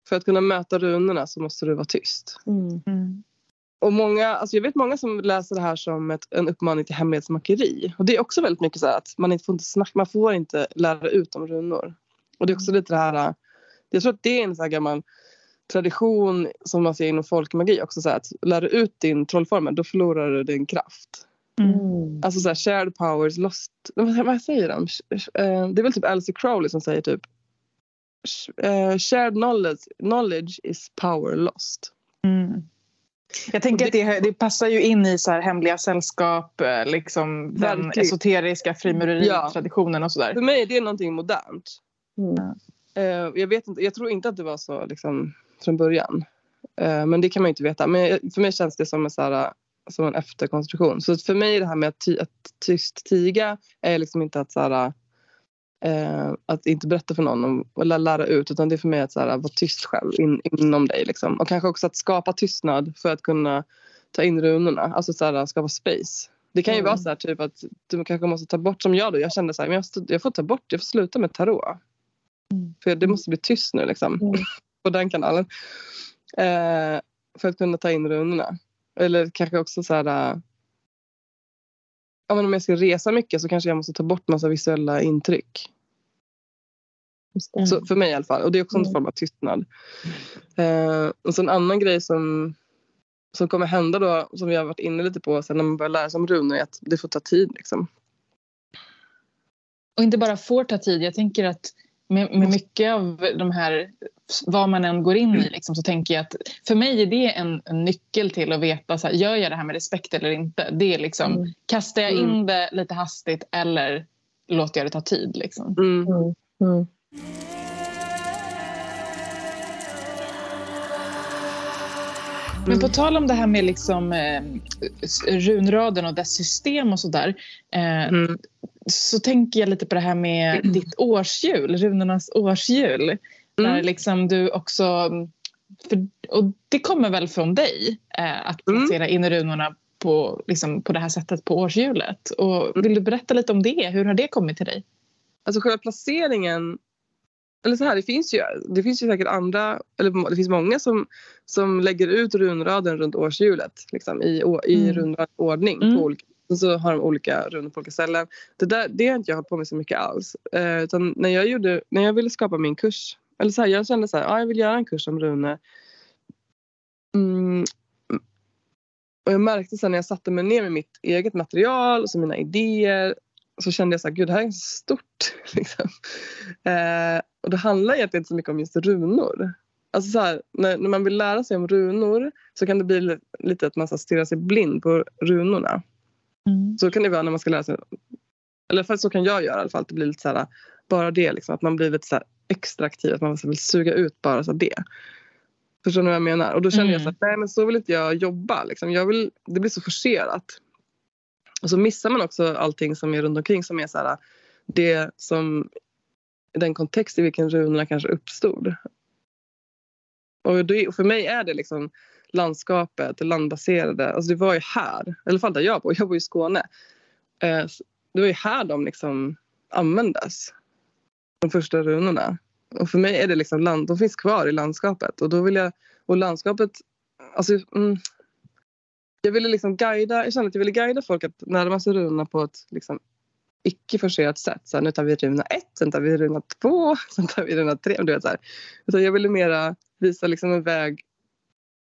För 0.08 0.16
att 0.16 0.24
kunna 0.24 0.40
möta 0.40 0.78
runorna 0.78 1.26
så 1.26 1.40
måste 1.40 1.66
du 1.66 1.74
vara 1.74 1.84
tyst. 1.84 2.40
Mm. 2.46 2.82
Mm. 2.86 3.22
Och 3.78 3.92
många, 3.92 4.28
alltså 4.28 4.56
jag 4.56 4.62
vet 4.62 4.74
många 4.74 4.96
som 4.96 5.20
läser 5.20 5.54
det 5.54 5.60
här 5.60 5.76
som 5.76 6.10
ett, 6.10 6.26
en 6.30 6.48
uppmaning 6.48 6.84
till 6.84 6.94
hemlighetsmakeri. 6.94 7.94
Och 7.98 8.04
det 8.04 8.16
är 8.16 8.20
också 8.20 8.40
väldigt 8.40 8.60
mycket 8.60 8.80
så 8.80 8.86
här 8.86 8.98
att 8.98 9.14
man 9.18 9.32
inte 9.32 9.44
får 9.44 9.52
inte 9.52 9.64
snacka, 9.64 9.90
man 9.94 10.06
får 10.06 10.34
inte 10.34 10.66
lära 10.74 11.08
ut 11.08 11.34
om 11.34 11.46
runor. 11.46 11.94
Och 12.38 12.46
det 12.46 12.52
är 12.52 12.54
också 12.54 12.72
lite 12.72 12.92
det 12.94 12.98
här, 12.98 13.34
jag 13.90 14.02
tror 14.02 14.12
att 14.12 14.22
det 14.22 14.40
är 14.40 14.44
en 14.44 14.56
så 14.56 14.62
här 14.62 14.70
gammal 14.70 15.02
tradition 15.72 16.48
som 16.64 16.82
man 16.82 16.94
ser 16.94 17.08
inom 17.08 17.24
folkmagi 17.24 17.82
också 17.82 18.02
så 18.02 18.08
här, 18.08 18.16
att 18.16 18.32
lär 18.42 18.60
du 18.60 18.68
ut 18.68 19.00
din 19.00 19.26
trollformel 19.26 19.74
då 19.74 19.84
förlorar 19.84 20.30
du 20.30 20.44
din 20.44 20.66
kraft. 20.66 21.26
Mm. 21.60 22.20
Alltså 22.22 22.40
så 22.40 22.48
här, 22.48 22.54
shared 22.54 22.94
powers 22.94 23.38
lost, 23.38 23.72
vad, 23.94 24.42
säger 24.42 24.68
de? 24.68 24.86
Eh, 25.34 25.68
Det 25.68 25.80
är 25.80 25.82
väl 25.82 25.92
typ 25.92 26.04
Alice 26.04 26.32
Crowley 26.32 26.68
som 26.68 26.80
säger 26.80 27.00
typ 27.00 27.20
eh, 28.56 28.98
shared 28.98 29.34
knowledge, 29.34 29.80
knowledge 29.98 30.60
is 30.62 30.90
power 31.00 31.36
lost. 31.36 31.92
Mm. 32.24 32.68
Jag 33.52 33.62
tänker 33.62 33.84
Och 33.84 33.86
att 33.86 33.92
det, 33.92 34.20
det 34.20 34.32
passar 34.32 34.68
ju 34.68 34.82
in 34.82 35.06
i 35.06 35.18
så 35.18 35.30
här 35.30 35.42
hemliga 35.42 35.78
sällskap, 35.78 36.60
eh, 36.60 36.86
liksom 36.86 37.54
den 37.54 37.92
esoteriska 37.96 38.74
frimureri-traditionen 38.74 40.02
och 40.02 40.12
sådär. 40.12 40.34
För 40.34 40.40
mig 40.40 40.62
är 40.62 40.66
det 40.66 40.80
någonting 40.80 41.14
modernt. 41.14 41.80
Mm. 42.18 42.54
Jag, 43.34 43.46
vet 43.46 43.68
inte, 43.68 43.82
jag 43.82 43.94
tror 43.94 44.10
inte 44.10 44.28
att 44.28 44.36
det 44.36 44.42
var 44.42 44.56
så 44.56 44.86
liksom, 44.86 45.34
från 45.64 45.76
början. 45.76 46.24
Men 47.06 47.20
det 47.20 47.28
kan 47.28 47.42
man 47.42 47.48
ju 47.48 47.50
inte 47.50 47.62
veta. 47.62 47.86
Men 47.86 48.30
för 48.34 48.40
mig 48.40 48.52
känns 48.52 48.76
det 48.76 48.86
som 48.86 49.04
en, 49.04 49.10
så 49.10 49.22
här, 49.22 49.52
som 49.90 50.06
en 50.06 50.14
efterkonstruktion. 50.14 51.00
Så 51.00 51.16
för 51.16 51.34
mig 51.34 51.60
det 51.60 51.66
här 51.66 51.76
med 51.76 51.88
att, 51.88 51.98
ty, 51.98 52.18
att 52.18 52.30
tyst 52.66 53.04
tiga 53.04 53.58
är 53.80 53.98
liksom 53.98 54.22
inte 54.22 54.40
att, 54.40 54.52
så 54.52 54.60
här, 54.60 54.92
eh, 55.84 56.32
att 56.46 56.66
inte 56.66 56.86
berätta 56.86 57.14
för 57.14 57.22
någon 57.22 57.44
om, 57.44 57.68
eller 57.80 57.98
lära 57.98 58.26
ut. 58.26 58.50
Utan 58.50 58.68
det 58.68 58.74
är 58.74 58.78
för 58.78 58.88
mig 58.88 59.00
att 59.00 59.12
så 59.12 59.20
här, 59.20 59.26
vara 59.26 59.52
tyst 59.56 59.84
själv 59.84 60.12
in, 60.18 60.40
inom 60.44 60.88
dig. 60.88 61.04
Liksom. 61.04 61.40
Och 61.40 61.48
kanske 61.48 61.68
också 61.68 61.86
att 61.86 61.96
skapa 61.96 62.32
tystnad 62.32 62.92
för 62.96 63.12
att 63.12 63.22
kunna 63.22 63.64
ta 64.10 64.22
in 64.22 64.40
runorna. 64.40 64.82
Alltså 64.82 65.12
så 65.12 65.24
här, 65.24 65.46
skapa 65.46 65.68
space. 65.68 66.30
Det 66.52 66.62
kan 66.62 66.74
ju 66.74 66.80
Mm. 66.80 66.88
vara 66.88 66.98
så 66.98 67.08
här 67.08 67.16
typ 67.16 67.40
att 67.40 67.64
du 67.86 68.04
kanske 68.04 68.26
måste 68.26 68.46
ta 68.46 68.58
bort 68.58 68.82
som 68.82 68.94
jag 68.94 69.12
då. 69.12 69.20
Jag 69.20 69.32
kände 69.32 69.54
så 69.54 69.62
här, 69.62 69.68
men 69.68 69.82
jag, 69.94 70.04
jag 70.08 70.22
får 70.22 70.30
ta 70.30 70.42
bort, 70.42 70.72
jag 70.72 70.80
får 70.80 70.84
sluta 70.84 71.18
med 71.18 71.32
tarot. 71.32 71.78
För 72.84 72.94
det 72.94 73.06
måste 73.06 73.30
bli 73.30 73.36
tyst 73.36 73.74
nu 73.74 73.86
liksom. 73.86 74.14
Mm. 74.22 74.34
På 74.82 74.90
den 74.90 75.10
kanalen. 75.10 75.46
Eh, 76.36 77.00
för 77.38 77.48
att 77.48 77.58
kunna 77.58 77.78
ta 77.78 77.90
in 77.90 78.08
runorna. 78.08 78.58
Eller 78.96 79.30
kanske 79.34 79.58
också 79.58 79.82
så 79.82 79.94
här. 79.94 80.06
eh, 80.32 80.38
Ja, 82.28 82.34
men 82.34 82.44
om 82.44 82.52
jag 82.52 82.62
ska 82.62 82.76
resa 82.76 83.12
mycket 83.12 83.40
så 83.40 83.48
kanske 83.48 83.70
jag 83.70 83.76
måste 83.76 83.92
ta 83.92 84.02
bort 84.02 84.28
massa 84.28 84.48
visuella 84.48 85.02
intryck. 85.02 85.70
Så 87.68 87.86
för 87.86 87.96
mig 87.96 88.10
i 88.10 88.14
alla 88.14 88.24
fall. 88.24 88.42
Och 88.42 88.52
det 88.52 88.58
är 88.58 88.62
också 88.62 88.76
en 88.76 88.82
Mm. 88.82 88.92
form 88.92 89.06
av 89.06 89.10
tystnad. 89.10 89.64
Eh, 90.56 91.12
och 91.22 91.34
så 91.34 91.42
en 91.42 91.48
annan 91.48 91.78
grej 91.80 92.00
som, 92.00 92.54
som 93.36 93.48
kommer 93.48 93.66
hända 93.66 93.98
då, 93.98 94.28
som 94.36 94.48
vi 94.48 94.54
har 94.56 94.64
varit 94.64 94.78
inne 94.78 95.02
lite 95.02 95.20
på 95.20 95.42
sen 95.42 95.56
när 95.56 95.64
man 95.64 95.76
börjar 95.76 95.90
lära 95.90 96.10
sig 96.10 96.18
om 96.18 96.26
runor, 96.26 96.56
är 96.56 96.62
att 96.62 96.78
det 96.80 96.96
får 96.98 97.08
ta 97.08 97.20
tid. 97.20 97.52
Liksom. 97.54 97.86
Och 99.96 100.02
inte 100.02 100.18
bara 100.18 100.36
får 100.36 100.64
ta 100.64 100.78
tid. 100.78 101.02
Jag 101.02 101.14
tänker 101.14 101.44
att 101.44 101.66
med, 102.08 102.30
med 102.38 102.48
mycket 102.48 102.92
av 102.94 103.26
de 103.38 103.50
här, 103.50 103.90
vad 104.46 104.68
man 104.68 104.84
än 104.84 105.02
går 105.02 105.16
in 105.16 105.34
i, 105.34 105.48
liksom, 105.50 105.74
så 105.74 105.82
tänker 105.82 106.14
jag 106.14 106.20
att 106.22 106.34
för 106.68 106.74
mig 106.74 107.02
är 107.02 107.06
det 107.06 107.30
en, 107.32 107.62
en 107.64 107.84
nyckel 107.84 108.30
till 108.30 108.52
att 108.52 108.60
veta, 108.60 108.98
så 108.98 109.06
här, 109.06 109.14
gör 109.14 109.36
jag 109.36 109.52
det 109.52 109.56
här 109.56 109.64
med 109.64 109.74
respekt 109.74 110.14
eller 110.14 110.30
inte? 110.30 110.70
Det 110.72 110.94
är 110.94 110.98
liksom, 110.98 111.32
Mm. 111.32 111.52
kastar 111.66 112.02
jag 112.02 112.12
Mm. 112.12 112.30
in 112.34 112.46
det 112.46 112.68
lite 112.72 112.94
hastigt 112.94 113.44
eller 113.52 114.06
låter 114.48 114.80
jag 114.80 114.86
det 114.86 114.90
ta 114.90 115.00
tid? 115.00 115.36
Liksom? 115.36 115.74
Mm. 115.78 116.06
Mm. 116.08 116.34
Mm. 116.60 116.86
Men 122.68 122.80
på 122.80 122.88
tal 122.88 123.16
om 123.16 123.26
det 123.26 123.34
här 123.34 123.46
med 123.46 123.64
liksom, 123.64 124.12
eh, 124.12 124.42
runraden 125.28 126.04
och 126.04 126.14
dess 126.14 126.34
system 126.34 126.92
och 126.92 127.00
sådär. 127.00 127.34
Eh, 127.72 128.08
Mm. 128.08 128.38
Så 128.90 129.20
tänker 129.20 129.60
jag 129.60 129.68
lite 129.68 129.86
på 129.86 129.94
det 129.94 130.00
här 130.00 130.14
med 130.14 130.60
ditt 130.72 130.94
årshjul, 130.96 131.76
runornas 131.76 132.30
årshjul. 132.34 133.18
Där 133.54 133.64
Mm. 133.64 133.84
liksom 133.84 134.28
du 134.28 134.50
också... 134.50 135.10
För, 135.88 136.06
och 136.28 136.52
det 136.68 136.78
kommer 136.80 137.10
väl 137.10 137.28
från 137.28 137.54
dig 137.54 137.98
eh, 138.18 138.46
att 138.46 138.68
Mm. 138.68 138.80
placera 138.80 139.08
in 139.08 139.30
runorna 139.30 139.74
på, 139.98 140.42
liksom, 140.46 140.82
på 140.82 140.92
det 140.92 140.98
här 140.98 141.08
sättet 141.08 141.44
på 141.44 141.58
årshjulet. 141.58 142.30
Och 142.30 142.84
vill 142.84 142.94
du 142.94 143.00
berätta 143.00 143.34
lite 143.34 143.52
om 143.52 143.62
det? 143.62 143.88
Hur 143.90 144.04
har 144.04 144.14
det 144.14 144.28
kommit 144.28 144.56
till 144.56 144.66
dig? 144.66 144.84
Alltså 145.42 145.60
själva 145.60 145.78
placeringen 145.78 146.78
eller 147.64 147.76
så 147.76 147.84
här, 147.84 147.96
det 147.96 148.02
finns 148.02 148.34
ju, 148.34 148.40
det 148.68 148.82
finns 148.82 149.02
ju 149.02 149.06
säkert 149.06 149.26
andra, 149.26 149.80
eller 149.98 150.30
det 150.30 150.36
finns 150.36 150.48
många 150.48 150.78
som, 150.78 151.06
som 151.44 151.80
lägger 151.80 152.08
ut 152.08 152.34
runraden 152.34 152.98
runt 152.98 153.14
årshjulet 153.14 153.72
liksom, 153.92 154.22
i, 154.22 154.42
i 154.66 154.74
Mm. 154.74 154.92
rundrad 154.94 155.28
ordning. 155.36 155.82
Mm. 155.82 155.96
På 155.96 156.02
olika, 156.04 156.24
och 156.48 156.58
så 156.58 156.76
har 156.76 156.92
de 156.92 157.00
olika 157.00 157.48
runor 157.48 157.70
på 157.70 157.78
olika 157.78 157.90
ställen. 157.90 158.26
Det, 158.56 158.66
där, 158.66 158.88
det 158.88 159.06
har 159.06 159.16
inte 159.16 159.30
jag 159.30 159.36
hållit 159.36 159.48
på 159.48 159.56
med 159.56 159.68
så 159.68 159.76
mycket 159.76 159.98
alls. 159.98 160.36
Eh, 160.52 160.82
utan 160.82 161.14
när, 161.16 161.28
jag 161.28 161.46
gjorde, 161.46 161.80
när 161.88 162.02
jag 162.02 162.12
ville 162.12 162.30
skapa 162.30 162.58
min 162.58 162.76
kurs, 162.76 163.18
eller 163.38 163.50
så 163.50 163.62
här, 163.62 163.68
jag 163.68 163.86
kände 163.86 164.08
så 164.08 164.16
här, 164.16 164.24
ah, 164.34 164.38
jag 164.38 164.46
vill 164.46 164.58
göra 164.58 164.76
en 164.76 164.84
kurs 164.84 165.08
om 165.08 165.20
runor. 165.20 165.58
Mm. 167.14 167.64
Och 169.26 169.32
jag 169.32 169.40
märkte 169.40 169.76
sen 169.76 169.90
när 169.90 169.98
jag 169.98 170.04
satte 170.04 170.30
mig 170.30 170.44
ner 170.44 170.62
med 170.62 170.72
mitt 170.72 170.98
eget 171.02 171.34
material 171.34 172.02
och 172.02 172.10
så 172.10 172.18
mina 172.18 172.36
idéer 172.36 173.14
så 173.62 173.70
kände 173.70 173.94
jag 173.94 174.00
så 174.00 174.08
här, 174.08 174.14
gud 174.14 174.28
det 174.28 174.32
här 174.32 174.46
är 174.46 174.50
stort. 174.50 175.34
Liksom. 175.54 175.88
Eh, 176.64 177.20
och 177.40 177.50
det 177.50 177.56
handlar 177.56 177.94
egentligen 177.94 178.20
inte 178.20 178.28
så 178.28 178.34
mycket 178.34 178.50
om 178.50 178.60
just 178.60 178.76
runor. 178.76 179.52
Alltså 179.90 180.10
så 180.10 180.20
här, 180.20 180.42
när, 180.52 180.78
när 180.78 180.88
man 180.88 181.04
vill 181.04 181.16
lära 181.16 181.44
sig 181.44 181.56
om 181.56 181.68
runor 181.68 182.32
så 182.54 182.66
kan 182.66 182.78
det 182.78 182.84
bli 182.84 183.18
lite 183.38 183.66
att 183.66 183.76
man 183.76 183.88
stirrar 183.88 184.24
sig 184.24 184.38
blind 184.38 184.82
på 184.82 185.04
runorna. 185.20 185.82
Så 186.80 186.90
kan 186.90 187.02
det 187.02 187.08
vara 187.08 187.22
när 187.22 187.30
man 187.30 187.38
ska 187.38 187.50
lära 187.50 187.62
sig, 187.62 187.76
eller 188.70 188.82
för 188.82 188.96
så 188.96 189.10
kan 189.10 189.24
jag 189.24 189.44
göra 189.44 189.56
i 189.56 189.60
alla 189.60 189.70
fall, 189.70 189.84
det 189.88 189.94
blir 189.94 190.06
lite 190.06 190.20
så 190.20 190.28
här, 190.28 190.46
bara 190.88 191.10
det 191.10 191.32
liksom, 191.32 191.54
att 191.54 191.62
man 191.62 191.76
blir 191.76 191.90
lite 191.90 192.06
så 192.06 192.14
här 192.14 192.24
extra 192.48 192.86
aktiv, 192.86 193.14
att 193.14 193.20
man 193.20 193.36
vill 193.44 193.58
suga 193.58 193.94
ut 193.94 194.22
bara 194.22 194.44
så 194.44 194.52
det. 194.52 194.74
Förstår 195.84 196.02
ni 196.02 196.06
vad 196.06 196.14
jag 196.14 196.22
menar? 196.22 196.54
Och 196.54 196.62
då 196.62 196.70
känner 196.70 196.92
jag 196.92 197.00
så 197.00 197.08
Mm. 197.08 197.14
att 197.14 197.20
nej 197.20 197.36
men 197.36 197.48
så 197.48 197.66
vill 197.66 197.76
inte 197.76 197.92
jag 197.92 198.14
jobba. 198.14 198.64
Liksom. 198.64 198.92
Jag 198.92 199.06
vill, 199.06 199.30
det 199.46 199.60
blir 199.60 199.70
så 199.70 199.80
forcerat. 199.80 200.44
Och 201.62 201.70
så 201.70 201.76
missar 201.76 202.10
man 202.10 202.20
också 202.20 202.54
allting 202.54 202.96
som 202.96 203.14
är 203.14 203.22
runt 203.22 203.38
omkring 203.38 203.64
som 203.64 203.80
är 203.80 203.86
så 203.86 203.98
här, 203.98 204.16
det 204.66 205.10
som 205.16 205.70
den 206.52 206.74
kontext 206.74 207.18
i 207.18 207.22
vilken 207.22 207.50
runorna 207.50 207.86
kanske 207.86 208.08
uppstod. 208.08 208.74
Och 210.44 210.64
det, 210.66 210.94
för 210.94 211.04
mig 211.04 211.26
är 211.26 211.44
det 211.44 211.54
liksom 211.54 211.90
landskapet, 212.32 213.16
det 213.16 213.24
landbaserade. 213.24 214.12
Alltså 214.12 214.28
det 214.28 214.36
var 214.36 214.54
ju 214.54 214.60
här, 214.60 215.08
i 215.08 215.30
alla 215.30 215.38
fall 215.38 215.52
där 215.52 215.60
jag 215.60 215.82
bor. 215.82 215.94
Jag 215.98 216.08
bor 216.08 216.16
i 216.16 216.20
Skåne. 216.20 216.62
Eh, 217.42 217.66
det 218.14 218.20
var 218.20 218.26
ju 218.26 218.32
här 218.32 218.64
de 218.64 218.84
liksom 218.84 219.36
användes. 219.70 220.52
De 221.38 221.50
första 221.50 221.82
runorna. 221.82 222.38
Och 222.74 222.90
för 222.90 222.98
mig 222.98 223.16
är 223.16 223.26
det 223.26 223.34
liksom 223.34 223.60
land, 223.60 223.86
de 223.88 223.98
finns 223.98 224.16
kvar 224.16 224.46
i 224.46 224.52
landskapet. 224.52 225.20
Och 225.20 225.28
då 225.28 225.42
vill 225.42 225.54
jag, 225.54 225.72
och 226.06 226.16
landskapet, 226.16 226.70
alltså 227.34 227.52
mm, 227.74 227.96
jag 229.20 229.32
ville 229.32 229.48
liksom 229.48 229.76
guida, 229.76 230.24
jag 230.24 230.32
kände 230.32 230.48
att 230.48 230.54
jag 230.54 230.58
ville 230.58 230.70
guida 230.70 231.02
folk 231.02 231.24
att 231.24 231.42
närma 231.46 231.80
sig 231.80 231.92
runorna 231.92 232.26
på 232.26 232.42
ett 232.42 232.58
liksom 232.70 232.98
icke 233.62 233.98
forcerat 233.98 234.38
sätt. 234.38 234.60
Så 234.64 234.76
här, 234.76 234.82
nu 234.82 234.92
tar 234.92 235.04
vi 235.04 235.14
runa 235.14 235.42
ett, 235.42 235.70
sen 235.78 235.90
tar 235.90 236.00
vi 236.00 236.16
runa 236.16 236.40
två, 236.62 236.96
sen 237.14 237.26
tar 237.26 237.44
vi 237.44 237.56
runa 237.56 237.76
tre. 237.76 237.96
Du 238.02 238.12
vet, 238.12 238.22
så 238.22 238.28
här. 238.28 238.38
Utan 238.86 239.02
jag 239.02 239.12
ville 239.12 239.28
mera 239.28 239.76
visa 239.98 240.26
liksom 240.26 240.52
en 240.52 240.62
väg 240.62 241.00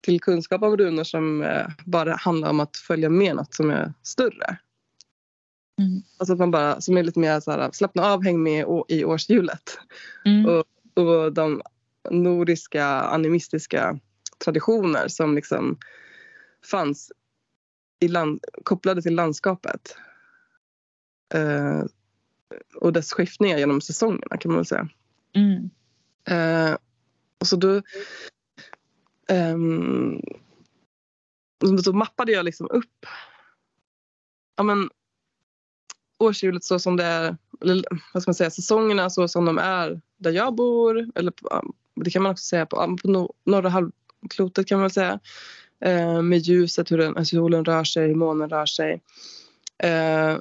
till 0.03 0.21
kunskap 0.21 0.61
om 0.61 0.77
runor 0.77 1.03
som 1.03 1.41
eh, 1.41 1.67
bara 1.85 2.15
handlar 2.15 2.49
om 2.49 2.59
att 2.59 2.77
följa 2.77 3.09
med 3.09 3.35
något 3.35 3.53
som 3.53 3.69
är 3.69 3.93
större. 4.03 4.57
Mm. 5.79 6.01
Alltså 6.17 6.33
att 6.33 6.39
man 6.39 6.51
bara, 6.51 6.81
som 6.81 6.97
är 6.97 7.03
lite 7.03 7.19
mer 7.19 7.39
så 7.39 7.51
här, 7.51 7.71
slappna 7.71 8.05
av, 8.05 8.23
häng 8.23 8.43
med 8.43 8.65
i 8.87 9.05
årshjulet. 9.05 9.79
Mm. 10.25 10.45
Och, 10.45 10.65
och 11.03 11.33
de 11.33 11.61
nordiska 12.09 12.85
animistiska 12.85 13.99
traditioner 14.45 15.07
som 15.07 15.35
liksom 15.35 15.77
fanns 16.71 17.11
i 17.99 18.07
land, 18.07 18.45
kopplade 18.63 19.01
till 19.01 19.15
landskapet. 19.15 19.97
Eh, 21.33 21.83
och 22.75 22.93
dess 22.93 23.13
skiftningar 23.13 23.57
genom 23.57 23.81
säsongerna 23.81 24.37
kan 24.37 24.51
man 24.51 24.57
väl 24.57 24.65
säga. 24.65 24.89
Mm. 25.35 25.69
Eh, 26.27 26.77
och 27.39 27.47
så 27.47 27.55
då, 27.55 27.81
Um, 29.31 30.21
då 31.83 31.93
mappade 31.93 32.31
jag 32.31 32.45
liksom 32.45 32.67
upp 32.71 33.05
ja, 34.55 34.63
men, 34.63 34.89
årshjulet 36.19 36.63
så 36.63 36.79
som 36.79 36.97
det 36.97 37.03
är, 37.03 37.37
eller 37.61 37.83
vad 38.13 38.23
ska 38.23 38.29
man 38.29 38.35
säga, 38.35 38.51
säsongerna 38.51 39.09
så 39.09 39.27
som 39.27 39.45
de 39.45 39.57
är 39.57 40.01
där 40.17 40.31
jag 40.31 40.55
bor. 40.55 41.11
Eller 41.15 41.31
på, 41.31 41.73
det 41.95 42.11
kan 42.11 42.23
man 42.23 42.31
också 42.31 42.43
säga 42.43 42.65
på, 42.65 42.97
på 43.01 43.29
norra 43.45 43.69
halvklotet 43.69 44.67
kan 44.67 44.77
man 44.77 44.83
väl 44.83 44.91
säga. 44.91 45.19
Eh, 45.79 46.21
med 46.21 46.39
ljuset, 46.39 46.91
hur 46.91 46.97
den, 46.97 47.17
alltså 47.17 47.35
solen 47.35 47.65
rör 47.65 47.83
sig, 47.83 48.07
hur 48.07 48.15
månen 48.15 48.49
rör 48.49 48.65
sig. 48.65 49.01
Eh, 49.77 50.33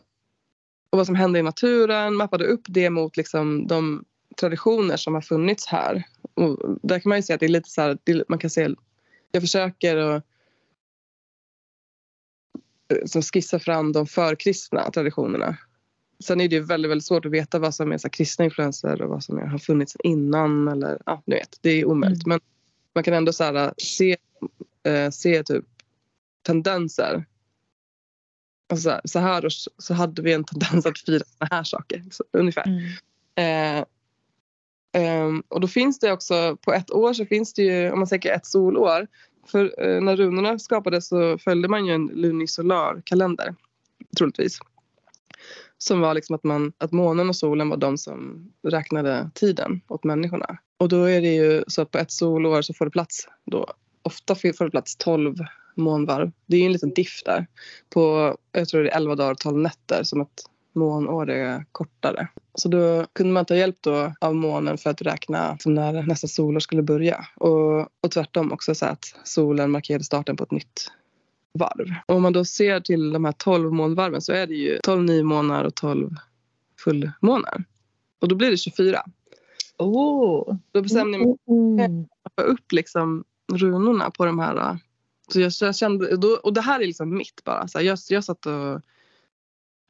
och 0.91 0.99
vad 0.99 1.07
som 1.07 1.15
händer 1.15 1.41
i 1.41 1.43
naturen, 1.43 2.15
mappade 2.15 2.45
upp 2.45 2.63
det 2.69 2.91
mot 2.91 3.17
liksom 3.17 3.67
de 3.67 4.05
traditioner 4.37 4.97
som 4.97 5.15
har 5.15 5.21
funnits 5.21 5.67
här. 5.67 6.05
Och 6.35 6.79
där 6.83 6.99
kan 6.99 7.09
man 7.09 7.19
ju 7.19 7.23
säga 7.23 7.35
att 7.35 7.41
det 7.41 7.47
är 7.47 7.49
lite 7.49 7.71
så 7.71 7.81
här, 7.81 7.99
man 8.29 8.39
kan 8.39 8.51
säga, 8.51 8.75
jag 9.33 9.43
försöker 9.43 9.97
att 9.97 10.25
eh, 12.93 13.05
som 13.07 13.23
skissa 13.23 13.59
fram 13.59 13.93
de 13.93 14.07
förkristna 14.07 14.91
traditionerna. 14.91 15.57
Sen 16.25 16.41
är 16.41 16.49
det 16.49 16.57
ju 16.57 16.63
väldigt, 16.63 16.91
väldigt 16.91 17.07
svårt 17.07 17.27
att 17.27 17.33
veta 17.33 17.59
vad 17.59 17.75
som 17.75 17.93
är 17.93 17.99
så 17.99 18.09
kristna 18.09 18.45
influenser 18.45 19.03
och 19.03 19.11
vad 19.11 19.25
som 19.25 19.39
är, 19.39 19.47
har 19.47 19.59
funnits 19.59 19.97
innan. 20.05 20.69
Eller, 20.69 21.03
ja, 21.07 21.23
ni 21.27 21.35
vet, 21.35 21.59
det 21.61 21.71
är 21.71 21.85
omöjligt. 21.85 22.27
Mm. 22.27 22.29
Men 22.29 22.41
man 22.95 23.05
kan 23.05 23.15
ändå 23.15 23.33
så 23.33 23.45
här, 23.45 23.75
se, 23.79 24.17
eh, 24.83 25.11
se 25.11 25.43
typ 25.43 25.65
tendenser. 26.43 27.25
Alltså 28.73 28.83
så, 28.83 28.91
här, 28.91 29.01
så 29.05 29.19
här 29.19 29.49
så 29.79 29.95
hade 29.95 30.23
vi 30.23 30.33
en 30.33 30.45
tendens 30.45 30.87
att 30.87 30.99
fira 30.99 31.25
såna 31.39 31.49
här 31.51 31.65
saker. 31.65 32.05
Så, 32.11 32.25
ungefär. 32.33 32.67
Mm. 32.67 33.79
Eh, 33.79 33.85
Um, 34.99 35.43
och 35.49 35.61
då 35.61 35.69
finns 35.69 35.99
det 35.99 36.13
också, 36.13 36.57
på 36.57 36.73
ett 36.73 36.91
år 36.91 37.13
så 37.13 37.27
finns 37.27 37.55
det 37.55 37.63
ju, 37.63 37.91
om 37.91 37.99
man 37.99 38.09
tänker 38.09 38.33
ett 38.33 38.47
solår. 38.47 39.07
För 39.47 39.65
uh, 39.87 40.01
när 40.01 40.17
runorna 40.17 40.59
skapades 40.59 41.09
så 41.09 41.39
följde 41.39 41.69
man 41.69 41.87
ju 41.87 41.95
en 41.95 42.07
lunisolar 42.07 43.03
kalender, 43.05 43.55
troligtvis. 44.19 44.59
Som 45.79 46.01
var 46.01 46.15
liksom 46.15 46.35
att, 46.35 46.45
man, 46.45 46.73
att 46.79 46.93
månen 46.93 47.29
och 47.29 47.37
solen 47.37 47.69
var 47.69 47.77
de 47.77 47.99
som 47.99 48.51
räknade 48.69 49.31
tiden 49.35 49.81
åt 49.89 50.05
människorna. 50.05 50.59
Och 50.79 50.89
då 50.89 51.05
är 51.05 51.21
det 51.21 51.35
ju 51.35 51.65
så 51.67 51.83
att 51.83 51.91
på 51.91 51.99
ett 51.99 52.13
solår 52.13 52.63
så 52.63 52.75
får 52.75 52.85
det 52.85 52.91
plats 52.91 53.29
då, 53.45 53.67
ofta 54.03 54.35
får 54.35 54.65
det 54.65 54.71
plats 54.71 54.97
12 54.97 55.35
månvarv. 55.77 56.33
Det 56.47 56.57
är 56.57 56.61
ju 56.61 56.67
en 56.67 56.73
liten 56.73 56.95
diff 56.95 57.23
där 57.25 57.47
på, 57.91 58.37
jag 58.53 58.69
tror 58.69 58.83
det 58.83 58.91
är 58.91 58.97
11 58.97 59.15
dagar 59.15 59.31
och 59.31 59.39
12 59.39 59.59
nätter 59.59 60.03
som 60.03 60.21
att 60.21 60.45
månår 60.75 61.31
är 61.31 61.65
kortare. 61.73 62.29
Så 62.55 62.69
då 62.69 63.07
kunde 63.13 63.33
man 63.33 63.45
ta 63.45 63.57
hjälp 63.57 63.77
då 63.81 64.13
av 64.21 64.35
månen 64.35 64.79
för 64.79 64.91
att 64.91 65.03
räkna 65.03 65.59
när 65.65 66.03
nästa 66.03 66.29
solår 66.29 66.61
skulle 66.61 66.83
börja. 66.83 67.27
Och, 67.37 67.81
och 67.81 68.11
tvärtom 68.11 68.53
också 68.53 68.75
så 68.75 68.87
att 68.87 69.15
solen 69.25 69.71
markerade 69.71 70.05
starten 70.05 70.37
på 70.37 70.45
ett 70.45 70.51
nytt 70.51 70.91
varv. 71.55 71.95
Och 72.07 72.17
om 72.17 72.23
man 72.23 72.33
då 72.33 72.45
ser 72.45 72.81
till 72.81 73.13
de 73.13 73.25
här 73.25 73.33
12 73.33 73.73
månvarven 73.73 74.21
så 74.21 74.33
är 74.33 74.47
det 74.47 74.55
ju 74.55 74.79
12 74.83 75.03
nymånar 75.03 75.65
och 75.65 75.75
12 75.75 76.11
fullmånar. 76.85 77.65
Och 78.21 78.29
då 78.29 78.35
blir 78.35 78.51
det 78.51 78.57
24. 78.57 79.03
Oh. 79.79 80.57
Då 80.73 80.83
bestämde 80.83 81.19
jag 81.19 81.27
mig 81.27 81.37
Mm. 81.49 82.07
för 82.37 82.43
att 82.43 82.49
upp 82.49 82.73
liksom 82.73 83.25
runorna 83.53 84.11
på 84.11 84.25
de 84.27 84.39
här. 84.39 84.79
Så 85.29 85.65
jag, 85.65 85.77
kände, 85.77 86.17
då, 86.17 86.29
och 86.29 86.53
det 86.53 86.61
här 86.61 86.81
är 86.81 86.87
liksom 86.87 87.17
mitt 87.17 87.45
bara. 87.45 87.69
Så 87.69 87.79
här, 87.79 87.85
jag, 87.85 87.99
jag 88.09 88.25
satt 88.25 88.47
och 88.47 88.81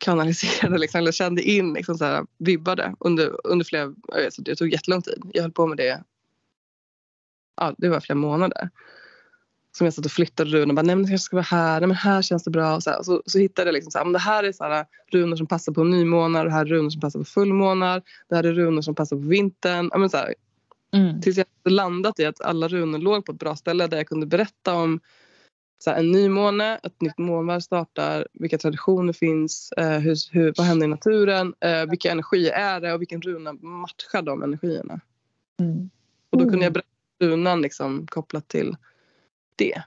kanaliserade 0.02 0.78
liksom, 0.78 0.98
eller 0.98 1.12
kände 1.12 1.42
in, 1.42 1.72
liksom, 1.72 1.98
så 1.98 2.04
här, 2.04 2.26
vibbade 2.38 2.94
under, 3.00 3.46
under 3.46 3.64
flera, 3.64 3.94
jag 4.08 4.16
vet, 4.16 4.34
det 4.38 4.56
tog 4.56 4.72
jättelång 4.72 5.02
tid. 5.02 5.22
Jag 5.32 5.42
höll 5.42 5.52
på 5.52 5.66
med 5.66 5.76
det, 5.76 6.02
ja, 7.56 7.74
det 7.78 7.88
var 7.88 8.00
flera 8.00 8.18
månader. 8.18 8.70
Som 9.76 9.84
jag 9.84 9.94
satt 9.94 10.06
och 10.06 10.12
flyttade 10.12 10.50
runor 10.50 10.68
och 10.68 10.74
bara, 10.74 10.82
nej 10.82 10.96
men 10.96 11.02
det 11.02 11.10
kanske 11.10 11.24
ska 11.24 11.36
vara 11.36 11.42
här, 11.42 11.80
nej 11.80 11.86
men 11.86 11.96
här 11.96 12.22
känns 12.22 12.44
det 12.44 12.50
bra. 12.50 12.74
Och 12.74 12.82
så, 12.82 12.90
här, 12.90 12.98
och 12.98 13.04
så, 13.04 13.22
så 13.26 13.38
hittade 13.38 13.68
jag 13.68 13.74
liksom 13.74 13.90
så 13.90 13.98
här, 13.98 14.04
men 14.04 14.12
det 14.12 14.18
här 14.18 14.44
är 14.44 14.52
så 14.52 14.64
här, 14.64 14.86
runor 15.12 15.36
som 15.36 15.46
passar 15.46 15.72
på 15.72 15.84
nymånar, 15.84 16.44
det 16.44 16.50
här 16.50 16.60
är 16.60 16.68
runor 16.68 16.90
som 16.90 17.00
passar 17.00 17.18
på 17.18 17.24
fullmånar, 17.24 18.02
det 18.28 18.36
här 18.36 18.44
är 18.44 18.52
runor 18.52 18.82
som 18.82 18.94
passar 18.94 19.16
på 19.16 19.22
vintern. 19.22 19.88
Ja, 19.92 19.98
men 19.98 20.10
så 20.10 20.16
här, 20.16 20.34
Mm. 20.94 21.20
Tills 21.20 21.36
jag 21.36 21.46
landat 21.64 22.20
i 22.20 22.24
att 22.24 22.40
alla 22.40 22.68
runor 22.68 22.98
låg 22.98 23.26
på 23.26 23.32
ett 23.32 23.38
bra 23.38 23.56
ställe 23.56 23.86
där 23.86 23.96
jag 23.96 24.06
kunde 24.06 24.26
berätta 24.26 24.74
om 24.74 25.00
så 25.82 25.90
här, 25.90 25.98
en 25.98 26.10
nymåne, 26.10 26.80
ett 26.82 27.00
nytt 27.00 27.18
månvarv 27.18 27.60
startar, 27.60 28.28
vilka 28.32 28.58
traditioner 28.58 29.12
finns, 29.12 29.72
eh, 29.72 29.98
hur, 29.98 30.16
hur, 30.32 30.54
vad 30.56 30.66
händer 30.66 30.86
i 30.86 30.90
naturen, 30.90 31.54
eh, 31.60 31.86
vilka 31.86 32.10
energier 32.10 32.52
är 32.52 32.80
det 32.80 32.92
och 32.92 33.00
vilken 33.00 33.22
runa 33.22 33.52
matchar 33.52 34.22
de 34.22 34.42
energierna. 34.42 35.00
Mm. 35.60 35.90
Och 36.30 36.38
då 36.38 36.50
kunde 36.50 36.64
jag 36.64 36.72
berätta 36.72 36.88
runan 37.20 37.62
liksom, 37.62 38.06
kopplat 38.06 38.48
till 38.48 38.76
det. 39.56 39.82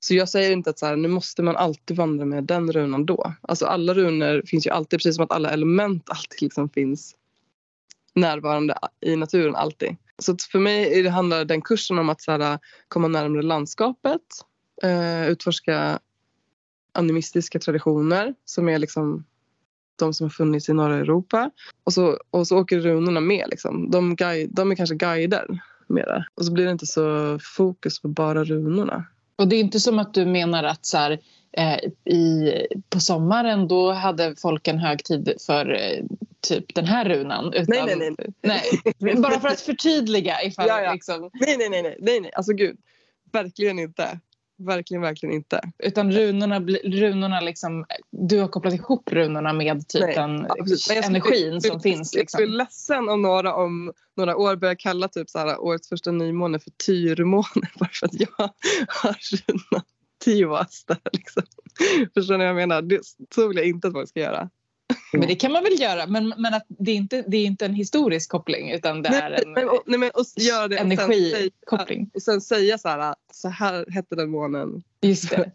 Så 0.00 0.14
jag 0.14 0.28
säger 0.28 0.52
inte 0.52 0.70
att 0.70 0.78
så 0.78 0.86
här, 0.86 0.96
nu 0.96 1.08
måste 1.08 1.42
man 1.42 1.56
alltid 1.56 1.96
vandra 1.96 2.24
med 2.24 2.44
den 2.44 2.72
runan 2.72 3.06
då. 3.06 3.34
Alltså 3.40 3.66
alla 3.66 3.94
runor 3.94 4.42
finns 4.46 4.66
ju 4.66 4.70
alltid, 4.70 4.98
precis 4.98 5.16
som 5.16 5.24
att 5.24 5.32
alla 5.32 5.50
element 5.50 6.10
alltid 6.10 6.42
liksom 6.42 6.68
finns 6.68 7.16
närvarande 8.14 8.74
i 9.00 9.16
naturen 9.16 9.56
alltid. 9.56 9.96
Så 10.18 10.36
för 10.52 10.58
mig 10.58 11.08
handlar 11.08 11.44
den 11.44 11.62
kursen 11.62 11.98
om 11.98 12.08
att 12.08 12.20
så 12.20 12.32
här, 12.32 12.58
komma 12.88 13.08
närmare 13.08 13.42
landskapet, 13.42 14.20
eh, 14.82 15.28
utforska 15.28 15.98
animistiska 16.92 17.58
traditioner 17.58 18.34
som 18.44 18.68
är 18.68 18.78
liksom 18.78 19.24
de 19.96 20.14
som 20.14 20.24
har 20.24 20.30
funnits 20.30 20.68
i 20.68 20.72
norra 20.72 20.96
Europa. 20.96 21.50
Och 21.84 21.92
så, 21.92 22.18
och 22.30 22.46
så 22.46 22.58
åker 22.58 22.78
runorna 22.80 23.20
med. 23.20 23.46
Liksom. 23.50 23.90
De, 23.90 24.16
guide, 24.16 24.50
de 24.52 24.70
är 24.70 24.74
kanske 24.74 24.94
guider 24.94 25.62
mera. 25.86 26.24
Och 26.34 26.44
så 26.44 26.52
blir 26.52 26.64
det 26.64 26.70
inte 26.70 26.86
så 26.86 27.38
fokus 27.42 28.00
på 28.00 28.08
bara 28.08 28.44
runorna. 28.44 29.04
Och 29.36 29.48
det 29.48 29.56
är 29.56 29.60
inte 29.60 29.80
som 29.80 29.98
att 29.98 30.14
du 30.14 30.26
menar 30.26 30.64
att 30.64 30.86
så 30.86 30.98
här, 30.98 31.18
eh, 31.52 31.78
i, 32.14 32.52
på 32.88 33.00
sommaren 33.00 33.68
då 33.68 33.92
hade 33.92 34.34
folk 34.36 34.68
en 34.68 34.78
högtid 34.78 35.32
för 35.46 35.74
eh, 35.74 36.04
typ 36.40 36.74
den 36.74 36.84
här 36.84 37.04
runan. 37.04 37.52
Utan, 37.52 37.66
Nej, 37.68 37.96
nej, 37.96 38.14
nej. 38.42 38.62
nej. 38.98 39.16
Bara 39.16 39.40
för 39.40 39.48
att 39.48 39.60
förtydliga 39.60 40.42
ifall 40.42 40.66
Ja, 40.68 40.82
ja. 40.82 40.92
Liksom, 40.92 41.30
Nej, 41.32 41.56
nej, 41.58 41.68
nej, 41.70 41.96
nej, 42.00 42.20
nej. 42.20 42.30
Alltså 42.34 42.52
gud. 42.52 42.76
Verkligen 43.32 43.78
inte. 43.78 44.18
Verkligen, 44.66 45.02
verkligen 45.02 45.34
inte. 45.34 45.60
utan 45.78 46.12
runorna, 46.12 46.60
runorna 46.84 47.40
liksom, 47.40 47.86
du 48.10 48.40
har 48.40 48.48
kopplat 48.48 48.74
ihop 48.74 49.12
runorna 49.12 49.52
med 49.52 49.88
typ 49.88 50.02
Nej, 50.02 50.14
den 50.14 50.46
precis. 50.58 50.88
Men 50.88 50.96
jag 50.96 51.04
energin 51.04 51.60
som 51.60 51.80
finns. 51.80 52.14
Jag 52.14 52.20
Liksom. 52.20 52.38
blir 52.38 52.48
ledsen 52.48 53.08
om 53.08 53.22
några 53.22 53.54
om 53.54 53.92
några 54.16 54.36
år 54.36 54.56
börjar 54.56 54.74
kalla 54.74 55.08
typ 55.08 55.30
så 55.30 55.38
här, 55.38 55.58
årets 55.60 55.88
första 55.88 56.10
nymåne 56.10 56.58
för 56.58 56.70
tyrmåne 56.86 57.68
bara 57.78 57.90
för 57.92 58.06
att 58.06 58.20
jag 58.20 58.28
har 58.88 59.16
runan 59.46 59.84
Tivas 60.24 60.84
där. 60.88 60.98
Liksom. 61.12 61.42
Förstår 62.14 62.38
ni 62.38 62.44
vad 62.44 62.48
jag 62.48 62.56
menar? 62.56 62.82
Det, 62.82 63.00
så 63.34 63.48
vill 63.48 63.56
jag 63.56 63.66
inte 63.66 63.88
att 63.88 63.94
folk 63.94 64.08
ska 64.08 64.20
göra. 64.20 64.50
Men 65.18 65.28
det 65.28 65.34
kan 65.34 65.52
man 65.52 65.62
väl 65.62 65.80
göra, 65.80 66.06
men, 66.06 66.34
men 66.38 66.54
att 66.54 66.64
det, 66.68 66.90
är 66.90 66.96
inte, 66.96 67.24
det 67.26 67.36
är 67.36 67.44
inte 67.46 67.64
en 67.64 67.74
historisk 67.74 68.30
koppling 68.30 68.70
utan 68.70 69.02
det 69.02 69.08
är 69.08 69.30
Nej, 69.30 69.42
en 69.46 69.52
men, 69.52 69.68
och, 69.68 69.82
nej, 69.86 69.98
men, 69.98 70.10
och 70.14 70.24
göra 70.36 70.68
det 70.68 70.80
och 70.80 70.88
sen, 70.88 70.96
säga, 70.96 71.36
energikoppling. 71.36 72.10
och 72.14 72.22
sen 72.22 72.40
säga 72.40 72.78
så 72.78 72.88
här, 72.88 73.14
så 73.32 73.48
här 73.48 73.86
hette 73.90 74.16
den 74.16 74.30
månen 74.30 74.82
Just 75.00 75.30
det. 75.30 75.50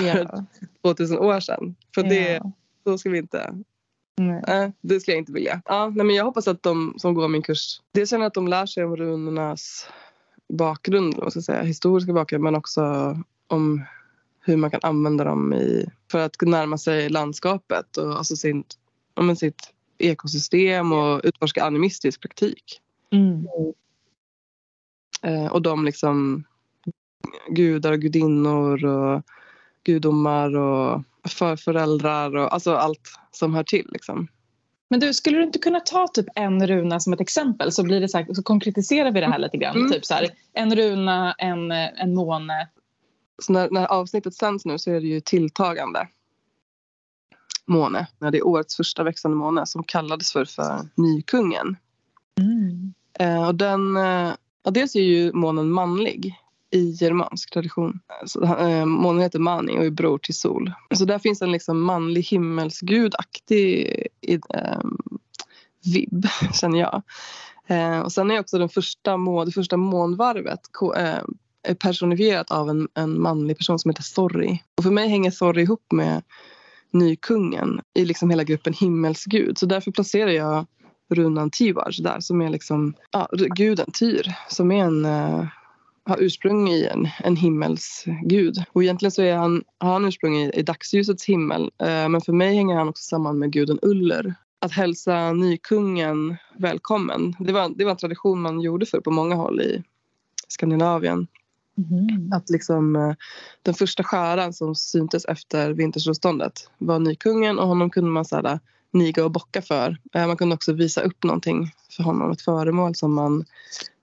Ja. 0.00 0.44
2000 0.82 1.18
år 1.18 1.40
sedan. 1.40 1.74
För 1.94 2.02
det, 2.02 2.32
Ja. 2.32 2.52
så 2.84 2.98
ska 2.98 3.10
vi 3.10 3.18
inte 3.18 3.54
Nej. 4.16 4.42
Nej, 4.46 4.72
det 4.80 5.00
skulle 5.00 5.14
jag 5.14 5.20
inte 5.20 5.32
vilja. 5.32 5.62
Ja, 5.64 5.88
nej, 5.88 6.06
men 6.06 6.16
jag 6.16 6.24
hoppas 6.24 6.48
att 6.48 6.62
de 6.62 6.94
som 6.98 7.14
går 7.14 7.28
min 7.28 7.42
kurs 7.42 7.80
dels 7.92 8.10
känner 8.10 8.26
att 8.26 8.34
de 8.34 8.48
lär 8.48 8.66
sig 8.66 8.84
om 8.84 8.96
runornas 8.96 9.86
bakgrund, 10.48 11.14
vad 11.16 11.32
ska 11.32 11.40
säga, 11.42 11.62
historiska 11.62 12.12
bakgrund 12.12 12.44
men 12.44 12.54
också 12.54 12.82
om 13.46 13.84
hur 14.44 14.56
man 14.56 14.70
kan 14.70 14.80
använda 14.82 15.24
dem 15.24 15.52
i, 15.54 15.86
för 16.10 16.18
att 16.18 16.36
närma 16.42 16.78
sig 16.78 17.08
landskapet 17.08 17.96
och 17.96 18.16
alltså 18.18 18.36
sin, 18.36 18.64
ja, 19.14 19.36
sitt 19.36 19.72
ekosystem 19.98 20.92
och 20.92 21.20
utforska 21.24 21.64
animistisk 21.64 22.20
praktik. 22.20 22.80
Mm. 23.12 23.46
Eh, 25.22 25.52
och 25.52 25.62
de 25.62 25.84
liksom 25.84 26.44
gudar 27.48 27.92
och 27.92 28.00
gudinnor 28.00 28.84
och 28.84 29.22
gudomar 29.84 30.56
och 30.56 31.02
förföräldrar 31.28 32.36
och 32.36 32.54
alltså 32.54 32.74
allt 32.74 33.18
som 33.30 33.54
hör 33.54 33.64
till. 33.64 33.88
Liksom. 33.92 34.28
Men 34.88 35.00
du, 35.00 35.14
skulle 35.14 35.38
du 35.38 35.42
inte 35.42 35.58
kunna 35.58 35.80
ta 35.80 36.08
typ 36.08 36.26
en 36.34 36.66
runa 36.66 37.00
som 37.00 37.12
ett 37.12 37.20
exempel 37.20 37.72
så, 37.72 37.82
blir 37.82 38.00
det 38.00 38.08
så, 38.08 38.18
här, 38.18 38.34
så 38.34 38.42
konkretiserar 38.42 39.12
vi 39.12 39.20
det 39.20 39.26
här 39.26 39.38
lite 39.38 39.56
grann. 39.56 39.76
Mm. 39.76 39.90
Typ 39.90 40.04
så 40.04 40.14
här, 40.14 40.28
en 40.52 40.76
runa, 40.76 41.32
en, 41.32 41.70
en 41.72 42.14
måne. 42.14 42.68
Så 43.42 43.52
när, 43.52 43.70
när 43.70 43.86
avsnittet 43.86 44.34
sänds 44.34 44.64
nu 44.64 44.78
så 44.78 44.90
är 44.90 45.00
det 45.00 45.06
ju 45.06 45.20
tilltagande 45.20 46.08
måne. 47.72 48.06
Ja, 48.18 48.30
det 48.30 48.38
är 48.38 48.46
årets 48.46 48.76
första 48.76 49.02
växande 49.02 49.36
måne 49.36 49.66
som 49.66 49.84
kallades 49.84 50.32
för, 50.32 50.44
för 50.44 50.88
Nykungen. 50.94 51.76
Mm. 52.40 52.94
Eh, 53.18 53.48
och 53.48 53.54
den, 53.54 53.96
eh, 53.96 54.32
ja, 54.64 54.70
dels 54.70 54.96
är 54.96 55.00
ju 55.00 55.32
månen 55.32 55.70
manlig 55.70 56.34
i 56.70 56.90
germansk 56.90 57.52
tradition. 57.52 58.00
Så, 58.26 58.44
eh, 58.44 58.84
månen 58.84 59.22
heter 59.22 59.38
Mani 59.38 59.78
och 59.78 59.84
är 59.84 59.90
bror 59.90 60.18
till 60.18 60.34
Sol. 60.34 60.72
Så 60.94 61.04
där 61.04 61.18
finns 61.18 61.42
en 61.42 61.52
liksom 61.52 61.82
manlig 61.82 62.22
himmelsgudaktig 62.22 64.06
eh, 64.28 64.80
vibb, 65.94 66.26
känner 66.52 66.80
jag. 66.80 67.02
Eh, 67.66 68.00
och 68.00 68.12
sen 68.12 68.30
är 68.30 68.40
också 68.40 68.58
den 68.58 68.68
första 68.68 69.16
må, 69.16 69.44
det 69.44 69.52
första 69.52 69.76
månvarvet 69.76 70.60
eh, 70.96 71.20
är 71.62 71.74
personifierat 71.74 72.50
av 72.50 72.70
en, 72.70 72.88
en 72.94 73.22
manlig 73.22 73.58
person 73.58 73.78
som 73.78 73.90
heter 73.90 74.02
Sorry. 74.02 74.58
Och 74.76 74.84
för 74.84 74.90
mig 74.90 75.08
hänger 75.08 75.30
Sorry 75.30 75.62
ihop 75.62 75.92
med 75.92 76.22
Nykungen 76.92 77.80
i 77.94 78.04
liksom 78.04 78.30
hela 78.30 78.44
gruppen 78.44 78.72
himmelsgud. 78.72 79.58
Så 79.58 79.66
därför 79.66 79.90
placerar 79.90 80.30
jag 80.30 80.66
runan 81.14 81.50
Tivars 81.50 81.98
där 81.98 82.20
som 82.20 82.40
är 82.40 82.50
liksom 82.50 82.94
ja, 83.10 83.28
guden 83.32 83.92
Tyr 83.92 84.34
som 84.48 84.72
är 84.72 84.84
en 84.84 85.04
uh, 85.04 85.46
har 86.04 86.22
ursprung 86.22 86.68
i 86.68 86.86
en, 86.86 87.08
en 87.24 87.36
himmelsgud. 87.36 88.64
Och 88.72 88.82
egentligen 88.82 89.12
så 89.12 89.22
är 89.22 89.36
han, 89.36 89.64
har 89.78 89.92
han 89.92 90.04
ursprung 90.04 90.36
i, 90.36 90.50
i 90.50 90.62
dagsljusets 90.62 91.24
himmel. 91.24 91.62
Uh, 91.62 92.08
men 92.08 92.20
för 92.20 92.32
mig 92.32 92.54
hänger 92.54 92.76
han 92.76 92.88
också 92.88 93.02
samman 93.02 93.38
med 93.38 93.52
guden 93.52 93.78
Uller. 93.82 94.34
Att 94.58 94.72
hälsa 94.72 95.32
nykungen 95.32 96.36
välkommen, 96.58 97.36
det 97.38 97.52
var, 97.52 97.68
det 97.68 97.84
var 97.84 97.90
en 97.90 97.96
tradition 97.96 98.40
man 98.40 98.60
gjorde 98.60 98.86
för 98.86 99.00
på 99.00 99.10
många 99.10 99.34
håll 99.34 99.60
i 99.60 99.82
Skandinavien. 100.48 101.26
Mm. 101.78 102.32
Att 102.32 102.50
liksom, 102.50 102.96
uh, 102.96 103.14
den 103.62 103.74
första 103.74 104.02
skäran 104.02 104.52
som 104.52 104.74
syntes 104.74 105.24
efter 105.24 105.70
vintersolståndet 105.70 106.70
var 106.78 106.98
nykungen 106.98 107.58
och 107.58 107.68
honom 107.68 107.90
kunde 107.90 108.10
man 108.10 108.24
så 108.24 108.36
här, 108.36 108.60
niga 108.92 109.24
och 109.24 109.30
bocka 109.30 109.62
för. 109.62 109.96
Eh, 110.14 110.26
man 110.26 110.36
kunde 110.36 110.54
också 110.54 110.72
visa 110.72 111.00
upp 111.00 111.24
någonting 111.24 111.70
för 111.90 112.02
honom, 112.02 112.30
ett 112.30 112.42
föremål 112.42 112.94
som 112.94 113.14
man 113.14 113.44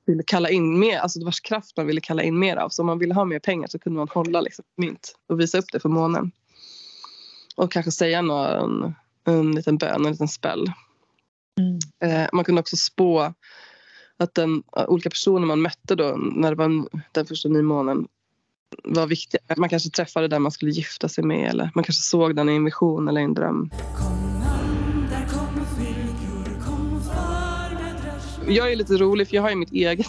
ville 0.05 0.23
kalla 0.23 0.49
in 0.49 0.79
mer, 0.79 0.99
alltså 0.99 1.25
vars 1.25 1.39
kraft 1.39 1.77
man 1.77 1.87
ville 1.87 2.01
kalla 2.01 2.23
in 2.23 2.39
mer 2.39 2.55
av. 2.57 2.69
Så 2.69 2.81
om 2.81 2.85
man 2.85 2.99
ville 2.99 3.13
ha 3.13 3.25
mer 3.25 3.39
pengar 3.39 3.67
så 3.67 3.79
kunde 3.79 3.97
man 3.97 4.07
hålla 4.13 4.41
liksom, 4.41 4.65
mynt 4.77 5.15
och 5.27 5.39
visa 5.39 5.57
upp 5.57 5.71
det 5.71 5.79
för 5.79 5.89
månen. 5.89 6.31
Och 7.55 7.71
kanske 7.71 7.91
säga 7.91 8.21
någon, 8.21 8.93
en 9.23 9.51
liten 9.51 9.77
bön, 9.77 10.05
en 10.05 10.11
liten 10.11 10.27
spell. 10.27 10.71
Mm. 11.59 11.79
Eh, 12.23 12.29
man 12.33 12.45
kunde 12.45 12.61
också 12.61 12.77
spå 12.77 13.33
att 14.19 14.33
den, 14.35 14.63
olika 14.87 15.09
personer 15.09 15.47
man 15.47 15.61
mötte 15.61 15.95
då 15.95 16.15
när 16.17 16.49
det 16.49 16.55
var 16.55 16.87
den 17.11 17.25
första 17.25 17.49
nymånen 17.49 18.07
var 18.83 19.07
viktiga. 19.07 19.41
Man 19.57 19.69
kanske 19.69 19.89
träffade 19.89 20.27
den 20.27 20.41
man 20.41 20.51
skulle 20.51 20.71
gifta 20.71 21.09
sig 21.09 21.23
med 21.23 21.49
eller 21.49 21.71
man 21.75 21.83
kanske 21.83 22.03
såg 22.03 22.35
den 22.35 22.49
i 22.49 22.55
en 22.55 22.65
vision 22.65 23.07
eller 23.07 23.21
i 23.21 23.23
en 23.23 23.33
dröm. 23.33 23.69
Jag 28.47 28.71
är 28.71 28.75
lite 28.75 28.97
rolig 28.97 29.27
för 29.27 29.35
jag 29.35 29.41
har 29.43 29.49
ju 29.49 29.55
mitt 29.55 29.71
eget 29.71 30.07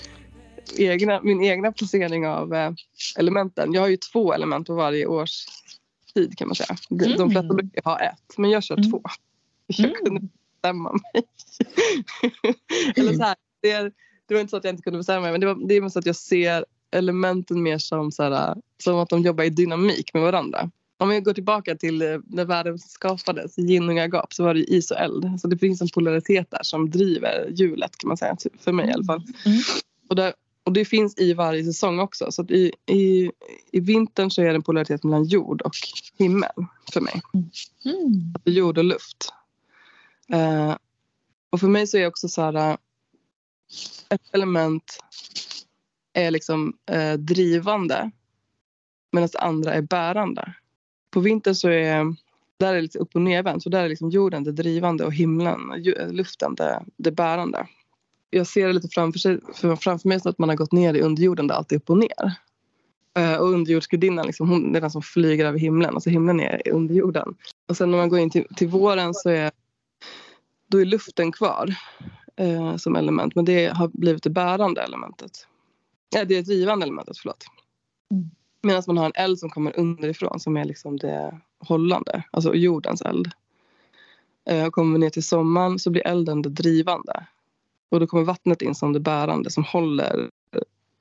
egna, 0.78 1.20
min 1.22 1.42
egna 1.44 1.72
placering 1.72 2.26
av 2.28 2.54
eh, 2.54 2.72
elementen. 3.18 3.72
Jag 3.72 3.80
har 3.80 3.88
ju 3.88 3.96
två 3.96 4.32
element 4.32 4.66
på 4.66 4.74
varje 4.74 5.06
års 5.06 5.44
tid 6.14 6.38
kan 6.38 6.48
man 6.48 6.54
säga. 6.54 6.76
De, 6.88 7.04
Mm. 7.04 7.18
de 7.18 7.30
flesta 7.30 7.54
brukar 7.54 7.82
ha 7.84 7.98
ett 8.00 8.38
men 8.38 8.50
jag 8.50 8.62
kör 8.64 8.76
Mm. 8.76 8.90
två. 8.90 9.02
Jag 9.66 9.80
Mm. 9.86 9.92
kunde 10.04 10.28
bestämma 10.62 10.92
mig. 10.92 11.22
Eller 12.96 13.12
så 13.12 13.22
här, 13.22 13.36
det, 13.62 13.70
är, 13.70 13.92
det 14.26 14.34
var 14.34 14.40
inte 14.40 14.50
så 14.50 14.56
att 14.56 14.64
jag 14.64 14.72
inte 14.72 14.82
kunde 14.82 14.98
bestämma 14.98 15.20
mig 15.20 15.32
men 15.32 15.40
det, 15.40 15.46
var, 15.46 15.68
det 15.68 15.74
är 15.74 15.80
mest 15.80 15.96
att 15.96 16.06
jag 16.06 16.16
ser 16.16 16.64
elementen 16.90 17.62
mer 17.62 17.78
som, 17.78 18.12
så 18.12 18.22
här, 18.22 18.56
som 18.82 18.96
att 18.96 19.08
de 19.08 19.22
jobbar 19.22 19.44
i 19.44 19.50
dynamik 19.50 20.14
med 20.14 20.22
varandra. 20.22 20.70
Om 20.98 21.08
vi 21.08 21.20
går 21.20 21.34
tillbaka 21.34 21.74
till 21.74 22.02
eh, 22.02 22.18
när 22.26 22.44
världen 22.44 22.78
skapades, 22.78 23.58
yin 23.58 23.88
och 23.88 23.98
agap, 23.98 24.32
så 24.32 24.44
var 24.44 24.54
det 24.54 24.60
is 24.60 24.90
och 24.90 25.00
eld. 25.00 25.40
Så 25.40 25.48
det 25.48 25.58
finns 25.58 25.80
en 25.80 25.88
polaritet 25.88 26.50
där 26.50 26.62
som 26.62 26.90
driver 26.90 27.48
hjulet 27.50 27.98
kan 27.98 28.08
man 28.08 28.16
säga, 28.16 28.36
för 28.58 28.72
mig 28.72 28.88
i 28.88 28.92
alla 28.92 29.04
fall. 29.04 29.22
Mm. 29.46 29.58
Och, 30.08 30.16
där, 30.16 30.32
och 30.64 30.72
det 30.72 30.84
finns 30.84 31.18
i 31.18 31.32
varje 31.32 31.64
säsong 31.64 32.00
också. 32.00 32.32
Så 32.32 32.42
i, 32.42 32.72
i, 32.86 33.30
i 33.72 33.80
vintern 33.80 34.30
så 34.30 34.42
är 34.42 34.48
det 34.48 34.54
en 34.54 34.62
polaritet 34.62 35.04
mellan 35.04 35.24
jord 35.24 35.62
och 35.62 35.74
himmel 36.18 36.50
för 36.92 37.00
mig. 37.00 37.20
Mm. 37.84 38.34
Jord 38.44 38.78
och 38.78 38.84
luft. 38.84 39.32
Eh, 40.32 40.76
och 41.50 41.60
för 41.60 41.68
mig 41.68 41.86
så 41.86 41.98
är 41.98 42.06
också 42.06 42.28
så 42.28 42.42
här, 42.42 42.54
eh, 42.54 42.76
ett 44.08 44.34
element 44.34 44.98
är 46.12 46.30
liksom 46.30 46.76
eh, 46.90 47.12
drivande 47.12 48.10
medan 49.12 49.28
det 49.32 49.38
andra 49.38 49.74
är 49.74 49.82
bärande. 49.82 50.54
På 51.10 51.20
vintern 51.20 51.54
så 51.54 51.68
är 51.68 52.14
där 52.58 52.70
är 52.70 52.74
det 52.74 52.80
lite 52.80 52.98
upp 52.98 53.14
och 53.14 53.22
nervänt. 53.22 53.62
Så 53.62 53.68
där 53.68 53.84
är 53.84 53.88
liksom 53.88 54.10
jorden 54.10 54.44
det 54.44 54.52
drivande 54.52 55.04
och 55.04 55.14
himlen, 55.14 55.60
eh, 55.98 56.12
luften 56.12 56.54
det, 56.54 56.84
det 56.96 57.10
bärande. 57.10 57.66
Jag 58.30 58.46
ser 58.46 58.66
det 58.66 58.72
lite 58.72 58.88
framför, 58.88 59.18
sig, 59.18 59.40
framför 59.54 60.08
mig 60.08 60.20
som 60.20 60.30
att 60.30 60.38
man 60.38 60.48
har 60.48 60.56
gått 60.56 60.72
ner 60.72 60.94
i 60.94 61.00
underjorden 61.00 61.46
där 61.46 61.54
allt 61.54 61.72
är 61.72 61.76
upp 61.76 61.90
och 61.90 61.98
ner. 61.98 62.34
Eh, 63.18 63.34
och 63.34 63.48
underjordsgudinnan 63.48 64.26
liksom, 64.26 64.48
hon 64.48 64.76
är 64.76 64.80
den 64.80 64.90
som 64.90 65.02
flyger 65.02 65.46
över 65.46 65.58
himlen. 65.58 65.94
Alltså 65.94 66.10
himlen 66.10 66.40
är 66.40 66.68
underjorden. 66.68 67.34
Och 67.68 67.76
sen 67.76 67.90
när 67.90 67.98
man 67.98 68.08
går 68.08 68.18
in 68.18 68.30
till, 68.30 68.46
till 68.56 68.68
våren 68.68 69.14
så 69.14 69.30
är 69.30 69.50
då 70.72 70.80
är 70.80 70.84
luften 70.84 71.32
kvar 71.32 71.74
eh, 72.36 72.76
som 72.76 72.96
element. 72.96 73.34
Men 73.34 73.44
det 73.44 73.66
har 73.66 73.88
blivit 73.88 74.22
det 74.22 74.30
bärande 74.30 74.82
elementet. 74.82 75.46
Ja, 76.14 76.24
det 76.24 76.36
är 76.36 76.42
drivande 76.42 76.84
elementet, 76.84 77.18
förlåt. 77.18 77.46
Mm. 78.10 78.30
Medan 78.62 78.82
man 78.86 78.98
har 78.98 79.06
en 79.06 79.12
eld 79.14 79.38
som 79.38 79.50
kommer 79.50 79.78
underifrån 79.78 80.40
som 80.40 80.56
är 80.56 80.64
liksom 80.64 80.96
det 80.96 81.40
hållande, 81.58 82.22
alltså 82.30 82.54
jordens 82.54 83.02
eld. 83.02 83.30
Eh, 84.50 84.66
och 84.66 84.72
kommer 84.72 84.92
vi 84.92 84.98
ner 84.98 85.10
till 85.10 85.22
sommaren 85.22 85.78
så 85.78 85.90
blir 85.90 86.06
elden 86.06 86.42
det 86.42 86.48
drivande. 86.48 87.26
Och 87.90 88.00
då 88.00 88.06
kommer 88.06 88.24
vattnet 88.24 88.62
in 88.62 88.74
som 88.74 88.92
det 88.92 89.00
bärande 89.00 89.50
som 89.50 89.64
håller, 89.64 90.30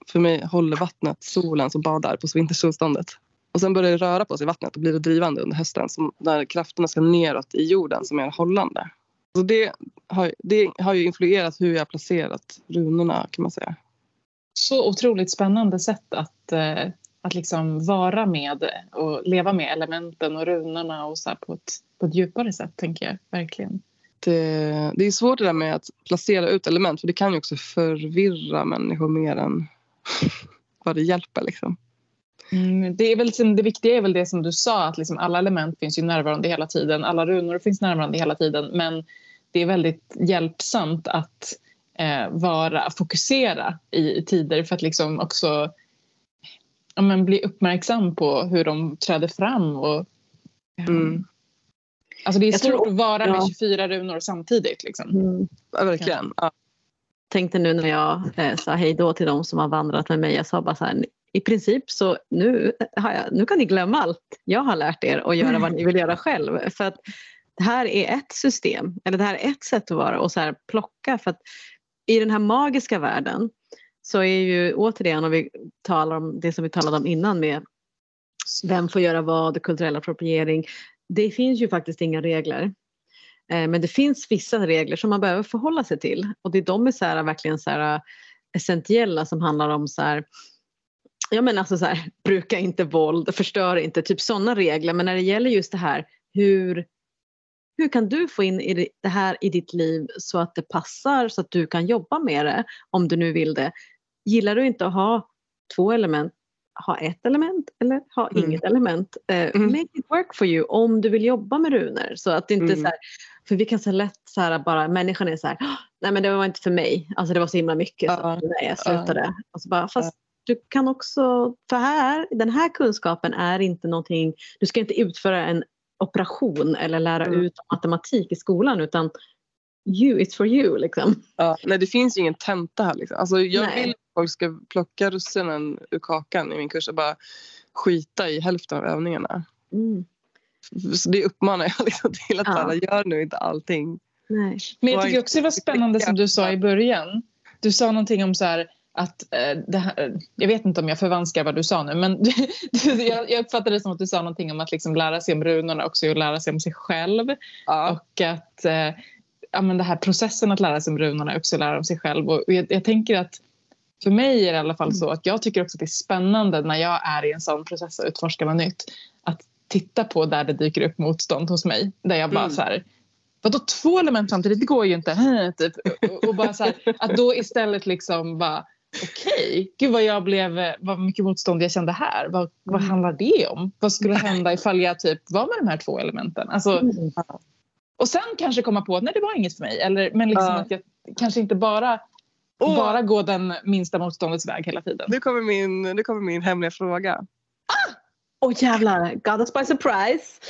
för 0.07 0.19
mig 0.19 0.45
håller 0.45 0.77
vattnet 0.77 1.17
solen 1.23 1.69
som 1.69 1.81
badar 1.81 2.17
på 2.17 2.27
vintersolståndet. 2.33 3.05
Och 3.51 3.59
sen 3.59 3.73
börjar 3.73 3.91
det 3.91 3.97
röra 3.97 4.25
på 4.25 4.37
sig 4.37 4.45
i 4.45 4.47
vattnet 4.47 4.75
och 4.75 4.81
blir 4.81 4.93
det 4.93 4.99
drivande 4.99 5.41
under 5.41 5.57
hösten 5.57 5.89
som 5.89 6.11
när 6.17 6.45
krafterna 6.45 6.87
ska 6.87 7.01
neråt 7.01 7.55
i 7.55 7.63
jorden 7.63 8.05
som 8.05 8.19
är 8.19 8.31
hållande. 8.31 8.89
Så 9.35 9.43
det 9.43 9.71
har, 10.07 10.33
det 10.43 10.71
har 10.77 10.93
ju 10.93 11.05
influerat 11.05 11.61
hur 11.61 11.73
jag 11.73 11.79
har 11.79 11.85
placerat 11.85 12.59
runorna 12.67 13.27
kan 13.31 13.43
man 13.43 13.51
säga. 13.51 13.75
Så 14.53 14.89
otroligt 14.89 15.31
spännande 15.31 15.79
sätt 15.79 16.13
att, 16.13 16.51
eh, 16.51 16.89
att 17.21 17.33
liksom 17.33 17.85
vara 17.85 18.25
med 18.25 18.69
och 18.91 19.21
leva 19.25 19.53
med 19.53 19.73
elementen 19.73 20.35
och 20.35 20.45
runorna 20.45 21.05
och 21.05 21.17
så 21.17 21.35
på, 21.41 21.53
ett, 21.53 21.73
på 21.99 22.05
ett 22.05 22.15
djupare 22.15 22.53
sätt, 22.53 22.71
tänker 22.75 23.05
jag. 23.05 23.17
Verkligen. 23.39 23.81
Det, 24.19 24.91
det 24.95 25.05
är 25.05 25.11
svårt 25.11 25.39
det 25.39 25.45
där 25.45 25.53
med 25.53 25.75
att 25.75 25.89
placera 26.07 26.49
ut 26.49 26.67
element 26.67 27.01
för 27.01 27.07
det 27.07 27.13
kan 27.13 27.31
ju 27.31 27.37
också 27.37 27.55
förvirra 27.55 28.65
människor 28.65 29.07
mer 29.07 29.35
än 29.35 29.67
vad 30.85 30.95
det 30.95 31.01
hjälper. 31.01 31.41
Liksom. 31.41 31.77
Mm, 32.51 32.95
det, 32.95 33.03
är 33.03 33.15
väl, 33.15 33.25
liksom- 33.25 33.55
det 33.55 33.63
viktiga 33.63 33.97
är 33.97 34.01
väl 34.01 34.13
det 34.13 34.25
som 34.25 34.41
du 34.41 34.51
sa, 34.51 34.83
att 34.83 34.97
liksom 34.97 35.17
alla 35.17 35.39
element 35.39 35.79
finns 35.79 35.99
ju 35.99 36.01
närvarande 36.03 36.47
hela 36.49 36.67
tiden. 36.67 37.03
Alla 37.03 37.25
runor 37.25 37.59
finns 37.59 37.81
närvarande 37.81 38.17
hela 38.17 38.35
tiden. 38.35 38.65
Men 38.77 39.05
det 39.51 39.59
är 39.61 39.65
väldigt 39.65 40.15
hjälpsamt 40.19 41.07
att 41.07 41.53
eh, 41.97 42.29
vara, 42.29 42.89
fokusera 42.89 43.79
i, 43.91 44.11
i 44.17 44.25
tider 44.25 44.63
för 44.63 44.75
att 44.75 44.81
liksom 44.81 45.19
också 45.19 45.71
ja, 46.95 47.01
men 47.01 47.25
bli 47.25 47.41
uppmärksam 47.43 48.15
på 48.15 48.41
hur 48.43 48.63
de 48.65 48.97
träder 48.97 49.27
fram. 49.27 49.75
Och, 49.75 50.05
Mm. 50.87 51.23
Alltså 52.25 52.39
det 52.39 52.45
är 52.47 52.51
Jag 52.51 52.59
svårt 52.61 52.71
tror- 52.71 52.87
att 52.87 52.93
vara 52.93 53.25
med 53.25 53.35
ja. 53.35 53.47
24 53.47 53.87
runor 53.87 54.19
samtidigt. 54.19 54.83
Liksom. 54.83 55.09
Mm. 55.09 55.47
Ja, 55.71 55.83
verkligen. 55.83 56.33
Ja. 56.37 56.51
Tänkte 57.27 57.59
nu 57.59 57.73
när 57.73 57.87
jag 57.87 58.21
eh, 58.35 58.55
sa 58.55 58.73
hej 58.75 58.93
då 58.93 59.13
till 59.13 59.25
de 59.25 59.43
som 59.43 59.59
har 59.59 59.67
vandrat 59.67 60.09
med 60.09 60.19
mig. 60.19 60.35
Jag 60.35 60.45
sa 60.45 60.61
bara 60.61 60.75
så 60.75 60.85
här, 60.85 61.05
i 61.33 61.39
princip 61.39 61.91
så 61.91 62.17
nu, 62.29 62.71
har 62.95 63.11
jag, 63.11 63.23
nu 63.31 63.45
kan 63.45 63.57
ni 63.57 63.65
glömma 63.65 64.01
allt 64.01 64.19
jag 64.43 64.61
har 64.61 64.75
lärt 64.75 65.03
er 65.03 65.23
och 65.23 65.35
göra 65.35 65.59
vad 65.59 65.73
ni 65.73 65.85
vill 65.85 65.95
göra 65.95 66.17
själv. 66.17 66.69
För 66.69 66.83
att 66.83 66.95
det 67.57 67.63
här 67.63 67.85
är 67.85 68.17
ett 68.17 68.31
system, 68.31 68.95
eller 69.05 69.17
det 69.17 69.23
här 69.23 69.35
är 69.35 69.49
ett 69.51 69.63
sätt 69.63 69.91
att 69.91 69.97
vara 69.97 70.19
och 70.19 70.31
så 70.31 70.39
här 70.39 70.55
plocka. 70.67 71.17
För 71.17 71.31
att 71.31 71.41
i 72.05 72.19
den 72.19 72.31
här 72.31 72.39
magiska 72.39 72.99
världen 72.99 73.49
så 74.01 74.23
är 74.23 74.39
ju 74.39 74.73
återigen 74.73 75.23
om 75.23 75.31
vi 75.31 75.49
talar 75.81 76.15
om 76.15 76.39
det 76.39 76.53
som 76.53 76.63
vi 76.63 76.69
talade 76.69 76.97
om 76.97 77.07
innan 77.07 77.39
med 77.39 77.63
vem 78.63 78.89
får 78.89 79.01
göra 79.01 79.21
vad, 79.21 79.61
kulturell 79.61 79.95
appropriering. 79.95 80.65
Det 81.09 81.31
finns 81.31 81.61
ju 81.61 81.69
faktiskt 81.69 82.01
inga 82.01 82.21
regler. 82.21 82.63
Eh, 83.51 83.67
men 83.67 83.81
det 83.81 83.87
finns 83.87 84.27
vissa 84.29 84.67
regler 84.67 84.95
som 84.95 85.09
man 85.09 85.21
behöver 85.21 85.43
förhålla 85.43 85.83
sig 85.83 85.99
till 85.99 86.33
och 86.41 86.51
det 86.51 86.57
är 86.57 86.61
de 86.61 86.87
är 86.87 86.91
så 86.91 87.05
här, 87.05 87.23
verkligen 87.23 87.59
så 87.59 87.69
här, 87.69 87.95
eh, 87.95 88.01
essentiella 88.55 89.25
som 89.25 89.41
handlar 89.41 89.69
om 89.69 89.87
så 89.87 90.01
här, 90.01 90.23
ja 91.29 91.41
men 91.41 91.57
alltså 91.57 91.77
så 91.77 91.85
här, 91.85 92.09
bruka 92.23 92.59
inte 92.59 92.83
våld, 92.83 93.35
förstör 93.35 93.75
inte, 93.75 94.01
typ 94.01 94.21
sådana 94.21 94.55
regler. 94.55 94.93
Men 94.93 95.05
när 95.05 95.15
det 95.15 95.21
gäller 95.21 95.49
just 95.49 95.71
det 95.71 95.77
här 95.77 96.05
hur, 96.33 96.85
hur 97.77 97.89
kan 97.89 98.09
du 98.09 98.27
få 98.27 98.43
in 98.43 98.85
det 99.03 99.09
här 99.09 99.37
i 99.41 99.49
ditt 99.49 99.73
liv 99.73 100.07
så 100.17 100.39
att 100.39 100.55
det 100.55 100.61
passar 100.61 101.29
så 101.29 101.41
att 101.41 101.51
du 101.51 101.67
kan 101.67 101.85
jobba 101.85 102.19
med 102.19 102.45
det 102.45 102.63
om 102.89 103.07
du 103.07 103.15
nu 103.15 103.31
vill 103.31 103.53
det. 103.53 103.71
Gillar 104.25 104.55
du 104.55 104.65
inte 104.65 104.85
att 104.85 104.93
ha 104.93 105.29
två 105.75 105.91
element, 105.91 106.33
ha 106.85 106.97
ett 106.97 107.25
element 107.25 107.69
eller 107.79 108.01
ha 108.15 108.29
mm. 108.29 108.43
inget 108.43 108.63
element. 108.63 109.17
Uh, 109.31 109.37
mm. 109.37 109.65
Make 109.65 109.87
it 109.93 110.05
work 110.09 110.35
for 110.35 110.47
you 110.47 110.65
om 110.65 111.01
du 111.01 111.09
vill 111.09 111.25
jobba 111.25 111.57
med 111.57 111.71
runor. 111.71 112.15
Så 112.15 112.31
att 112.31 112.47
det 112.47 112.53
inte 112.53 112.73
mm. 112.73 112.79
så 112.79 112.85
här, 112.85 112.95
för 113.47 113.55
vi 113.55 113.65
kan 113.65 113.79
så 113.79 113.91
lätt 113.91 114.21
så 114.29 114.41
här 114.41 114.59
bara, 114.59 114.87
människan 114.87 115.27
är 115.27 115.37
så 115.37 115.47
här, 115.47 115.57
nej 116.01 116.11
men 116.11 116.23
det 116.23 116.35
var 116.35 116.45
inte 116.45 116.61
för 116.61 116.71
mig. 116.71 117.09
Alltså 117.15 117.33
det 117.33 117.39
var 117.39 117.47
så 117.47 117.57
himla 117.57 117.75
mycket. 117.75 118.11
Så, 118.11 118.29
nej 118.29 118.67
jag 118.67 118.79
slutade. 118.79 119.21
Uh. 119.21 119.29
Och 119.51 119.61
så 119.61 119.69
bara, 119.69 119.87
fast 119.87 120.15
du 120.43 120.61
kan 120.67 120.87
också, 120.87 121.55
för 121.69 121.77
här, 121.77 122.27
den 122.31 122.49
här 122.49 122.69
kunskapen 122.69 123.33
är 123.33 123.59
inte 123.59 123.87
någonting, 123.87 124.33
du 124.59 124.65
ska 124.65 124.79
inte 124.79 124.99
utföra 124.99 125.45
en 125.45 125.63
operation 125.99 126.75
eller 126.75 126.99
lära 126.99 127.25
mm. 127.25 127.41
ut 127.41 127.53
matematik 127.71 128.31
i 128.31 128.35
skolan 128.35 128.81
utan 128.81 129.09
you, 129.85 130.19
it's 130.19 130.37
for 130.37 130.47
you 130.47 130.77
liksom. 130.77 131.23
Ja, 131.35 131.57
nej 131.63 131.77
det 131.77 131.87
finns 131.87 132.17
ju 132.17 132.21
ingen 132.21 132.33
tenta 132.33 132.83
här 132.83 132.93
liksom. 132.93 133.17
Alltså, 133.17 133.39
jag 133.39 133.65
nej. 133.65 133.81
vill 133.81 133.89
att 133.91 134.13
folk 134.13 134.29
ska 134.29 134.59
plocka 134.69 135.09
russinen 135.09 135.79
ur 135.91 135.99
kakan 135.99 136.53
i 136.53 136.57
min 136.57 136.69
kurs 136.69 136.87
och 136.87 136.95
bara 136.95 137.15
skita 137.73 138.29
i 138.29 138.39
hälften 138.39 138.77
av 138.77 138.85
övningarna. 138.85 139.45
Mm. 139.71 140.05
Så 140.95 141.09
det 141.09 141.25
uppmanar 141.25 141.73
jag 141.77 141.85
liksom 141.85 142.11
till 142.27 142.39
att 142.39 142.47
ja. 142.47 142.53
alla 142.53 142.75
gör 142.75 143.03
nu 143.05 143.21
inte 143.21 143.37
allting. 143.37 143.99
Nej. 144.29 144.57
Men 144.79 144.93
jag 144.93 145.03
tycker 145.03 145.19
också 145.19 145.37
det 145.37 145.43
var 145.43 145.51
spännande 145.51 145.99
som 145.99 146.15
du 146.15 146.27
sa 146.27 146.51
i 146.51 146.57
början. 146.57 147.23
Du 147.59 147.71
sa 147.71 147.91
någonting 147.91 148.23
om 148.23 148.35
så 148.35 148.45
här 148.45 148.67
att 148.93 149.33
eh, 149.33 149.79
här, 149.79 150.19
jag 150.35 150.47
vet 150.47 150.65
inte 150.65 150.81
om 150.81 150.89
jag 150.89 150.99
förvanskar 150.99 151.43
vad 151.43 151.55
du 151.55 151.63
sa 151.63 151.83
nu 151.83 151.95
men 151.95 152.19
jag, 152.83 153.31
jag 153.31 153.39
uppfattade 153.39 153.69
det 153.69 153.79
som 153.79 153.91
att 153.91 153.99
du 153.99 154.07
sa 154.07 154.17
någonting 154.17 154.51
om 154.51 154.59
att 154.59 154.71
liksom 154.71 154.95
lära 154.95 155.21
sig 155.21 155.33
om 155.33 155.43
runorna 155.43 155.85
också 155.85 156.09
och 156.09 156.17
lära 156.17 156.39
sig 156.39 156.53
om 156.53 156.59
sig 156.59 156.73
själv. 156.73 157.27
Ja. 157.65 157.91
Och 157.91 158.21
att 158.21 158.65
eh, 158.65 158.89
ja, 159.51 159.61
men 159.61 159.77
den 159.77 159.87
här 159.87 159.95
processen 159.95 160.51
att 160.51 160.59
lära 160.59 160.81
sig 160.81 160.91
om 160.91 160.97
runorna 160.97 161.37
också 161.37 161.57
lära 161.57 161.77
om 161.77 161.83
sig 161.83 161.99
själv. 161.99 162.29
Och, 162.29 162.39
och 162.47 162.53
jag, 162.53 162.65
jag, 162.69 162.83
tänker 162.83 163.17
att 163.17 163.35
för 164.03 164.11
mig 164.11 164.47
är 164.47 164.51
det 164.51 164.57
i 164.57 164.59
alla 164.59 164.75
fall 164.75 164.93
så 164.93 165.09
att 165.09 165.25
jag 165.25 165.41
tycker 165.41 165.61
också 165.61 165.75
att 165.75 165.79
det 165.79 165.85
är 165.85 165.87
spännande 165.87 166.61
när 166.61 166.75
jag 166.75 166.99
är 167.03 167.25
i 167.25 167.31
en 167.31 167.41
sån 167.41 167.65
process 167.65 167.99
att 167.99 168.05
utforska 168.05 168.45
vad 168.45 168.55
nytt. 168.55 168.83
Att 169.23 169.41
titta 169.67 170.03
på 170.03 170.25
där 170.25 170.43
det 170.43 170.53
dyker 170.53 170.81
upp 170.81 170.97
motstånd 170.97 171.49
hos 171.49 171.65
mig. 171.65 171.91
Där 172.01 172.15
jag 172.15 172.31
bara 172.31 172.43
mm. 172.43 172.55
så 172.55 172.61
här, 172.61 172.83
Vadå 173.41 173.59
två 173.59 173.99
element 173.99 174.29
samtidigt? 174.29 174.59
Det 174.59 174.65
går 174.65 174.85
ju 174.85 174.93
inte. 174.93 175.53
Typ. 175.57 175.73
Och, 176.11 176.23
och 176.23 176.35
bara 176.35 176.53
så 176.53 176.63
här, 176.63 176.73
att 176.99 177.17
då 177.17 177.35
istället 177.35 177.85
liksom 177.85 178.37
bara 178.37 178.65
okej, 178.95 179.49
okay. 179.49 179.67
gud 179.79 179.91
vad 179.91 180.03
jag 180.03 180.23
blev, 180.23 180.75
vad 180.79 180.99
mycket 180.99 181.25
motstånd 181.25 181.63
jag 181.63 181.71
kände 181.71 181.91
här. 181.91 182.29
Vad, 182.29 182.51
vad 182.63 182.81
mm. 182.81 182.89
handlar 182.89 183.13
det 183.13 183.47
om? 183.47 183.71
Vad 183.79 183.93
skulle 183.93 184.15
hända 184.15 184.53
ifall 184.53 184.81
jag 184.81 184.99
typ 184.99 185.21
var 185.29 185.41
med 185.41 185.55
de 185.59 185.67
här 185.67 185.77
två 185.77 185.99
elementen? 185.99 186.49
Alltså, 186.49 186.79
mm. 186.79 187.11
Och 187.97 188.07
sen 188.07 188.21
kanske 188.37 188.61
komma 188.61 188.81
på 188.81 188.97
att 188.97 189.03
nej 189.03 189.13
det 189.13 189.21
var 189.21 189.37
inget 189.37 189.57
för 189.57 189.63
mig. 189.63 189.81
Eller, 189.81 190.11
men 190.13 190.29
liksom 190.29 190.47
uh. 190.47 190.55
att 190.55 190.71
jag 190.71 190.81
kanske 191.17 191.39
inte 191.39 191.55
bara, 191.55 191.99
oh. 192.59 192.75
bara 192.75 193.01
gå 193.01 193.21
den 193.21 193.53
minsta 193.63 193.99
motståndets 193.99 194.47
väg 194.47 194.65
hela 194.65 194.81
tiden. 194.81 195.07
Nu 195.09 195.19
kommer 195.19 195.41
min, 195.41 195.81
nu 195.81 196.03
kommer 196.03 196.21
min 196.21 196.41
hemliga 196.41 196.71
fråga. 196.71 197.13
Ah! 197.15 197.93
Åh 198.41 198.49
oh, 198.49 198.63
jävlar, 198.63 199.15
got 199.15 199.39
us 199.39 199.53
by 199.53 199.65
surprise. 199.65 200.25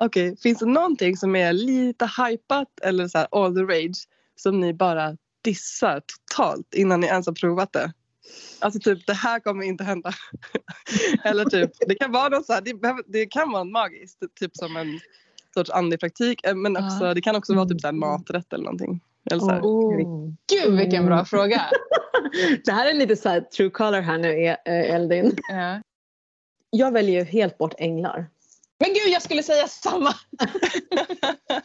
Okej, 0.00 0.28
okay. 0.30 0.36
finns 0.36 0.58
det 0.58 0.66
någonting 0.66 1.16
som 1.16 1.36
är 1.36 1.52
lite 1.52 2.10
hypat 2.18 2.80
eller 2.82 3.08
så 3.08 3.18
här 3.18 3.28
all 3.30 3.54
the 3.54 3.62
rage 3.62 4.08
som 4.36 4.60
ni 4.60 4.74
bara 4.74 5.16
dissar 5.42 6.00
totalt 6.00 6.74
innan 6.74 7.00
ni 7.00 7.06
ens 7.06 7.26
har 7.26 7.34
provat 7.34 7.72
det. 7.72 7.92
Alltså 8.58 8.80
typ 8.80 9.06
det 9.06 9.12
här 9.12 9.40
kommer 9.40 9.64
inte 9.64 9.84
hända. 9.84 10.12
eller 11.24 11.44
typ 11.44 11.70
det 11.86 11.94
kan 11.94 12.12
vara 12.12 12.28
något 12.28 12.46
så 12.46 12.52
här, 12.52 12.60
det, 12.60 13.02
det 13.06 13.26
kan 13.26 13.52
vara 13.52 13.64
magiskt, 13.64 14.18
typ 14.40 14.56
som 14.56 14.76
en 14.76 15.00
sorts 15.54 15.70
andepraktik 15.70 16.46
eh, 16.46 16.54
men 16.54 16.76
också, 16.76 17.06
ja. 17.06 17.14
det 17.14 17.20
kan 17.20 17.36
också 17.36 17.54
vara 17.54 17.66
typ 17.66 17.80
så 17.80 17.86
här 17.86 17.92
maträtt 17.92 18.52
eller 18.52 18.64
någonting. 18.64 19.00
Eller 19.30 19.40
så 19.40 19.50
här. 19.50 19.60
Oh. 19.60 20.30
Gud 20.52 20.78
vilken 20.78 21.06
bra 21.06 21.24
fråga! 21.24 21.62
det 22.64 22.72
här 22.72 22.86
är 22.90 22.94
lite 22.94 23.16
så 23.16 23.28
här 23.28 23.40
true 23.40 23.70
color 23.70 24.00
här 24.00 24.18
nu 24.18 24.46
eh, 24.46 24.94
Eldin. 24.94 25.36
Ja. 25.48 25.82
Jag 26.70 26.92
väljer 26.92 27.20
ju 27.20 27.24
helt 27.24 27.58
bort 27.58 27.74
änglar. 27.78 28.30
Men 28.80 28.88
gud 28.88 29.12
jag 29.12 29.22
skulle 29.22 29.42
säga 29.42 29.68
samma! 29.68 30.10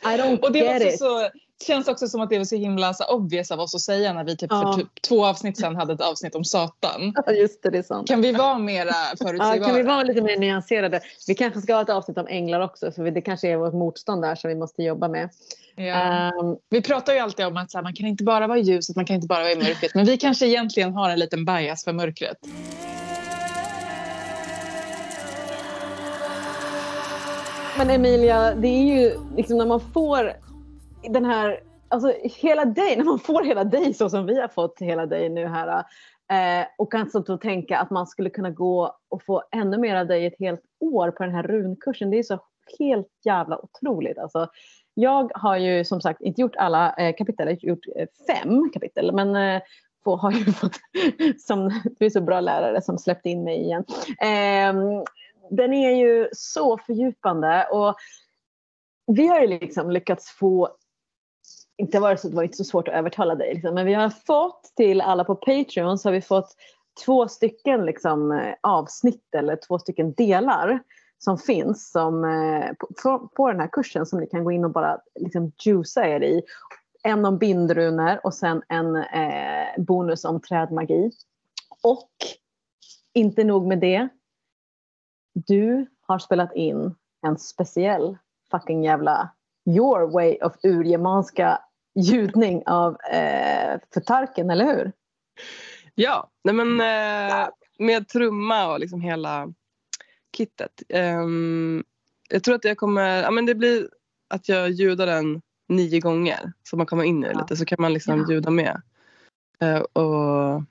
I 0.04 0.18
don't 0.18 0.40
och 0.40 0.52
det 0.52 0.60
get 0.60 0.94
it. 0.94 1.00
Så, 1.00 1.30
känns 1.68 1.88
också 1.88 2.08
som 2.08 2.22
att 2.22 2.30
det 2.30 2.38
var 2.38 2.46
så 2.46 2.56
himla 2.56 2.94
så 2.94 3.06
obvious 3.06 3.52
av 3.52 3.60
oss 3.60 3.76
att 3.76 3.82
säga 3.82 4.14
när 4.14 4.24
vi 4.24 4.38
typ 4.38 4.52
ja. 4.52 4.62
för 4.62 4.82
typ 4.82 5.02
två 5.02 5.26
avsnitt 5.26 5.58
sedan 5.58 5.76
hade 5.76 5.94
ett 5.94 6.02
avsnitt 6.02 6.36
om 6.36 6.44
Satan. 6.44 7.14
Ja, 7.26 7.32
just 7.32 7.64
det, 7.64 7.70
det 7.70 7.78
är 7.78 7.84
sant. 7.84 8.08
Kan 8.08 8.22
vi 8.22 8.32
vara 8.32 8.58
mera 8.58 8.94
förutsägbara? 9.18 9.56
Ja, 9.58 9.66
kan 9.66 9.76
vi 9.76 9.84
vara 9.84 10.04
lite 10.04 10.22
mer 10.22 10.38
nyanserade? 10.38 11.02
Vi 11.28 11.36
kanske 11.36 11.62
ska 11.62 11.76
ha 11.76 11.82
ett 11.82 11.90
avsnitt 11.90 12.18
om 12.18 12.28
änglar 12.28 12.60
också 12.60 12.92
för 12.92 13.12
det 13.12 13.22
kanske 13.22 13.50
är 13.50 13.58
vårt 13.58 13.74
motstånd 13.74 14.22
där 14.22 14.36
som 14.36 14.50
vi 14.50 14.56
måste 14.56 14.84
jobba 14.84 15.08
med. 15.08 15.30
Ja. 15.76 16.32
Um, 16.40 16.58
vi 16.70 16.82
pratar 16.82 17.14
ju 17.14 17.20
alltid 17.20 17.46
om 17.46 17.58
att 17.58 17.72
så 17.72 17.78
här, 17.78 17.84
man 17.84 17.94
kan 17.94 18.08
inte 18.08 18.24
bara 18.24 18.48
vara 18.48 18.58
i 18.58 18.62
ljuset, 18.62 18.96
man 18.96 19.06
kan 19.06 19.16
inte 19.16 19.28
bara 19.28 19.40
vara 19.40 19.52
i 19.52 19.56
mörkret. 19.56 19.96
Men 19.96 20.06
vi 20.06 20.18
kanske 20.18 20.48
egentligen 20.48 20.94
har 20.94 21.10
en 21.10 21.20
liten 21.20 21.46
bias 21.46 21.84
för 21.84 21.94
mörkret. 21.94 22.38
Men 27.78 27.90
Emilia, 27.90 28.56
det 28.56 28.68
är 28.68 28.84
ju 28.84 29.20
liksom 29.36 29.58
när 29.58 29.66
man 29.66 29.80
får 29.94 30.34
den 31.10 31.26
här, 31.26 31.60
alltså 31.88 32.14
hela 32.24 32.66
dig, 32.66 32.98
när 32.98 33.04
man 33.04 33.20
får 33.20 33.44
hela 33.44 33.64
dig 33.64 33.94
så 33.94 34.10
som 34.10 34.26
vi 34.26 34.42
har 34.42 34.48
fått 34.48 34.80
hela 34.80 35.06
dig 35.06 35.30
nu 35.30 35.48
här 35.48 35.84
eh, 36.32 36.68
och 36.78 36.92
kan 36.92 37.10
då 37.14 37.38
tänka 37.38 37.78
att 37.80 37.90
man 37.90 38.08
skulle 38.08 38.30
kunna 38.30 38.50
gå 38.50 38.98
och 39.10 39.24
få 39.24 39.44
ännu 39.52 39.78
mer 39.78 39.96
av 39.96 40.08
dig 40.08 40.26
ett 40.26 40.40
helt 40.40 40.62
år 40.80 41.12
på 41.12 41.24
den 41.24 41.36
här 41.36 41.44
runkursen. 41.44 42.10
Det 42.10 42.20
är 42.20 42.24
så 42.24 42.40
helt 42.80 43.08
jävla 43.26 43.60
otroligt. 43.64 44.18
Alltså, 44.18 44.48
jag 44.94 45.32
har 45.36 45.58
ju 45.58 45.86
som 45.86 46.02
sagt 46.02 46.22
inte 46.22 46.42
gjort 46.42 46.56
alla 46.56 46.94
eh, 46.94 47.16
kapitel, 47.16 47.48
jag 47.48 47.56
har 47.56 47.68
gjort 47.68 47.88
eh, 47.96 48.08
fem 48.28 48.70
kapitel 48.74 49.12
men 49.12 49.36
eh, 49.36 49.62
få, 50.04 50.16
har 50.16 50.32
ju 50.32 50.46
fått, 50.54 50.80
som 51.40 51.82
du 52.00 52.06
är 52.06 52.10
så 52.10 52.22
bra 52.22 52.42
lärare 52.42 52.82
som 52.82 52.98
släppte 52.98 53.30
in 53.30 53.44
mig 53.44 53.62
igen. 53.62 53.86
Eh, 54.22 55.04
den 55.50 55.74
är 55.74 55.92
ju 55.92 56.30
så 56.32 56.78
fördjupande 56.78 57.68
och 57.72 57.96
vi 59.08 59.28
har 59.28 59.42
ju 59.42 59.48
liksom 59.48 59.92
lyckats 59.92 60.32
få 60.32 60.70
inte 61.78 62.00
var 62.00 62.16
så, 62.16 62.30
det 62.30 62.36
var 62.36 62.44
inte 62.44 62.58
så 62.58 62.64
svårt 62.64 62.88
att 62.88 62.94
övertala 62.94 63.36
dig, 63.36 63.54
liksom, 63.54 63.76
men 63.76 63.86
vi 63.86 63.94
har 63.94 64.10
fått 64.10 64.72
till 64.76 65.02
alla 65.02 65.24
på 65.24 65.36
Patreon 65.36 65.98
så 65.98 66.10
har 66.10 66.14
vi 66.14 66.22
fått 66.22 66.56
två 67.06 67.28
stycken 67.28 67.86
liksom, 67.86 68.32
eh, 68.32 68.54
avsnitt 68.62 69.36
eller 69.36 69.56
två 69.56 69.80
stycken 69.80 70.14
delar 70.14 70.80
som 71.18 71.38
finns 71.38 71.92
som, 71.92 72.26
eh, 72.26 72.74
på, 73.04 73.28
på, 73.36 73.52
den 73.52 73.60
här 73.60 73.70
kursen 73.72 74.06
som 74.06 74.20
ni 74.20 74.28
kan 74.28 74.44
gå 74.44 74.52
in 74.52 74.66
och 74.66 74.72
bara 74.72 75.02
liksom, 75.20 75.52
juica 75.66 76.08
er 76.08 76.24
i. 76.24 76.42
En 77.04 77.26
om 77.26 77.38
bindrunor 77.38 78.20
och 78.24 78.34
sen 78.34 78.64
en 78.70 78.96
eh, 78.96 79.68
bonus 79.78 80.26
om 80.26 80.42
trädmagi. 80.42 81.12
Och 81.84 82.10
inte 83.14 83.44
nog 83.44 83.68
med 83.68 83.80
det. 83.80 84.10
Du 85.34 85.86
har 86.02 86.20
spelat 86.20 86.56
in 86.56 86.96
en 87.22 87.38
speciell 87.38 88.18
fucking 88.52 88.84
jävla 88.84 89.30
your 89.66 90.12
way 90.12 90.38
of 90.42 90.54
urgermanska 90.64 91.60
ljudning 91.96 92.64
av 92.66 92.98
eh, 93.02 93.80
förtarken, 93.94 94.50
eller 94.50 94.66
hur? 94.66 94.92
Ja, 95.96 96.30
nej 96.44 96.56
men, 96.56 96.82
eh, 96.82 97.48
med 97.80 98.08
trumma 98.08 98.72
och 98.74 98.80
liksom 98.80 99.02
hela 99.02 99.54
kittet. 100.38 100.84
Um, 100.94 101.84
jag 102.30 102.44
tror 102.44 102.56
att 102.56 102.66
jag 102.66 102.78
kommer, 102.78 103.24
ja, 103.24 103.32
men 103.32 103.46
det 103.46 103.56
blir 103.56 103.90
att 104.30 104.50
jag 104.50 104.70
ljudar 104.70 105.06
den 105.06 105.42
nio 105.70 106.00
gånger 106.00 106.54
så 106.64 106.78
man 106.78 106.86
kommer 106.86 107.04
in 107.04 107.24
i 107.24 107.28
det 107.28 107.34
ja. 107.34 107.40
lite 107.40 107.56
så 107.56 107.66
kan 107.66 107.78
man 107.80 107.94
liksom 107.94 108.20
ja. 108.20 108.34
ljuda 108.34 108.50
med. 108.50 108.82
Uh, 109.64 109.80
och... 109.80 110.64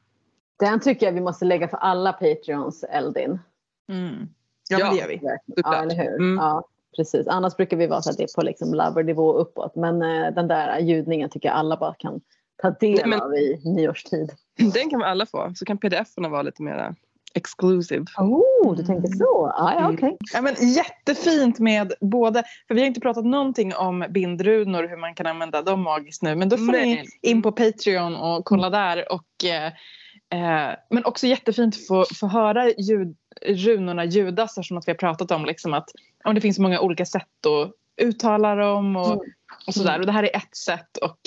Den 0.58 0.80
tycker 0.80 1.06
jag 1.06 1.12
vi 1.12 1.20
måste 1.20 1.44
lägga 1.44 1.68
för 1.68 1.76
alla 1.76 2.12
Patreons, 2.12 2.84
Eldin. 2.84 3.38
Mm. 3.92 4.28
Ja, 4.70 4.78
ja, 4.78 4.86
men 4.86 4.94
det 4.94 5.00
gör 5.00 5.08
vi. 5.08 5.20
Ja, 5.46 5.82
eller 5.82 5.94
hur? 5.94 6.14
Mm. 6.14 6.36
Ja. 6.36 6.68
Precis, 6.96 7.26
annars 7.26 7.56
brukar 7.56 7.76
vi 7.76 7.86
vara 7.86 8.02
så 8.02 8.10
att 8.10 8.16
det 8.16 8.22
är 8.22 8.34
på 8.34 8.42
liksom 8.42 8.74
lover-nivå 8.74 9.32
uppåt. 9.32 9.76
Men 9.76 10.02
eh, 10.02 10.34
den 10.34 10.48
där 10.48 10.78
ljudningen 10.78 11.30
tycker 11.30 11.48
jag 11.48 11.56
alla 11.56 11.76
bara 11.76 11.94
kan 11.98 12.20
ta 12.62 12.70
del 12.70 12.94
Nej, 12.94 13.06
men, 13.06 13.20
av 13.20 13.34
i 13.34 13.60
nyårstid. 13.64 14.32
Den 14.74 14.90
kan 14.90 14.98
vi 14.98 15.04
alla 15.04 15.26
få, 15.26 15.52
så 15.56 15.64
kan 15.64 15.78
pdf-erna 15.78 16.28
vara 16.28 16.42
lite 16.42 16.62
mer 16.62 16.94
exclusive. 17.34 18.04
Oh, 18.18 18.76
du 18.76 18.84
tänker 18.84 19.08
så? 19.08 19.46
Ah, 19.56 19.74
ja, 19.74 19.92
okej. 19.92 20.16
Ja, 20.32 20.42
men 20.42 20.54
jättefint 20.74 21.58
med 21.58 21.92
både, 22.00 22.42
för 22.68 22.74
vi 22.74 22.80
har 22.80 22.86
inte 22.86 23.00
pratat 23.00 23.24
någonting 23.24 23.74
om 23.74 24.04
bindrunor, 24.10 24.88
hur 24.88 24.96
man 24.96 25.14
kan 25.14 25.26
använda 25.26 25.62
dem 25.62 25.82
magiskt 25.82 26.22
nu. 26.22 26.34
Men 26.34 26.48
då 26.48 26.56
får 26.56 26.72
Nej. 26.72 27.06
ni 27.22 27.30
in 27.30 27.42
på 27.42 27.52
Patreon 27.52 28.16
och 28.16 28.44
kolla 28.44 28.70
där. 28.70 29.12
Och, 29.12 29.44
eh, 29.44 29.72
eh, 30.32 30.76
men 30.90 31.04
också 31.04 31.26
jättefint 31.26 31.74
att 31.74 31.86
få, 31.86 32.04
få 32.14 32.26
höra 32.26 32.70
ljud, 32.70 33.16
runorna 33.46 34.04
ljudas 34.04 34.50
eftersom 34.58 34.76
att 34.78 34.88
vi 34.88 34.92
har 34.92 34.96
pratat 34.98 35.30
om 35.30 35.44
liksom 35.44 35.74
att 35.74 35.88
om 36.24 36.34
det 36.34 36.40
finns 36.40 36.58
många 36.58 36.80
olika 36.80 37.04
sätt 37.06 37.46
att 37.46 37.72
uttala 37.96 38.54
dem 38.54 38.96
och, 38.96 39.06
Mm. 39.12 39.20
och 39.66 39.74
sådär. 39.74 40.00
Och 40.00 40.06
det 40.06 40.12
här 40.12 40.22
är 40.22 40.36
ett 40.36 40.56
sätt 40.56 40.96
och 40.96 41.18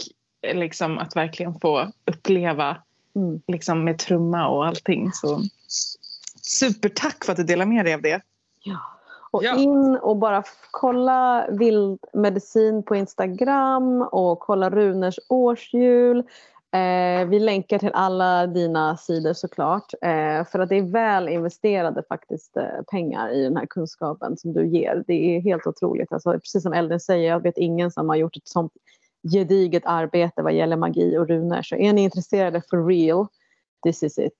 eh, 0.41 0.57
liksom 0.57 0.97
att 0.97 1.15
verkligen 1.15 1.59
få 1.59 1.91
uppleva 2.05 2.77
Mm. 3.15 3.41
liksom 3.47 3.83
med 3.83 3.99
trumma 3.99 4.47
och 4.47 4.65
allting. 4.65 5.11
Så 5.13 5.41
supertack 6.41 7.25
för 7.25 7.31
att 7.31 7.37
du 7.37 7.43
delar 7.43 7.65
med 7.65 7.85
dig 7.85 7.93
av 7.93 8.01
det. 8.01 8.21
Ja. 8.63 8.77
Och 9.31 9.43
Ja. 9.43 9.55
in 9.57 9.97
och 10.01 10.17
bara 10.17 10.43
kolla 10.71 11.47
vildmedicin 11.49 12.83
på 12.83 12.95
Instagram 12.95 14.01
och 14.01 14.39
kolla 14.39 14.69
Runers 14.69 15.19
årshjul. 15.29 16.23
Eh, 16.75 17.25
vi 17.25 17.39
länkar 17.39 17.79
till 17.79 17.91
alla 17.93 18.47
dina 18.47 18.97
sidor 18.97 19.33
såklart. 19.33 19.93
Eh, 20.01 20.45
för 20.51 20.59
att 20.59 20.69
det 20.69 20.75
är 20.75 20.91
väl 20.91 21.29
investerade 21.29 22.03
faktiskt 22.09 22.57
eh, 22.57 22.81
pengar 22.91 23.29
i 23.29 23.43
den 23.43 23.57
här 23.57 23.65
kunskapen 23.65 24.37
som 24.37 24.53
du 24.53 24.67
ger. 24.67 25.03
Det 25.07 25.13
är 25.13 25.41
helt 25.41 25.67
otroligt. 25.67 26.11
Alltså, 26.11 26.31
precis 26.31 26.63
som 26.63 26.73
Elden 26.73 26.99
säger, 26.99 27.29
jag 27.29 27.39
vet 27.39 27.57
ingen 27.57 27.91
som 27.91 28.09
har 28.09 28.15
gjort 28.15 28.37
ett 28.37 28.47
sånt 28.47 28.71
gediget 29.33 29.83
arbete 29.85 30.41
vad 30.41 30.53
gäller 30.53 30.77
magi 30.77 31.17
och 31.17 31.27
runor. 31.27 31.61
Så 31.61 31.75
är 31.75 31.93
ni 31.93 32.01
intresserade 32.03 32.61
for 32.69 32.87
real, 32.87 33.27
this 33.83 34.03
is 34.03 34.17
it. 34.17 34.37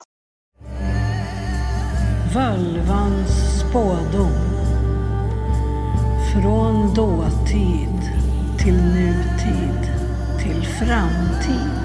Völvans 2.34 3.60
spådom. 3.60 4.32
Från 6.34 6.94
dåtid 6.94 8.02
till 8.60 8.74
nutid 8.74 9.92
till 10.44 10.66
framtid. 10.66 11.85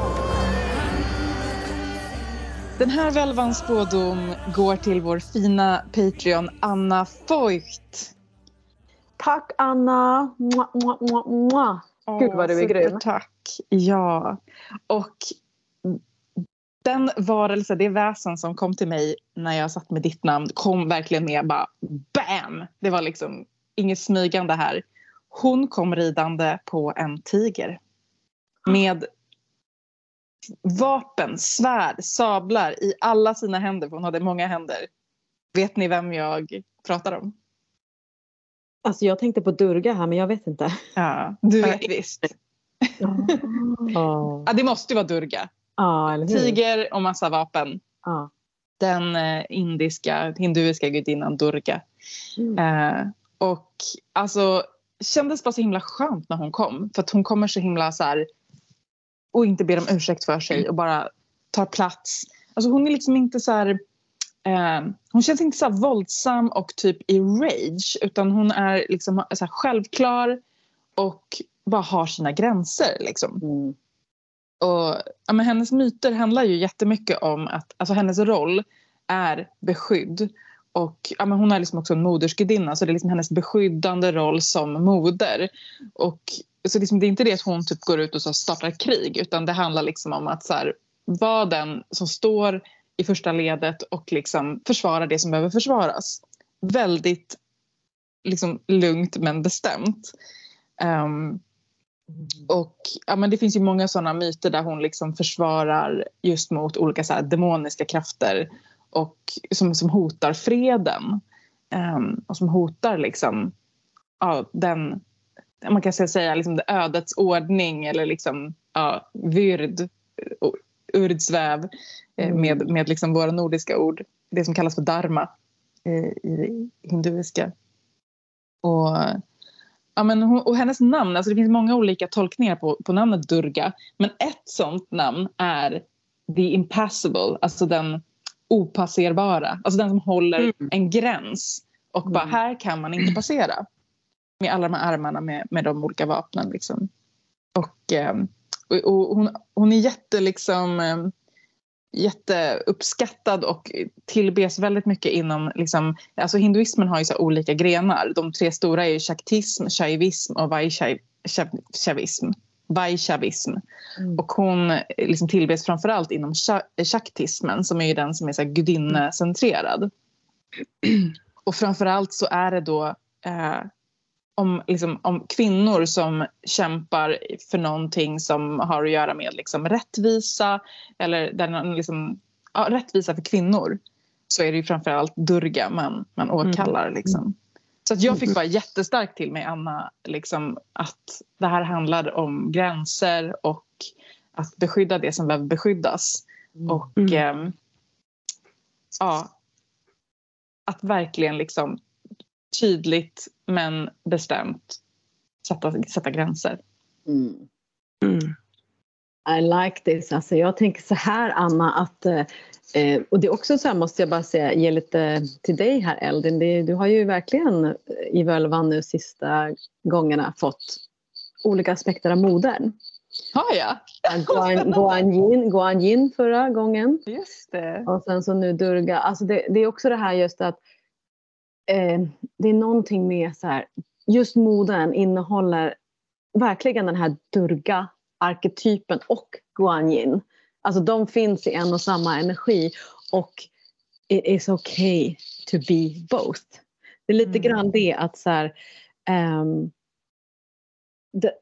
Den 2.81 2.89
här 2.89 3.11
välvans 3.11 3.57
spådom 3.57 4.35
går 4.55 4.75
till 4.75 5.01
vår 5.01 5.19
fina 5.19 5.85
Patreon 5.91 6.49
Anna 6.59 7.05
Voigt. 7.27 8.15
Tack 9.17 9.51
Anna! 9.57 10.35
Mua, 10.37 10.69
mua, 10.73 10.97
mua, 11.01 11.25
mua. 11.27 11.81
Gud, 12.19 12.33
vad 12.33 12.49
du 12.49 12.59
är 12.59 12.67
grym. 12.67 12.99
Tack. 12.99 13.31
Ja. 13.69 14.37
Och 14.87 15.15
den 16.83 17.09
varelse, 17.17 17.75
det 17.75 17.89
väsen 17.89 18.37
som 18.37 18.55
kom 18.55 18.75
till 18.75 18.87
mig 18.87 19.15
när 19.35 19.57
jag 19.57 19.71
satt 19.71 19.89
med 19.89 20.01
ditt 20.01 20.23
namn 20.23 20.47
kom 20.53 20.89
verkligen 20.89 21.25
med 21.25 21.47
bara 21.47 21.67
BAM! 22.13 22.65
Det 22.79 22.89
var 22.89 23.01
liksom 23.01 23.45
inget 23.75 23.99
smygande 23.99 24.53
här. 24.53 24.81
Hon 25.29 25.67
kom 25.67 25.95
ridande 25.95 26.59
på 26.65 26.93
en 26.95 27.21
tiger. 27.21 27.79
Med 28.67 29.05
vapen, 30.79 31.37
svärd, 31.37 31.95
sablar 32.03 32.83
i 32.83 32.93
alla 33.01 33.35
sina 33.35 33.59
händer, 33.59 33.89
för 33.89 33.95
hon 33.95 34.03
hade 34.03 34.19
många 34.19 34.47
händer. 34.47 34.87
Vet 35.53 35.75
ni 35.75 35.87
vem 35.87 36.13
jag 36.13 36.61
pratar 36.87 37.11
om? 37.11 37.33
Alltså 38.83 39.05
jag 39.05 39.19
tänkte 39.19 39.41
på 39.41 39.51
Durga 39.51 39.93
här 39.93 40.07
men 40.07 40.17
jag 40.17 40.27
vet 40.27 40.47
inte. 40.47 40.73
Ja, 40.95 41.35
du 41.41 41.61
vet 41.61 41.89
visst. 41.89 42.25
Ja, 43.93 44.43
Ja, 44.45 44.53
det 44.53 44.63
måste 44.63 44.93
ju 44.93 44.95
vara 44.95 45.07
Durga. 45.07 45.49
hur? 46.21 46.39
Tiger 46.39 46.93
och 46.93 47.01
massa 47.01 47.29
vapen. 47.29 47.79
Ja. 48.05 48.29
Den 48.79 49.15
eh, 49.15 49.45
indiska, 49.49 50.33
hinduiska 50.37 50.89
gudinnan 50.89 51.37
Durga. 51.37 51.81
Mm. 52.37 52.59
Eh, 52.59 53.07
och 53.37 53.73
alltså 54.13 54.63
kändes 55.03 55.43
bara 55.43 55.51
så 55.51 55.61
himla 55.61 55.81
skönt 55.81 56.29
när 56.29 56.37
hon 56.37 56.51
kom. 56.51 56.89
För 56.95 57.01
att 57.01 57.09
hon 57.09 57.23
kommer 57.23 57.47
så 57.47 57.59
himla 57.59 57.91
så 57.91 58.03
här 58.03 58.27
och 59.31 59.45
inte 59.45 59.63
ber 59.63 59.77
om 59.77 59.95
ursäkt 59.95 60.25
för 60.25 60.39
sig 60.39 60.69
och 60.69 60.75
bara 60.75 61.09
tar 61.51 61.65
plats. 61.65 62.23
Alltså 62.53 62.71
hon 62.71 62.87
är 62.87 62.91
liksom 62.91 63.17
inte 63.17 63.39
så 63.39 63.51
här 63.51 63.79
eh, 64.43 64.81
hon 65.11 65.21
känns 65.21 65.41
inte 65.41 65.57
så 65.57 65.65
här 65.65 65.71
våldsam 65.71 66.49
och 66.49 66.75
typ 66.75 66.97
i 67.07 67.19
rage 67.19 67.97
utan 68.01 68.31
hon 68.31 68.51
är 68.51 68.85
liksom 68.89 69.25
så 69.33 69.47
självklar 69.47 70.39
och 70.95 71.41
bara 71.65 71.81
har 71.81 72.05
sina 72.05 72.31
gränser 72.31 72.97
liksom. 72.99 73.39
Mm. 73.43 73.73
Och, 74.61 74.95
ja, 75.27 75.33
men 75.33 75.45
hennes 75.45 75.71
myter 75.71 76.11
handlar 76.11 76.43
ju 76.43 76.55
jättemycket 76.55 77.17
om 77.17 77.47
att 77.47 77.73
alltså, 77.77 77.93
hennes 77.93 78.19
roll 78.19 78.63
är 79.07 79.49
beskydd. 79.59 80.29
Och, 80.71 81.13
ja, 81.17 81.25
men 81.25 81.37
hon 81.37 81.51
är 81.51 81.59
liksom 81.59 81.79
också 81.79 81.93
en 81.93 82.03
modersgudinna 82.03 82.75
så 82.75 82.85
det 82.85 82.91
är 82.91 82.93
liksom 82.93 83.09
hennes 83.09 83.31
beskyddande 83.31 84.11
roll 84.11 84.41
som 84.41 84.73
moder. 84.85 85.49
Och, 85.93 86.21
så 86.69 86.79
liksom, 86.79 86.99
det 86.99 87.05
är 87.05 87.07
inte 87.07 87.23
det 87.23 87.33
att 87.33 87.41
hon 87.41 87.65
typ 87.65 87.79
går 87.79 87.99
ut 87.99 88.15
och 88.15 88.21
så 88.21 88.33
startar 88.33 88.71
krig 88.71 89.17
utan 89.17 89.45
det 89.45 89.51
handlar 89.51 89.83
liksom 89.83 90.13
om 90.13 90.27
att 90.27 90.43
så 90.43 90.53
här, 90.53 90.73
vara 91.05 91.45
den 91.45 91.83
som 91.89 92.07
står 92.07 92.61
i 92.97 93.03
första 93.03 93.31
ledet 93.31 93.81
och 93.81 94.11
liksom 94.11 94.61
försvara 94.67 95.07
det 95.07 95.19
som 95.19 95.31
behöver 95.31 95.49
försvaras. 95.49 96.21
Väldigt 96.61 97.37
liksom, 98.23 98.59
lugnt 98.67 99.17
men 99.17 99.41
bestämt. 99.41 100.11
Um, 100.83 101.39
och 102.47 102.75
ja, 103.07 103.15
men 103.15 103.29
det 103.29 103.37
finns 103.37 103.55
ju 103.55 103.59
många 103.59 103.87
sådana 103.87 104.13
myter 104.13 104.49
där 104.49 104.63
hon 104.63 104.81
liksom 104.81 105.15
försvarar 105.15 106.07
just 106.21 106.51
mot 106.51 106.77
olika 106.77 107.03
så 107.03 107.13
här, 107.13 107.21
demoniska 107.21 107.85
krafter 107.85 108.49
och 108.89 109.17
som, 109.51 109.75
som 109.75 109.89
hotar 109.89 110.33
freden. 110.33 111.21
um, 111.75 112.23
och 112.27 112.37
som 112.37 112.49
hotar 112.49 112.97
liksom, 112.97 113.51
ja, 114.19 114.49
den, 114.53 115.01
man 115.69 115.81
kan 115.81 115.93
säga 115.93 116.35
liksom 116.35 116.55
det 116.55 116.63
ödets 116.67 117.13
ordning 117.17 117.85
eller 117.85 118.05
liksom, 118.05 118.53
ja, 118.73 119.09
vyrd, 119.13 119.89
urdsväv 120.93 121.63
eh, 122.17 122.27
Mm. 122.27 122.41
med, 122.41 122.69
med 122.71 122.89
liksom 122.89 123.13
våra 123.13 123.31
nordiska 123.31 123.77
ord. 123.77 124.03
Det 124.31 124.45
som 124.45 124.53
kallas 124.53 124.75
för 124.75 124.81
dharma 124.81 125.29
eh, 125.83 126.31
i 126.31 126.69
hinduiska. 126.83 127.51
Och 128.61 128.97
Ja, 129.93 130.03
men 130.03 130.23
hon, 130.23 130.39
och 130.41 130.55
hennes 130.57 130.79
namn, 130.79 131.17
alltså 131.17 131.29
det 131.29 131.35
finns 131.35 131.49
många 131.49 131.75
olika 131.75 132.07
tolkningar 132.07 132.55
på, 132.55 132.77
på 132.85 132.93
namnet 132.93 133.27
Durga. 133.27 133.73
Men 133.97 134.09
ett 134.09 134.41
sånt 134.45 134.91
namn 134.91 135.27
är 135.37 135.83
the 136.35 136.41
impassable, 136.41 137.37
alltså 137.41 137.65
den 137.65 138.01
opasserbara. 138.47 139.59
Alltså 139.63 139.77
den 139.77 139.89
som 139.89 139.99
håller 139.99 140.39
Mm. 140.39 140.69
en 140.71 140.89
gräns. 140.89 141.63
Och 141.91 142.11
bara 142.11 142.23
Mm. 142.23 142.33
här 142.33 142.59
kan 142.59 142.81
man 142.81 142.93
inte 142.93 143.13
passera. 143.13 143.65
Med 144.41 144.53
alla 144.53 144.69
de 144.69 144.73
här 144.73 144.93
armarna 144.93 145.21
med, 145.21 145.47
med 145.51 145.63
de 145.63 145.83
olika 145.83 146.05
vapnen. 146.05 146.49
Liksom. 146.49 146.89
Och, 147.57 147.93
ehm, 147.93 148.27
och, 148.67 148.77
och 148.77 149.15
hon, 149.15 149.29
hon 149.53 149.71
är 149.71 149.77
jätte 149.77 150.19
liksom 150.19 150.79
ehm, 150.79 151.11
jätteuppskattad 151.91 153.43
och 153.43 153.71
tillbes 154.05 154.59
väldigt 154.59 154.85
mycket 154.85 155.11
inom... 155.11 155.51
Liksom, 155.55 155.95
alltså 156.15 156.37
hinduismen 156.37 156.87
har 156.87 156.99
ju 156.99 157.05
så 157.05 157.17
olika 157.17 157.53
grenar. 157.53 158.11
De 158.15 158.31
tre 158.31 158.51
stora 158.51 158.85
är 158.85 158.89
ju 158.89 158.99
shaktism, 158.99 159.67
shaivism 159.69 160.33
och 160.33 160.49
vaishaivism. 160.49 162.31
Vaishaivism. 162.67 163.53
Mm. 163.99 164.19
Och 164.19 164.31
hon 164.31 164.71
eh, 164.71 164.83
liksom 164.97 165.27
tillbes 165.27 165.65
framförallt 165.65 166.11
inom 166.11 166.33
sha- 166.33 166.83
shaktismen 166.83 167.63
som 167.63 167.81
är 167.81 167.85
ju 167.85 167.93
den 167.93 168.13
som 168.13 168.27
är 168.27 168.33
så 168.33 168.43
gudinnecentrerad. 168.43 169.91
Och 171.43 171.55
framförallt 171.55 172.13
så 172.13 172.27
är 172.31 172.51
det 172.51 172.61
då 172.61 172.95
eh, 173.25 173.61
om, 174.41 174.61
liksom, 174.67 174.99
om 175.01 175.25
kvinnor 175.29 175.85
som 175.85 176.25
kämpar 176.43 177.17
för 177.51 177.57
någonting 177.57 178.19
som 178.19 178.59
har 178.59 178.85
att 178.85 178.91
göra 178.91 179.13
med 179.13 179.33
liksom, 179.33 179.69
rättvisa 179.69 180.59
eller 180.97 181.33
där, 181.33 181.49
man 181.49 181.75
liksom, 181.75 182.19
ja, 182.53 182.67
rättvisa 182.69 183.15
för 183.15 183.21
kvinnor 183.21 183.79
så 184.27 184.43
är 184.43 184.51
det 184.51 184.57
ju 184.57 184.63
framförallt 184.63 185.13
Durga 185.15 185.69
man, 185.69 186.05
man 186.15 186.31
åkallar. 186.31 186.91
Liksom. 186.91 187.33
Så 187.87 187.93
att 187.93 188.01
jag 188.01 188.19
fick 188.19 188.33
bara 188.35 188.45
jättestarkt 188.45 189.17
till 189.17 189.31
mig, 189.31 189.43
Anna, 189.43 189.91
liksom, 190.03 190.57
att 190.73 191.21
det 191.37 191.47
här 191.47 191.61
handlar 191.61 192.15
om 192.15 192.51
gränser 192.51 193.45
och 193.45 193.65
att 194.33 194.55
beskydda 194.57 194.97
det 194.97 195.11
som 195.11 195.27
behöver 195.27 195.45
beskyddas. 195.45 196.25
Och 196.69 196.97
Mm. 196.97 197.13
ehm, 197.13 197.53
ja, 198.99 199.29
att 200.65 200.83
verkligen 200.83 201.37
liksom 201.37 201.79
tydligt 202.59 203.27
men 203.47 203.89
bestämt 204.09 204.75
sätta, 205.47 205.83
sätta 205.83 206.09
gränser. 206.09 206.59
Mm. 207.07 207.35
Mm. 208.03 208.35
I 209.37 209.41
like 209.41 209.81
this. 209.85 210.11
Alltså 210.11 210.35
jag 210.35 210.57
tänker 210.57 210.81
så 210.81 210.95
här 210.95 211.29
Anna 211.35 211.73
att 211.73 212.05
eh, 212.05 213.01
och 213.09 213.19
det 213.19 213.27
är 213.27 213.33
också 213.33 213.57
så 213.57 213.67
här 213.67 213.75
måste 213.75 214.01
jag 214.01 214.09
bara 214.09 214.23
säga, 214.23 214.53
ge 214.53 214.71
lite 214.71 215.21
till 215.41 215.55
dig 215.55 215.79
här 215.79 215.97
Eldin. 216.01 216.39
Det, 216.39 216.61
du 216.61 216.73
har 216.73 216.87
ju 216.87 217.05
verkligen 217.05 217.65
eh, 217.65 217.75
i 218.13 218.23
Völvan 218.23 218.69
nu 218.69 218.81
sista 218.81 219.49
gångerna 219.83 220.33
fått 220.37 220.77
olika 221.43 221.73
aspekter 221.73 222.11
av 222.11 222.17
modern. 222.17 222.71
Har 223.33 223.55
jag? 223.55 223.77
Guan, 224.25 224.71
Guan, 224.71 225.13
Yin, 225.13 225.49
Guan 225.49 225.81
Yin 225.81 226.11
förra 226.15 226.49
gången 226.49 226.99
Just 227.05 227.51
det. 227.51 227.83
och 227.87 228.03
sen 228.03 228.23
så 228.23 228.33
nu 228.33 228.53
Durga. 228.53 228.99
Alltså 228.99 229.25
det, 229.25 229.45
det 229.49 229.59
är 229.59 229.67
också 229.67 229.89
det 229.89 229.95
här 229.95 230.13
just 230.13 230.41
att 230.41 230.59
eh, 231.65 232.01
det 232.37 232.49
är 232.49 232.53
någonting 232.53 233.07
med 233.07 233.37
så 233.37 233.47
här, 233.47 233.65
just 234.07 234.35
modern 234.35 234.93
innehåller 234.93 235.75
verkligen 236.39 236.85
den 236.85 236.95
här 236.95 237.15
Durga-arketypen 237.29 238.99
och 239.07 239.29
Guan 239.55 239.91
Yin. 239.91 240.21
Alltså 240.61 240.81
de 240.81 241.07
finns 241.07 241.47
i 241.47 241.53
en 241.53 241.73
och 241.73 241.81
samma 241.81 242.19
energi 242.19 242.71
och 243.11 243.33
it 244.07 244.25
is 244.25 244.49
okay 244.49 245.15
to 245.47 245.57
be 245.67 245.89
both. 246.09 246.41
Det 247.05 247.13
är 247.13 247.17
lite 247.17 247.29
Mm. 247.29 247.41
grann 247.41 247.71
det 247.71 247.93
att 247.93 248.17
så 248.17 248.29
här, 248.29 248.53
ehm, 249.09 249.71
det, 251.13 251.33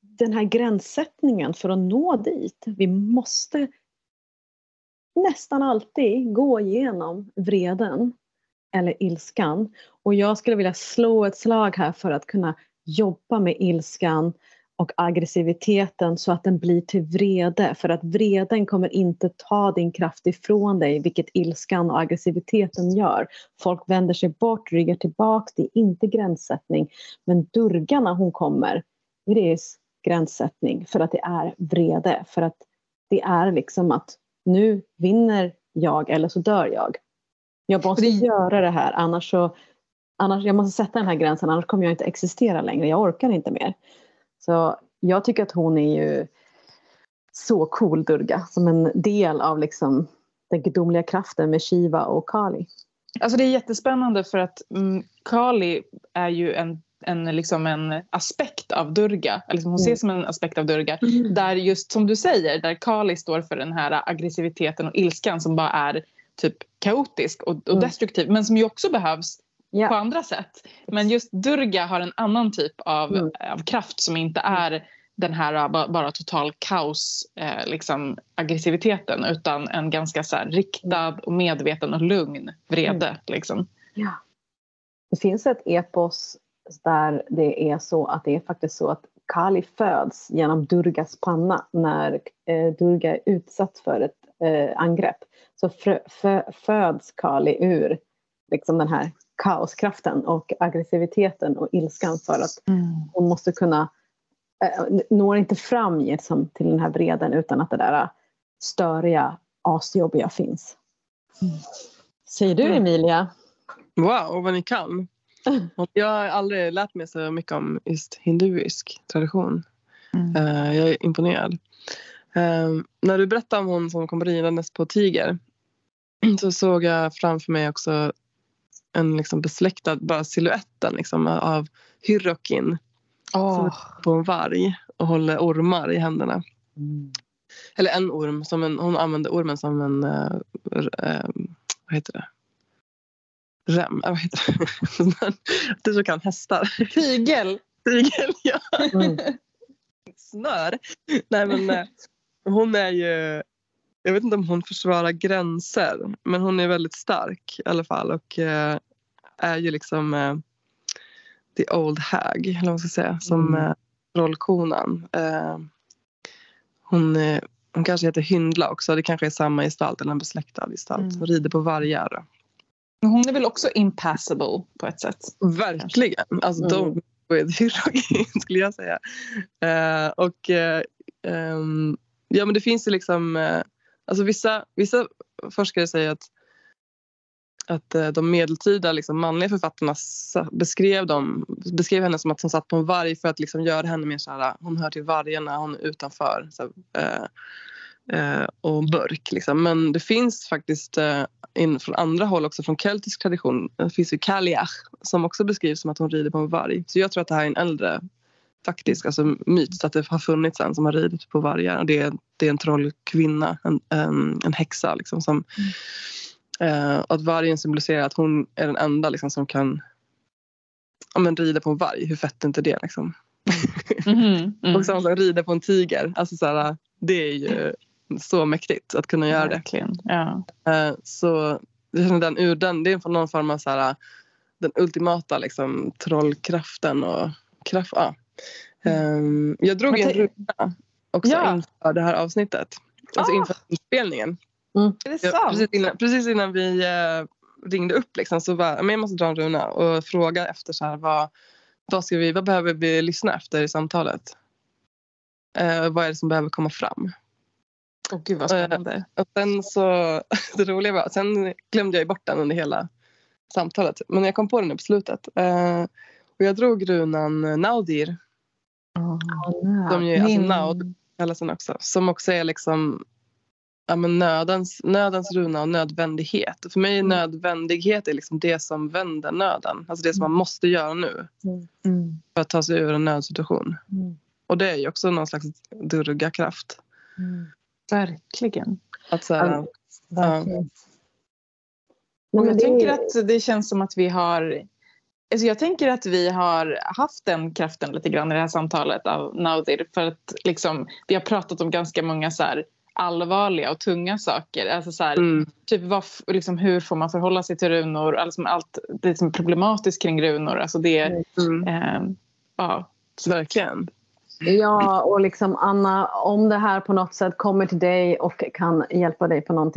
den 0.00 0.32
här 0.32 0.42
gränssättningen 0.44 1.54
för 1.54 1.68
att 1.68 1.78
nå 1.78 2.16
dit, 2.16 2.64
vi 2.66 2.86
måste 2.86 3.68
nästan 5.14 5.62
alltid 5.62 6.34
gå 6.34 6.60
igenom 6.60 7.32
vreden 7.36 8.12
eller 8.72 9.02
ilskan. 9.02 9.72
Och 10.02 10.14
jag 10.14 10.38
skulle 10.38 10.56
vilja 10.56 10.74
slå 10.74 11.24
ett 11.24 11.36
slag 11.36 11.76
här 11.76 11.92
för 11.92 12.10
att 12.10 12.26
kunna 12.26 12.54
jobba 12.84 13.40
med 13.40 13.56
ilskan 13.58 14.32
och 14.80 14.92
aggressiviteten 14.96 16.18
så 16.18 16.32
att 16.32 16.44
den 16.44 16.58
blir 16.58 16.80
till 16.80 17.02
vrede. 17.02 17.74
För 17.74 17.88
att 17.88 18.04
vreden 18.04 18.66
kommer 18.66 18.94
inte 18.94 19.30
ta 19.36 19.72
din 19.72 19.92
kraft 19.92 20.26
ifrån 20.26 20.78
dig, 20.78 20.98
vilket 20.98 21.26
ilskan 21.34 21.90
och 21.90 22.00
aggressiviteten 22.00 22.90
gör. 22.90 23.26
Folk 23.60 23.82
vänder 23.86 24.14
sig 24.14 24.28
bort, 24.28 24.72
ryggar 24.72 24.94
tillbaka. 24.94 25.52
det 25.56 25.62
är 25.62 25.68
inte 25.74 26.06
gränssättning. 26.06 26.88
Men 27.26 27.44
Durga 27.44 28.00
när 28.00 28.14
hon 28.14 28.32
kommer, 28.32 28.82
det 29.26 29.52
är 29.52 29.58
gränssättning 30.04 30.86
för 30.86 31.00
att 31.00 31.12
det 31.12 31.20
är 31.20 31.54
vrede. 31.58 32.24
För 32.28 32.42
att 32.42 32.56
det 33.10 33.20
är 33.20 33.52
liksom 33.52 33.92
att 33.92 34.16
nu 34.44 34.82
vinner 34.96 35.52
jag 35.72 36.10
eller 36.10 36.28
så 36.28 36.38
dör 36.38 36.66
jag. 36.66 36.96
Jag 37.70 37.84
måste 37.84 38.02
Det- 38.04 38.08
göra 38.08 38.60
det 38.60 38.70
här 38.70 38.92
annars 38.92 39.30
så 39.30 39.56
annars, 40.18 40.44
jag 40.44 40.54
måste 40.56 40.76
sätta 40.84 40.98
den 40.98 41.08
här 41.08 41.14
gränsen 41.14 41.50
annars 41.50 41.66
kommer 41.66 41.84
jag 41.84 41.92
inte 41.92 42.04
existera 42.04 42.62
längre. 42.62 42.86
Jag 42.88 43.00
orkar 43.00 43.30
inte 43.30 43.50
mer. 43.50 43.74
Så 44.44 44.76
jag 45.00 45.24
tycker 45.24 45.42
att 45.42 45.52
hon 45.52 45.78
är 45.78 46.02
ju 46.04 46.26
så 47.32 47.66
cool 47.66 48.04
Durga 48.04 48.40
som 48.50 48.68
en 48.68 48.90
del 48.94 49.40
av 49.40 49.58
liksom 49.58 50.06
den 50.50 50.62
gudomliga 50.62 51.02
kraften 51.02 51.50
med 51.50 51.62
Shiva 51.62 52.04
och 52.04 52.28
Kali. 52.28 52.66
Alltså 53.20 53.38
det 53.38 53.44
är 53.44 53.48
jättespännande 53.48 54.24
för 54.24 54.38
att 54.38 54.58
mm, 54.74 55.02
Kali 55.24 55.82
är 56.14 56.28
ju 56.28 56.54
en, 56.54 56.82
en, 57.04 57.24
liksom 57.24 57.66
en 57.66 58.02
aspekt 58.10 58.72
av 58.72 58.92
Durga. 58.92 59.42
Eller 59.48 59.54
liksom 59.54 59.72
hon 59.72 59.80
Mm. 59.80 59.84
ses 59.86 60.00
som 60.00 60.10
en 60.10 60.26
aspekt 60.26 60.58
av 60.58 60.66
Durga. 60.66 60.98
Där 61.30 61.54
just 61.54 61.92
som 61.92 62.06
du 62.06 62.16
säger, 62.16 62.62
där 62.62 62.74
Kali 62.74 63.16
står 63.16 63.42
för 63.42 63.56
den 63.56 63.72
här 63.72 64.02
aggressiviteten 64.06 64.86
och 64.86 64.94
ilskan 64.96 65.40
som 65.40 65.56
bara 65.56 65.70
är 65.70 66.04
typ 66.40 66.56
kaotisk 66.78 67.42
och, 67.42 67.56
och 67.56 67.68
Mm. 67.68 67.80
destruktiv. 67.80 68.30
Men 68.30 68.44
som 68.44 68.56
ju 68.56 68.64
också 68.64 68.90
behövs 68.90 69.36
på 69.36 69.42
Ja, 69.70 69.96
andra 69.96 70.22
sätt. 70.22 70.66
Men 70.86 71.08
just 71.08 71.28
Durga 71.32 71.86
har 71.86 72.00
en 72.00 72.12
annan 72.16 72.52
typ 72.52 72.72
av, 72.84 73.16
Mm. 73.16 73.30
av 73.52 73.58
kraft 73.64 74.00
som 74.00 74.16
inte 74.16 74.40
är 74.40 74.84
den 75.16 75.32
här 75.32 75.68
ba- 75.68 75.88
bara 75.88 76.10
total 76.12 76.52
kaos 76.58 77.26
eh, 77.36 77.66
liksom, 77.66 78.18
aggressiviteten 78.34 79.24
utan 79.24 79.68
en 79.68 79.90
ganska 79.90 80.22
så 80.22 80.36
här, 80.36 80.46
riktad 80.46 81.08
och 81.22 81.32
medveten 81.32 81.94
och 81.94 82.02
lugn 82.02 82.50
vrede. 82.68 83.16
Liksom. 83.26 83.66
ja. 83.94 84.10
Det 85.10 85.16
finns 85.20 85.46
ett 85.46 85.62
epos 85.64 86.36
där 86.84 87.22
det 87.28 87.70
är 87.70 87.78
så 87.78 88.06
att 88.06 88.24
det 88.24 88.36
är 88.36 88.40
faktiskt 88.40 88.76
så 88.76 88.88
att 88.90 89.04
Kali 89.32 89.62
föds 89.78 90.30
genom 90.30 90.64
Durgas 90.64 91.20
panna 91.20 91.66
när 91.72 92.20
eh, 92.46 92.72
Durga 92.78 93.14
är 93.14 93.20
utsatt 93.26 93.78
för 93.84 94.00
ett 94.00 94.14
eh, 94.44 94.70
angrepp. 94.76 95.16
Så 95.60 95.68
frö, 95.68 95.98
fö, 96.08 96.42
föds 96.52 97.12
Kali 97.12 97.56
ur 97.64 97.98
liksom 98.50 98.78
den 98.78 98.88
här 98.88 99.10
kaoskraften 99.42 100.26
och 100.26 100.52
aggressiviteten 100.60 101.56
och 101.56 101.68
ilskan 101.72 102.18
för 102.18 102.40
att 102.40 102.62
hon 103.12 103.28
måste 103.28 103.52
kunna 103.52 103.88
eh, 104.64 105.00
når 105.10 105.36
inte 105.36 105.54
fram 105.54 106.00
liksom, 106.00 106.48
till 106.48 106.66
den 106.66 106.80
här 106.80 106.90
vreden 106.90 107.32
utan 107.32 107.60
att 107.60 107.70
det 107.70 107.76
där 107.76 108.08
störiga, 108.62 109.36
asjobbiga 109.62 110.28
finns. 110.28 110.76
Säger 112.28 112.54
du 112.54 112.62
Mm. 112.62 112.76
Emilia? 112.76 113.28
Wow, 113.96 114.42
vad 114.44 114.52
ni 114.52 114.62
kan. 114.62 115.08
Jag 115.92 116.06
har 116.06 116.28
aldrig 116.28 116.72
lärt 116.72 116.94
mig 116.94 117.06
så 117.06 117.30
mycket 117.30 117.52
om 117.52 117.80
just 117.84 118.14
hinduisk 118.14 119.02
tradition. 119.12 119.62
Mm. 120.14 120.36
Eh, 120.36 120.76
jag 120.76 120.88
är 120.88 121.04
imponerad. 121.04 121.58
Eh, 122.34 122.68
när 123.02 123.18
du 123.18 123.26
berättade 123.26 123.62
om 123.62 123.68
hon 123.68 123.90
som 123.90 124.08
kom 124.08 124.24
ridandes 124.24 124.70
på 124.70 124.86
tiger 124.86 125.38
så 126.40 126.52
såg 126.52 126.84
jag 126.84 127.14
framför 127.14 127.52
mig 127.52 127.68
också 127.68 128.12
en 128.92 129.16
liksom 129.16 129.40
besläktad 129.40 129.96
bara 129.96 130.24
siluetten 130.24 130.94
liksom, 130.94 131.26
av 131.26 131.66
Hyrokin 132.02 132.78
Åh. 133.34 133.74
på 134.02 134.12
en 134.12 134.22
varg 134.22 134.74
och 134.96 135.06
håller 135.06 135.38
ormar 135.38 135.92
i 135.92 135.96
händerna. 135.98 136.42
Eller 137.76 137.90
en 137.90 138.10
orm. 138.10 138.44
Som 138.44 138.62
en, 138.62 138.78
hon 138.78 138.96
använde 138.96 139.28
ormen 139.30 139.56
som 139.56 139.80
en... 139.80 140.04
r- 140.04 140.90
eh, 140.98 141.28
vad 141.86 141.94
heter 141.94 142.12
det? 142.12 142.28
Rem. 143.72 144.02
Äh, 144.04 144.10
vad 144.10 144.18
heter 144.18 144.58
det? 144.58 145.32
du 145.84 145.94
som 145.94 146.04
kan 146.04 146.20
hästar. 146.20 146.86
Tygel! 146.94 147.58
Tygel, 147.84 148.32
ja. 148.42 148.60
Mm. 148.92 149.16
Snör. 150.16 150.78
Nej, 151.28 151.46
men, 151.46 151.70
eh, 151.70 151.84
hon 152.44 152.74
är 152.74 152.90
ju... 152.90 153.42
Jag 154.02 154.12
vet 154.12 154.24
inte 154.24 154.36
om 154.36 154.48
hon 154.48 154.62
försvarar 154.62 155.10
gränser. 155.10 155.98
Men 156.24 156.40
hon 156.40 156.60
är 156.60 156.68
väldigt 156.68 156.94
stark 156.94 157.56
i 157.58 157.68
alla 157.68 157.84
fall. 157.84 158.10
Och 158.10 158.38
eh, 158.38 158.78
är 159.38 159.56
ju 159.56 159.70
liksom 159.70 160.14
eh, 160.14 160.36
the 161.56 161.64
old 161.74 161.98
hag, 161.98 162.46
eller 162.46 162.60
vad 162.60 162.68
man 162.68 162.78
ska 162.78 162.88
säga. 162.88 163.18
Som 163.20 163.48
Mm. 163.48 163.64
eh, 163.66 163.72
rollkonan. 164.16 165.08
Eh, 165.12 165.58
hon, 166.82 167.16
eh, 167.16 167.42
hon 167.74 167.84
kanske 167.84 168.06
heter 168.06 168.20
Hyndla 168.22 168.70
också. 168.70 168.96
Det 168.96 169.02
kanske 169.02 169.26
är 169.26 169.30
samma 169.30 169.62
gestalt 169.62 170.00
eller 170.00 170.10
en 170.12 170.18
besläktad 170.18 170.68
gestalt. 170.70 171.00
Mm. 171.02 171.18
Hon 171.18 171.26
rider 171.26 171.50
på 171.50 171.60
vargar. 171.60 172.24
Hon 173.02 173.28
är 173.28 173.32
väl 173.32 173.44
också 173.44 173.68
impassable 173.74 174.62
på 174.78 174.86
ett 174.86 175.00
sätt. 175.00 175.20
Verkligen. 175.56 176.24
Alltså, 176.42 176.64
Mm. 176.64 176.94
de 177.28 177.34
Hiroki 177.58 178.24
skulle 178.40 178.58
jag 178.58 178.74
säga. 178.74 178.98
Eh, 179.60 180.08
och 180.10 180.50
ehm, 181.22 181.96
ja, 182.30 182.44
men 182.44 182.54
det 182.54 182.60
finns 182.60 182.88
ju 182.88 182.90
liksom... 182.90 183.36
Eh, 183.36 183.62
alltså 184.06 184.24
vissa, 184.24 184.64
vissa 184.74 185.06
forskare 185.50 185.86
säger 185.86 186.10
att, 186.10 186.22
att 187.66 187.94
eh, 187.94 188.08
de 188.08 188.30
medeltida 188.30 188.92
liksom, 188.92 189.20
manliga 189.20 189.48
författarna 189.48 189.94
beskrev, 190.52 191.06
dem, 191.06 191.46
beskrev 191.72 192.02
henne 192.02 192.18
som 192.18 192.30
att 192.30 192.40
hon 192.40 192.50
satt 192.50 192.68
på 192.68 192.76
en 192.76 192.86
varg 192.86 193.16
för 193.16 193.28
att 193.28 193.38
liksom, 193.38 193.62
göra 193.62 193.86
henne 193.86 194.06
mer 194.06 194.18
så 194.18 194.30
här, 194.30 194.48
eh, 194.48 194.54
hon 194.60 194.76
hör 194.76 194.90
till 194.90 195.02
vargarna, 195.02 195.56
hon 195.56 195.74
är 195.74 195.78
utanför. 195.78 196.48
Så, 196.52 196.72
här, 196.94 197.28
eh, 198.08 198.40
eh, 198.40 198.46
och 198.60 198.84
burk, 198.84 199.32
Liksom. 199.32 199.62
Men 199.62 199.92
det 199.92 200.00
finns 200.00 200.48
faktiskt 200.48 200.98
eh, 200.98 201.24
in, 201.54 201.80
från 201.80 201.94
andra 201.94 202.24
håll 202.24 202.44
också, 202.44 202.62
från 202.62 202.76
keltisk 202.76 203.22
tradition. 203.22 203.68
Det 203.76 203.90
finns 203.90 204.12
ju 204.12 204.18
Kaliach 204.18 204.70
som 205.02 205.24
också 205.24 205.44
beskrivs 205.44 205.80
som 205.80 205.90
att 205.90 205.98
hon 205.98 206.10
rider 206.10 206.30
på 206.30 206.38
en 206.38 206.48
varg. 206.48 206.84
Så 206.86 206.98
jag 206.98 207.12
tror 207.12 207.20
att 207.20 207.28
det 207.28 207.34
här 207.34 207.42
är 207.42 207.46
en 207.46 207.56
äldre 207.56 208.00
faktisk 208.66 209.06
alltså 209.06 209.36
myt, 209.46 209.74
så 209.74 209.86
att 209.86 209.92
det 209.92 210.06
har 210.08 210.18
funnits 210.18 210.60
en 210.60 210.74
som 210.74 210.84
har 210.84 210.92
ridit 210.92 211.28
på 211.28 211.40
vargar. 211.40 211.78
Och 211.78 211.86
det, 211.86 211.98
är, 211.98 212.12
det 212.36 212.46
är 212.46 212.50
en 212.50 212.58
trollkvinna, 212.58 213.58
en, 213.64 213.80
en, 213.88 214.40
en 214.44 214.52
häxa 214.52 214.94
liksom, 214.94 215.22
som 215.22 215.44
eh, 216.60 216.98
och 216.98 217.14
att 217.14 217.22
vargen 217.22 217.58
symboliserar 217.58 218.02
att 218.02 218.14
hon 218.14 218.46
är 218.54 218.66
den 218.66 218.76
enda 218.76 219.10
liksom, 219.10 219.30
som 219.30 219.46
kan 219.46 219.80
ja, 221.14 221.20
men, 221.20 221.36
rida 221.36 221.60
på 221.60 221.70
en 221.70 221.76
varg. 221.76 222.06
Hur 222.06 222.16
fett 222.16 222.44
är 222.44 222.48
inte 222.48 222.62
det? 222.62 222.78
Liksom? 222.82 223.14
Mhm, 224.06 224.54
mm. 224.62 224.76
Och 224.76 224.86
samma 224.86 225.02
sak, 225.02 225.18
rida 225.18 225.42
på 225.42 225.52
en 225.52 225.60
tiger. 225.60 226.12
Alltså, 226.16 226.36
så 226.36 226.46
här, 226.46 226.76
det 227.00 227.14
är 227.14 227.32
ju 227.32 227.74
så 228.20 228.46
mäktigt 228.46 228.94
att 228.94 229.06
kunna 229.06 229.28
göra 229.28 229.48
det. 229.48 229.62
Ja. 230.04 230.44
Eh, 230.66 230.94
Så 231.04 231.60
jag 231.90 232.08
känner 232.08 232.20
den 232.20 232.38
ur 232.38 232.56
den, 232.56 232.82
det 232.82 232.92
är 232.92 233.08
någon 233.08 233.28
form 233.28 233.50
av 233.50 233.58
så 233.58 233.70
här, 233.70 233.96
den 234.58 234.72
ultimata 234.74 235.38
liksom, 235.38 235.92
trollkraften 236.04 237.04
och 237.04 237.30
kraft. 237.64 237.92
Ja. 237.96 238.14
Ehm, 238.84 239.56
jag 239.60 239.78
drog 239.78 239.92
Men 239.92 240.02
en 240.02 240.12
ruta 240.12 240.72
också 241.10 241.32
Ja. 241.32 241.54
inför 241.54 241.92
det 241.92 242.00
här 242.00 242.14
avsnittet. 242.14 242.74
Alltså 243.16 243.32
Ah. 243.32 243.36
inför 243.36 243.56
inspelningen. 243.68 244.36
Är 245.04 245.10
det 245.10 245.22
Ja, 245.22 245.30
sant? 245.30 245.50
precis, 245.50 245.68
innan, 245.72 245.96
precis 245.96 246.28
innan 246.28 246.52
vi 246.52 246.84
eh, 246.84 247.26
ringde 247.70 247.94
upp 247.94 248.16
liksom, 248.16 248.40
så 248.40 248.54
men 248.54 248.88
jag 248.88 249.00
måste 249.00 249.16
dra 249.16 249.26
en 249.26 249.36
runa 249.36 249.66
och 249.66 250.04
fråga 250.04 250.46
efter 250.46 250.72
så 250.72 250.84
här, 250.84 250.96
vad, 250.96 251.28
vad, 251.92 252.04
ska 252.04 252.16
vi, 252.16 252.32
vad 252.32 252.44
behöver 252.44 252.74
vi 252.74 253.02
lyssna 253.02 253.34
efter 253.34 253.62
i 253.62 253.68
samtalet? 253.68 254.22
Eh, 255.58 255.88
vad 255.90 256.04
är 256.04 256.08
det 256.08 256.14
som 256.16 256.28
behöver 256.28 256.48
komma 256.48 256.70
fram? 256.70 257.12
Åh 258.12 258.20
gud 258.24 258.38
vad 258.38 258.50
spännande. 258.50 259.04
Och 259.14 259.28
sen 259.36 259.62
så, 259.62 259.82
det 260.56 260.64
roliga 260.64 260.92
var, 260.92 261.08
sen 261.08 261.54
glömde 261.70 261.98
jag 261.98 262.08
bort 262.08 262.20
den 262.24 262.38
under 262.38 262.56
hela 262.56 262.88
samtalet. 263.54 264.02
Men 264.08 264.24
jag 264.24 264.34
kom 264.34 264.48
på 264.48 264.60
den 264.60 264.68
nu 264.68 264.74
på 264.74 264.82
slutet. 264.82 265.28
Eh, 265.34 265.82
och 266.38 266.44
jag 266.46 266.56
drog 266.56 266.88
runan 266.88 267.60
Naudir. 267.60 268.16
Som 269.90 270.06
ju, 270.06 270.16
alltså 270.16 270.40
Naud 270.40 270.94
kallas 271.18 271.38
den 271.38 271.50
också. 271.50 271.76
Som 271.80 272.08
också 272.08 272.32
är 272.32 272.44
liksom 272.44 273.04
ja, 273.86 273.96
men 273.96 274.18
nödens, 274.18 274.80
nödens 274.84 275.32
runa 275.32 275.62
och 275.62 275.68
nödvändighet. 275.68 276.64
Och 276.64 276.72
för 276.72 276.80
mig 276.80 276.98
är 276.98 277.02
nödvändighet 277.02 278.08
är 278.08 278.14
liksom 278.14 278.38
det 278.38 278.62
som 278.62 278.88
vänder 278.88 279.32
nöden. 279.32 279.86
Alltså 279.88 280.02
det 280.02 280.14
som 280.14 280.22
man 280.22 280.32
måste 280.32 280.68
göra 280.68 280.94
nu 280.94 281.28
Mm. 281.84 282.22
för 282.34 282.40
att 282.40 282.48
ta 282.48 282.62
sig 282.62 282.78
ur 282.78 282.92
en 282.92 283.04
nödsituation. 283.04 283.76
Mm. 283.92 284.18
Och 284.46 284.58
det 284.58 284.70
är 284.70 284.76
ju 284.76 284.88
också 284.88 285.10
någon 285.10 285.26
slags 285.26 285.46
durga-kraft. 285.70 286.80
Verkligen. 287.90 288.80
Att 289.10 289.24
så 289.24 289.34
här, 289.34 289.66
ja. 290.08 290.44
Men 292.32 292.46
jag 292.46 292.58
tänker 292.58 292.88
att 292.88 293.28
det 293.28 293.40
känns 293.40 293.68
som 293.68 293.82
att 293.82 293.92
vi 293.96 294.08
har... 294.08 294.62
Alltså 295.32 295.46
jag 295.46 295.58
tänker 295.58 295.88
att 295.88 296.06
vi 296.06 296.28
har 296.30 296.78
haft 296.96 297.24
den 297.24 297.54
kraften 297.54 297.92
lite 297.92 298.08
grann 298.08 298.32
i 298.32 298.34
det 298.34 298.40
här 298.40 298.48
samtalet 298.48 299.06
av 299.06 299.36
Naudir. 299.36 299.86
För 299.94 300.06
att 300.06 300.34
liksom, 300.44 300.86
vi 301.06 301.14
har 301.14 301.22
pratat 301.22 301.60
om 301.60 301.70
ganska 301.70 302.02
många 302.02 302.30
så 302.30 302.42
här 302.42 302.64
allvarliga 302.92 303.70
och 303.70 303.80
tunga 303.80 304.18
saker. 304.18 304.66
Alltså 304.66 304.92
så 304.92 305.04
här, 305.04 305.16
Mm. 305.16 305.46
typ 305.66 305.82
vad, 305.82 306.04
liksom, 306.26 306.58
hur 306.58 306.80
får 306.80 306.96
man 306.96 307.10
förhålla 307.10 307.42
sig 307.42 307.56
till 307.56 307.68
runor? 307.68 308.16
Alltså 308.16 308.42
allt 308.42 308.78
det 308.88 309.18
som 309.18 309.26
är 309.26 309.32
problematiskt 309.32 310.02
kring 310.02 310.22
runor. 310.22 310.56
Alltså 310.58 310.78
det, 310.78 311.24
Mm. 311.38 311.68
eh, 311.68 312.02
ja. 312.56 312.90
Verkligen. 313.28 313.88
Ja, 314.40 315.02
och 315.02 315.20
liksom 315.20 315.56
Anna, 315.56 316.06
om 316.06 316.48
det 316.48 316.56
här 316.56 316.80
på 316.80 316.92
något 316.92 317.14
sätt 317.14 317.34
kommer 317.36 317.66
till 317.66 317.78
dig 317.78 318.16
och 318.16 318.44
kan 318.54 318.84
hjälpa 318.90 319.28
dig 319.28 319.40
på, 319.40 319.72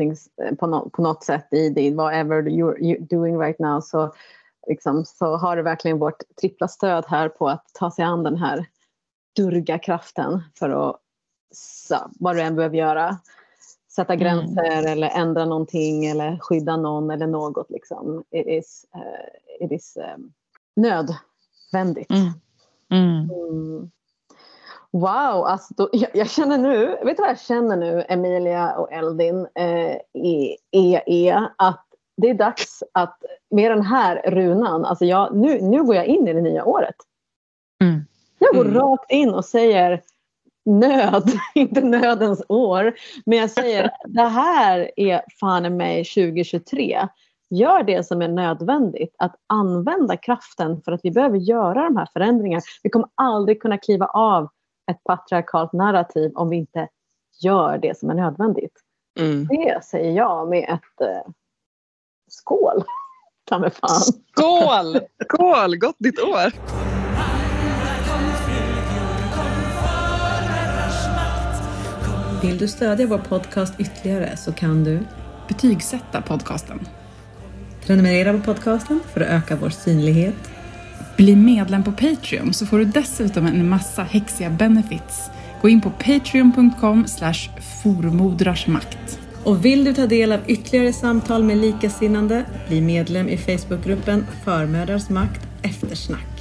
på, 0.60 0.68
no, 0.68 0.90
på 0.90 1.02
något 1.02 1.24
sätt 1.24 1.48
i 1.52 1.70
det, 1.70 1.92
whatever 1.92 2.42
you're, 2.42 2.78
you're 2.78 3.08
doing 3.10 3.40
right 3.40 3.60
now, 3.60 3.82
så, 3.82 4.14
liksom, 4.68 5.06
så 5.06 5.38
har 5.38 5.56
du 5.56 5.62
verkligen 5.62 6.00
vårt 6.00 6.36
trippla 6.42 6.68
stöd 6.68 7.06
här 7.08 7.30
på 7.30 7.50
att 7.50 7.66
ta 7.74 7.92
sig 7.92 8.06
an 8.06 8.24
den 8.24 8.38
här 8.38 8.66
durga-kraften 9.36 10.44
för 10.60 10.90
att, 10.90 11.00
så, 11.56 11.96
vad 12.20 12.36
du 12.36 12.42
än 12.42 12.56
behöver 12.56 12.78
göra, 12.78 13.18
sätta 13.96 14.16
gränser 14.16 14.88
eller 14.88 15.10
ändra 15.10 15.46
någonting 15.46 16.06
eller 16.06 16.38
skydda 16.42 16.78
någon 16.78 17.12
eller 17.12 17.28
något. 17.28 17.70
Liksom. 17.70 18.24
It 18.32 18.48
is, 18.48 18.86
eh, 18.96 19.66
it 19.66 19.72
is 19.72 19.98
eh, 19.98 20.18
nödvändigt. 20.76 22.12
Mm. 22.92 23.92
Wow, 24.92 25.46
alltså 25.46 25.74
då, 25.78 25.90
jag, 25.92 26.10
jag 26.14 26.30
känner 26.30 26.58
nu, 26.58 26.86
vet 26.88 27.18
du 27.18 27.22
vad 27.22 27.30
jag 27.30 27.40
känner 27.40 27.78
nu 27.78 28.06
Emilia 28.10 28.76
och 28.76 28.92
Eldin 28.92 29.48
eh, 29.56 29.98
i 30.14 30.58
EE? 30.72 31.50
Att 31.58 31.86
det 32.18 32.30
är 32.30 32.34
dags 32.34 32.84
att 32.92 33.18
med 33.50 33.72
den 33.72 33.82
här 33.82 34.22
runan, 34.32 34.86
alltså 34.86 35.06
jag, 35.06 35.36
nu, 35.36 35.62
nu 35.62 35.84
går 35.84 35.96
jag 35.96 36.06
in 36.06 36.28
i 36.28 36.34
det 36.34 36.42
nya 36.42 36.66
året. 36.66 36.96
Mm. 37.84 38.06
Jag 38.40 38.56
går 38.56 38.66
Mm. 38.66 38.78
rakt 38.78 39.12
in 39.12 39.34
och 39.34 39.46
säger 39.46 40.02
nöd, 40.66 41.32
inte 41.56 41.82
nödens 41.82 42.44
år, 42.48 42.94
men 43.26 43.38
jag 43.38 43.50
säger 43.50 43.92
det 44.06 44.22
här 44.22 44.92
är 44.96 45.22
fan 45.40 45.78
mig 45.78 46.06
2023. 46.06 47.08
Gör 47.50 47.84
det 47.84 48.04
som 48.04 48.22
är 48.22 48.28
nödvändigt, 48.28 49.16
att 49.18 49.36
använda 49.48 50.18
kraften 50.18 50.82
för 50.82 50.92
att 50.92 51.00
vi 51.04 51.12
behöver 51.12 51.38
göra 51.38 51.84
de 51.84 51.98
här 51.98 52.08
förändringarna. 52.14 52.62
Vi 52.84 52.90
kommer 52.90 53.10
aldrig 53.16 53.62
kunna 53.62 53.78
kliva 53.78 54.06
av 54.06 54.50
ett 54.92 55.04
patriarkalt 55.04 55.74
narrativ 55.74 56.32
om 56.36 56.50
vi 56.50 56.56
inte 56.58 56.88
gör 57.42 57.78
det 57.78 57.98
som 57.98 58.10
är 58.10 58.14
nödvändigt. 58.14 58.74
Mm. 59.20 59.48
Det 59.48 59.84
säger 59.86 60.12
jag 60.12 60.50
med 60.50 60.64
ett 60.64 61.02
eh, 61.02 61.32
skål. 62.34 62.84
Ta 63.50 63.60
mig 63.60 63.72
fan. 63.72 64.02
Skål! 64.02 65.00
Skål, 65.24 65.78
gott 65.78 65.96
ditt 66.00 66.20
år! 66.20 66.54
Vill 72.42 72.58
du 72.58 72.68
stödja 72.68 73.08
vår 73.08 73.18
podcast 73.18 73.74
ytterligare 73.80 74.38
så 74.38 74.54
kan 74.54 74.84
du 74.84 75.00
Betygsätta 75.48 76.22
podcasten. 76.22 76.80
prenumerera 77.86 78.34
på 78.34 78.40
podcasten 78.40 79.00
för 79.14 79.22
att 79.22 79.28
öka 79.28 79.56
vår 79.56 79.70
synlighet. 79.70 80.36
Bli 81.18 81.36
medlem 81.36 81.84
på 81.84 81.92
Patreon 81.92 82.54
så 82.54 82.66
får 82.66 82.78
du 82.78 82.86
dessutom 82.86 83.46
en 83.46 83.70
massa 83.70 84.04
häxiga 84.04 84.50
benefits. 84.50 85.30
Gå 85.62 85.70
in 85.70 85.82
på 85.82 85.90
patreon.com 85.90 87.06
formodrarsmakt. 87.84 89.23
Och 89.46 89.66
vill 89.66 89.84
du 89.84 89.94
ta 89.94 90.08
del 90.08 90.32
av 90.32 90.40
ytterligare 90.48 90.94
samtal 90.94 91.44
med 91.44 91.58
likasinnande, 91.58 92.46
bli 92.68 92.82
medlem 92.82 93.30
i 93.30 93.38
Facebookgruppen 93.38 94.26
Förmödrars 94.46 95.10
makt 95.10 95.42
eftersnack. 95.62 96.33